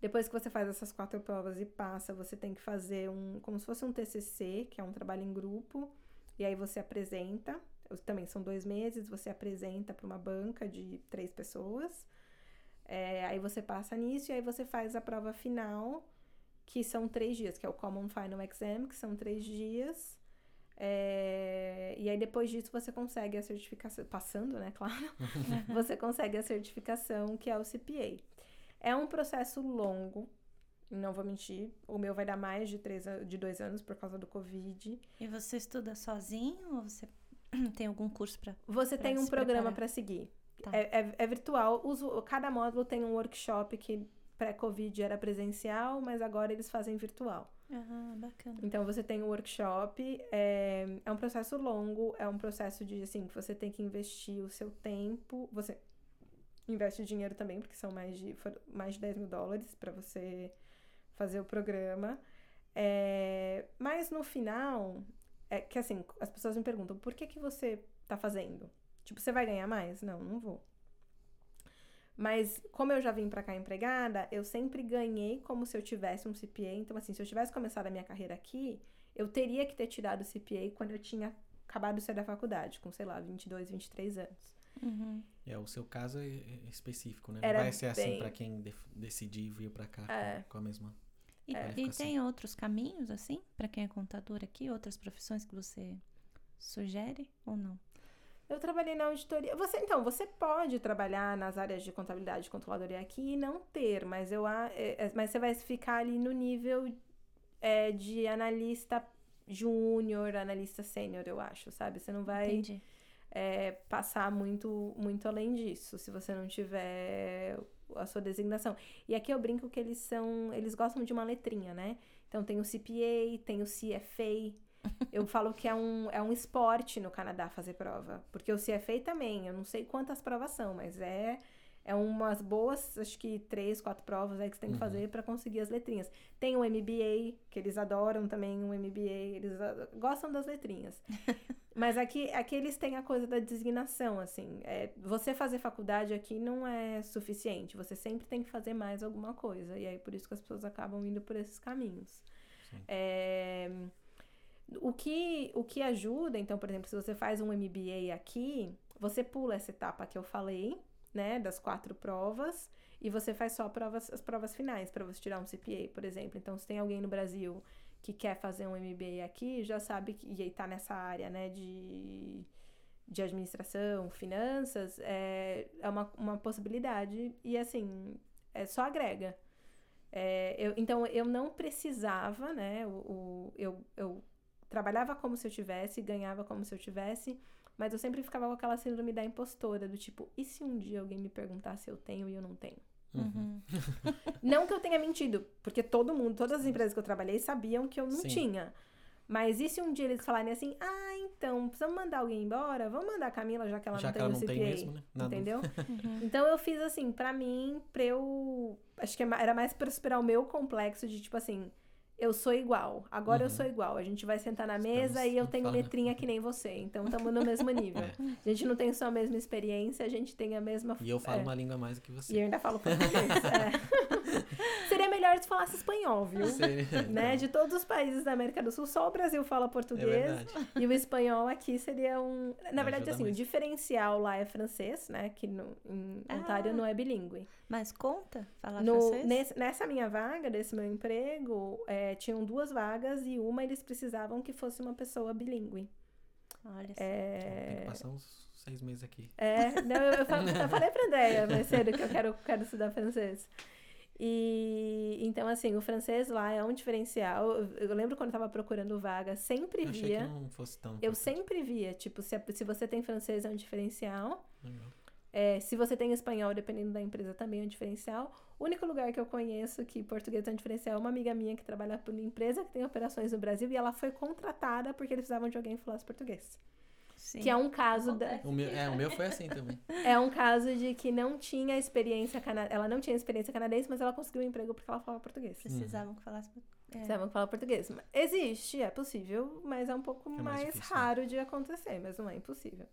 Depois 0.00 0.28
que 0.28 0.32
você 0.32 0.50
faz 0.50 0.68
essas 0.68 0.92
quatro 0.92 1.18
provas 1.20 1.58
e 1.58 1.64
passa, 1.64 2.12
você 2.12 2.36
tem 2.36 2.52
que 2.52 2.60
fazer 2.60 3.08
um, 3.08 3.40
como 3.40 3.58
se 3.58 3.64
fosse 3.64 3.84
um 3.84 3.92
TCC, 3.92 4.68
que 4.70 4.80
é 4.80 4.84
um 4.84 4.92
trabalho 4.92 5.22
em 5.22 5.32
grupo, 5.32 5.90
e 6.38 6.44
aí 6.44 6.54
você 6.54 6.78
apresenta. 6.78 7.58
Também 8.04 8.26
são 8.26 8.42
dois 8.42 8.66
meses, 8.66 9.08
você 9.08 9.30
apresenta 9.30 9.94
para 9.94 10.04
uma 10.04 10.18
banca 10.18 10.68
de 10.68 10.98
três 11.08 11.32
pessoas. 11.32 12.06
É, 12.88 13.26
aí 13.26 13.38
você 13.38 13.60
passa 13.60 13.96
nisso 13.96 14.30
e 14.30 14.34
aí 14.34 14.40
você 14.40 14.64
faz 14.64 14.94
a 14.94 15.00
prova 15.00 15.32
final, 15.32 16.06
que 16.64 16.84
são 16.84 17.08
três 17.08 17.36
dias, 17.36 17.58
que 17.58 17.66
é 17.66 17.68
o 17.68 17.72
Common 17.72 18.08
Final 18.08 18.40
Exam, 18.40 18.86
que 18.86 18.94
são 18.94 19.16
três 19.16 19.44
dias. 19.44 20.16
É, 20.78 21.94
e 21.98 22.08
aí 22.08 22.18
depois 22.18 22.50
disso 22.50 22.70
você 22.70 22.92
consegue 22.92 23.36
a 23.36 23.42
certificação, 23.42 24.04
passando, 24.04 24.58
né, 24.58 24.70
claro, 24.74 25.10
você 25.72 25.96
consegue 25.96 26.36
a 26.36 26.42
certificação 26.42 27.36
que 27.36 27.48
é 27.50 27.58
o 27.58 27.64
CPA. 27.64 28.22
É 28.78 28.94
um 28.94 29.06
processo 29.06 29.60
longo, 29.60 30.28
não 30.90 31.12
vou 31.12 31.24
mentir. 31.24 31.72
O 31.88 31.98
meu 31.98 32.14
vai 32.14 32.24
dar 32.24 32.36
mais 32.36 32.68
de, 32.68 32.78
três, 32.78 33.04
de 33.26 33.38
dois 33.38 33.60
anos 33.60 33.82
por 33.82 33.96
causa 33.96 34.18
do 34.18 34.26
Covid. 34.26 35.00
E 35.18 35.26
você 35.26 35.56
estuda 35.56 35.94
sozinho 35.94 36.76
ou 36.76 36.82
você 36.82 37.08
tem 37.74 37.86
algum 37.86 38.08
curso 38.08 38.38
pra. 38.38 38.54
Você 38.66 38.96
Pra 38.96 39.08
tem 39.08 39.18
um 39.18 39.26
programa 39.26 39.72
para 39.72 39.88
seguir. 39.88 40.30
Tá. 40.70 40.76
É, 40.76 41.00
é- 41.00 41.14
é 41.18 41.26
virtual. 41.26 41.80
Uso, 41.84 42.20
cada 42.22 42.50
módulo 42.50 42.84
tem 42.84 43.04
um 43.04 43.12
workshop 43.12 43.76
que 43.76 44.04
pré-Covid 44.36 45.02
era 45.02 45.16
presencial, 45.16 46.00
mas 46.00 46.20
agora 46.20 46.52
eles 46.52 46.68
fazem 46.68 46.96
virtual. 46.96 47.52
Ah, 47.72 48.14
bacana. 48.16 48.58
Então 48.62 48.84
você 48.84 49.02
tem 49.02 49.22
o 49.22 49.26
workshop, 49.26 50.20
é, 50.30 50.86
é 51.04 51.12
um 51.12 51.16
processo 51.16 51.56
longo, 51.56 52.14
é 52.18 52.28
um 52.28 52.38
processo 52.38 52.84
de 52.84 53.02
assim, 53.02 53.26
que 53.26 53.34
você 53.34 53.54
tem 53.54 53.70
que 53.72 53.82
investir 53.82 54.42
o 54.44 54.48
seu 54.48 54.70
tempo, 54.70 55.48
você 55.52 55.78
investe 56.68 57.04
dinheiro 57.04 57.34
também, 57.34 57.60
porque 57.60 57.76
são 57.76 57.90
mais 57.92 58.16
de, 58.18 58.36
mais 58.68 58.94
de 58.94 59.00
10 59.00 59.16
mil 59.16 59.26
dólares 59.28 59.74
para 59.74 59.92
você 59.92 60.52
fazer 61.14 61.40
o 61.40 61.44
programa. 61.44 62.20
É, 62.74 63.64
mas 63.78 64.10
no 64.10 64.22
final, 64.22 65.02
é 65.48 65.60
que 65.60 65.78
assim, 65.78 66.04
as 66.20 66.28
pessoas 66.28 66.56
me 66.56 66.62
perguntam, 66.62 66.96
por 66.98 67.14
que, 67.14 67.26
que 67.26 67.38
você 67.38 67.82
tá 68.06 68.16
fazendo? 68.16 68.70
Tipo, 69.06 69.20
você 69.20 69.32
vai 69.32 69.46
ganhar 69.46 69.66
mais? 69.66 70.02
Não, 70.02 70.22
não 70.22 70.38
vou. 70.38 70.62
Mas 72.16 72.60
como 72.72 72.92
eu 72.92 73.00
já 73.00 73.10
vim 73.12 73.28
pra 73.30 73.42
cá 73.42 73.54
empregada, 73.54 74.26
eu 74.30 74.42
sempre 74.44 74.82
ganhei 74.82 75.40
como 75.40 75.64
se 75.64 75.76
eu 75.76 75.82
tivesse 75.82 76.26
um 76.28 76.34
CPA. 76.34 76.74
Então, 76.74 76.96
assim, 76.96 77.14
se 77.14 77.22
eu 77.22 77.26
tivesse 77.26 77.52
começado 77.52 77.86
a 77.86 77.90
minha 77.90 78.04
carreira 78.04 78.34
aqui, 78.34 78.80
eu 79.14 79.28
teria 79.28 79.64
que 79.66 79.74
ter 79.74 79.86
tirado 79.86 80.22
o 80.22 80.24
CPA 80.24 80.70
quando 80.74 80.90
eu 80.90 80.98
tinha 80.98 81.34
acabado 81.68 81.94
de 81.96 82.00
sair 82.02 82.14
da 82.16 82.24
faculdade, 82.24 82.80
com, 82.80 82.90
sei 82.92 83.06
lá, 83.06 83.20
22, 83.20 83.70
23 83.70 84.18
anos. 84.18 84.54
Uhum. 84.82 85.22
É, 85.46 85.56
o 85.56 85.66
seu 85.66 85.84
caso 85.84 86.18
é 86.18 86.26
é 86.26 86.60
específico, 86.70 87.32
né? 87.32 87.40
Era 87.42 87.58
Não 87.58 87.64
vai 87.64 87.72
ser 87.72 87.86
assim 87.86 88.02
bem- 88.02 88.18
pra 88.18 88.30
quem 88.30 88.60
def- 88.60 88.86
decidir 88.94 89.50
vir 89.52 89.70
pra 89.70 89.86
cá 89.86 90.04
É. 90.12 90.42
com, 90.42 90.50
com 90.50 90.58
a 90.58 90.60
mesma. 90.62 90.94
E, 91.48 91.54
É. 91.54 91.70
e 91.76 91.88
tem 91.90 92.20
outros 92.20 92.54
caminhos, 92.54 93.10
assim, 93.10 93.40
pra 93.56 93.68
quem 93.68 93.84
é 93.84 93.88
contador 93.88 94.40
aqui? 94.42 94.68
Outras 94.70 94.96
profissões 94.96 95.44
que 95.44 95.54
você 95.54 95.96
sugere 96.58 97.30
ou 97.44 97.56
não? 97.56 97.78
Eu 98.48 98.60
trabalhei 98.60 98.94
na 98.94 99.06
auditoria. 99.06 99.56
Você, 99.56 99.78
então, 99.78 100.04
você 100.04 100.24
pode 100.24 100.78
trabalhar 100.78 101.36
nas 101.36 101.58
áreas 101.58 101.82
de 101.82 101.90
contabilidade 101.90 102.46
e 102.46 102.50
controladoria 102.50 103.00
aqui 103.00 103.32
e 103.32 103.36
não 103.36 103.60
ter, 103.72 104.04
mas 104.04 104.30
eu 104.30 104.46
é, 104.46 104.70
é, 104.74 105.12
mas 105.14 105.30
você 105.30 105.38
vai 105.38 105.54
ficar 105.54 105.96
ali 105.96 106.18
no 106.18 106.30
nível 106.30 106.92
é, 107.60 107.90
de 107.90 108.26
analista 108.26 109.04
júnior, 109.48 110.36
analista 110.36 110.82
sênior, 110.82 111.24
eu 111.26 111.40
acho, 111.40 111.70
sabe? 111.72 111.98
Você 111.98 112.12
não 112.12 112.24
vai 112.24 112.62
é, 113.30 113.72
passar 113.88 114.30
muito, 114.30 114.94
muito 114.96 115.26
além 115.26 115.54
disso, 115.54 115.98
se 115.98 116.10
você 116.10 116.34
não 116.34 116.46
tiver 116.46 117.58
a 117.94 118.06
sua 118.06 118.20
designação. 118.20 118.76
E 119.08 119.14
aqui 119.14 119.32
eu 119.32 119.38
brinco 119.38 119.68
que 119.68 119.78
eles 119.78 119.98
são, 119.98 120.52
eles 120.52 120.74
gostam 120.74 121.04
de 121.04 121.12
uma 121.12 121.24
letrinha, 121.24 121.74
né? 121.74 121.96
Então 122.28 122.42
tem 122.42 122.58
o 122.58 122.64
CPA, 122.64 123.38
tem 123.44 123.62
o 123.62 123.66
CFA. 123.66 124.54
Eu 125.12 125.26
falo 125.26 125.54
que 125.54 125.66
é 125.68 125.74
um, 125.74 126.10
é 126.10 126.20
um 126.22 126.32
esporte 126.32 127.00
no 127.00 127.10
Canadá 127.10 127.48
fazer 127.48 127.74
prova, 127.74 128.24
porque 128.32 128.52
o 128.52 128.56
CFA 128.58 129.00
também, 129.04 129.46
eu 129.46 129.54
não 129.54 129.64
sei 129.64 129.84
quantas 129.84 130.20
provas 130.20 130.50
são, 130.52 130.74
mas 130.74 131.00
é 131.00 131.38
é 131.88 131.94
umas 131.94 132.42
boas, 132.42 132.98
acho 132.98 133.16
que 133.16 133.38
três, 133.38 133.80
quatro 133.80 134.02
provas 134.04 134.40
aí 134.40 134.50
que 134.50 134.56
você 134.56 134.62
tem 134.62 134.70
que 134.70 134.74
Uhum. 134.74 134.80
fazer 134.80 135.08
para 135.08 135.22
conseguir 135.22 135.60
as 135.60 135.68
letrinhas. 135.70 136.10
Tem 136.40 136.56
o 136.56 136.64
MBA, 136.64 137.36
que 137.48 137.60
eles 137.60 137.78
adoram 137.78 138.26
também 138.26 138.64
o 138.64 138.74
MBA, 138.74 139.36
eles 139.36 139.52
gostam 139.94 140.32
das 140.32 140.46
letrinhas. 140.46 141.00
Mas 141.74 141.96
aqui, 141.96 142.28
aqui 142.32 142.56
eles 142.56 142.76
têm 142.76 142.96
a 142.96 143.02
coisa 143.02 143.26
da 143.26 143.38
designação, 143.38 144.18
assim. 144.18 144.60
É, 144.64 144.90
você 144.96 145.34
fazer 145.34 145.58
faculdade 145.58 146.12
aqui 146.14 146.40
não 146.40 146.66
é 146.66 147.02
suficiente. 147.02 147.76
Você 147.76 147.94
sempre 147.94 148.26
tem 148.26 148.42
que 148.42 148.50
fazer 148.50 148.74
mais 148.74 149.02
alguma 149.02 149.34
coisa. 149.34 149.78
E 149.78 149.86
aí, 149.86 149.98
por 149.98 150.14
isso 150.14 150.26
que 150.26 150.34
as 150.34 150.40
pessoas 150.40 150.64
acabam 150.64 151.04
indo 151.06 151.20
por 151.20 151.36
esses 151.36 151.58
caminhos. 151.58 152.22
Sim. 152.70 152.82
É, 152.88 153.70
o, 154.80 154.92
que, 154.92 155.50
o 155.54 155.64
que 155.64 155.82
ajuda, 155.82 156.38
então, 156.38 156.58
por 156.58 156.68
exemplo, 156.68 156.88
se 156.88 156.96
você 156.96 157.14
faz 157.14 157.40
um 157.40 157.52
MBA 157.52 158.14
aqui, 158.14 158.74
você 158.98 159.22
pula 159.24 159.54
essa 159.54 159.70
etapa 159.70 160.06
que 160.06 160.16
eu 160.18 160.22
falei, 160.22 160.80
né? 161.14 161.38
Das 161.38 161.58
quatro 161.58 161.94
provas. 161.94 162.68
E 163.00 163.10
você 163.10 163.34
faz 163.34 163.52
só 163.52 163.68
provas, 163.68 164.10
as 164.12 164.20
provas 164.22 164.54
finais 164.54 164.90
para 164.90 165.04
você 165.04 165.20
tirar 165.20 165.38
um 165.40 165.46
CPA, 165.46 165.88
por 165.88 166.04
exemplo. 166.04 166.38
Então, 166.38 166.58
se 166.58 166.66
tem 166.66 166.78
alguém 166.78 167.00
no 167.00 167.08
Brasil 167.08 167.62
que 168.02 168.12
quer 168.12 168.36
fazer 168.36 168.66
um 168.66 168.76
MBA 168.76 169.24
aqui, 169.24 169.62
já 169.64 169.78
sabe 169.80 170.14
que 170.14 170.26
e 170.32 170.42
aí 170.42 170.50
tá 170.50 170.66
nessa 170.66 170.94
área, 170.94 171.28
né, 171.28 171.48
de, 171.50 172.44
de 173.08 173.22
administração, 173.22 174.10
finanças, 174.10 174.98
é, 175.00 175.68
é 175.80 175.88
uma, 175.88 176.10
uma 176.16 176.36
possibilidade 176.38 177.34
e 177.44 177.56
assim, 177.58 178.16
é, 178.54 178.66
só 178.66 178.82
agrega. 178.82 179.36
É, 180.12 180.54
eu, 180.58 180.74
então, 180.76 181.06
eu 181.06 181.24
não 181.24 181.50
precisava, 181.50 182.52
né, 182.54 182.86
o, 182.86 182.90
o- 182.90 183.52
eu, 183.56 183.84
eu 183.96 184.22
trabalhava 184.68 185.14
como 185.14 185.36
se 185.36 185.46
eu 185.46 185.50
tivesse, 185.50 186.00
ganhava 186.00 186.44
como 186.44 186.64
se 186.64 186.74
eu 186.74 186.78
tivesse, 186.78 187.38
mas 187.76 187.92
eu 187.92 187.98
sempre 187.98 188.22
ficava 188.22 188.46
com 188.46 188.52
aquela 188.52 188.76
síndrome 188.76 189.12
da 189.12 189.24
impostora, 189.24 189.86
do 189.88 189.96
tipo, 189.96 190.28
e 190.36 190.44
se 190.44 190.62
um 190.62 190.78
dia 190.78 191.00
alguém 191.00 191.18
me 191.18 191.28
perguntar 191.28 191.76
se 191.76 191.90
eu 191.90 191.96
tenho 191.96 192.28
e 192.28 192.34
eu 192.34 192.42
não 192.42 192.54
tenho? 192.54 192.78
Uhum. 193.14 193.62
Não 194.42 194.66
que 194.66 194.74
eu 194.74 194.80
tenha 194.80 194.98
mentido, 194.98 195.46
porque 195.62 195.82
todo 195.82 196.14
mundo, 196.14 196.36
todas 196.36 196.60
as 196.60 196.66
empresas 196.66 196.92
que 196.92 196.98
eu 196.98 197.02
trabalhei 197.02 197.38
sabiam 197.38 197.88
que 197.88 197.98
eu 197.98 198.06
não 198.06 198.18
Sim. 198.18 198.28
tinha. 198.28 198.74
Mas 199.26 199.58
e 199.58 199.68
se 199.68 199.80
um 199.80 199.92
dia 199.92 200.04
eles 200.04 200.24
falarem 200.24 200.52
assim, 200.52 200.76
ah, 200.78 201.16
então, 201.18 201.66
precisamos 201.68 201.96
mandar 201.96 202.18
alguém 202.18 202.42
embora? 202.44 202.88
Vamos 202.88 203.06
mandar 203.06 203.26
a 203.26 203.30
Camila, 203.30 203.68
já 203.68 203.80
que 203.80 203.88
ela 203.88 203.98
Já 203.98 204.08
não 204.08 204.12
que 204.12 204.18
tem 204.18 204.24
ela 204.24 204.28
o 204.28 204.32
não 204.32 204.40
CPA. 204.40 204.52
tem 204.52 204.64
mesmo, 204.64 204.92
né? 204.92 205.02
Entendeu? 205.26 205.60
Uhum. 205.88 206.20
Então 206.22 206.46
eu 206.46 206.58
fiz 206.58 206.80
assim, 206.80 207.10
pra 207.10 207.32
mim, 207.32 207.80
pra 207.92 208.04
eu. 208.04 208.78
Acho 208.98 209.16
que 209.16 209.22
é 209.22 209.28
era 209.40 209.54
mais 209.54 209.72
pra 209.72 209.90
superar 209.90 210.20
o 210.20 210.22
meu 210.22 210.44
complexo 210.44 211.08
de 211.08 211.20
tipo 211.20 211.36
assim. 211.36 211.70
Eu 212.18 212.32
sou 212.32 212.54
igual, 212.54 213.04
agora 213.10 213.42
eu 213.42 213.48
Uhum. 213.48 213.54
sou 213.54 213.66
igual. 213.66 213.96
A 213.98 214.02
gente 214.02 214.24
vai 214.24 214.38
sentar 214.38 214.66
na 214.66 214.76
Estamos 214.78 214.96
mesa 214.96 215.26
e 215.26 215.36
eu 215.36 215.46
tenho 215.46 215.64
falando. 215.64 215.76
letrinha 215.76 216.14
que 216.14 216.24
nem 216.26 216.40
você. 216.40 216.70
Então 216.70 217.04
estamos 217.04 217.30
no 217.32 217.44
mesmo 217.44 217.68
nível. 217.70 218.02
É. 218.02 218.12
A 218.44 218.48
gente 218.48 218.64
não 218.64 218.74
tem 218.74 218.90
só 218.94 219.06
a 219.06 219.10
mesma 219.10 219.36
experiência, 219.36 220.04
a 220.04 220.08
gente 220.08 220.34
tem 220.34 220.56
a 220.56 220.60
mesma. 220.60 220.96
E 221.02 221.10
eu 221.10 221.20
falo 221.20 221.40
é. 221.40 221.42
uma 221.42 221.54
língua 221.54 221.76
mais 221.76 221.98
do 221.98 222.00
que 222.02 222.10
E 222.12 222.14
você. 222.14 222.34
eu 222.38 222.44
ainda 222.44 222.58
falo 222.58 222.78
português. 222.78 223.12
é. 223.52 224.88
Seria 224.88 224.95
se 225.44 225.48
falasse 225.48 225.76
espanhol, 225.76 226.24
viu? 226.24 226.46
Seria- 226.46 227.02
Né? 227.08 227.36
De 227.36 227.48
todos 227.48 227.74
os 227.74 227.84
países 227.84 228.24
da 228.24 228.32
América 228.32 228.62
do 228.62 228.70
Sul, 228.72 228.86
só 228.86 229.08
o 229.08 229.10
Brasil 229.10 229.42
fala 229.44 229.66
É 229.66 229.68
português. 229.68 230.06
verdade. 230.08 230.68
e 230.78 230.86
o 230.86 230.92
espanhol 230.92 231.46
aqui 231.48 231.78
seria 231.78 232.20
um. 232.20 232.54
Na 232.72 232.82
verdade, 232.82 233.08
Ajuda 233.08 233.10
assim, 233.12 233.24
o 233.24 233.32
diferencial 233.32 234.20
lá 234.20 234.36
é 234.36 234.44
francês, 234.44 235.08
né? 235.08 235.28
Que 235.30 235.46
no, 235.46 235.76
em 235.88 236.22
Ah. 236.28 236.36
Ontário 236.36 236.72
não 236.74 236.84
é 236.84 236.92
bilíngue. 236.94 237.46
Mas 237.68 237.90
conta 237.92 238.46
falar 238.60 238.82
No, 238.82 239.00
francês? 239.00 239.26
nesse- 239.26 239.58
nessa 239.58 239.86
minha 239.86 240.08
vaga, 240.08 240.48
desse 240.50 240.74
meu 240.74 240.84
emprego, 240.84 241.78
é, 241.86 242.14
tinham 242.14 242.44
duas 242.44 242.70
vagas 242.70 243.22
e 243.26 243.38
uma 243.38 243.64
eles 243.64 243.82
precisavam 243.82 244.40
que 244.42 244.52
fosse 244.52 244.80
uma 244.80 244.94
pessoa 244.94 245.34
bilíngue. 245.34 245.88
Olha 246.64 246.88
só. 246.88 246.94
Tem 246.94 247.06
É, 247.06 247.76
que 247.80 247.86
passar 247.86 248.08
uns 248.08 248.46
seis 248.54 248.82
meses 248.82 249.04
aqui. 249.04 249.30
é, 249.38 249.80
não, 249.82 249.96
eu, 249.96 250.12
eu, 250.12 250.18
eu 250.64 250.68
falei 250.68 250.90
pra 250.90 251.06
Andréia 251.06 251.46
mais 251.46 251.66
cedo 251.68 251.92
que 251.92 252.02
eu 252.02 252.08
quero, 252.08 252.34
quero 252.44 252.62
estudar 252.62 252.90
francês. 252.90 253.48
E 254.18 255.18
então, 255.20 255.46
assim, 255.48 255.76
o 255.76 255.80
francês 255.80 256.28
lá 256.28 256.50
é 256.52 256.62
um 256.64 256.72
diferencial. 256.72 257.50
Eu, 257.76 257.94
lembro 257.94 258.16
quando 258.16 258.28
eu 258.28 258.32
tava 258.32 258.48
procurando 258.48 258.98
vaga, 258.98 259.36
sempre 259.36 259.84
Eu 259.84 259.90
achei 259.90 260.02
que 260.02 260.08
via. 260.08 260.26
não 260.26 260.48
fosse 260.48 260.78
tão. 260.78 260.98
Eu 261.02 261.14
sempre 261.14 261.62
via, 261.62 261.92
tipo, 261.94 262.22
se, 262.22 262.34
a- 262.36 262.42
se 262.52 262.64
você 262.64 262.86
tem 262.88 263.02
francês 263.02 263.44
é 263.44 263.48
um 263.50 263.56
diferencial. 263.56 264.44
Legal. 264.64 264.86
É, 265.32 265.60
se 265.60 265.76
você 265.76 265.94
tem 265.96 266.12
espanhol, 266.12 266.54
dependendo 266.54 266.92
da 266.92 267.00
empresa, 267.02 267.34
também 267.34 267.60
é 267.60 267.64
um 267.64 267.68
diferencial. 267.68 268.32
O 268.58 268.64
único 268.64 268.86
lugar 268.86 269.12
que 269.12 269.20
eu 269.20 269.26
conheço 269.26 269.84
que 269.84 270.02
português 270.02 270.48
é 270.48 270.50
um 270.50 270.54
diferencial 270.54 270.96
é 270.96 270.98
uma 270.98 271.10
amiga 271.10 271.34
minha 271.34 271.54
que 271.54 271.62
trabalha 271.62 271.98
por 271.98 272.12
uma 272.14 272.22
empresa 272.22 272.64
que 272.64 272.70
tem 272.72 272.84
operações 272.86 273.32
no 273.32 273.38
Brasil 273.38 273.70
e 273.70 273.76
ela 273.76 273.92
foi 273.92 274.10
contratada 274.10 274.94
porque 274.94 275.12
eles 275.12 275.24
precisavam 275.24 275.50
de 275.50 275.58
alguém 275.58 275.76
que 275.76 275.84
falasse 275.84 276.04
português. 276.06 276.58
Sim. 277.26 277.40
Que 277.40 277.50
é 277.50 277.56
um 277.56 277.68
caso 277.68 278.12
da. 278.12 278.38
O 278.44 278.52
meu, 278.52 278.68
é, 278.68 278.88
o 278.88 278.94
meu 278.94 279.10
foi 279.10 279.26
assim 279.26 279.48
também. 279.48 279.76
é 280.04 280.16
um 280.16 280.30
caso 280.30 280.72
de 280.76 280.94
que 280.94 281.10
não 281.10 281.36
tinha 281.36 281.76
experiência 281.76 282.40
cana 282.40 282.68
ela 282.70 282.86
não 282.86 283.00
tinha 283.00 283.16
experiência 283.16 283.52
canadense, 283.52 283.90
mas 283.90 284.00
ela 284.00 284.12
conseguiu 284.12 284.42
um 284.42 284.44
emprego 284.44 284.72
porque 284.72 284.88
ela 284.88 285.00
falava 285.00 285.20
português. 285.20 285.58
Precisavam 285.58 286.14
que 286.14 286.22
falasse. 286.22 286.48
É. 286.56 286.92
Precisavam 286.92 287.28
falar 287.28 287.48
português. 287.48 287.90
Existe, 288.12 288.80
é 288.80 288.90
possível, 288.90 289.60
mas 289.64 289.88
é 289.88 289.94
um 289.96 290.02
pouco 290.02 290.30
mais 290.30 290.44
mais, 290.44 290.66
difícil, 290.66 290.94
né? 290.94 291.02
raro 291.02 291.26
de 291.26 291.36
acontecer, 291.36 291.98
mas 292.00 292.16
não 292.16 292.30
é 292.30 292.36
impossível. 292.36 292.86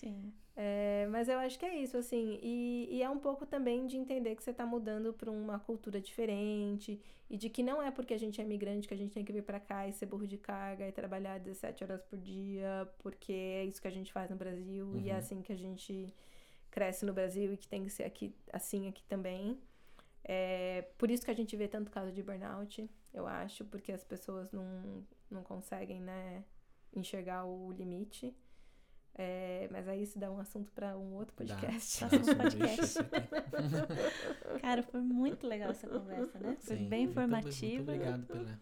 Sim. 0.00 0.32
É, 0.56 1.06
mas 1.10 1.28
eu 1.28 1.38
acho 1.38 1.58
que 1.58 1.66
é 1.66 1.76
isso, 1.82 1.96
assim. 1.96 2.38
E, 2.42 2.88
e 2.90 3.02
é 3.02 3.10
um 3.10 3.18
pouco 3.18 3.44
também 3.46 3.86
de 3.86 3.96
entender 3.96 4.36
que 4.36 4.42
você 4.42 4.52
tá 4.52 4.64
mudando 4.64 5.12
para 5.12 5.30
uma 5.30 5.58
cultura 5.58 6.00
diferente. 6.00 7.00
E 7.28 7.36
de 7.36 7.48
que 7.50 7.62
não 7.62 7.82
é 7.82 7.90
porque 7.90 8.14
a 8.14 8.18
gente 8.18 8.40
é 8.40 8.44
imigrante 8.44 8.86
que 8.86 8.94
a 8.94 8.96
gente 8.96 9.12
tem 9.12 9.24
que 9.24 9.32
vir 9.32 9.42
para 9.42 9.58
cá 9.58 9.88
e 9.88 9.92
ser 9.92 10.06
burro 10.06 10.26
de 10.26 10.38
carga 10.38 10.86
e 10.86 10.92
trabalhar 10.92 11.38
17 11.40 11.82
horas 11.82 12.02
por 12.02 12.18
dia, 12.18 12.88
porque 12.98 13.32
é 13.32 13.64
isso 13.64 13.80
que 13.80 13.88
a 13.88 13.90
gente 13.90 14.12
faz 14.12 14.30
no 14.30 14.36
Brasil 14.36 14.96
e 14.98 15.10
é 15.10 15.12
Uhum. 15.12 15.18
assim 15.18 15.42
que 15.42 15.52
a 15.52 15.56
gente 15.56 16.14
cresce 16.70 17.04
no 17.06 17.12
Brasil 17.14 17.52
e 17.52 17.56
que 17.56 17.68
tem 17.68 17.84
que 17.84 17.90
ser 17.90 18.04
aqui, 18.04 18.34
assim 18.52 18.88
aqui 18.88 19.04
também. 19.04 19.58
É, 20.24 20.82
por 20.98 21.10
isso 21.10 21.24
que 21.24 21.30
a 21.30 21.34
gente 21.34 21.56
vê 21.56 21.68
tanto 21.68 21.90
caso 21.90 22.12
de 22.12 22.22
burnout, 22.22 22.88
eu 23.12 23.26
acho, 23.26 23.64
porque 23.66 23.92
as 23.92 24.04
pessoas 24.04 24.50
não, 24.52 25.06
não 25.30 25.42
conseguem, 25.42 26.00
né, 26.00 26.44
enxergar 26.94 27.44
o 27.46 27.72
limite. 27.72 28.34
É, 29.16 29.68
mas 29.70 29.86
aí 29.86 30.02
isso 30.02 30.18
dá 30.18 30.30
um 30.30 30.40
assunto 30.40 30.72
para 30.72 30.96
um 30.98 31.14
outro 31.14 31.34
Dá. 31.44 31.54
podcast. 31.54 32.00
Faça 32.00 32.16
um 32.16 32.18
Nossa, 32.18 32.34
podcast. 32.34 32.98
Cara, 34.60 34.82
foi 34.82 35.00
muito 35.00 35.46
legal 35.46 35.70
essa 35.70 35.86
conversa, 35.86 36.38
né? 36.40 36.56
Foi 36.60 36.76
Sim, 36.76 36.88
bem 36.88 37.04
informativa. 37.04 37.92
Muito 37.92 38.02
obrigado 38.02 38.26
pela, 38.26 38.60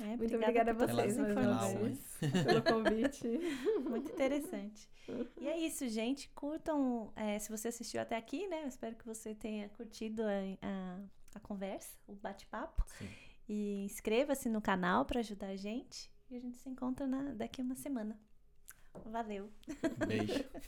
É, 0.00 0.16
Muito 0.16 0.34
obrigada 0.34 0.70
a 0.72 0.74
por 0.74 0.88
todas 0.88 1.14
vocês 1.14 1.34
pela 1.34 2.44
pelo 2.44 2.62
convite. 2.62 3.28
Muito 3.88 4.10
interessante. 4.10 4.88
E 5.40 5.46
é 5.46 5.56
isso, 5.58 5.88
gente. 5.88 6.28
Curtam. 6.30 7.12
é, 7.14 7.38
se 7.38 7.48
você 7.48 7.68
assistiu 7.68 8.00
até 8.00 8.16
aqui, 8.16 8.48
né? 8.48 8.64
Eu 8.64 8.68
espero 8.68 8.96
que 8.96 9.06
você 9.06 9.36
tenha 9.36 9.68
curtido 9.68 10.22
a, 10.22 10.66
a, 10.66 10.98
a 11.36 11.40
conversa, 11.40 11.96
o 12.08 12.14
bate-papo. 12.16 12.84
E 13.48 13.84
inscreva-se 13.84 14.48
no 14.48 14.60
canal 14.60 15.04
para 15.04 15.20
ajudar 15.20 15.48
a 15.48 15.56
gente. 15.56 16.10
E 16.28 16.36
a 16.36 16.40
gente 16.40 16.56
se 16.56 16.68
encontra 16.68 17.06
na, 17.06 17.34
daqui 17.34 17.60
a 17.60 17.64
uma 17.64 17.76
semana. 17.76 18.18
Valeu! 19.04 19.50
Beijo. 20.06 20.44